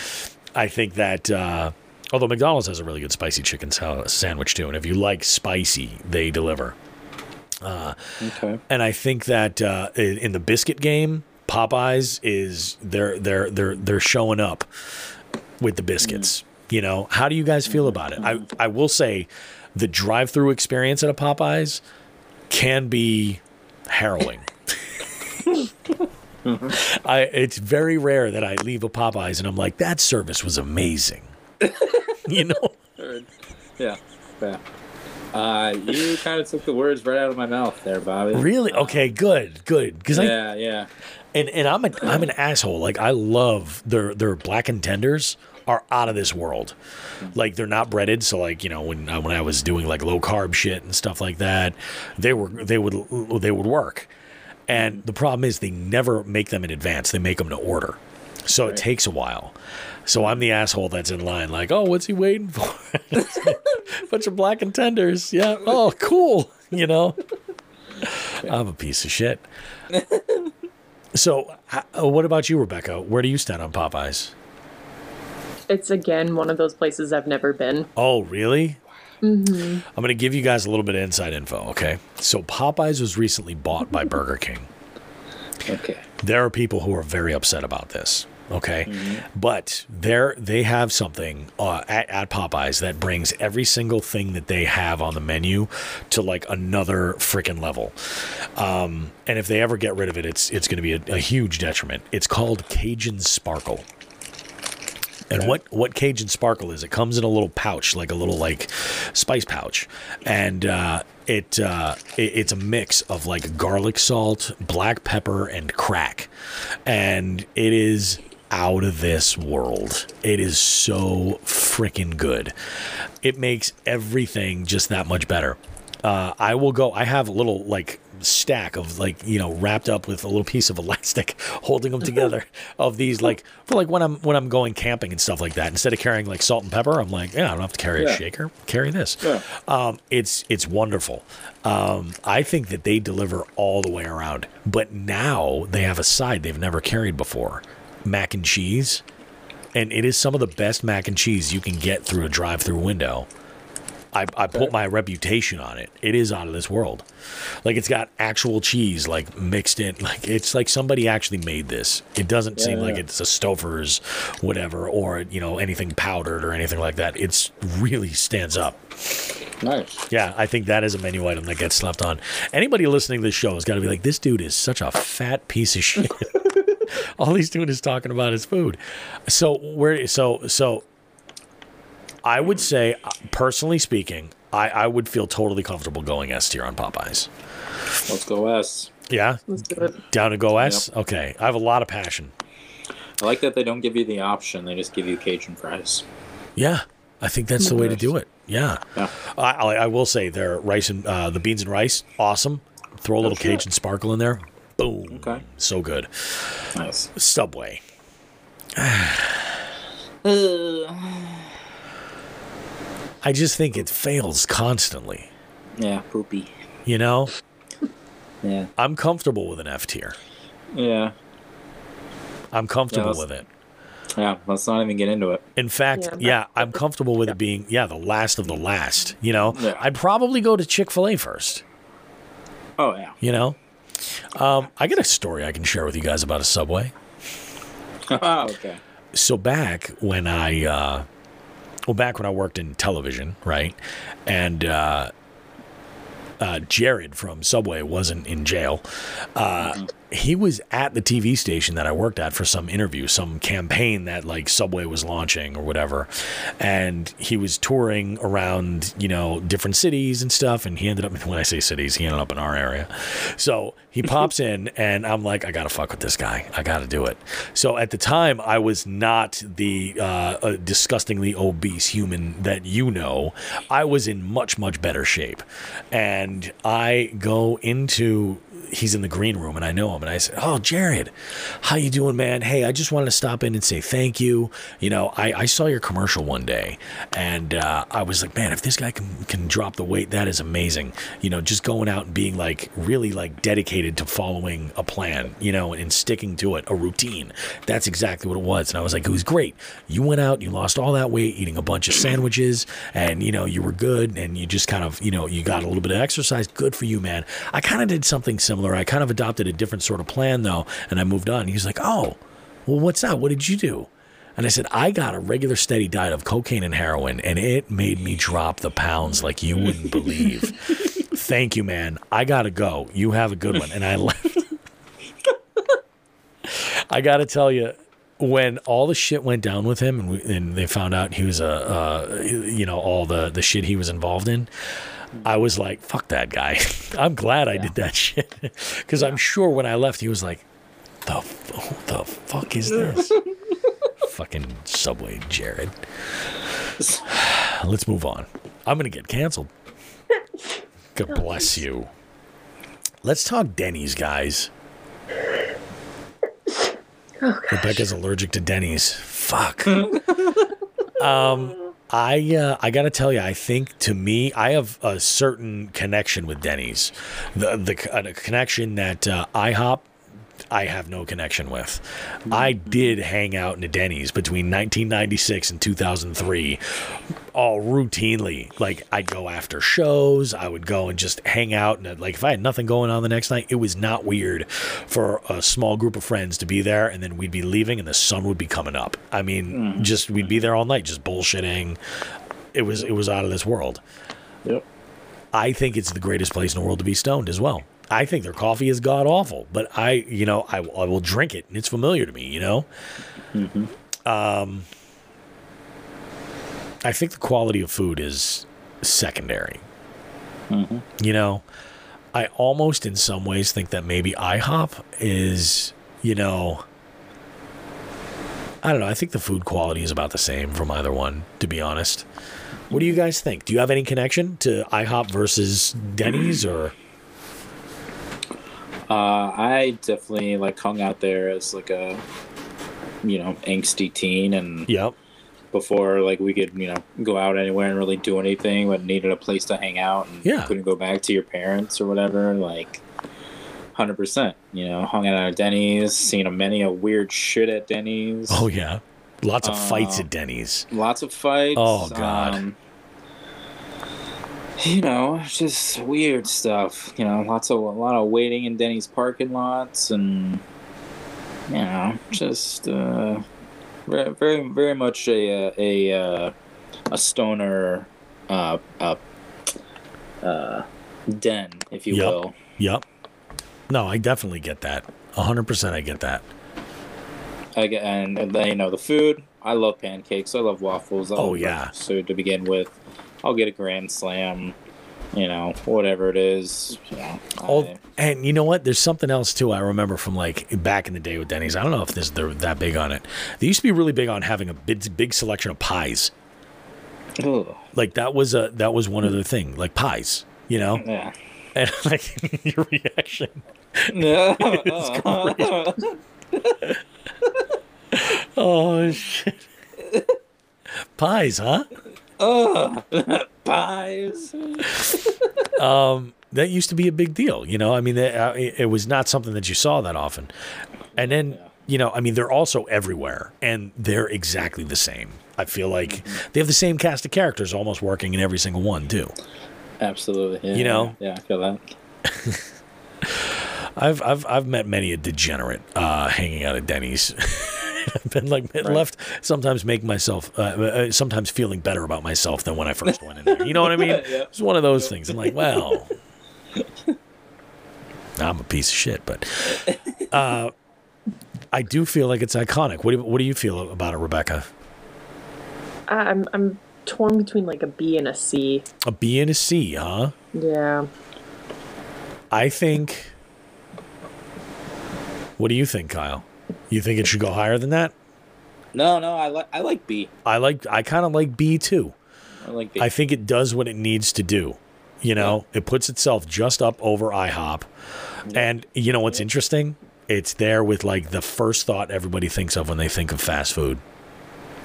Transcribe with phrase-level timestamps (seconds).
[0.55, 1.29] I think that.
[1.29, 1.71] Uh,
[2.11, 5.91] Although McDonald's has a really good spicy chicken sandwich too, and if you like spicy,
[6.09, 6.73] they deliver.
[8.21, 8.59] Okay.
[8.69, 13.99] And I think that uh, in the biscuit game, Popeyes is they're they're they're they're
[13.99, 14.63] showing up
[15.59, 16.43] with the biscuits.
[16.69, 18.19] You know, how do you guys feel about it?
[18.23, 19.27] I I will say,
[19.75, 21.81] the drive-through experience at a Popeyes
[22.49, 23.39] can be
[23.87, 24.41] harrowing.
[27.05, 30.57] I it's very rare that I leave a Popeyes and I'm like that service was
[30.57, 31.23] amazing.
[32.27, 32.73] you know,
[33.77, 33.97] Yeah.
[34.41, 34.57] Yeah.
[35.33, 38.33] Uh, you kind of took the words right out of my mouth there, Bobby.
[38.35, 40.85] really okay, good, good because I Yeah, yeah.
[41.33, 42.79] And and I'm a I'm an asshole.
[42.79, 45.37] Like I love their their blackened tenders
[45.67, 46.73] are out of this world.
[47.35, 50.03] Like they're not breaded, so like you know when I, when I was doing like
[50.03, 51.75] low carb shit and stuff like that,
[52.17, 52.93] they were they would
[53.41, 54.07] they would work.
[54.67, 57.11] And the problem is they never make them in advance.
[57.11, 57.97] They make them to order,
[58.45, 59.53] so it takes a while.
[60.05, 62.67] So I'm the asshole that's in line, like, oh, what's he waiting for?
[64.09, 65.31] Bunch of blackened tenders.
[65.31, 65.57] Yeah.
[65.67, 66.49] Oh, cool.
[66.71, 67.15] You know,
[68.49, 69.39] I'm a piece of shit.
[71.13, 73.01] So, uh, what about you, Rebecca?
[73.01, 74.31] Where do you stand on Popeyes?
[75.67, 77.85] It's again one of those places I've never been.
[77.97, 78.77] Oh, really?
[79.21, 81.97] I'm going to give you guys a little bit of inside info, okay?
[82.15, 84.59] So, Popeyes was recently bought by Burger King.
[85.69, 85.97] Okay.
[86.23, 89.21] There are people who are very upset about this, okay?
[89.35, 94.47] But there they have something uh, at, at Popeyes that brings every single thing that
[94.47, 95.67] they have on the menu
[96.11, 97.91] to like another freaking level.
[98.55, 101.15] Um, and if they ever get rid of it, it's it's going to be a,
[101.15, 102.03] a huge detriment.
[102.11, 103.83] It's called Cajun Sparkle.
[105.31, 106.83] And what what Cajun Sparkle is?
[106.83, 108.67] It comes in a little pouch, like a little like
[109.13, 109.87] spice pouch,
[110.25, 115.71] and uh, it, uh, it it's a mix of like garlic salt, black pepper, and
[115.73, 116.29] crack,
[116.85, 118.19] and it is
[118.51, 120.07] out of this world.
[120.23, 122.53] It is so freaking good.
[123.21, 125.57] It makes everything just that much better.
[126.03, 126.91] Uh, I will go.
[126.91, 130.43] I have a little like stack of like you know wrapped up with a little
[130.43, 132.45] piece of elastic holding them together
[132.79, 135.67] of these like for like when I'm when I'm going camping and stuff like that.
[135.67, 138.05] Instead of carrying like salt and pepper, I'm like, yeah, I don't have to carry
[138.05, 138.51] a shaker.
[138.65, 139.17] Carry this.
[139.21, 139.41] Yeah.
[139.67, 141.23] Um, it's it's wonderful.
[141.63, 144.47] Um, I think that they deliver all the way around.
[144.65, 147.61] But now they have a side they've never carried before,
[148.05, 149.03] mac and cheese,
[149.75, 152.29] and it is some of the best mac and cheese you can get through a
[152.29, 153.27] drive-through window.
[154.11, 155.91] I, I put my reputation on it.
[156.01, 157.03] It is out of this world.
[157.63, 159.95] Like it's got actual cheese like mixed in.
[160.01, 162.01] Like it's like somebody actually made this.
[162.15, 163.99] It doesn't seem Yeah, like it's a Stouffer's
[164.41, 167.17] whatever or you know anything powdered or anything like that.
[167.17, 168.79] It's really stands up.
[169.61, 170.11] Nice.
[170.11, 172.19] Yeah, I think that is a menu item that gets slept on.
[172.53, 174.89] Anybody listening to this show has got to be like, this dude is such a
[174.91, 176.09] fat piece of shit.
[177.19, 178.77] All he's doing is talking about his food.
[179.27, 180.05] So where?
[180.07, 180.83] So so.
[182.21, 182.95] I would say,
[183.31, 187.29] personally speaking, I, I would feel totally comfortable going S tier on Popeyes.
[188.09, 188.91] Let's go S.
[189.09, 190.11] Yeah, Let's do it.
[190.11, 190.91] down to go S.
[190.93, 192.33] Okay, I have a lot of passion.
[193.21, 196.03] I like that they don't give you the option; they just give you Cajun fries.
[196.55, 196.81] Yeah,
[197.21, 198.27] I think that's the way to do it.
[198.47, 199.09] Yeah, Yeah.
[199.37, 202.59] I, I, I will say their rice and uh, the beans and rice, awesome.
[202.97, 203.51] Throw a little sure.
[203.51, 204.41] Cajun sparkle in there.
[204.79, 205.19] Boom.
[205.25, 205.41] Okay.
[205.57, 206.07] So good.
[206.75, 207.09] Nice.
[207.17, 207.81] Subway.
[213.21, 215.29] I just think it fails constantly.
[215.77, 216.01] Yeah.
[216.11, 216.47] Poopy.
[216.85, 217.27] You know,
[218.41, 218.67] Yeah.
[218.77, 220.13] I'm comfortable with an F tier.
[220.73, 221.11] Yeah.
[222.51, 223.45] I'm comfortable Yeah, with it.
[224.17, 224.37] Yeah.
[224.47, 225.41] Let's not even get into it.
[225.57, 226.45] In fact, yeah, Yeah.
[226.55, 229.15] I'm comfortable with it being yeah the last of the last.
[229.21, 229.75] You know, Yeah.
[229.79, 231.63] I'd probably go to Chick Fil A first.
[232.77, 233.11] Oh yeah.
[233.19, 233.55] You know,
[234.35, 236.93] um, I got a story I can share with you guys about a Subway.
[238.11, 238.77] okay.
[239.13, 241.03] so back when I, uh,
[241.87, 243.75] well, back when I worked in television, right,
[244.25, 245.11] and uh,
[246.39, 248.81] uh, Jared from Subway wasn't in jail.
[249.35, 253.39] Uh, he was at the TV station that I worked at for some interview, some
[253.39, 256.07] campaign that like Subway was launching or whatever,
[256.59, 260.65] and he was touring around, you know, different cities and stuff.
[260.65, 262.87] And he ended up, when I say cities, he ended up in our area.
[263.37, 266.49] So he pops in, and I'm like, I gotta fuck with this guy.
[266.55, 267.17] I gotta do it.
[267.53, 272.89] So at the time, I was not the uh, uh, disgustingly obese human that you
[272.89, 273.33] know.
[273.69, 275.43] I was in much much better shape,
[275.91, 278.39] and I go into
[278.71, 281.11] he's in the green room and I know him and I said, "Oh, Jared,
[281.61, 282.41] how you doing, man?
[282.41, 284.51] Hey, I just wanted to stop in and say thank you.
[284.79, 286.77] You know, I, I saw your commercial one day
[287.13, 290.27] and uh, I was like, man, if this guy can can drop the weight, that
[290.27, 290.93] is amazing.
[291.21, 295.35] You know, just going out and being like really like dedicated to following a plan,
[295.39, 297.33] you know, and sticking to it, a routine.
[297.65, 298.69] That's exactly what it was.
[298.69, 299.55] And I was like, it was great.
[299.87, 303.31] You went out, you lost all that weight, eating a bunch of sandwiches, and you
[303.31, 305.81] know, you were good, and you just kind of, you know, you got a little
[305.81, 306.47] bit of exercise.
[306.47, 307.25] Good for you, man.
[307.53, 308.58] I kind of did something similar.
[308.67, 311.47] I kind of adopted a different sort of plan though, and I moved on.
[311.47, 312.17] He's like, oh,
[312.65, 313.19] well, what's that?
[313.19, 313.87] What did you do?
[314.37, 317.69] And I said, I got a regular steady diet of cocaine and heroin, and it
[317.69, 320.41] made me drop the pounds like you wouldn't believe.
[321.13, 321.97] Thank you, man.
[322.11, 322.89] I got to go.
[322.93, 323.71] You have a good one.
[323.73, 324.37] And I left.
[326.89, 327.73] I got to tell you,
[328.19, 331.23] when all the shit went down with him and, we, and they found out he
[331.23, 334.47] was a, uh, you know, all the, the shit he was involved in,
[335.25, 336.59] I was like, fuck that guy.
[336.97, 338.35] I'm glad I did that shit.
[338.77, 340.45] Because I'm sure when I left, he was like,
[341.05, 343.11] the, f- the fuck is this?
[344.09, 345.69] Fucking Subway Jared.
[347.65, 348.25] Let's move on.
[348.67, 349.47] I'm going to get canceled.
[350.95, 351.87] God bless you.
[353.03, 354.49] Let's talk Denny's, guys.
[357.21, 357.39] Oh.
[357.51, 358.93] Rebecca's allergic to Denny's.
[358.93, 359.65] Fuck.
[361.01, 365.69] um, I uh, I gotta tell you, I think to me, I have a certain
[365.69, 366.91] connection with Denny's,
[367.35, 369.79] the the a connection that uh, IHOP.
[370.51, 371.79] I have no connection with.
[372.31, 376.59] I did hang out in a Denny's between 1996 and 2003,
[377.33, 378.57] all routinely.
[378.59, 382.23] Like I'd go after shows, I would go and just hang out, and like if
[382.23, 385.77] I had nothing going on the next night, it was not weird for a small
[385.77, 388.37] group of friends to be there, and then we'd be leaving, and the sun would
[388.37, 388.97] be coming up.
[389.11, 389.83] I mean, hmm.
[389.83, 391.77] just we'd be there all night, just bullshitting.
[392.53, 393.81] It was it was out of this world.
[394.45, 394.63] Yep.
[395.31, 397.63] I think it's the greatest place in the world to be stoned as well.
[397.91, 401.33] I think their coffee is god awful, but I, you know, I, I will drink
[401.33, 402.65] it and it's familiar to me, you know?
[404.05, 404.63] Um,
[406.85, 408.45] I think the quality of food is
[408.81, 409.59] secondary.
[411.01, 411.43] You know,
[412.13, 416.63] I almost in some ways think that maybe IHOP is, you know,
[418.63, 418.87] I don't know.
[418.87, 422.01] I think the food quality is about the same from either one, to be honest.
[422.69, 423.45] What do you guys think?
[423.45, 426.73] Do you have any connection to IHOP versus Denny's or?
[428.89, 431.99] Uh, I definitely like hung out there as like a,
[433.03, 434.93] you know, angsty teen, and Yep.
[435.51, 439.11] before like we could you know go out anywhere and really do anything, but needed
[439.11, 440.43] a place to hang out and Yeah.
[440.47, 442.33] couldn't go back to your parents or whatever.
[442.33, 442.81] Like,
[443.73, 444.35] hundred percent.
[444.53, 448.29] You know, hung out at Denny's, seen a many a weird shit at Denny's.
[448.31, 448.79] Oh yeah.
[449.21, 450.65] Lots of fights at Denny's.
[450.71, 451.55] lots of fights.
[451.57, 452.35] Oh, God.
[452.35, 452.55] Um,
[454.63, 456.93] you know, just weird stuff.
[456.97, 460.39] You know, lots of a lot of waiting in Denny's parking lots, and
[461.49, 463.21] you know, just uh,
[463.87, 466.31] very, very, very much a uh, a uh,
[466.91, 467.87] a stoner
[468.29, 468.95] uh, uh,
[470.23, 470.63] uh,
[471.19, 472.05] den, if you Yep.
[472.07, 472.33] will.
[472.57, 472.85] Yep.
[473.71, 474.85] No, I definitely get that.
[475.13, 476.21] hundred percent, I get that.
[477.57, 479.23] I get, and, and you know the food.
[479.41, 480.35] I love pancakes.
[480.35, 481.11] I love waffles.
[481.11, 481.71] I Oh, love yeah.
[481.71, 482.69] food to begin with.
[483.23, 484.53] I'll get a grand slam.
[485.15, 486.77] You know, whatever it is.
[486.91, 488.63] You know, Oh, I- and you know what?
[488.63, 489.51] There's something else too.
[489.51, 491.55] I remember from like back in the day with Denny's.
[491.55, 493.03] I don't know if this they're that big on it.
[493.39, 496.11] They used to be really big on having a big, big selection of pies.
[497.23, 500.25] ugh, Like that was a that was one other thing, like pies.
[500.47, 501.11] You know, yeah.
[501.55, 503.29] and like your reaction.
[503.93, 504.35] No.
[508.37, 509.35] Oh shit.
[510.97, 511.63] pies, huh?
[512.19, 512.83] Ugh.
[513.43, 514.35] Pies.
[515.59, 517.45] um, that used to be a big deal.
[517.47, 520.29] You know, I mean, uh, it, it was not something that you saw that often.
[520.97, 525.11] And then, you know, I mean, they're also everywhere, and they're exactly the same.
[525.37, 528.61] I feel like they have the same cast of characters almost working in every single
[528.61, 529.09] one too.
[529.79, 530.49] Absolutely.
[530.49, 530.95] Yeah, You know?
[530.99, 531.59] Yeah, I feel that.
[533.77, 537.13] I've I've I've met many a degenerate uh, hanging out at Denny's.
[537.95, 542.55] I've been like left sometimes make myself uh, uh, sometimes feeling better about myself than
[542.55, 543.45] when I first went in there.
[543.45, 543.89] You know what I mean?
[544.09, 544.23] Yeah.
[544.23, 545.09] It's one of those things.
[545.09, 545.87] I'm like, well,
[548.19, 549.27] I'm a piece of shit, but
[550.11, 550.51] uh,
[551.51, 552.83] I do feel like it's iconic.
[552.83, 554.45] What do, what do you feel about it, Rebecca?
[555.87, 558.63] I'm I'm torn between like a B and a C.
[558.85, 560.11] A B and a C, huh?
[560.33, 560.87] Yeah.
[562.31, 563.11] I think.
[565.37, 566.23] What do you think, Kyle?
[566.69, 567.93] You think it should go higher than that?
[568.73, 570.09] No, no, I like I like B.
[570.25, 570.65] I like.
[570.67, 571.93] I kind of like B too.
[572.47, 572.81] I like B.
[572.81, 574.57] I think it does what it needs to do.
[575.01, 577.63] You know, it puts itself just up over IHOP.
[578.35, 579.75] And you know what's interesting?
[580.07, 583.53] It's there with like the first thought everybody thinks of when they think of fast
[583.53, 583.77] food.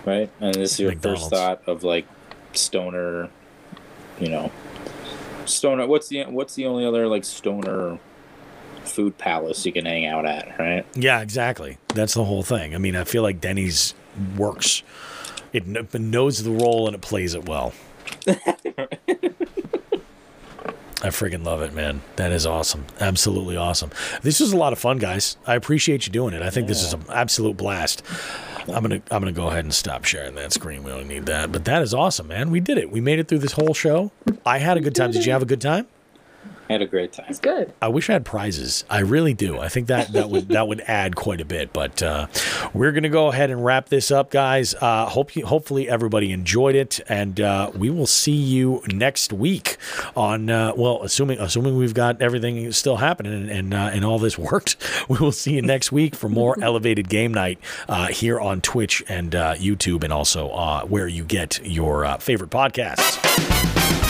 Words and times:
right? 0.05 0.29
And 0.41 0.55
this 0.55 0.73
is 0.73 0.81
your 0.81 0.91
McDonald's. 0.91 1.23
first 1.23 1.33
thought 1.33 1.63
of 1.67 1.85
like 1.85 2.07
stoner, 2.53 3.31
you 4.19 4.29
know, 4.29 4.51
stoner. 5.45 5.87
What's 5.87 6.09
the 6.09 6.25
what's 6.25 6.55
the 6.55 6.67
only 6.67 6.85
other 6.85 7.07
like 7.07 7.25
stoner 7.25 7.99
food 8.85 9.17
palace 9.19 9.65
you 9.67 9.73
can 9.73 9.87
hang 9.87 10.07
out 10.07 10.27
at, 10.27 10.59
right? 10.59 10.87
Yeah, 10.95 11.21
exactly. 11.21 11.79
That's 11.89 12.15
the 12.15 12.25
whole 12.25 12.43
thing. 12.43 12.75
I 12.75 12.79
mean, 12.79 12.97
I 12.97 13.05
feel 13.05 13.23
like 13.23 13.41
Denny's 13.41 13.95
works. 14.37 14.83
It 15.53 15.67
knows 15.95 16.43
the 16.43 16.51
role 16.51 16.87
and 16.87 16.95
it 16.95 17.01
plays 17.01 17.35
it 17.35 17.49
well. 17.49 17.73
I 21.05 21.09
freaking 21.09 21.45
love 21.45 21.61
it, 21.61 21.75
man. 21.75 22.01
That 22.17 22.33
is 22.33 22.47
awesome. 22.47 22.87
Absolutely 22.99 23.59
awesome. 23.59 23.91
This 24.23 24.41
was 24.41 24.55
a 24.55 24.57
lot 24.57 24.73
of 24.73 24.79
fun, 24.79 24.97
guys. 24.97 25.37
I 25.47 25.55
appreciate 25.55 26.07
you 26.07 26.13
doing 26.13 26.33
it. 26.33 26.41
I 26.41 26.49
think 26.49 26.67
this 26.67 26.83
is 26.83 26.95
an 26.95 27.05
absolute 27.13 27.59
blast. 27.59 28.03
I'm 28.69 28.83
gonna 28.83 29.03
I'm 29.11 29.21
gonna 29.21 29.33
go 29.33 29.49
ahead 29.49 29.65
and 29.65 29.75
stop 29.75 30.05
sharing 30.05 30.35
that 30.37 30.55
screen. 30.55 30.83
We 30.83 30.91
don't 30.91 31.07
need 31.07 31.27
that. 31.27 31.53
But 31.53 31.67
that 31.67 31.83
is 31.83 31.93
awesome, 31.93 32.29
man. 32.29 32.51
We 32.51 32.61
did 32.61 32.79
it. 32.79 32.91
We 32.91 33.03
made 33.03 33.19
it 33.19 33.29
through 33.29 33.41
this 33.41 33.53
whole 33.53 33.75
show. 33.75 34.13
I 34.47 34.59
had 34.59 34.79
a 34.79 34.81
good 34.81 34.95
time. 34.95 35.11
Did 35.11 35.27
you 35.27 35.33
have 35.33 35.43
a 35.43 35.47
good 35.47 35.61
time? 35.61 35.87
I 36.69 36.73
had 36.73 36.83
a 36.83 36.87
great 36.87 37.13
time. 37.13 37.27
It's 37.29 37.41
good. 37.41 37.73
I 37.83 37.89
wish 37.89 38.09
I 38.09 38.15
had 38.15 38.25
prizes. 38.25 38.85
I 38.89 39.01
really 39.01 39.35
do. 39.35 39.59
I 39.59 39.69
think 39.69 39.89
that 39.89 40.13
that 40.13 40.31
would 40.31 40.49
that 40.49 40.67
would 40.69 40.81
add 40.83 41.17
quite 41.17 41.41
a 41.41 41.45
bit. 41.45 41.73
But 41.73 42.03
uh, 42.03 42.27
we're 42.73 42.93
gonna 42.93 43.09
go 43.09 43.29
ahead 43.29 43.51
and 43.51 43.65
wrap 43.65 43.89
this 43.89 44.11
up, 44.11 44.31
guys. 44.31 44.75
Uh, 44.75 45.07
hope 45.07 45.37
you, 45.37 45.47
hopefully 45.47 45.89
everybody 45.89 46.33
enjoyed 46.33 46.75
it, 46.75 47.01
and 47.09 47.41
uh, 47.41 47.71
we 47.75 47.91
will 47.91 48.07
see 48.07 48.33
you 48.33 48.83
next 48.89 49.33
week 49.33 49.77
on. 50.17 50.51
Uh, 50.51 50.73
well, 50.77 51.03
assuming 51.03 51.39
assuming 51.39 51.77
we've 51.77 51.95
got 51.95 52.23
everything 52.23 52.71
still 52.73 52.97
happening 52.97 53.33
and 53.33 53.51
and, 53.51 53.75
uh, 53.75 53.91
and 53.93 54.05
all 54.05 54.19
this 54.19 54.39
worked, 54.39 54.77
we 55.09 55.19
will 55.19 55.33
see 55.33 55.55
you 55.55 55.63
next 55.63 55.93
week 55.93 56.15
for 56.15 56.29
more 56.29 56.57
elevated 56.63 57.09
game 57.09 57.33
night 57.33 57.59
uh, 57.89 58.09
here 58.09 58.41
on 58.41 58.61
Twitch 58.61 59.03
and 59.09 59.35
uh, 59.35 59.55
YouTube, 59.55 60.05
and 60.05 60.13
also 60.13 60.49
uh, 60.51 60.85
where 60.85 61.09
you 61.09 61.25
get 61.25 61.61
your 61.65 62.05
uh, 62.05 62.19
favorite 62.19 62.51
podcasts. 62.51 64.04